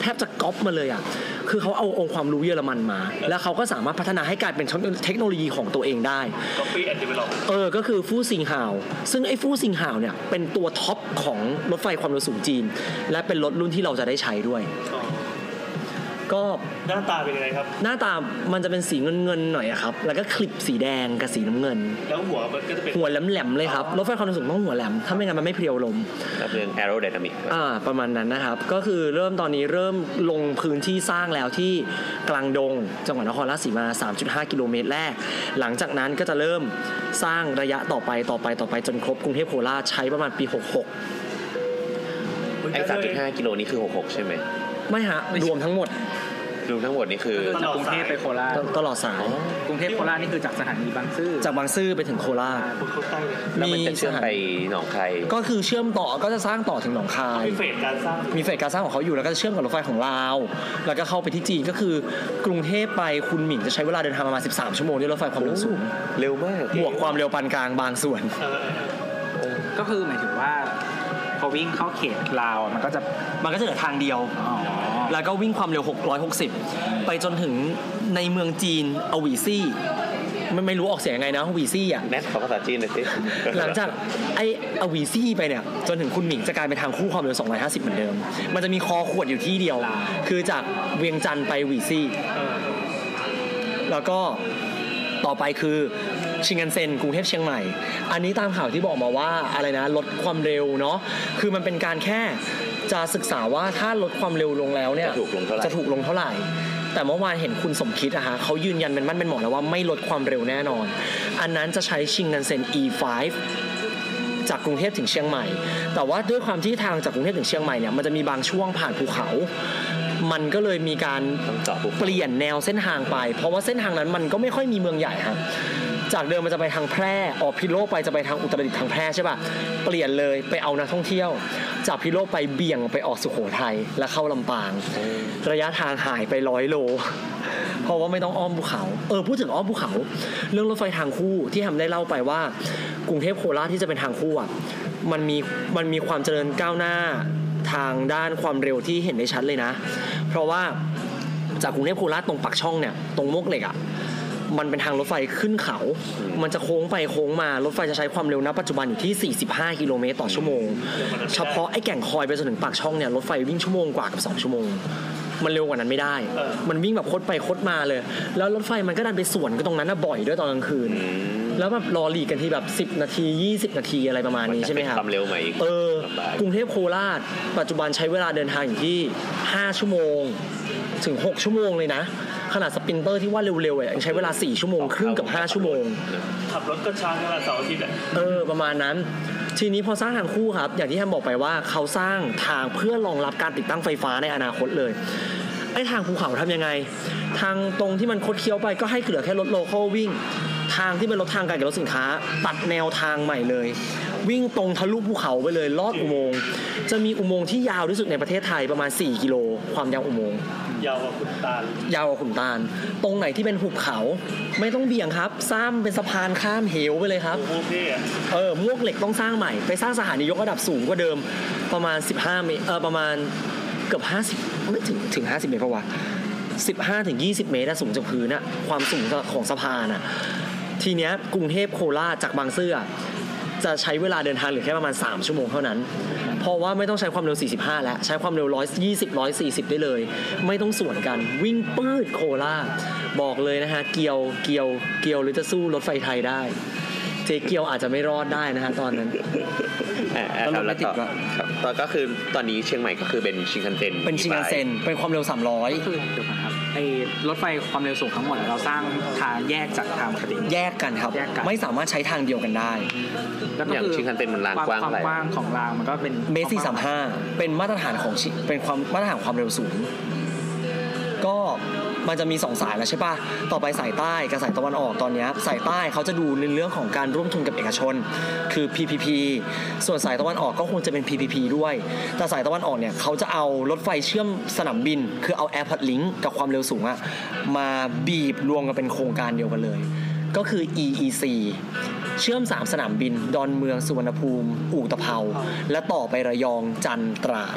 [0.00, 1.02] แทบจะก๊อปมาเลยอะ
[1.50, 4.66] คือเขาเอาองค์ความรู้เยอรมันมา แล้วเขาก็สามารถพัฒนาให้กลายเป็น
[5.04, 6.20] เทคโนโลยีของตัวเองได้
[6.58, 8.72] copy and develop เออ ก็คือฟู่ซิงฮาว
[9.12, 11.38] ซึ่งไอ้ฟู่ซิงฮาวเนี่ยเป็นตัวท็อปของ
[11.70, 12.64] รถไฟความเร็วสูงจีน
[13.12, 14.62] และเป็นรถรุ่นที่เราจะได้ใช้ด้วย
[14.94, 15.00] อ๋อ
[16.32, 16.42] ก็
[16.88, 18.12] หน้าตาเป็นยังไงครับ หน้าตา
[18.52, 21.78] มันจะเป็นสีเงินเงินๆหน่อยอะครับ แล้วก็คลิปสีแดงกับสีน้ำเงิน
[22.10, 25.96] แล้วหัวมันก็จะเป็นหัวแหลมๆเลยครับรถไฟความเร็วสูงต้องหัวแหลมถ้าไม่งั้นมันไม่เพรียวลม
[26.42, 29.94] รับเรื่อง aerodynamic อ่าประมาณนั้นนะครับ ก็คือเริ่มตอนนี้เริ่ม
[30.30, 31.72] ลงพื้นที่สร้างแล้วที่
[32.30, 32.72] กลางดง
[33.06, 33.84] จังหวัดนครราชสีมา
[34.20, 35.12] 3.5 กิโลเมตรแรก
[35.60, 36.62] หลังจากนั้นก็จะเริ่ม
[37.24, 40.54] สร้างระยะต่อไปต่อไปต่อไปจนครบกรุงเทพโคราชใช้ประมาณปี 66
[42.72, 44.32] ไอ้สามจุดห้ากิโลนี่คือหกหกใช่ไหม
[44.90, 45.88] ไม่ฮะรวมทั้งหมด
[46.70, 49.24] รวมทั้งหมดนี่คือ จากกรุงเทพไปโคราชตลอดสาย
[49.68, 54.30] กรุงเทพโคราชนี่คือจากสถานีบางซื่อจากบางซื่อไปถึงโคราชคุณเขาใกล้เลยแล้วมันจะเชื่อมสถาไป
[54.70, 60.36] หนองคายก็คือเชื่อมต่อก็จะสร้างต่อถึงหนองคาย มีเฟสการสร้างมีเฟสการสร้างของเขาอยู่แล้วก็จะเชื่อมกับรถไฟของลาว
[60.86, 61.94] แล้วก็เข้าไปที่จีนก็คือ
[62.46, 65.78] กรุงเทพไปคุณหมิงจะใช้เวลาเดินทางประมาณ 13 ชั่วโมงด้วยรถไฟความเร็วสูง
[66.20, 68.58] เร็วมากบวกความเร็วปานกลางบางส่วนเออ
[69.38, 70.52] เออก็คือหมายถึงว่า
[71.40, 73.00] พอวิ่งเข้าเขตลาวอะมันก็จะ
[73.44, 74.54] มันก็จะเหลือทางเดียวอ๋อ
[75.12, 75.84] แล้วก็วิ่งความเร็ว
[76.44, 77.54] 660 ไปจนถึง
[78.16, 79.64] ในเมืองจีนอวีซี่
[80.52, 83.02] ไม่ไม่รู้ออกเสียงยังไงนะอวีซี่อะแนทขอภาษาจีนหน่อยสิ
[83.58, 83.88] หลังจาก
[84.36, 84.44] ไอ้
[84.82, 88.14] อวีซี่ไปเนี่ย จนถึงคุนหมิงจะกลายเป็นทางคู่ความเร็ว 250 เหมือนเดิม
[88.54, 89.78] มันจะมีคอขวดอยู่ที่เดียว
[90.28, 90.62] คือจาก
[90.98, 92.04] เวียงจันทร์ไปอวีซี่
[92.34, 92.54] เออ
[93.90, 94.18] แล้วก็
[95.24, 95.78] ต่อไปคือ
[96.46, 97.60] ชินคันเซ็นกรุงเทพเชียงใหม่
[98.12, 100.96] อันนี้ตามข่าวที่บอกมาว่าอะไรนะลดความเร็วเนาะ
[101.40, 102.20] คือมันเป็นการแค่
[102.92, 106.30] จะศึกษาว่าถ้าลดความเร็วลงแล้วเนี่ยจะถูกลงเท่าไหร่จะถูกลงเท่าไหร่
[106.94, 110.84] แต่เมื่อวานเห็นคุณสมคิดอะฮะเขายืนยันเป็นมั่นเป็นหมอแล้วว่าไม่ลดความเร็วแน่นอน
[111.40, 113.02] อันนั้นจะใช้ชิงกันเซ็น E5
[114.48, 115.44] จากกรุงเทพถึงเชียงใหม่
[115.94, 119.28] แต่ว่าด้วยความที่ทางจากกรุงเทพถึงเชียงใหม่เนี่ยมันจะมีบางช่วงผ่านภูเขา
[120.32, 125.36] มันก็เลยมีการต้องเจาะภูเปลี่ยนแนวเส้นทางไป เพราะว่าเส้นทางนั้นมันก็ไม่ค่อยมีเมืองใหญ่ครับ
[126.14, 129.36] จากเดิมมันจะไปทางแพร่ออกพิโลไปจะไปทางอุตรดิตถ์ทางแพร่ใช่ป่ะ
[129.84, 131.30] เปลี่ยนเลยไปเอานักท่องเที่ยว
[131.86, 134.72] จากพิโลไปเบี่ยงไปออกสุโขทัยแล้วเข้าลำปาง
[135.50, 136.76] ระยะทางหายไปร้อยโล
[137.84, 139.90] เพราะว่าไม่ต้องอ้อมภูเขา เออพูดถึงอ้อมภูเขา
[140.52, 142.40] เรื่องรถไฟทางคู่ที่ทำได้เล่าไปว่า
[143.08, 144.48] กรุงเทพโคราชที่จะเป็นทางคู่อะ
[145.12, 145.38] มันมี
[145.76, 146.94] มันมีความเจริญก้าวหน้า
[147.72, 149.70] ทางด้านความเร็วที่เห็นได้ชัดเลยนะ
[150.28, 150.62] เพราะว่า
[151.62, 153.76] จากกรุงเทพโคราชตรงปักช่องเนี่ยตรงมวกเหล็กอะ
[154.58, 155.78] มันเป็นทางรถไฟขึ้นเขา
[156.42, 160.64] มันจะโค้งไปโค้งมา รถไฟจะใช้ความเร็วณปัจจุบันอยู่ที่ 45 กิโลเมตรต่อชั่วโมง
[161.34, 164.66] เฉพาะไอ้แก่งคอยไปจนถึงปากช่องเนี่ย รถไฟวิ่งชั่วโมงกว่ากับสองชั่วโมง
[165.44, 166.16] มันเร็วกว่านั้นไม่ได้
[166.68, 168.00] มันวิ่งแบบโคตรไปโคตรมาเลย
[168.36, 170.90] แล้วรถไฟมันก็ดันไปสวนกันตรงนั้นนะบ่อยด้วยตอนกลางคืน
[171.58, 177.20] แล้วแบบรอหลีกกันที่แบบ 10 นาที 20 นาทีอะไรประมาณนี้ใช่ไหมครับความเร็วใหม่อีกเออลำบากกรุงเทพโคราช
[177.58, 178.98] ปัจจุบันใช้เวลาเดินทางอยู่ที่
[179.38, 180.20] 5 ชั่วโมง
[181.04, 182.02] ถึง 6 ชั่วโมงเลยนะ
[182.54, 185.82] ขนาด sprinter ที่ว่าเร็วๆอะยังใช้เวลา 4 ชั่วโมงครึ่งกับ 5 ชั่วโมง
[186.52, 188.96] ขับรถก็ช้าแค่วันเสาร์อาทิตย์อะเออ ประมาณนั้น
[189.58, 194.92] ทีนี้พอสร้างทางคู่ครับ อย่างที่แฮมบอกไปว่าเขาสร้างทางเพื่อรองรับการติดตั้งไฟฟ้าในอนาคตเลย
[195.74, 196.68] ไอ้ทางภูเขาทำยังไง
[197.40, 200.10] ทางตรงที่มันคดเคี้ยวไปก็ให้เหลือแค่รถ local วิ่ง
[200.76, 202.04] ทางที่เป็นรถทางไกลกับรถสินค้า
[202.46, 203.66] ตัดแนวทางใหม่เลย
[204.30, 206.38] วิ่งตรงทะลุภูเขาไปเลยลอดอุโมงค์
[206.90, 209.34] จะมีอุโมงค์ที่ยาวที่สุดในประเทศไทยประมาณ 4 กิโล
[209.74, 210.38] ความยาวอุโมงค์
[210.86, 211.62] ยาวกว่าคุณตาล
[211.94, 212.58] ยาวกว่าขุนตาล
[213.02, 213.98] ตรงไหนที่เป็นหุบเขา
[214.60, 218.00] ไม่ต้องเบี่ยงครับสร้างเป็นสะพานข้ามเหวไปเลยครับโอเคอะ
[218.32, 221.16] เออมวกเหล็กต้องสร้างใหม่ ไปสร้างสถานียกระดับสูงกว่าเดิม
[221.72, 223.14] ประมาณ 15เมตรเออประมาณ
[223.90, 224.04] เกือบ
[224.38, 225.84] 50ไม่ถึงถึง50เมตรปะวะ
[226.44, 230.02] 15ถึง20เมตรอะสูงจากพื้นอะความสูงของสะพานอะ
[230.82, 232.78] ทีเนี้ยกรุงเทพโคราชจากบางซื่อ
[233.64, 235.78] จะใช้เวลาเดินทางเหลือแค่ประมาณ 3 ชั่วโมงเท่านั้น
[236.40, 238.48] เพราะว่าไม่ต้องใช้ความเร็ว 45 แล้ว ใช้ความเร็ว
[238.88, 239.18] 120
[239.64, 240.00] 140 ได้เลย
[240.46, 242.66] ไม่ต้องสวนกันวิ่งปื้ดโคราช
[243.20, 244.68] บอกเลยนะฮะ เกียวเกียว
[245.02, 246.40] เกียวหรือจะสู้รถไฟไทยได้
[247.30, 249.08] จ๊เกียวอาจจะไม่รอดได้นะฮะตอนนั้น
[250.16, 252.04] อ่าอ่าแล้วครรับถไม่แล้วติต่ดอก็ครับตอนก็คือ
[252.34, 255.24] ตอนนี้เชียงใหม่ก็คือเป็นชินคันเซ็นเป็นชิงกันเซ็นเป็นความเร็ว
[255.54, 256.84] 300คือเดี๋ยวก่อนครับไอ้
[257.28, 258.82] รถไฟความเร็วสูงทั้งหมดเราสร้าง
[259.20, 262.72] ทางแยกจากทางปกติแยกกันครับ แยกกัน ไม่สามารถใช้ทางเดียวกันได้
[263.56, 266.96] แล้วก็อย่างคือชินคันเซ็นมันรางความกว้างความเท่าไหร่ กว้างของรางมันก็เป็นเมตรสี่สามห้า
[267.38, 269.72] เป็นมาตรฐานของชิเป็นความมาตรฐานความเร็วสูง
[271.26, 271.36] ก็
[272.08, 273.12] มันจะมีสองสายแล้วใช่ปะ
[273.52, 277.94] ต่อไปสายใต้กับสายตะวันออกตอนนี้สายใต้เขาจะดูในเรื่องของการร่วมทุนกับเอกชน
[278.52, 279.06] คือ PPP
[279.86, 281.74] ส่วนสายตะวันออกก็คงจะเป็น PPP ด้วย
[282.16, 286.98] แต่สายตะวันออกเนี่ยเขาจะเอารถไฟเชื่อมสนามบิน คือเอา Airport Link กับความเร็วสูงอะ
[287.56, 287.68] มา
[288.06, 289.80] บีบรวมกันเป็นโครงการเดียวกันเลย
[290.36, 291.22] ก็คือ EEC
[292.20, 295.18] เชื่อม 3 สนามบิน ดอนเมืองสุวรรณภูมิ อู่ตะเภา
[295.70, 297.56] และต่อไประยองจันตราด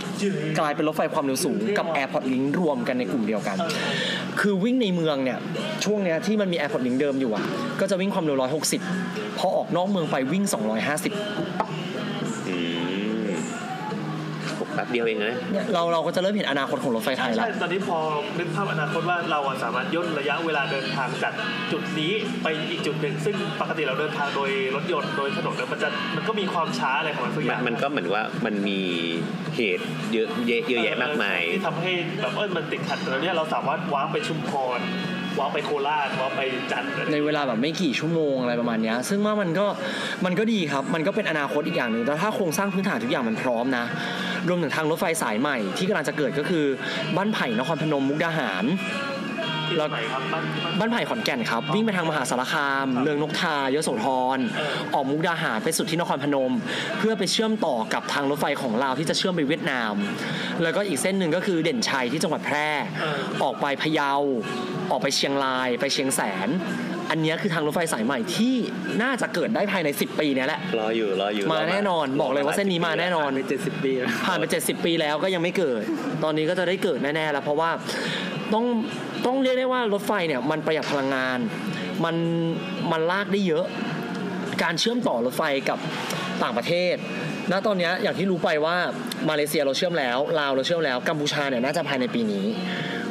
[0.60, 3.58] กลายเป็นรถไฟความเร็วสูงกับ Airport Link รวมกันในกลุ่มเดียวกัน
[4.40, 5.40] คือวิ่งในเมืองเนี่ย
[5.86, 7.44] ช่วงเนี้ยที่มันมี Airport Link เดิมอยู่อะ
[7.80, 8.38] ก็จะวิ่งความเร็ว
[8.88, 11.44] 160 พอออกนอกเมืองไปวิ่ง 250อื
[11.80, 11.93] ม
[14.74, 17.98] แป๊บเดียวเองนะเนี่ยเราเราก็จะเริ่มเห็นอนาคตของรถไฟไทใช่ยแล้ว ใช่ตอนนี้พอ
[18.40, 21.34] นึกภาพอนาคตว่าเราอะสามารถย่นระยะเวลาเดินทางจาก
[21.72, 22.12] จุดนี้
[22.44, 28.80] ไปอีกจุดหนึ่ง ซึ่งปกติเราเดินทางโดยรถยนต์โดยถนนเนี่ยมันจะมันก็มีความช้าอะไรของมันสักอมันย่างมันก็เหมือนว่ามันมี
[29.56, 31.92] เหตุเยอะเยอะเยอะแยะมากมายที่ทำให้
[32.22, 34.80] แบบเออมันติดขัดแต่เนี่ยเราสามารถว้างไปชุมพร
[35.40, 36.42] ว้าไปโคราชว้าไป
[36.72, 39.68] จันทร์ในเวลาแบบไม่กี่ชั่วโมงอะไรประมาณนี้ซึ่งว่ามันก็
[40.26, 43.86] มันก็ดีครับ มันก็เป็นอนาคตอีกอย่างหนึ่งแต่ถ้าโครงสร้างพื้นฐานทุกอย่างมันพร้อมนะ
[44.48, 46.66] รวมถึงทางรถไฟสายใหม่ที่กำลังจะเกิดก็คือ
[47.16, 48.64] บ้านไผ่นครพนมมุกดาหาร
[49.74, 56.54] ที่ไหนครับบ้านบ้านบ้านไผ่ขอนแก่นครับ วิ่งไปทางมหาสารคาม เรืองนกทายโสธรเออออกมุกดาหารไปสุดที่นครพนม
[57.00, 59.94] เพื่อไปเชื่อมต่อกับทางรถไฟของลาวที่จะเชื่อมไปเวียดนาม
[60.64, 62.70] แล้วก็อีกเส้นหนึ่งก็คือเด่นชัยที่จังหวัดแพร่
[63.44, 64.14] ออกไปพะเยา
[64.92, 66.50] ออกไปเชียงราย ไปเชียงแสน
[67.12, 68.56] อันเนี้ยคือทางรถไฟสายใหม่ที่
[69.02, 75.84] น่าจะเกิดได้ภายใน 10 ปีเนี้ยแหละ รออยู่ รออยู่ มาแน่นอน บอกเลยว่าเส้นนี้มาแน่นอนไปเจ็ดสิบปีแล้วผ่านไป 70 ปีแล้วก็ยังไม่เกิด
[76.24, 77.70] ตอนนี้ก็จะได้เกิดแน่ๆแล้วเพราะว่า
[78.54, 78.66] ต้อง
[79.26, 81.40] ต้องเรียกได้ว่ารถไฟเนี่ยมันประหยัดพลังงาน
[82.04, 82.16] มัน
[82.92, 83.66] มันลากได้เยอะ
[84.64, 85.80] การเชื่อมต่อรถไฟกับ
[86.44, 86.96] ต่างประเทศ
[87.52, 88.78] ณตอนเนี้ยอย่างที่รู้ไปว่า
[89.30, 92.46] มาเลเซียเราเชื่อมแล้วลาวเราเชื่อมแล้วกัมพูชาเนี่ยน่าจะภายในปีนี้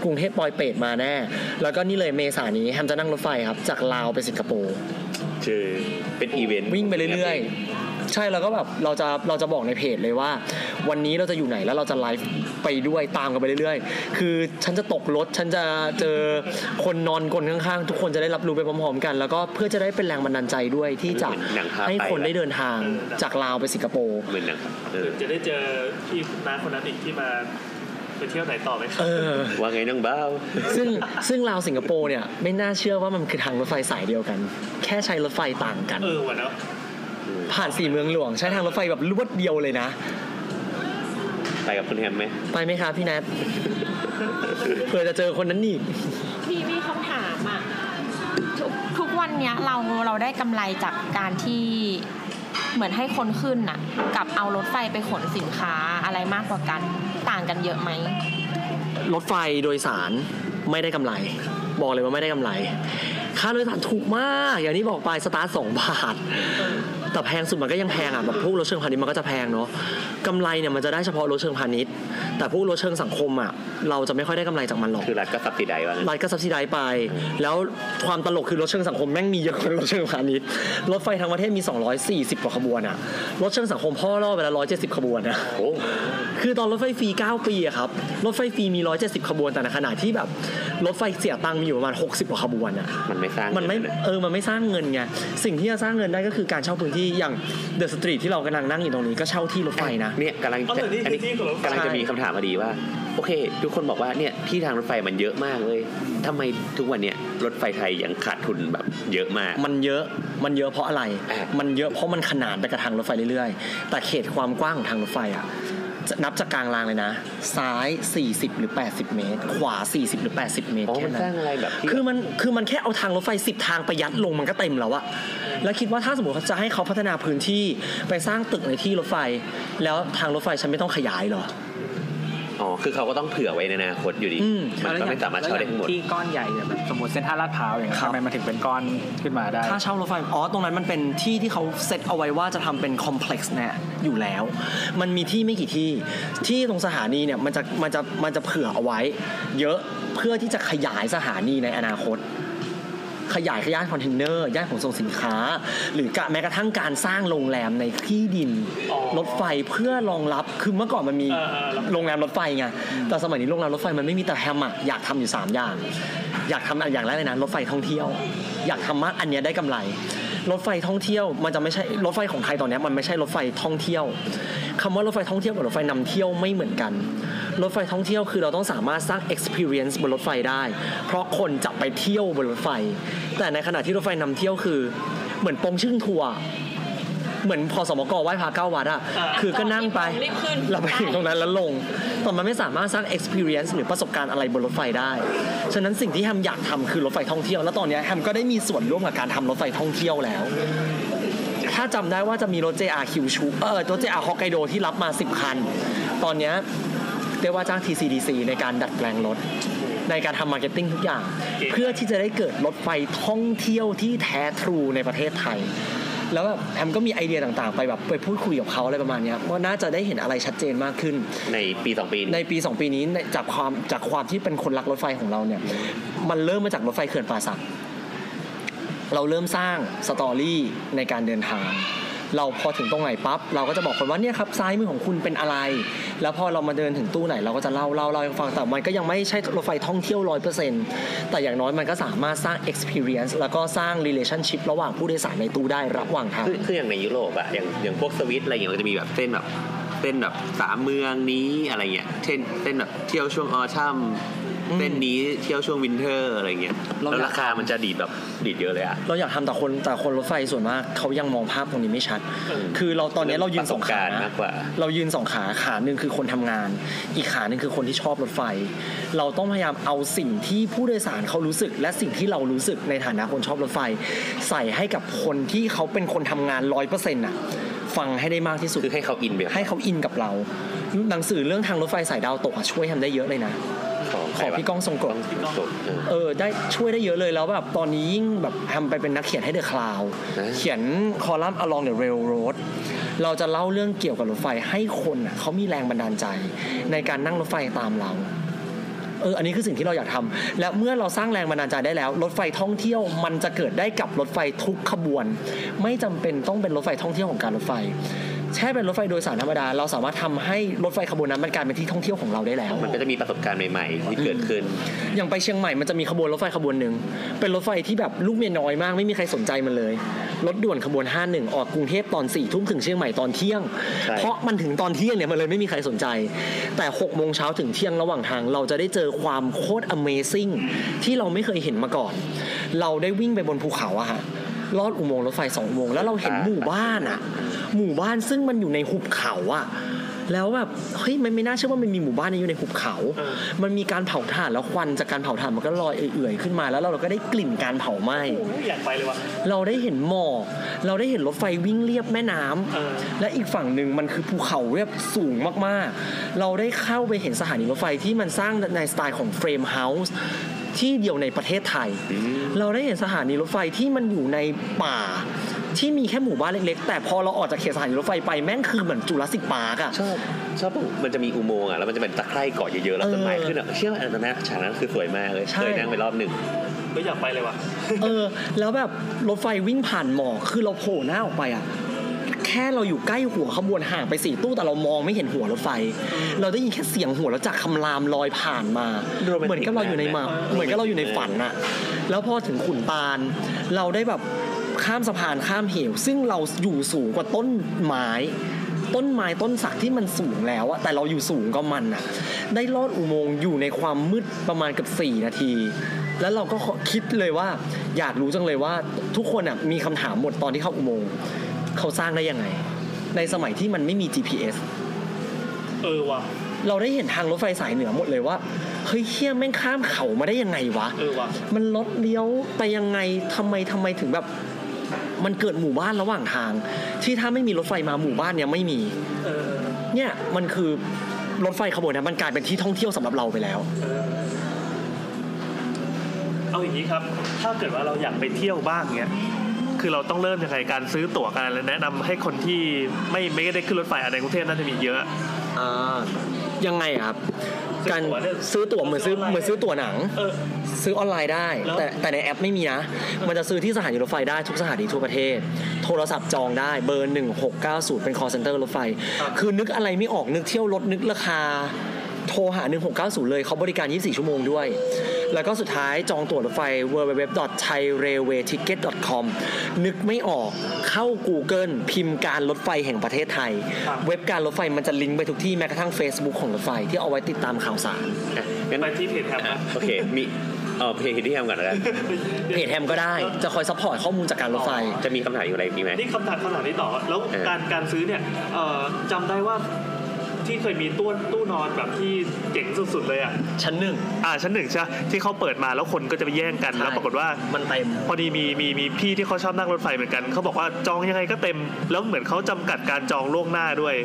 [0.05, 1.15] กรุงเทพปอยเปตมาแน่
[1.63, 4.75] แล้วก็นี่เลยเมษายนนี้แฮมจะนั่งรถไฟครับ จากลาวไปสิงคโปร์
[5.45, 5.65] คือ
[6.19, 10.31] เป็นอีเวนต์วิ่งไปเรื่อยๆ ใช่แล้วก็แบบเราจะเราจะบอกในเพจเลยว่า
[10.91, 12.27] วันนี้เราจะอยู่ไหนแล้วเราจะไลฟ์
[12.65, 14.35] ไปด้วยตามกันไปเรื่อยๆ คือ
[14.65, 15.63] ฉันจะตกรถฉันจะ
[16.01, 16.19] เจอ
[16.85, 22.79] คนนอนคนข้างๆ ทุกคนจะได้รับรู้ไปพร้อมๆกัน แล้วก็เพื่อจะได้เป็นแรงบันดาลใจด้วยที่จะหนังพาให้ไปคนได้เดินทาง
[23.23, 24.59] จากลาวไปสิงคโปร์เหมือนหนัง
[24.93, 25.63] เออจะได้เจอ
[26.09, 27.29] พี่น้าคนนั้นอีกที่มา
[28.19, 30.29] ไปเที่ยวไหนต่อไหมครับเออว่าไงน้องบ้าว
[30.77, 30.89] ซึ่ง
[31.29, 34.39] ซึ่งลาวสิงคโปร์เนี่ยไม่น่าเชื่อว่ามันคือทางรถไฟสายเดียวกัน
[34.85, 36.53] แค่ใช้รถไฟต่างกัน เออวันเนาะ
[37.55, 39.89] ผ่านสี่เมืองหลวง ใช้ทางรถไฟแบบรวดเดียวเลยนะ
[41.65, 43.23] ไปกับคุณแฮมไหมไปไหมครับพี่แนท
[44.87, 45.81] เผื่อจะเจอคนนั้นอีก
[46.47, 47.61] พี่มีคำถามอะ
[48.59, 49.77] ทุกทุกวันเนี้ยเรา
[50.07, 51.65] เราได้กำไรจากการที่
[52.75, 53.79] เหมือนให้คนขึ้นน่ะ
[54.17, 55.75] กับเอารถไฟไปขนสินค้า
[56.05, 56.81] อะไรมากกว่ากัน
[57.31, 57.91] ต่างกันเยอะไหม
[59.15, 59.35] รถไฟ
[59.65, 60.13] โดยสาร
[60.71, 61.13] ไม่ได้กำไร
[61.81, 62.51] บอกเลยว่าไม่ได้กำไร
[63.39, 66.15] ค่าโดยสารถูกมาก อย่างที่บอกไปสตาร์ทสองบาท
[67.13, 69.67] แต่แพงสุดมันก็ยังแพงอะแบบพวกรถเชิงพาณิชย์มันก็จะแพงเนาะ
[70.27, 71.93] กำไรเนี่ยมันจะได้เฉพาะรถเชิงพาณิชย์
[72.39, 73.51] แต่พวกรถเชิงสังคมอะ
[73.91, 76.79] เราจะไม่ค่อยได้กำไรจากมันหรอกคือรัฐก็ซับซิไดว่างั้นรัฐก็ซับซิไดไป
[77.43, 77.57] แล้ว
[78.07, 80.45] ความตลกคือรถเชิงสังคมแม่งมีเยอะกว่ารถเชิงพาณิชย์
[80.93, 81.63] รถไฟทั้งประเทศมี
[82.03, 82.97] 240กว่าขบวนอะ
[83.43, 85.69] รถเชิงสังคมพ่อล่อไปแล้ว170 ขบวนอะโอ้
[86.43, 87.89] คือตอนรถไฟฟรี 9 ปีอะครับ
[88.27, 90.29] รถไฟฟรีมี 170 ขบวนแต่ในขณะที่แบบ
[90.87, 95.01] รถไฟเสียตังค์มีอยู่ประมาณ60กว่าขบวนอะมันไม่สร้างมันไม่เงิะเออมันไม่สร้างเงินไง
[95.45, 97.33] สิ่งที่จะสร้างเงินได้ก็คือการเช่าพื้นที่อย่าง
[97.77, 102.71] เดอะสตรีทที่เรากำลังนั่งอยู่ตรงนี้ก็เช่าที่รถไฟนะ เนี่ยกำลังเอาจะแต่นี่อันคือนี้ที่ของรถไฟ กำลังจะมีคำถามมาดีว่า
[103.17, 103.31] โอเค
[103.63, 105.81] ทุกคนบอกว่าเนี่ยที่ทางรถไฟมันเยอะมากเลย
[106.27, 106.43] ทำไม
[106.79, 110.03] ทุกวันเนี่ยรถไฟไทยยังขาดทุนแบบเยอะมาก มันเยอะ
[110.45, 115.82] มันเยอะเพราะอะไร อะ มันเยอะเพราะมันขนานไปกับทางรถไฟเรื่อยๆ แต่เขตความกว้างของทางรถไฟอะจะ
[116.25, 117.11] นับจากกลางรางเลยนะ
[117.57, 117.89] ซ้าย
[118.25, 125.05] 40 หรือ 80 เมตร ขวา 40 หรือ 80 เมตรอ๋อแค่มันนั้สร้างนอะไรแบบที่คือมันคือมันแค่เอาทางรถไฟ 10 ทางไปยัดลงมันก็เต็มแล้วอะ
[125.65, 127.65] แล้วคิดว่าถ้าสมมติเขาจะให้เขาพัฒนาพื้นที่
[128.09, 129.17] ไปสร้างตึกในที่รถไฟ
[129.85, 131.45] แล้วทางรถไฟฉันไม่ต้องขยายเหรอ
[132.63, 138.83] อ๋อ คือเขาก็ต้องเผื่อไว้ในอนาคตอยู่ดี อืมมันก็ไม่สามารถเช่าได้ทั้งหมด ที่ก้อนใหญ่แบบสมมติเส้นท่าลาดพร้าวอย่างเงี้ยครับ ทำไมมันถึงเป็นก้อน
[139.23, 143.75] ขึ้นมาได้ ค่าเช่ารถไฟ อ๋อ ตรงนั้นมันเป็นที่ที่เขาเซตเอาไว้ว่าจะทำเป็น complex เนี่ย
[144.05, 144.43] อยู่แล้ว
[145.01, 145.91] มันมีที่ไม่กี่ที่
[146.47, 148.99] ที่ตรงสถานีเนี่ยมันจะมันจะมันจะเผื่อเอาไว้
[149.61, 149.79] เยอะ
[150.17, 152.17] เพื่อที่จะขยายสถานีในอนาคต
[153.35, 155.35] ขยายย่านคอนเทนเนอร์ย่านขนส่งสินค้า
[155.95, 158.51] หรือกะแม้กระทั่งการสร้างโรงแรมในที่ดิน
[158.93, 162.67] อ๋อรถไฟเพื่อรองรับคือเมื่อก่อนมันมีเออเออแล้วโรงแรมรถไฟไง
[163.09, 165.75] แต่สมัยนี้โรงแรมรถไฟมันไม่มีแต่แฮมอะอยากทำอยู่สามอย่าง
[166.51, 168.07] อยากทำอย่างแรกเลยนะรถไฟท่องเที่ยว
[168.69, 169.77] อยากทำมากอันเนี้ยได้กำไร
[170.51, 174.05] รถไฟท่องเที่ยวมันจะไม่ใช่รถไฟของไทยตอนเนี้ยมันไม่ใช่รถไฟท่องเที่ยว
[174.81, 176.93] คำว่ารถไฟท่องเที่ยวกับรถไฟนำเที่ยวไม่เหมือนกัน
[177.63, 180.63] รถไฟท่องเที่ยวคือเราต้องสามารถสร้าง experience บนรถไฟได้
[181.07, 182.69] เพราะคนจะไปเที่ยวบนรถไฟ
[183.39, 184.81] แต่ในขณะที่รถไฟนำเที่ยวคือ
[185.41, 186.31] เหมือนโปงชึ่งทัวร์
[187.45, 191.73] เหมือนพอสมกไหว้พระเก้าวัดอะอ่าคือก็นั่งไปรีบขึ้นเราไปถึงตรงนั้นแล้วลง
[192.23, 195.11] แต่มันไม่สามารถสร้าง experience หรือประสบการณ์อะไรบนรถไฟได้
[195.75, 200.43] ฉะนั้นสิ่งที่แฮมอยากทำคือรถไฟท่องเที่ยว แล้วตอนเนี้ยแฮมก็ได้มีส่วนร่วมกับการทำรถไฟท่องเที่ยวแล้ว
[201.75, 205.57] ถ้าจำได้ว่าจะมีรถ JR คิวชูเออรถ JR ฮอกไกโดที่รับมา 10 คัน
[206.25, 206.55] ตอนเนี้ย
[207.41, 209.37] เรียกว่าจ้าง TCDC ในการดัดแปลงรถ
[210.11, 211.23] ในการทำ marketing ทุกอย่าง
[211.71, 212.89] เพื่อที่จะได้เกิดรถไฟ
[213.25, 215.59] ท่องเที่ยวที่แท้ true ในประเทศไทย
[216.33, 221.15] แล้วแบบแฮมก็มีไอเดียต่างๆ ไปแบบไปพูดคุยกับเขาอะไรประมาณเนี้ยว่าน่าจะได้เห็นอะไรชัดเจนมากขึ้น
[221.55, 225.61] ในปีสองปีในนี้ปี 2 ปีนี้ในจากความจากความที่เป็นคนรักรถไฟของเราเนี่ย
[226.31, 227.59] มันเริ่มมาจากรถไฟเขื่อนป่าสัก
[229.15, 229.77] เราเริ่มสร้าง
[230.09, 230.59] story
[230.97, 231.69] ในการเดินทาง
[232.37, 235.57] เราพอถึงตรงไหนปั๊บเราก็จะบอกคนว่าเนี่ยครับซ้ายมือของคุณเป็นอะไร
[236.23, 240.83] แล้วพอเรามาเดินถึงตู้ไหนเราก็จะเล่าเล่าเล่าให้ฟังแต่มันก็ยังไม่ใช่รถไฟท่องเที่ยวร้อยเปอร์เซ็นต์
[241.31, 249.47] แต่อย่างน้อยมันก็สามารถสร้าง experience แล้วก็สร้าง relationship ระหว่างผู้โดยสารในตู้ได้ระหว่างทางคือคืออย่างในยุโรปอะอย่างอย่างพวกสวิสอะไรอย่างเงี้ยมันจะมีแบบเส้นแบบ
[250.01, 253.97] เส้นแบบสามเมืองนี้อะไรเงี้ยเช่นเส้นแบบเที่ยวช่วง autumn
[254.45, 258.11] อืม เส้นนี้เที่ยวช่วง winter อะไรเงี้ยเราแล้วอยากราคามันจะดีดแบบ
[258.47, 262.21] ดีดเยอะเลยอะเราอยากทำแต่คนแต่คนรถไฟส่วนมากเขายังมองภาพตรงนี้ไม่ชัด
[262.79, 264.51] คือเราตอนนี้เรายืนสองประสบขาการณ์นะมากกว่า
[264.81, 266.69] เรายืนสองขาขาหนึ่งคือคนทำงาน
[267.17, 268.43] อีกขาหนึ่งคือคนที่ชอบรถไฟ
[269.19, 273.81] เราต้องพยายามเอาสิ่งที่ผู้โดยสารเขารู้สึก และสิ่งที่เรารู้สึกในฐานะคนชอบรถไฟ
[274.49, 277.35] ใส่ให้กับคนที่เขาเป็นคนทำงานร้อยเปอร์เซ็นต์ะ
[277.97, 280.31] ฟังให้ได้มากที่สุดคือให้เขาอินแบบให้เขาอินกับเรา
[281.11, 283.53] หนังสือเรื่องทางรถไฟสายดาวตกอะช่วยทำได้เยอะเลยนะ
[284.13, 285.55] ของขอพี่ก้องทรงกรดพี่ก้อง
[285.87, 290.01] เออเออได้ช่วยได้เยอะเลยแล้วแบบตอนนี้ยิ่งแบบทำไปเป็นนักเขียนให้เดอะคลาว
[290.39, 290.81] นะเขียน
[291.25, 292.55] คอลัมน์ along the railroad
[293.23, 296.27] เราจะเล่าเรื่องเกี่ยวกับรถไฟให้คนอะเขามีแรงบันดาลใจ
[296.93, 298.13] ในการนั่งรถไฟตามเรา
[299.23, 305.25] เออ อันนี้คือสิ่งที่เราอยากทำและเมื่อเราสร้างแรงบันดาลใจได้แล้ว รถไฟท่องเที่ยวมันจะเกิดได้กับรถไฟทุกขบวน
[305.83, 307.73] ไม่จำเป็นต้องเป็นรถไฟท่องเที่ยวของการรถไฟ
[308.57, 314.63] แค่เป็นรถไฟโดยสารธรรมดา เราสามารถทำให้รถไฟขบวนนั้นมันกลายเป็นที่ท่องเที่ยวของเราได้แล้ว มันก็จะมีประสบการณ์ใหม่ๆที่เกิดขึ้น
[315.17, 316.95] อย่างไปเชียงใหม่มันจะมีขบวนรถไฟขบวนหนึ่ง
[317.41, 319.93] เป็นรถไฟที่แบบลูกเมียน้อยมากไม่มีใครสนใจมันเลย
[320.47, 323.61] รถด่วนขบวน 51 ออกกรุงเทพตอน4ี่ทุ่มถึงเชียงใหม่ตอนเที่ยง
[324.05, 326.07] ใช่เพราะมันถึงตอนเที่ยงเนี่ยมันเลยไม่มีใครสนใจ
[326.77, 330.53] แต่6โมงเช้าถึงเที่ยงระหว่างทาง เราจะได้เจอความโคตร Amazing
[331.05, 332.13] ที่เราไม่เคยเห็นมาก่อน
[332.81, 334.21] เราได้วิ่งไปบนภูเขาอะฮะ
[334.79, 337.19] ลอดอุโมงค์รถไฟสองอุโมงค์แล้วเราเห็นหมู่บ้านอะ
[337.77, 339.67] หมู่บ้านซึ่งมันอยู่ในหุบเขาอะ
[340.33, 340.69] แล้วแบบ
[340.99, 343.33] เฮ้ยมันไม่น่าเชื่อว่ามันมีหมู่บ้านนี้อยู่ในหุบเขาเออ
[343.63, 349.17] มันมีการเผาถ่านแล้วควันจากการเผาถ่านมันก็ลอยเอื่อยๆขึ้นมาแล้วเราก็ได้กลิ่นการเผาไหม้โอ้ยอยากไปเลยว่ะ
[349.49, 350.45] เราได้เห็นหมอก
[350.87, 355.35] เราได้เห็นรถไฟวิ่งเรียบแม่น้ำเออและอีกฝั่งหนึ่งมันคือภูเขาเรียบสูง
[355.67, 360.13] มากๆ เราได้เข้าไปเห็นสถานีรถไฟที่มันสร้างในสไตล์ของเฟรมเฮาส์
[360.79, 361.89] ที่เดียวในประเทศไทย
[362.59, 364.39] เราได้เห็นสถานีรถไฟที่มันอยู่ใน
[364.83, 364.99] ป่า
[365.79, 370.17] ที่มีแค่หมู่บ้านเล็ก ๆ แต่พอเราออกจากเขตสถานีรถไฟไปแม่งคือเหมือนจุลศิลป์ปาร์กอะชอบ
[370.61, 376.31] ชอบตรงมันจะมีอุโมงค์อะแล้วมันจะเป็นตะไคร่เกาะเยอะๆแล้วต้นไม้เออขึ้นอะเชื่อว่าอันนั้นฉากนั้นคือสวยมากเลยใช่เคยนั่งไปรอบหนึ่ง
[376.93, 377.55] ไม่อยากไปเลยว่ะ
[378.03, 378.23] เออ
[378.59, 378.91] แล้วแบบ
[379.29, 381.63] รถไฟวิ่งผ่านหมอกคือเราโผล่หน้าออกไปอะ
[382.47, 385.69] แค่เราอยู่ใกล้หัวขบวนห่างไปสี่ตู้แต่เรามองไม่เห็นหัวรถไฟ
[386.41, 388.87] เราได้ยินแค่เสียงหัวแล้วจากคำรามลอยผ่านมา
[389.27, 391.53] โรแมนติกเหมือนกับเราอยู่ในหมามากนะเหมือนกับเราอยู่ในฝันอะ
[392.11, 393.19] แล้วพอถึงขุนตาล
[393.77, 394.21] เราได้แบบ
[394.85, 397.49] ข้ามสะพานข้ามเหว ซึ่งเราอยู่สูงกว่าต้น
[397.85, 398.09] ไม้
[398.95, 402.03] ต้นไม้ต้นสักที่มันสูงแล้วอะแต่เราอยู่สูงก็มันอะ
[402.55, 405.53] ได้ลอดอุโมงค์อยู่ในความมืดประมาณเกับ 4 นาที
[406.21, 406.57] แล้วเราก็
[406.91, 407.49] คิดเลยว่า
[407.99, 408.73] อยากรู้จังเลยว่า
[409.17, 411.09] ทุกคนอะมีคำถามหมดตอนที่เข้าอุโมงค์
[411.79, 412.47] เขาสร้างได้ยังไง
[413.17, 414.55] ในสมัยที่มันไม่มี GPS
[415.83, 416.21] เออว่ะ
[416.69, 418.37] เราได้เห็นทางรถไฟสายเหนือหมดเลยว่า
[418.87, 422.27] เฮ้ยเฮี้ยแม่งข้ามเขามาได้ยังไงวะเออว่ะมันลดเลี้ยว
[422.59, 422.99] ไปยังไง
[423.35, 424.27] ทำไมทำไมถึงแบบ
[425.25, 426.53] มันเกิดหมู่บ้านระหว่างทาง
[427.03, 428.81] ที่ถ้าไม่มีรถไฟมาหมู่บ้านเนี่ยไม่มี
[429.25, 429.51] เออ
[429.95, 430.71] เนี่ยมันคือ
[431.45, 434.03] รถไฟขบวนนั้นมันกลายเป็นที่ท่องเที่ยวสำหรับเราไปแล้วเออ
[436.51, 437.03] เอาอย่างนี้ครับ
[437.43, 439.11] ถ้าเกิดว่าเราอยากไปเที่ยวบ้างเนี้ย
[439.83, 442.61] คือเราต้องเริ่มยังไงการซื้อตั๋วกันและแนะนำให้คนที่
[443.13, 445.01] ไม่ไม่ได้ขึ้นรถไฟอะไรกรุงเทพน่าจะมีเยอะ
[445.59, 445.97] อ่า
[446.67, 447.17] ยังไงอะครับ
[447.85, 450.33] ซื้อการตั๋วเนี่ยซื้อตั๋วเหมือนซื้อเหมือนซื้อตั๋วหนังเออ
[450.83, 452.81] ซื้อออนไลน์ได้แล้วแต่แต่ในแอปไม่มีนะ
[453.29, 455.37] มันจะซื้อที่สถานีรถไฟได้ทุกสถานีทั่วประเทศ
[455.85, 457.15] โทรศัพท์จองได้เบอร์
[457.57, 458.79] 1690 เป็น call center รถไฟ
[459.39, 461.41] คือนึกอะไรไม่ออกนึกเที่ยวรถนึกราคา
[462.29, 462.65] โทรหา
[462.97, 464.67] 1690 เลยเขาบริการ 24 ชั่วโมงด้วย
[465.35, 469.25] แล้วก็สุดท้ายจองตั๋วรถไฟ www.thairailwayticket.com
[469.85, 470.51] นึกไม่ออก
[470.91, 473.53] เข้า Google พิมพ์การรถไฟแห่งประเทศไทย
[473.87, 478.05] ครับเว็บการรถไฟมันจะลิงก์ไปทุกที่แม้กระทั่ง Facebook ของรถไฟที่เอาไว้ติดตามข่าวสาร
[478.37, 480.25] อะงั้นไปที่เพจแท็บอะนะโอเคมี
[480.79, 481.77] เออเพจที่ทำก่อนแล้วกัน
[482.55, 484.73] เพจแฮมก็ได้จะคอย support ข้อมูลจากการรถไฟ
[485.05, 488.21] จะมีคำถามอยู่อะไรมีไหมนี่คำถามคำถามนี้ต่อแล้วเออการการซื้อเนี่ย
[488.55, 488.81] เอ่อ
[489.13, 489.57] จำได้ว่า
[490.47, 492.13] ที่เคยมีตู้ตู้นอนแบบที่
[492.53, 493.33] เจ๋งสุดๆเลยอะ
[493.63, 493.95] ชั้นหนึ่ง
[494.25, 501.59] อ่าชั้นหนึ่งใช่ไหมที่เขาเปิดมาแล้วคนก็จะไปแย่งกันใช่แล้วปรากฏว่ามันเต็มพอดีมีมีมีพี่ที่เขาชอบนั่งรถไฟเหมือนกันเขาบอกว่าจองยังไงก็เต็ม
[501.91, 503.97] แล้วเหมือนเขาจำกัดการจองล่วงหน้าด้วย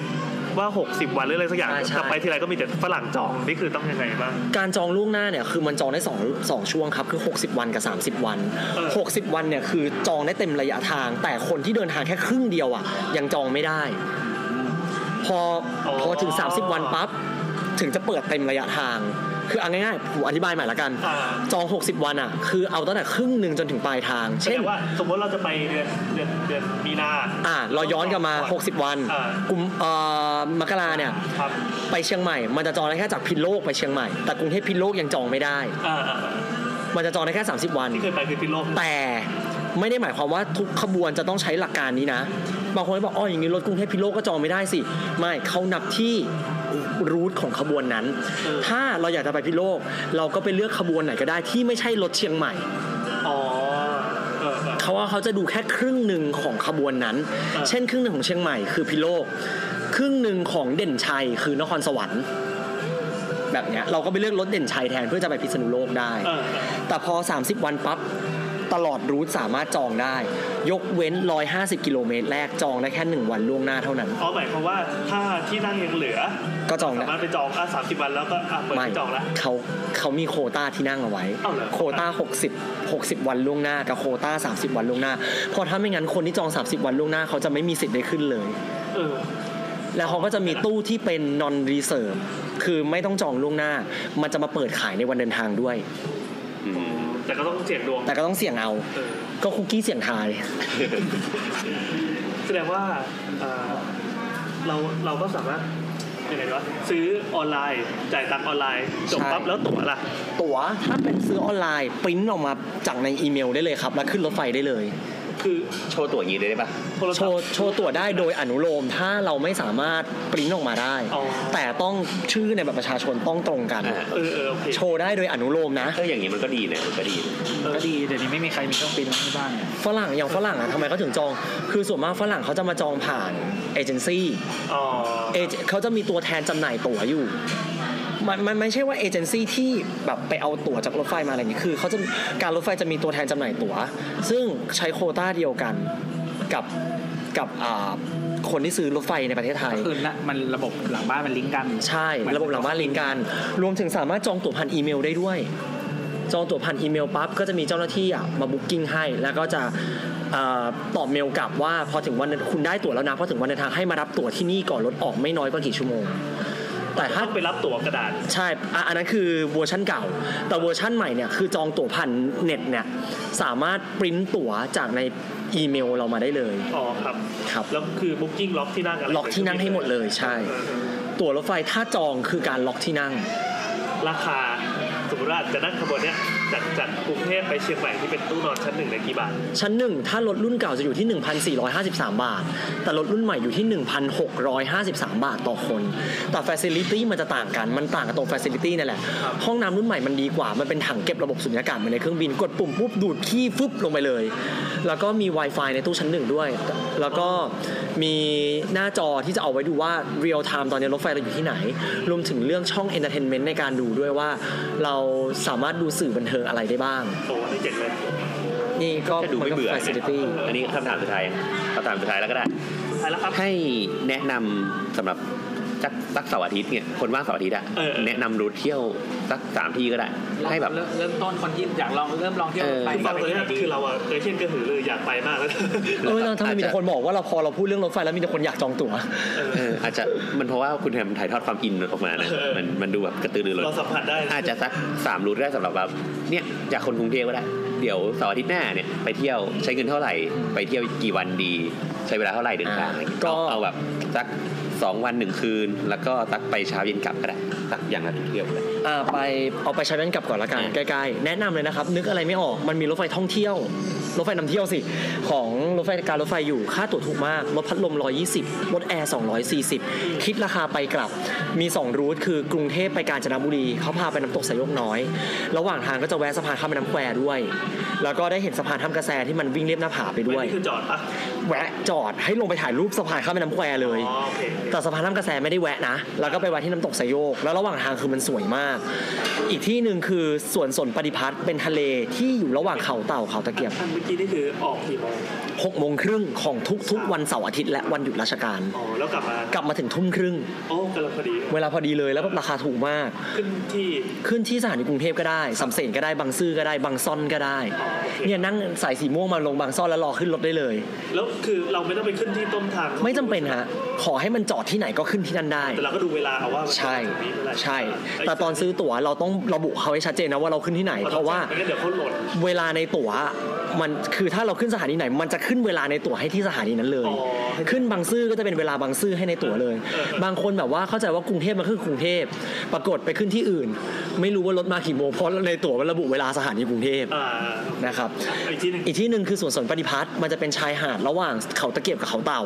[0.58, 7.84] ว่า 60 วันหรืออะไรสักอย่างใช่ใช่แต่ไปทีไรก็มีแต่ฝรั่งจองนี่คือต้องยังไงบ้างการจองล่วงหน้าเนี่ยคือมันจองได้2 2ช่วงครับคือ 60 วันกับ
[8.20, 8.38] 30 วัน
[8.76, 12.84] เออ60 วันเนี่ยคือจองได้เต็มระยะทาง แต่คนที่เดินทางแค่ครึ่งเดียวอะ
[13.18, 13.82] ยังจองไม่ได้
[15.28, 15.40] พอ
[16.02, 17.10] พอถึง 30 วันปั๊บ
[17.80, 19.00] ถึงจะเปิดเต็มระยะทาง
[19.52, 21.16] คือเอาง่ายๆผมอธิบายใหม่ละกันอ่า
[21.54, 27.10] จอง 60 วันอะ คือเอาตั้งแต่ครึ่งหนึ่งจนถึงปลายทางแสดเช่นงว่าสมมติเราจะไปเดือนเดือนเดือนมีนา
[27.48, 29.92] อ่าเราย้อนกลับมา 60 วันอ่ากุมเอ่
[30.38, 31.52] อมกราเนี่ยครับ
[31.92, 36.34] ไปเชียงใหม่ มันจะจองได้แค่จากพิษณุโลกไปเชียงใหม่ แต่กรุงเทพพิษณุโลกยังจองไม่ได้อ่าอ่าอ่า
[36.96, 38.94] มันจะจองได้แค่ 30 วันที่เคยไปคือพิษณุโลกแต่
[39.80, 42.22] ไม่ได้หมายความว่าทุกขบวนจะต้องใช้หลักการนี้นะ
[42.76, 44.80] บางคนก็บอกอ๋ออย่างนี้รถกรุงเทพพิษณุโลกก็จองไม่ได้สิ
[45.20, 46.16] ไม่เขานับที่
[47.12, 48.06] รูทของขบวนนั้น
[48.68, 49.78] ถ้าเราอยากจะไปพิษณุโลก
[50.18, 52.54] เราก็ไปเลือกขบวนไหนก็ได้ที่ไม่ใช่รถเชียงใหม่
[53.28, 53.40] อ๋อ
[54.40, 57.16] เออเออเขาว่าเขาจะดูแค่ครึ่งหนึ่งของขบวนนั้น
[57.56, 59.24] อ่าเช่น ครึ่งหนึ่งของเชียงใหม่คือพิษณุโลก
[59.96, 62.22] ครึ่งหนึ่งของเด่นชัยคือนครสวรรค์
[63.54, 67.98] แบบเนี้ยเราก็ไปเลือกรถเด่นชัยแทนเพื่อจะไปพิษณุโลกได้เออเออแต่พอ 30 วันปั๊บ
[68.74, 70.16] ตลอดรูทสามารถจองได้
[70.72, 71.14] ยกเว้น
[71.50, 74.78] 150 กิโลเมตรแรกจองได้แค่ 1 วันล่วงหน้าเท่านั้น อ๋อหมายความว่า
[75.10, 76.20] ถ้าที่นั่งยังเหลือ
[76.70, 79.52] ก็จองสาได้มารถไปจองอะสามสิบวันแล้วก็อะเปิดไม่ให้จองแล้วเขา
[79.98, 82.08] เขามีโควต้าที่นั่งเอาไว้เอาเหรอโควต้า
[82.50, 85.14] 60 60 วันล่วงหน้ากับโควต้า 30 วันล่วงหน้า
[85.52, 88.48] เพราะถ้าไม่งั้นคนที่จอง 30 วันล่วงหน้าเขาจะไม่มีสิทธิ์ได้ขึ้นเลย
[88.96, 89.16] เออ
[89.98, 92.18] แล้วเขาก็จะมีตู้ที่เป็น non reserve
[92.64, 93.72] คือไม่ต้องจองล่วงหน้า
[94.22, 95.76] มันจะมาเปิดขายในวันเดินทางด้วย
[96.66, 99.12] อืม แต่ก็ต้องเสี่ยงดวงแต่ก็ต้องเสี่ยงเอา เออ
[99.44, 100.28] ก็คุกกี้เสี่ยงทาย
[102.46, 102.84] แสดงว่า
[103.40, 103.72] เอ่อ
[104.68, 104.76] เรา
[105.06, 105.62] เราก็สามารถ
[106.32, 107.06] ยังไงดีวะซื้อ
[107.36, 107.84] ออนไลน์
[108.14, 109.98] จ่ายตังค์ออนไลน์จบใช่ ปั๊บแล้วตั๋วล่ะ
[110.42, 112.54] ตั๋วถ้าเป็นซื้อออนไลน์ปริ้นออกมา
[112.88, 114.86] จากในอีเมลได้เลยครับ แล้วขึ้นรถไฟได้เลย
[115.44, 115.58] คือ
[115.92, 121.24] โชว์ตัวอย่างนี้ได้ปะโทรโชศัพว์ท์โชว์ตัวได้โดยอนุโลมถ้าเราไม่สามารถปริ้นออกมาได้ อ๋อ
[121.54, 121.96] แต่ต้อง
[122.34, 131.32] ชื่อในบัตรประชาชนต้องตรงกัน อ่าเออเออโอเคโชว์ได้โดยอนุโลมนะ เอออย่างนี้มันก็ดีนะมันก็ดีนะก็ดีเดี๋ยวนี้ไม่มีใครมีเครื่องปริ้นที่บ้านเนี่ยฝรั่งอย่างฝรั่งอะทำไมเขาถึงจอง
[131.72, 133.32] คือส่วนมากฝรั่งเขาจะมาจองผ่าน
[133.76, 134.26] เอเจนซี่
[134.74, 134.84] อ๋อ
[135.34, 137.24] เอเจเขาจะมีตัวแทนจำหน่ายตั๋วอยู่
[138.28, 139.72] มันมันไม่ใช่ว่าเอเจนซี่ที่
[140.06, 141.98] แบบไปเอาตั๋วจากรถไฟมาอะไรอย่างนี้คือเขาจะ
[142.42, 143.76] การรถไฟจะมีตัวแทนจำหน่ายตั๋ว
[144.30, 144.44] ซึ่ง
[144.78, 145.74] ใช้โควต้าเดียวกัน
[146.54, 146.64] กับ
[147.38, 147.92] กับอ่า
[148.52, 153.16] คนที่ซื้อรถไฟในประเทศไทยคือนะมันระบบหลังบ้านมันลิงก์กัน ใช่ ระบบหลังบ้านลิงก์กัน
[153.62, 155.38] รวมถึงสามารถจองตั๋วผ่านอีเมลได้ด้วย
[156.34, 159.62] จองตั๋วผ่านอีเมลปั๊บก็จะมีเจ้าหน้าที่อะมา booking ให้ แล้วก็จะ
[160.32, 160.66] เอ่อ
[160.98, 166.04] ตอบเมลกลับว่าพอถึงวันคุณได้ตั๋วแล้วนะพอถึงวันเดินทางให้มารับตั๋วที่นี่ก่อนรถออกไม่น้อยกว่ากี่ชั่วโมง
[166.98, 170.04] แต่ถ้าต้องไปรับตั๋วกระดาษ ใช่อะอันนั้นคือเวอร์ชันเก่า
[170.48, 172.12] แต่เวอร์ชันใหม่เนี่ยคือจองตั๋วผ่าน
[172.44, 172.86] เน็ตเนี่ย
[173.42, 175.02] สามารถปริ้นตั๋วจากใน
[175.56, 177.16] อีเมลเรามาได้เลยอ๋อครับ
[177.52, 183.14] ครับแล้วคือ booking ล็อกที่นั่งอะไรล็อกที่นั่งให้หมดเลยใช่เออเออตั๋วรถไฟถ้าจองคือการล็อกที่นั่ง
[184.08, 184.38] ราคา
[185.10, 186.18] สมมติว่าจะนั่งขบวนเนี้ย
[186.54, 191.08] จากจากกรุงเทพไปเชียงใหม่ที่เป็นตู้นอนชั้นหนึ่งในยกี่บาท ชั้นหนึ่งถ้ารถรุ่นเก่าจะอยู่ที่
[191.54, 192.44] 1,453 บาท
[192.84, 193.66] แต่รถรุ่นใหม่อยู่ที่
[194.50, 195.82] 1,653 บาทต่อคน
[196.32, 204.24] แต่ Facility มันจะต่างกัน มันต่างกับตรง Facility นั่นแหละครับห้องน้ำรุ่นใหม่มันดีกว่า มันเป็นถังเก็บระบบสุญญากาศเหมือนในเครื่องบิน กดปุ่มปุ๊บดูดขี้ฟึบลงไปเลย
[204.88, 206.50] แล้วก็มี Wi-Fi ในตู้ชั้นหนึ่งด้วย
[207.02, 207.30] แล้วก็
[208.04, 208.16] มี
[208.74, 209.92] หน้าจอที่จะเอาไว้ดูว่า
[210.26, 211.54] real time ตอนนี้รถไฟเราอยู่ที่ไหน
[212.10, 214.30] รวมถึงเรื่องช่อง entertainment ในการดูด้วยว่า
[214.84, 214.96] เรา
[215.48, 217.92] สามารถดูสื่อบันเทิงอะไรได้บ้างโอ้นี่เจ๋งเลย
[218.82, 221.24] นี่ก็จะดูมันไม่ก็เบื่อ facility อันนี้คำถามสุดท้าย
[221.76, 222.46] คำถามสุดท้ายแล้วก็ได้
[222.92, 223.50] สุดท้ายแล้วครับให้
[224.08, 225.18] แนะนำสำหรับ
[225.84, 228.80] สักสักเสาร์อาทิตย์เนี่ยคนว่างเสาร์อาทิตย์อะเออเออ แนะนำรูทเที่ยว
[229.32, 230.08] สักสามที่ก็ได้
[230.50, 235.50] ให้แบบ เริ่มเริ่มต้นคนที่อยากลองเริ่มลองเที่ยวเออ ไปคือฟังเลยที่ไหนนะดีคือเราอะเคยเที่ยงกระหือรืออยากไปมากแล้ว
[236.06, 238.94] เออทำไมมีแต่คนบอกว่าเราพอเราพูดเรื่องรถไฟแล้วมีแต่คนอยากจองตั๋ว
[239.56, 240.04] เอออาจจะ
[240.40, 244.72] มันเพราะว่าคุณแฮมถ่ายทอดความอินออกมานะเออ มันมันดูแบบกระตือรือร้น เราสัมผัสได้ อาจจะสัก
[245.06, 245.90] สามรูทได้สำหรับแบบ
[246.32, 246.44] เนี่ย
[246.74, 247.44] จากคนกรุงเทพก็ได้
[247.82, 250.14] เดี๋ยวเสาร์อาทิตย์หน้าเนี่ยไปเที่ยวใช้เงินเท่าไหร่
[250.56, 251.54] ไปเที่ยวกี่วันดี
[252.08, 253.76] ใช้เวลาเท่าไหร่เดินทางอะไรอย่างเงี้ยก็ เอาเอาแบบ
[254.16, 254.26] สัก
[254.84, 257.38] สองวันหนึ่งคืน แล้วก็สักไปเช้าเย็นกลับก็ได้
[257.72, 259.18] สักอย่างละเที่ยวก็ได้ อ่าไป
[259.64, 263.56] เอาไปใช้แว่นกลับก่อนละกันอืมใกล้ๆแนะนำเลยนะครับ นึกอะไรไม่ออกมันมีรถไฟท่องเที่ยว
[264.18, 264.80] รถไฟนำเที่ยวสิ
[265.30, 265.48] ของ
[265.78, 267.94] รถไฟการรถไฟอยู่ค่าตั๋วถูกมาก รถพัดลม
[268.34, 269.10] 120 รถแอร์
[269.66, 271.10] 240 คิดราคาไปกลับ
[271.60, 275.00] มี 2 รูทคือกรุงเทพไปกาญจนบุรีเขาพาไปน้ำตกสายโยกน้อย
[275.58, 277.40] ระหว่างทางก็จะแวะสะพานข้ามแม่น้ำแควด้วย
[278.04, 280.98] แล้วก็ได้เห็นสะพานท่ามกระแสที่มันวิ่งเลียบหน้าผาไปด้วย นี่คือจอดปะ
[281.48, 284.42] แวะจอดให้ลงไปถ่ายรูปสะพานข้ามแม่น้ำแควเลย อ๋อโอเค
[284.72, 288.78] แต่สะพานน้ำกระแสไม่ได้แวะนะ แล้วก็ไปแวะที่น้ำตกสายโยก แล้วระหว่างทางคือมันสวยมาก
[289.50, 291.82] อีกที่หนึ่งคือสวนสนปฏิพัฒน์เป็นทะเล
[292.18, 295.16] ที่อยู่ระหว่างเขาเต่าเขาตะเกียบอันเมื่อกี้นี่คือออกกี่โมง
[295.64, 296.56] หกโมงครึ่งของ
[296.92, 300.36] ทุกๆ วันเสาร์อาทิตย์และวันหยุดราชการอ๋อแล้วกลับมากลับมาถึงทุ่มครึ่ง
[300.70, 303.08] โอ้กำลังพอดี เวลาพอดีเลยแล้วแบบราคาถูกมาก
[303.38, 303.88] ขึ้นที่
[304.28, 310.76] ขึ้นที่สถานีกรุงเทพก็ได้สำเสนก็ได้บางซื่อก็ได้บางซ่อนก็ได้อ๋อโอเคเนี่ยนั่งสายสีม่วงมาลงบางซ่อนแล้วรอขึ้นรถได้เลย
[311.16, 313.66] แล้วคือเราไม่ต้องไปขึ้นที่ต้นทาง ไม่จำเป็นฮะ
[314.04, 317.78] ขอให้มันจอดที่ไหนก็ขึ้นที่นั่นได้ แต่เราก็ดูเวลาเอาว่ามันใช่จะมีเมื่อไหร่ใช่
[318.26, 322.12] แต่ตอนซื้อตั๋วเราต้องระบุเขาให้ชัดเจนนะว่าเราขึ้นที่ไหน เพราะว่าไม่งั้นเดี๋ยวเขาโหลด
[322.46, 323.10] เวลาในตั๋ว
[323.82, 327.18] มันคือถ้าเราขึ้นสถานีไหน มันจะขึ้นเวลาในตั๋วให้ที่สถานีนั้นเลยอ๋อ
[327.56, 332.24] ให้ขึ้นบางซื่อก็จะเป็นเวลาบางซื่อให้ในตั๋วเลยเออเออบางคนแบบว่าเข้าใจว่ากรุงเทพมันคือกรุงเทพ
[332.74, 333.68] ปรากฏไปขึ้นที่อื่น
[334.22, 337.28] ไม่รู้ว่ารถมากี่โมงเพราะในตั๋วมันระบุเวลาสถานีกรุงเทพอ่า
[337.86, 338.10] นะครับ
[338.52, 342.42] อีกที่หนึ่งอีกที่หนึ่งคือสวนสนปฏิพัฒน์มันจะเป็นชายหาดระหว่างเขาตะเกียบกับเขาเต่า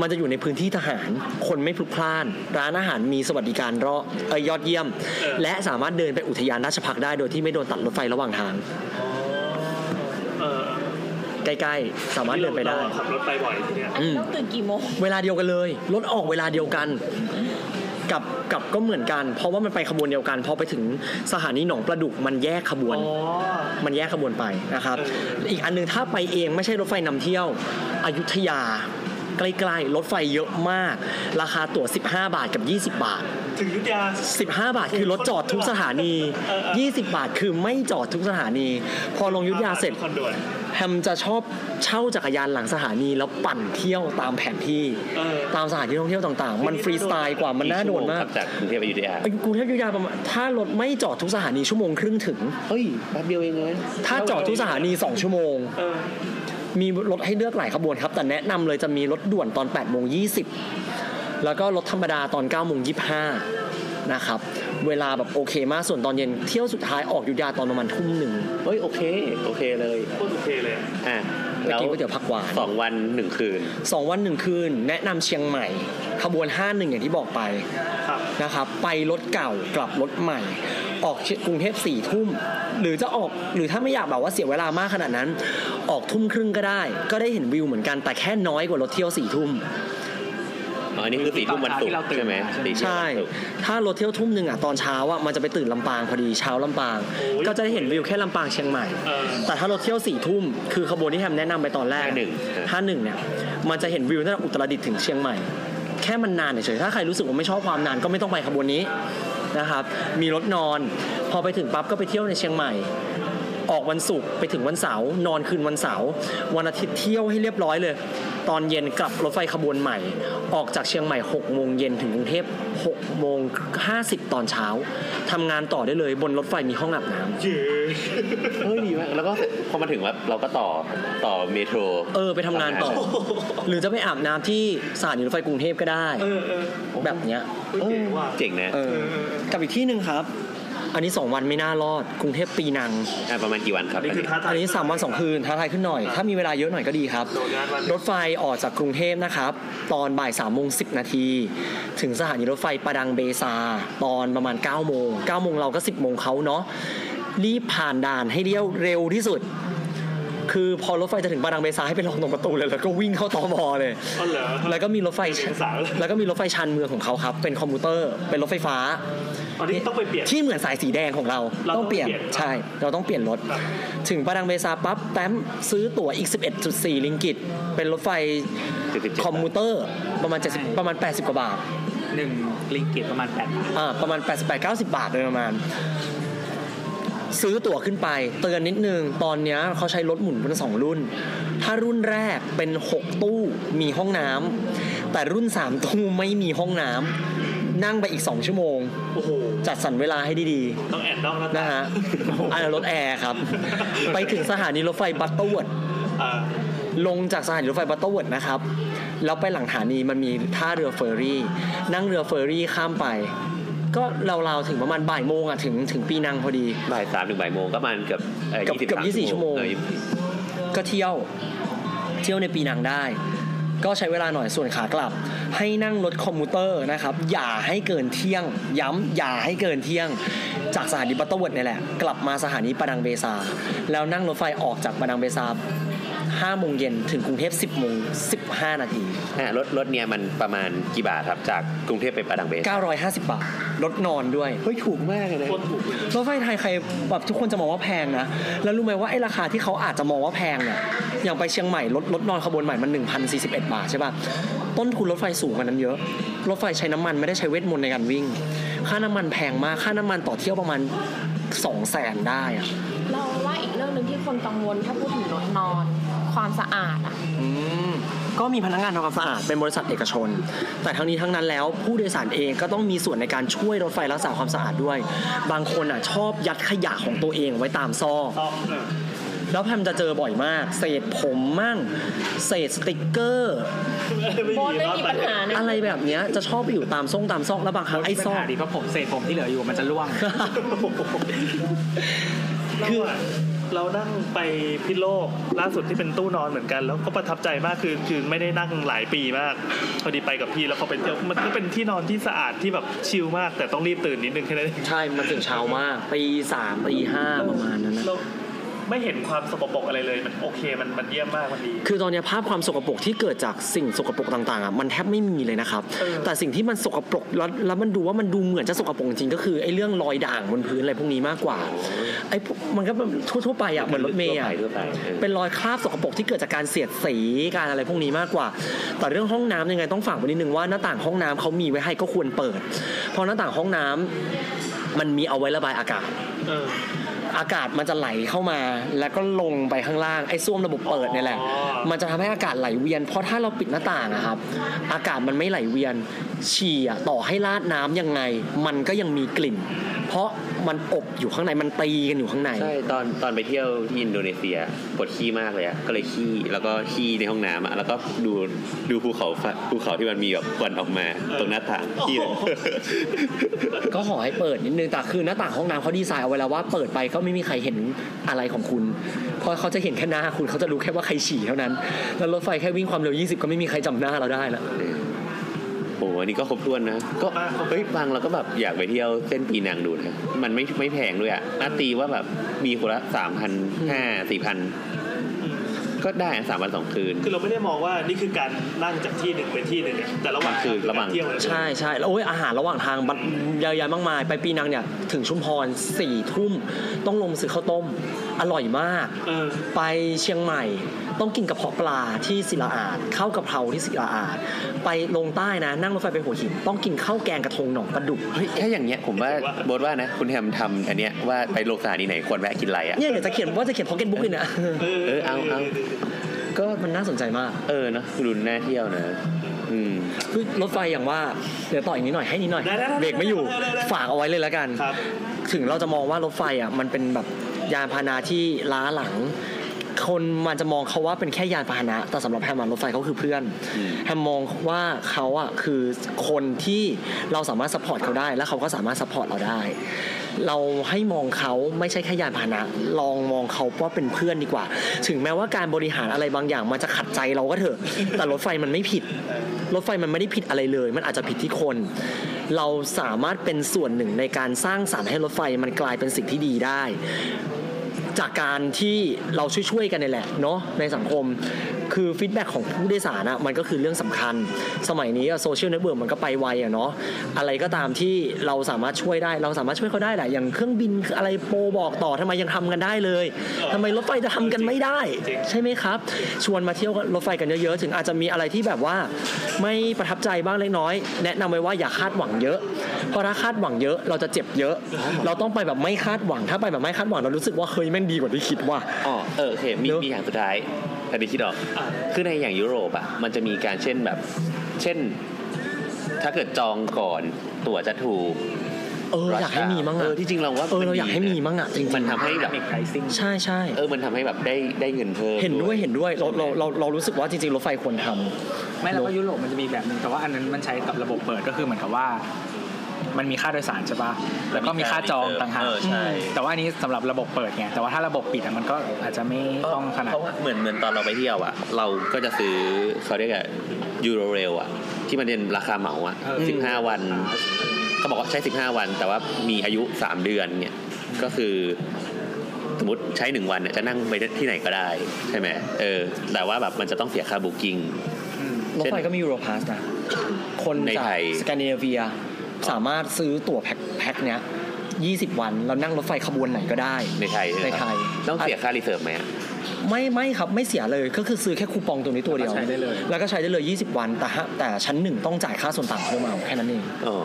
[0.00, 1.08] มันจะอยู่ในพื้นที่ทหาร
[1.48, 2.26] คนไม่พลุกพล่าน
[2.58, 3.96] ร้านอาหารมีสวัสดิการรอ
[4.30, 4.86] เอ่ยยอดเยี่ยม
[5.42, 8.54] และสามารถเดินไปอุทยานราชพักษ์ได้โดยที่ไม่โดนตัดรถไฟระหว่างทาง
[10.40, 10.62] เออ
[11.44, 16.88] ใกล้ๆ สามารถเดินไปได้ราขับรถไปบ่อยทีเนี้ยอืมต้องตื่นกี่โมงเวลาเดียวกันเลยรถออกเวลาเดียวกัน
[18.12, 18.22] กับ
[18.52, 20.82] กับก็เหมือนกัน เพราะว่ามันไปขบวนเดียวกันพอไปถึง
[21.32, 23.14] สถานีหนองประดุกมันแยกขบวนอ๋อ
[23.84, 24.44] มันแยกขบวนไป
[24.74, 25.02] นะครับเอ
[25.46, 27.46] ออีกอันหนึงถ้าไปเองไม่ใช่รถไฟนำเที่ยว
[28.04, 28.60] อยุธยา
[29.38, 30.94] ใกล้ๆ รถไฟเยอะมาก
[31.40, 32.62] ราคาตั๋ว 15 บาทกับ
[32.96, 33.22] 20 บาท
[33.58, 34.02] ถึงอยุทธยา
[34.70, 36.14] 15 บาทคือรถจอดทุกสถานี
[36.48, 38.68] เออเออ20 บาทคือไม่จอดทุกสถานี
[39.16, 40.32] พอลงอยุธยาเสร็จคอนด่วน
[40.76, 41.42] แฮมจะชอบ
[41.84, 44.84] เช่าจักรยานหลังสถานีแล้วปั่นเที่ยวตามแผนที่
[45.16, 52.38] เออตามสถานที่ท่องเที่ยวต่างๆ มันฟรีสไตล์กว่ามันน่าโดนมากขับจากกรุงเทพไปอยุธยาเอ้ยกรุงเทพอยุธยาประมาณถ้ารถไม่จอดทุกสถานีชั่วโมงครึ่งถึง
[52.68, 53.72] เฮ้ยแป๊บเดียวเองเลย
[54.06, 55.96] ถ้าจอดทุกสถานี 2 ชั่วโมงเออ
[56.80, 60.04] มีรถให้เลือกหลายขบวนครับ แต่แนะนำเลยจะมีรถด่วนตอน8โมง
[60.74, 62.78] 20แล้วก็รถธรรมดาตอน9โมง
[63.46, 64.40] 25นะครับ
[64.88, 68.32] เวลาแบบโอเคมาก ส่วนตอนเย็นเที่ยวสุดท้ายออกอยุธยาตอนประมาณทุ่มหนึ่ง
[68.64, 69.00] เฮ้ยโอเค
[69.46, 71.18] โอเคเลยโคตรโอเคเลยอะอะ
[71.60, 73.60] ไปกินก๋วยเตี๋ยวผักหวานสองวันหนึ่งคืน
[73.92, 75.66] สองวันหนึ่งคืน แนะนำเชียงใหม่
[76.22, 77.40] ขบวน5 1อย่างที่บอกไป
[78.08, 80.40] ครับนะครับไปรถเก่ากลับรถใหม่
[81.04, 81.16] ออก
[81.46, 82.28] กรุงเทพสี่ทุ่ม
[82.80, 85.28] หรือจะออกหรือถ้าไม่อยากแบบว่าเสียเวลามากขนาดนั้น
[85.90, 89.50] ออกทุ่มครึ่งก็ได้ ก็ได้เห็นวิวเหมือนกันแต่แค่น้อยกว่ารถเที่ยวสี่ทุ่ม
[90.96, 92.34] อ๋ออันนี้คือสี่ทุ่มวันศุกร์ใช่ไหม
[92.66, 93.32] สี่ทุ่มใช่วันศุกร์
[93.64, 100.42] ถ้ารถเที่ยวทุ่มหนึ่งอะตอนเช้าอะมันจะไปตื่นลำปางพอดีเช้าลำปางโอ้ยก็จะได้เห็นวิวแค่ลำปางเชียงใหม่เออแต่ถ้ารถเที่ยวสี่ทุ่ม
[100.74, 102.30] คือขบวนที่แฮมแนะนำไปตอนแรกห้าหนึ่ง
[102.70, 103.16] ห้าหนึ่งเนี่ย
[103.70, 105.36] มันจะเห็นวิวตั้งแต่อุตรดิตถ์ถึงเชียงใหม่
[106.02, 108.82] แค่มันนานเฉยๆถ้าใครรู้สึกว่าไม่ชอบความนานก็ไม่ต้องไปขบวนนี้
[109.58, 109.84] นะครับ
[110.20, 110.78] มีรถนอน
[111.30, 112.72] พอไปถึงปั๊บก็ไปเที่ยวในเชียงใหม่
[113.70, 116.08] ออกวันศุกร์ไปถึงวันเสาร์นอนคืนวันเสาร์
[116.56, 117.94] วันอาทิตย์เที่ยวให้เรียบร้อยเลย
[118.50, 119.98] ตอนเย็นกลับรถไฟขบวนใหม่
[120.54, 122.44] ออกจากเชียงใหม่6โมงเย็นถึงกรุงเทพ
[122.82, 123.38] 6โมง
[123.86, 124.66] 50 ตอนเช้า
[125.30, 127.42] ทำงานต่อได้เลยบนรถไฟมีห้องอาบน้ำ
[128.64, 129.32] เฮ้ยดีมากแล้วก็
[129.70, 130.68] พอมาถึงว่าเราก็ต่อ
[131.24, 131.78] ต่อเมโทร
[132.16, 132.90] เออไปทำงานต่อ
[133.68, 134.62] หรือจะไปอาบน้ำที่
[135.00, 136.64] สถานีรถไฟกรุงเทพก็ได้เออเออ
[137.04, 137.42] แบบเนี้ย
[137.80, 138.96] เฮ้ยเจ๋งว่ะเจ๋งนะเออ
[139.52, 140.24] กับอีกที่หนึ่งครับ
[140.94, 142.90] อันนี้ 2 วันไม่น่ารอด กรุงเทพปีนัง
[143.30, 148.12] อะประมาณกี่วันครับนี่คือท้าทายอันนี้ 3 วัน 2 คืนท้าทายขึ้นหน่อย ถ้ามีเวลาเยอะหน่อยก็ดีครับโดนงานวันรถไฟ
[148.42, 149.52] ออกจากกรุงเทพนะครับ
[149.92, 151.26] ตอนบ่าย3ามโมงสินาที
[152.00, 153.54] ถึงสถานีรถไฟประดังเบซา
[154.04, 156.62] ตอนประมาณ9ก้าโมงเก้าโมงเราก็ 10บโมงเขาเนาะ
[157.44, 159.40] รีบผ่านด่านให้เลี้ยวเร็วที่สุด
[160.52, 168.76] คือพอรถไฟจะถึงประดังเบซาให้ไปลงตรงประตูเลยแล้วก็วิ่งเข้าตอมอเลยอ๋อเหรอแล้วก็มีรถไฟเป็นสาวเลยแล้วก็มีรถไฟชานเมืองของเขาครับ เป็นคอมพิวเตอร์เป็นรถไฟฟ้า
[169.60, 172.50] อันนี้ต้องไปเปลี่ยนที่เหมือนสายสีแดงของเราเราต้ต้อองงเปลี่ยนเปลี่ยนใช่
[172.80, 173.60] เราต้องเปลี่ยนรถครับ
[174.10, 175.32] ถึงประดังเบซาปั๊บแต้ม
[175.70, 176.28] ซื้อตั๋วอีก
[176.66, 177.36] 11.4 ลิงกิต
[177.76, 178.10] เป็นรถไฟ
[178.72, 179.82] 77คอมพิวเตอร์
[180.22, 181.56] ประมาณ70ประมาณ 80 กว่าบาท
[182.16, 182.30] หนึ่ง
[182.74, 184.20] ริงกิตประมาณแปดบาทอ่าประมาณ
[184.52, 185.52] 88-90 บาทโดยประมาณ
[187.40, 188.08] ซื้อตั๋วขึ้นไป
[188.40, 190.98] เตือนนิดนึง ตอนเนี้ยเขาใช้รถหมุนเป็นสองรุ่น
[191.62, 193.40] ถ้ารุ่นแรกเป็น 6 ตู้
[193.80, 198.78] มีห้องน้ำแต่รุ่น 3 ตู้ไม่มีห้องน้ำนั่งไปอีก 2 ชั่วโมง
[199.14, 199.30] โอ้โห
[199.66, 201.82] จัดสรรเวลาให้ดีต้องแอ่นนอกหน้าตานะฮะ
[202.52, 203.36] อันนั้นรถแอร์ครับ
[204.14, 205.66] ไปถึงสถานีรถไฟบัตเตอร์เวิร์ด
[206.22, 206.38] อ่า
[207.06, 208.60] ลงจากสถานีรถไฟบัตเตอร์เวิร์ดนะครับ
[209.24, 211.40] แล้วไปหลังสถานีมันมีท่าเรือเฟอร์รี่
[211.94, 213.06] นั่งเรือเฟอร์รี่ข้ามไป
[213.96, 214.04] ก็
[214.48, 218.20] ราวๆถึงประมาณบ่ายโมงอะถึงถึงปีนังพอดีบ่ายสามถึงบ่ายโมงก็ประมาณเกือบ
[218.50, 219.72] เอ่อเกือบ20เกือบ24ชั่วโมงเออ
[220.76, 221.14] ก็เที่ยว
[222.22, 223.02] เที่ยวในปีนังได้
[223.84, 225.12] ก็ใช้เวลาหน่อยส่วนขากลับ
[225.56, 228.44] ให้นั่งรถ commuter นะครับ อย่าให้เกินเที่ยง
[228.80, 230.08] ย้ำอย่าให้เกินเที่ยง
[230.76, 233.32] จากสถานีบัตเตอร์เวิร์ดนี่แหละ กลับมาสถานีปาดังเบซาร์
[233.90, 235.46] แล้วนั่งรถไฟออกจากประดังเบซา
[236.40, 237.94] 5โมง20.00นถึงกรุงเทพ10โมง
[238.38, 239.04] 15 นาที
[239.38, 243.42] อะรถรถเนี่ยมันประมาณกี่บาทครับจากกรุงเทพไปประดังเบส950 บาท
[243.84, 246.68] รถนอนด้วยเฮ้ยถูกมากเลยนะโคตรถูกเลยรถไฟไทยใคร
[247.10, 248.26] แบบทุกคนจะมองว่าแพงนะ
[248.64, 250.78] แล้วรู้ไหมว่าไอ้ราคาที่เขาอาจจะมองว่าแพงเนี่ย
[251.24, 252.90] อย่างไปเชียงใหม่รถรถนอนขบวนใหม่มัน
[253.32, 254.10] 1,041 บาทใช่ป่ะ
[254.78, 255.96] ต้นทุนรถไฟสูงกว่านั้นเยอะ
[256.48, 258.24] รถไฟใช้น้ำมันไม่ได้ใช้เวทมนต์ในการวิ่ง
[258.88, 260.80] ค่าน้ำมันแพงมาก ค่าน้ำมันต่อเที่ยวประมาณ
[261.34, 262.66] 2แสนได้อะ
[263.12, 265.84] เราว่าอีกเรื่องหนึ่งที่คนกังวลถ้าพูดถึงรถนอน
[266.34, 267.48] ความสะอาดอะอื
[267.88, 267.92] ม
[268.40, 270.28] ก็มีพนักงานทำความสะอาดเป็นบริษัทเอกชน
[270.82, 274.98] แต่ทั้งนี้ทั้งนั้นแล้วผู้โดยสารเองก็ต้องมีส่วนในการช่วยรถไฟรักษาความสะอาดด้วย
[275.52, 278.84] บางคนอะชอบยัดขยะของตัวเองไว้ตามซอกต้องเออ
[279.52, 281.78] แล้วแพมจะเจอบ่อยมาก เศษผมมั่ง
[282.46, 283.58] เศษสติกเกอร์
[284.56, 290.06] โบนไม่มีปัญหานะอะไรแบบเนี้ยจะชอบไปอยู่ตามซ่งตามซอกแล้วบางครั้งไอ้ซอก ดีเพราะผมเศษผมที่เหลืออยู่มันจะร่วง
[292.88, 293.00] คือ
[293.74, 294.40] เรานั่งไป
[294.86, 295.26] พิษโลก
[295.60, 299.54] ล่าสุดที่เป็นตู้นอนเหมือนกัน แล้วก็ประทับใจมากคือคือไม่ได้นั่งหลายปีมาก
[300.02, 306.22] พอดีไปกับพี่แล้วเขาไปเที่ยวมันก็เป็นที่นอนที่สะอาดที่แบบชิลมาก แต่ต้องรีบตื่นนิดนึงแค่นั้นเองใช่มันถึงเช้ามากตี
[306.52, 308.14] สามตีห้าประมาณนั้นนะเรา
[308.90, 321.58] ไม่เห็นความสกปรกอะไรเลยมันโอเคมันมันเยี่ยมมากมันดีคือตอนเนี้ยภาพความสกปรกที่เกิดจากสิ่งสกปรกต่างๆอะมันแทบไม่มีเลยนะครับเออแต่สิ่งที่มันสกปรกแล้วแล้วมันดูว่ามันดูเหมือนจะสกปรกจริงๆก็คือไอ้เรื่องรอยด่างบนพื้นอะไรพวกนี้มากกว่า
[322.30, 327.16] ไอ้พวกมันก็แบบทั่วๆไปอะเหมือนรถเมย์อะทั่วไปเออเป็นรอยคราบสกปรกที่เกิดจากการเสียดสี
[327.56, 328.46] การอะไรพวกนี้มากกว่า
[328.98, 332.60] แต่เรื่องห้องน้ำยังไงต้องฝากไว้นิดนึงว่าหน้าต่างห้องน้ำเขามีไว้ให้ก็ควรเปิด
[333.12, 336.06] เพราะหน้าต่างห้องน้ำมันมีเอาไว้ระบายอากาศ
[336.46, 338.60] เอออากาศมันจะไหลเข้ามา
[338.98, 344.38] แล้วก็ลงไปข้างล่างไอ้ส้วมระบบเปิดเนี่ยแหละอ๋อมันจะทำให้อากาศไหลเวียน เพราะถ้าเราปิดหน้าต่างอะครับ
[344.92, 345.94] อากาศมันไม่ไหลเวียน
[346.52, 348.20] ฉี่อะต่อให้ราดน้ำยังไง
[348.66, 349.56] มันก็ยังมีกลิ่น
[350.01, 350.30] พ เพราะ
[350.68, 354.58] มันอบอยู่ข้างในมันตีกันอยู่ข้างใน ใช่ตอนตอนไปเที่ยวที่อินโดนีเซีย
[354.96, 357.94] ปวดขี้มากเลยอะก็เลยขี้แล้วก็ขี้ในห้องน้ำอะแล้วก็
[358.26, 358.32] ดู
[358.90, 361.06] ดูภูเขาไฟภูเขาที่มันมีแบบควันออกมา
[361.38, 362.30] ตรงหน้าต่างขี้เลย
[363.94, 367.76] ก็ขอให้เปิดนิดนึงแต่คือหน้าต่างห้องน้ำเขาดีไซน์เอาไว้แล้วว่าเปิดไปก็ไม่มีใครเห็น
[368.28, 368.82] อะไรของคุณ
[369.40, 371.72] เพราะเขาจะเห็นแค่หน้าคุณเขาจะรู้แค่ว่าใครฉี่เท่านั้น
[372.18, 377.28] แล้วรถไฟแค่วิ่งความเร็ว 20 ก็ไม่มีใครจำหน้าเราได้ละโอ้โหอันนี้ก็ครบถ้วนนะ ก็
[377.70, 382.24] เฮ้ยฟังเราก็แบบอยากไปเที่ยวเส้นปีนังดูนะมันไม่ไม่แพงด้วยอะน่าตีว่าแบบ
[382.64, 383.52] มีคนละสามพัน
[383.90, 384.56] ห้าสี่พัน
[386.04, 388.50] ก็ได้สามวันสองคืน คือเราไม่ได้มองว่านี่คือการ
[388.82, 393.18] นั่งจากที่หนึ่งไปที่หนึ่งเนี่ยแต่ระหว่างคือระหว่างเที่ยวเลยใช่ใช่แล้วโอ้ยอาหารระหว่างทางบัด
[393.60, 395.66] เยอะแยะมากมาย ไปปีนังเนี่ย ถึงชุมพร
[395.98, 396.52] สี่ทุ่ม
[397.06, 397.84] ต้องลงซื้อข้าวต้ม
[398.40, 399.46] อร่อยมากเออ
[399.76, 399.80] ไป
[400.22, 400.62] เชียงใหม่
[401.20, 404.36] ต้องกินกระเพาะปลาที่ศิลาอาดข้าวกะเพราที่ศิลาอาด
[404.84, 409.30] ไปลงใต้นะ นั่งรถไฟไปหัวหิน ต้องกินข้าวแกงกระทงหนองปลาดุกเฮ้ยแค่อย่างเงี้ยผมว่า
[409.66, 414.44] โบทว่านะ คุณแฮมทำอันเนี้ยว่าไปโลกสถานีไหนควรแวะกินอะไรอะเนี่ยเดี๋ยวจะเขียนว่าจะเขียนพ็อกเก็ตบุ๊กเลยนะ
[415.06, 415.60] เออเอาเอา
[416.58, 419.02] ก็มันน่าสนใจมาก เออเนอะดูน่าเที่ยวนะ
[419.70, 419.92] อืม
[420.32, 421.20] คือรถไฟอย่างว่า
[421.70, 424.94] เดี๋ยวต่ออีกนิดหน่อยให้นิดหน่อยได้ได้ได้เบรกไม่อยู่ได้ได้ได้ฝากเอาไว้เลยแล้วกันครับ
[425.52, 427.26] ถึงเราจะมองว่ารถไฟอะมันเป็นแบบ
[427.72, 429.14] ยานพาหนะที่ล้าหลัง
[430.06, 433.42] คนมันจะมองเขาว่าเป็นแค่ยานพาหนะ แต่สำหรับแฮมอะรถไฟเขาคือเพื่อน
[433.76, 435.80] อืมแฮมมองว่าเขาอะคือ
[436.28, 436.82] คนที่
[437.32, 439.60] เราสามารถ support เขาได้ และเขาก็สามารถ support เราได้
[440.46, 440.58] เรา
[440.90, 442.60] ให้มองเขาไม่ใช่แค่ยานพาหนะ
[443.00, 444.64] ลองมองเขาว่าเป็นเพื่อนดีกว่า
[445.06, 447.76] ถึงแม้ว่าการบริหารอะไรบางอย่างมันจะขัดใจเราก็เถอะ
[448.16, 449.02] แต่รถไฟมันไม่ผิด
[449.74, 451.76] รถไฟมันไม่ได้ผิดอะไรเลย มันอาจจะผิดที่คน
[452.56, 452.66] เรา
[452.98, 456.82] สามารถเป็นส่วนหนึ่งในการสร้างสรรค์ให้รถไฟมันกลายเป็นสิ่งที่ดีได้
[458.20, 458.96] จากการที่
[459.36, 461.24] เราช่วยๆกันนี่แหละเนาะในสังคม
[461.94, 464.34] คือ feedback ของผู้โดยสารอะมันก็คือเรื่องสำคัญ
[464.88, 466.90] สมัยนี้ social network มันก็ไปไวอะเนาะ
[467.38, 468.14] อะไรก็ตามที่
[468.46, 473.24] เราสามารถช่วยได้ เราสามารถช่วยเขาได้แหละอย่างเครื่องบินอะไรโปรบอกต่อทำไมยังทำกันได้เลย
[473.72, 474.98] ทำไมรถไฟจะทำกันไม่ได้
[475.48, 475.98] ใช่ไหมครับ
[476.44, 478.96] ชวนมาเที่ยวรถไฟกันเยอะๆ ถึงอาจจะมีอะไรที่แบบว่า
[479.62, 480.94] ไม่ประทับใจบ้างเล็กน้อย
[481.24, 482.58] แนะนำไว้ว่าอย่าคาดหวังเยอะ
[483.10, 484.74] เพราะถ้าคาดหวังเยอะเราจะเจ็บเยอะ
[485.24, 490.56] เราต้องไปแบบไม่คาดหวังถ้าไปแบบไม่คาดหวังเรารู้สึกว่าเฮ้ยแม่งดีกว่าที่คิดว่าอ๋อเออโอเคมีเนอะมีอย่างสุดท้าย
[491.10, 491.84] อันนี้คิดออกอะ
[492.14, 494.18] คือในอย่างยุโรปอะมันจะมีการเช่นแบบ
[494.82, 494.98] เช่น
[496.22, 497.22] ถ้าเกิดจองก่อน
[497.66, 498.34] ตั๋วจะถูก
[499.12, 512.06] เอออยากให้มีมั้งเออะอที่จริงเราว่าเออเราอยากให้มีมั้งอะจริงๆมันทำให้แบบมีไพรซิ่งใช่ใช่เออมันทำให้แบบได้ได้เงินเพิ่มเห็นด้วยเห็นด้วยเราเราเราเรารู้สึกว่าจริงๆรถไฟควรทำไม่แล้วก็ยุโรปมันจะมีแบบหนึงแต่ว่าอันนั้นมันใช้กับระบบเปิดก็คือเหมือนกับว่า
[513.18, 514.12] มันมีค่าโดยสารใช่ปะ
[514.52, 516.02] แล้วก็มีค่าจองต่างหากเออใช่
[516.34, 519.40] แต่ว่าอันนี้สำหรับระบบเปิดไงแต่ว่าถ้าระบบปิดอะมันก็อาจจะไม่
[519.74, 522.54] ต้องขนาดเพราะว่าเหมือนเหมือนตอนเราไปเที่ยวอะ เราก็จะซื้อ
[523.04, 523.46] เขาเรียกอะ
[524.06, 524.68] ยูโรเรลอะ
[525.08, 527.00] ที่มันเป็นราคาเหมาอะเออสิบห้าวัน
[527.98, 529.18] เขาบอกว่าใช้สิบห้าวัน แต่ว่า
[529.50, 530.74] มีอายุสามเดือนเนี่ย
[531.22, 531.54] ก็คือ
[532.78, 534.88] สมมติใช้หนึ่งวันเนี่ยจะนั่งไปที่ไหนก็ได้
[535.30, 535.48] ใช่ไหม
[535.80, 536.00] เออ
[536.32, 537.76] แต่ว่าแบบมันจะต้องเสียค่า booking
[538.78, 539.80] รถไฟก็มี Euro Pass นะ
[540.64, 542.00] คนในจากไทยสแกนดิเนเวีย
[542.70, 544.40] สามารถซื้อตั๋ว pack pack เนี้ย
[544.90, 547.94] 20 วันแล้วนั่งรถไฟขบวนไหนก็ได้ ในไทยใช่ไหมในไทย
[548.28, 549.26] ต้องเสียค่า reserve ไหมอะ
[549.88, 557.16] ไม่ไม่ครับไม่เสียเลยก็คือซื้อแค่คูปองตัวนี้ตัวเดียวแล้วก็ใช้ได้เลย แล้วก็ใช้ได้เลย 20 วันแต่ฮะแต่ชั้นหนึ่งต้องจ่ายค่าส่วนต่างเพิ่มเอาแค่นั้นเองอ๋อ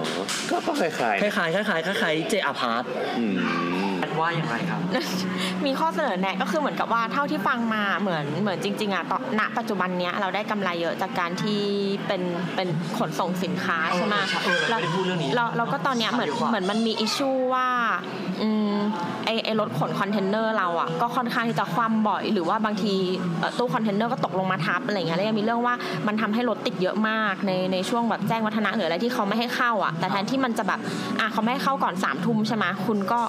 [0.49, 3.35] ก็ก็คล้ายคล้ายๆคล้ายๆคล้ายๆเจอาพาร์ตๆอืม
[4.19, 4.81] ว่าอย่างไรครับ
[5.65, 11.61] มีข้อเสนอแนะก็คือเหมือนกับว่าเท่าที่ฟังมาเหมือนเหมือนจริงๆอะตอนณปัจจุบันเนี้ยเราได้กำไรเยอะจากการที่
[12.07, 12.21] เป็น
[12.55, 14.15] เป็นขนส่งสินค้าใช่ไหม
[14.45, 17.67] เออเราไม่ได้พูดเรื่องนี้เราเราก็ตอนเนี้ยเหมือนดีกว่าเหมือนมันมี issue ว่า
[18.41, 18.75] อืม
[19.25, 22.93] ไอไอรถขนคอนเทนเนอร์เราอะก็ค่อนข้างที่จะคว่ำบ่อยหรือว่าบางที
[23.57, 25.75] ตู้คอนเทนเนอร์ก็ตกลงมาทับอะไรเงี้ยแล้วยังมีเรื่องว่า
[26.07, 30.79] มันทำให้รถติดเยอะมากในในช่วงแบบแจ้งวัฒนะหรืออะไรที่เขาไม่ให้เข้าอะแต่แทนที่มันจะแบบ
[31.19, 33.19] อะเขาไม่ให้เข้าก่อนสามทุ่มใช่ไหมคุณก็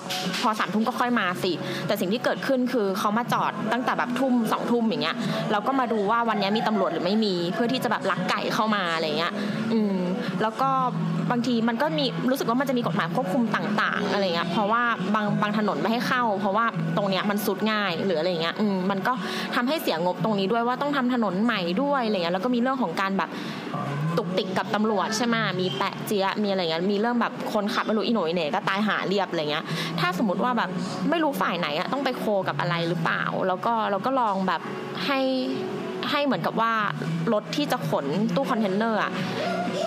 [0.42, 1.52] พอสามทุ่มก็ค่อยมาสิ
[1.86, 5.16] แต่สิ่งที่เกิดขึ้นคือเขามาจอดตั้งแต่แบบทุ่มสองทุ่มอย่างเงี้ย
[5.52, 9.32] เราก็มาดูว่าวันนี้มีตำรวจหรือไม่มีเพื่อที่จะแบบลักไก่เข้ามาอะไรเงี้ย
[9.72, 9.96] อืม
[10.42, 10.70] แล้วก็
[11.30, 14.82] บางทีมันก็มีรู้สึกว่ามันจะมีกฎหมายควบคุมต่าง ๆ อะไรเงี้ยเพราะว่า
[15.14, 16.64] บางบางถนนไม่ให้เข้า เพราะว่า
[16.96, 19.12] ตรงเนี้ยมันสุดง่ายหรืออะไรเงี้ยอืมมันก็
[19.54, 23.30] ทำให้เสียงบตรงนี้ด้วยว่าต้องทำถนนใหม่ด้วยอะไรเงี้ยแล้วก็มีเรื่องของการแบบ
[24.16, 29.64] ตุกติกกับตำรวจใช่ไหมมีแป๊ะเจี๊ยะมีอะไรเงี้ยมีเรื่องแบบคนขับไม่รู้อีโหน่อีเหน่ก็ตายหาเรียบอะไรเงี้ย
[30.00, 30.70] ถ้าสมมติว่าแบบ
[31.10, 34.60] ไม่รู้ฝ่ายไหนอะต้องไป co กับอะไรหรือเปล่า แล้วก็เราก็ลองแบบ
[35.06, 35.20] ให้
[36.10, 36.72] ให้เหมือนกับว่า
[37.32, 39.12] รถที่จะขนตู้คอนเทนเนอร์อะ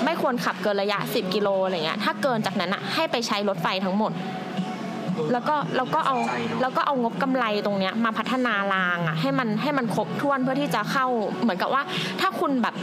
[0.05, 4.11] ไม่ควรขับเกินระยะ 10 กิโลอะไรเงี้ยถ้าเกินจากนั้นอะให้ไปใช้รถไฟทั้งหมด
[5.33, 6.15] แล้วก็เราก็เอา
[6.61, 11.05] แล้วก็เอางบกำไรตรงเนี้ยมาพัฒนารางอะให้มันให้มันครบถ้วนเพื่อที่จะเข้า
[11.41, 11.83] เหมือนกับว่า
[12.21, 12.75] ถ้าคุณแบบ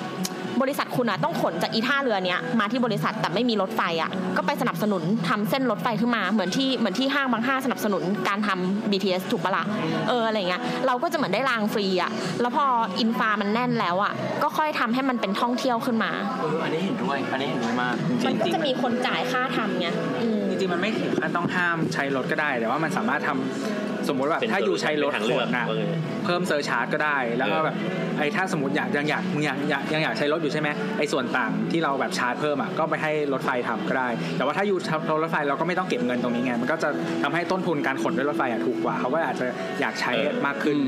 [0.62, 9.64] บริษัทคุณอะต้องขนจากอีท่าเรือเนี้ยมาที่บริษัทแต่ไม่มีรถไฟอะก็ไปสนับสนุนทำเส้นรถไฟขึ้นมาเหมือนที่เหมือนที่ห้างบางห้างสนับสนุนการทำ BTS ถูกปะล่ะ
[10.08, 12.66] เอออะไรเงี้ยเราก็จะเหมือนได้รางฟรีอะแล้วพอ
[13.00, 14.12] อินฟามันแน่นแล้วอะ
[14.42, 19.88] ก็ค่อยทำให้มันเป็นท่องเที่ยวขึ้นมาเอออันนี้เห็นด้วยอันนี้เห็นด้วยมากจมันก็ริงจะมีคนจ่ายค่าทำไง
[20.22, 25.84] อืมๆจริงๆมันไม่ถึงขั้นต้องห้ามใช้รถก็ได้ แต่ว่ามันสามารถทำสมมุติแบบเป็นถ้าอยู่ใช้รถเป็นทางขเลือกนนะว่าไง
[26.24, 27.76] เพิ่มเซอร์ชาร์จก็ได้ แล้วก็เออแบบ
[28.18, 30.68] ไอ้ถ้าสมมติอยากยังอยากมึงอยากอยากยังอยากใช้รถอยู่ใช่ไหม
[30.98, 34.78] ไอ้ส่วนต่างที่เราแบบชาร์จเพิ่มอะก็ไปให้รถไฟทำก็ได้ แต่ว่าถ้าอยู่
[35.22, 36.88] รถไฟเราก็ไม่ต้องเก็บเงินตรงนี้ไงมันก็จะ
[37.22, 39.46] ทำให้ต้นทุนการขนด้วยรถไฟอะถูกกว่าเขาก็อาจจะ
[39.80, 40.12] อยากใช้
[40.46, 40.78] มากขึ้น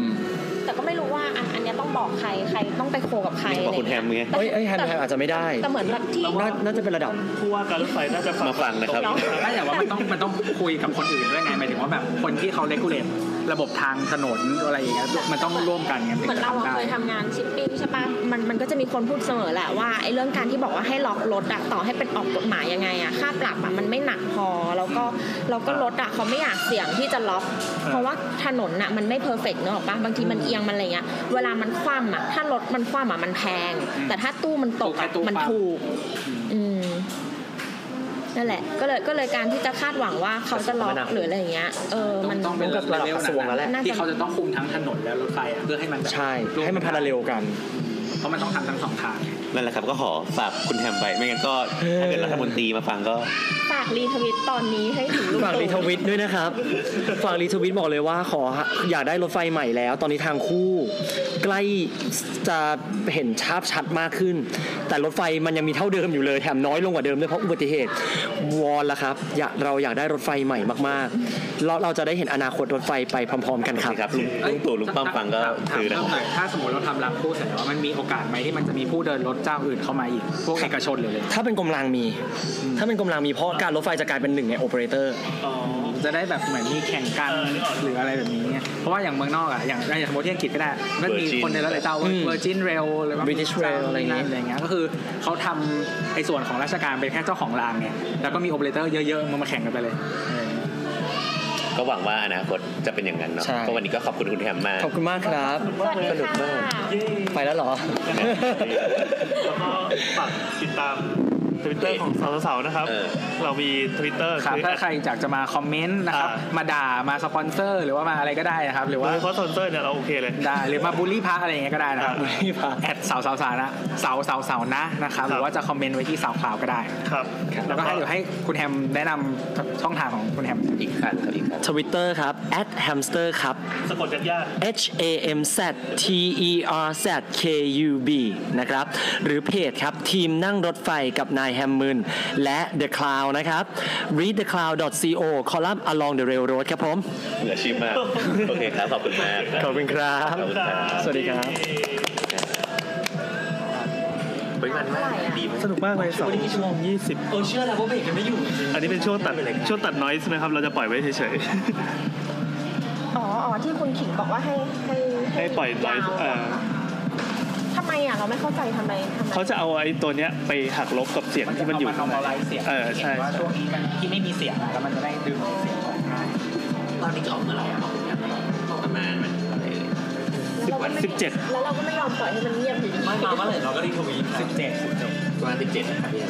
[0.70, 13.06] แต่ก็ไม่รู้ว่าอันอันเนี้ยต้องบอกใครใครต้องไปโคกับใครนี่บอกคุณแฮมไง เอ้ยเอ้ยแฮมแฮมอาจจะไม่ได้แต่เหมือนแบบที่ น่าน่าจะเป็นระดับ ผู้ว่าการรถไฟน่าจะฟังมาฟังนะครับตงไม่แต่ว่ามันต้องมันต้องคุยกับคนอื่นด้วยไงหมายถึงว่าแบบคนที่เขา regulate
[13.52, 25.04] ระบบทางถนนอะไรอย่างเงี้ยมันต้องร่วมกันไงถึงเหมือนจะเราอะทำได้ เคยทำงานชิปปิ้งใช่ปะมันมันก็จะมีคนพูดเสมอแหละว่าไอ้เรื่องการที่บอกว่าให้ล็อกรถอะต่อให้เป็นออกกฎหมายยังไงอะค่าปรับอะมันไม่หนักพอแล้วก็
[25.50, 27.44] แล้วก็รถอะเขาไม่อยากเสี่ยงที่จะล็อก
[27.86, 33.72] เพราะว่าถนนอะมันไม่ perfect เนอะปะบางทีมันเอียงมันอะไรเงี้ยเวลามันคว่ำอะถ้ารถมันคว่ำอะมันแพง
[34.08, 35.78] แต่ถ้าตู้มันตกอะมันถูก
[36.52, 36.84] อืม
[38.36, 46.32] นั่นแหละ ก็เลยก็เลยการที่จะคาดหวังว่าเขาจะล็อกหรืออะไรอย่างเงี้ยเออมันต้องเป็นต้องระดับกระทรวงแล้วแหละน่าจะที่เขาจะต้องคุมทั้งถนนและรถไฟอะเพื่อให้มันแบบใช่
[46.64, 47.42] ให้มันพาราเรลกัน
[48.18, 49.16] เพราะมันต้องทำทั้งสองทาง
[49.54, 51.54] นั่นแหละครับก็ขอฝากคุณแฮมไปไม่งั้นก็
[52.00, 53.14] ถ้าเกิดรัฐมนตรีมาฟังก็
[53.72, 56.50] ฝากรีทวิตตอนนี้ให้ถึงลูกฝากรีทตู่วิตด้วยนะครับ
[57.24, 58.42] ฝากรีทวิตบอกเลยว่าขอ
[58.90, 60.70] อยากได้รถไฟใหม่แล้ว ตอนนี้ทางคู่
[61.44, 61.60] ใกล้
[62.48, 62.58] จะ
[63.14, 64.36] เห็นชาบชัดมากขึ้น
[64.88, 67.90] แต่รถไฟมันยังมีเท่าเดิมอยู่เลยแถมน้อยลงกว่าเดิมด้วยเพราะอุบัติเหตุ
[68.60, 70.58] วอนละครับอยากเราอยากได้รถไฟใหม่
[70.88, 75.40] มากๆเราเราจะได้เห็นอนาคตรถไฟไปพร้อม ๆ กันครับครับลุงลุงตู่ลุงป้อมฟังก็
[75.70, 82.04] ถามคือนะเพิ่มหน่อยถ้าสมมติเราทำรับคู่เสร็จแล้วมันมีโอกาสไหมที่มันจะมีผู้เดินรถเจ้าอื่นเข้ามาอีก พวกเอกชนหรืออะไรถ้าเป็นกรมรางมี
[82.78, 85.14] ถ้าเป็นกรมรางมีเพราะการรถไฟจะกลายเป็นหนึ่งในโอเปอเรเตอร์
[85.46, 85.52] อ๋อ
[86.04, 90.70] จะได้แบบเหมือนมีแข่งกันเออนึกออกหรืออะไรแบบนี้ไงเพราะว่าอย่างเมืองนอกอะอย่างอย่างสมมติที่อังกฤษก็ได้
[91.00, 94.84] มันก็มี Virgin คนเดินรถหลายเจ้าอืม Virgin Rail หรือว่า British Rail อะไรอย่างงี้อะไรอย่างเงี้ยก็คือ
[95.22, 97.88] เขาทำไอ้ส่วนของราชการเป็นแค่เจ้าของรางไง
[98.22, 99.94] แล้วก็มีโอเปอเรเตอร์เยอะๆมันมาแข่งกันไปเลย
[100.28, 100.50] เออ
[101.76, 107.02] ก็หวังว่าอนาคตจะเป็นอย่างนั้นเนาะใช่ ก็วันนี้ก็ขอบคุณคุณแฮมมากขอบคุณมากครับ สวัสดีสนุกมากค่ะเย้
[107.34, 107.70] ไปแล้วเหรอ
[109.44, 109.70] แล้วก็
[110.18, 110.30] ฝาก
[110.62, 110.96] ติดตาม
[111.64, 113.04] ทวิตเตอร์ของเสาๆนะครับ เออ
[113.44, 126.80] เรามีทวิตเตอร์ครับถ้าใครอยากจะมาคอมเมนต์นะครับ อ่ามาด่ามาสปอนเซอร์ หรือว่ามาอะไรก็ได้นะครับ หรือโดว่ายเฉพาะสปอนเซอร์เนี่ยเราโอเคเลย ได้หรือมาบูลลี่พระอะไรอย่างเงี้ยก็ได้นะครับอ่าบูลลี่พระแอดเสาเสาเสานะเสาเสาเสานะนะครับครับ หรือว่าจะคอมเมนต์ไว้ที่สาวข่าวก็ได้
[127.10, 127.24] ครับ
[127.68, 132.34] แล้วก็ให้เดี๋ยวให้คุณแฮมแนะนำช่องทางของคุณแฮม อีกครั้งครับอีกครั้ง ทวิตเตอร์ครับ
[132.86, 133.56] @hamster ครับ
[133.90, 134.44] สะกดยาก
[134.80, 135.04] H A
[135.38, 135.58] M Z
[136.02, 136.04] T
[136.50, 136.52] E
[136.86, 137.06] R Z
[137.40, 137.42] K
[137.88, 138.10] U B
[138.58, 138.86] นะครับ
[139.24, 141.98] หรือเพจครับ ทีมนั่งรถไฟกับนายแฮมมืน
[142.44, 143.64] และ The Cloud นะครับ
[144.18, 146.96] readthecloud.co คอลัมน์ along the railroad ครับผม
[147.42, 147.94] เหลือชีพมาก
[148.48, 151.50] โอเคครับ ขอบคุณมากขอบคุณครับขอบคุณครับสวัสดีครับ
[154.58, 158.38] เฮ้ยมันมากดีมากสนุกมากเลยสองชั่วโมงยี่สิบเออเชื่อแล้วว่าเบรกกันไม่อยู่
[158.74, 159.34] อันนี้เป็นช่วงตัด
[159.68, 161.34] ช่วงตัดน้อยใช่ไหมครับ เราจะปล่อยไว้เฉย
[163.16, 164.54] อ๋อ อ๋อ ที่คุณขิงบอกว่าให้
[164.86, 166.42] ให้ๆให้ปล่อยน้อยาวเอ่อ
[167.80, 176.26] ทำไมอะเราไม่เข้าใจทำไมทำไมเขาจะเอาไอ้ตัวเนี้ยไปหักลบกับเสียงที่มันอยู่นข้างในเามา normalize เสียงเออใช่ว่าช่วงนี้มันที่ไม่มีเสียงอะแล้วมันจะได้ดึงเสียงออกง่าย
[177.02, 178.18] ตอนนี้จะออกเมื่อไหร่อะบอกยัง
[178.84, 179.64] ประมาณมันอะไร
[180.70, 186.22] เราก็ไม่สิบเจ็ด แล้วเราก็ไม่ยอมปล่อยให้มันเงียบอยู่ดี ไม่มาเมื่อไหร่เราก็รีทวีตสิบเจ็ดสิบเจ็ดประมาณสิบเจ็ดนะครับพี่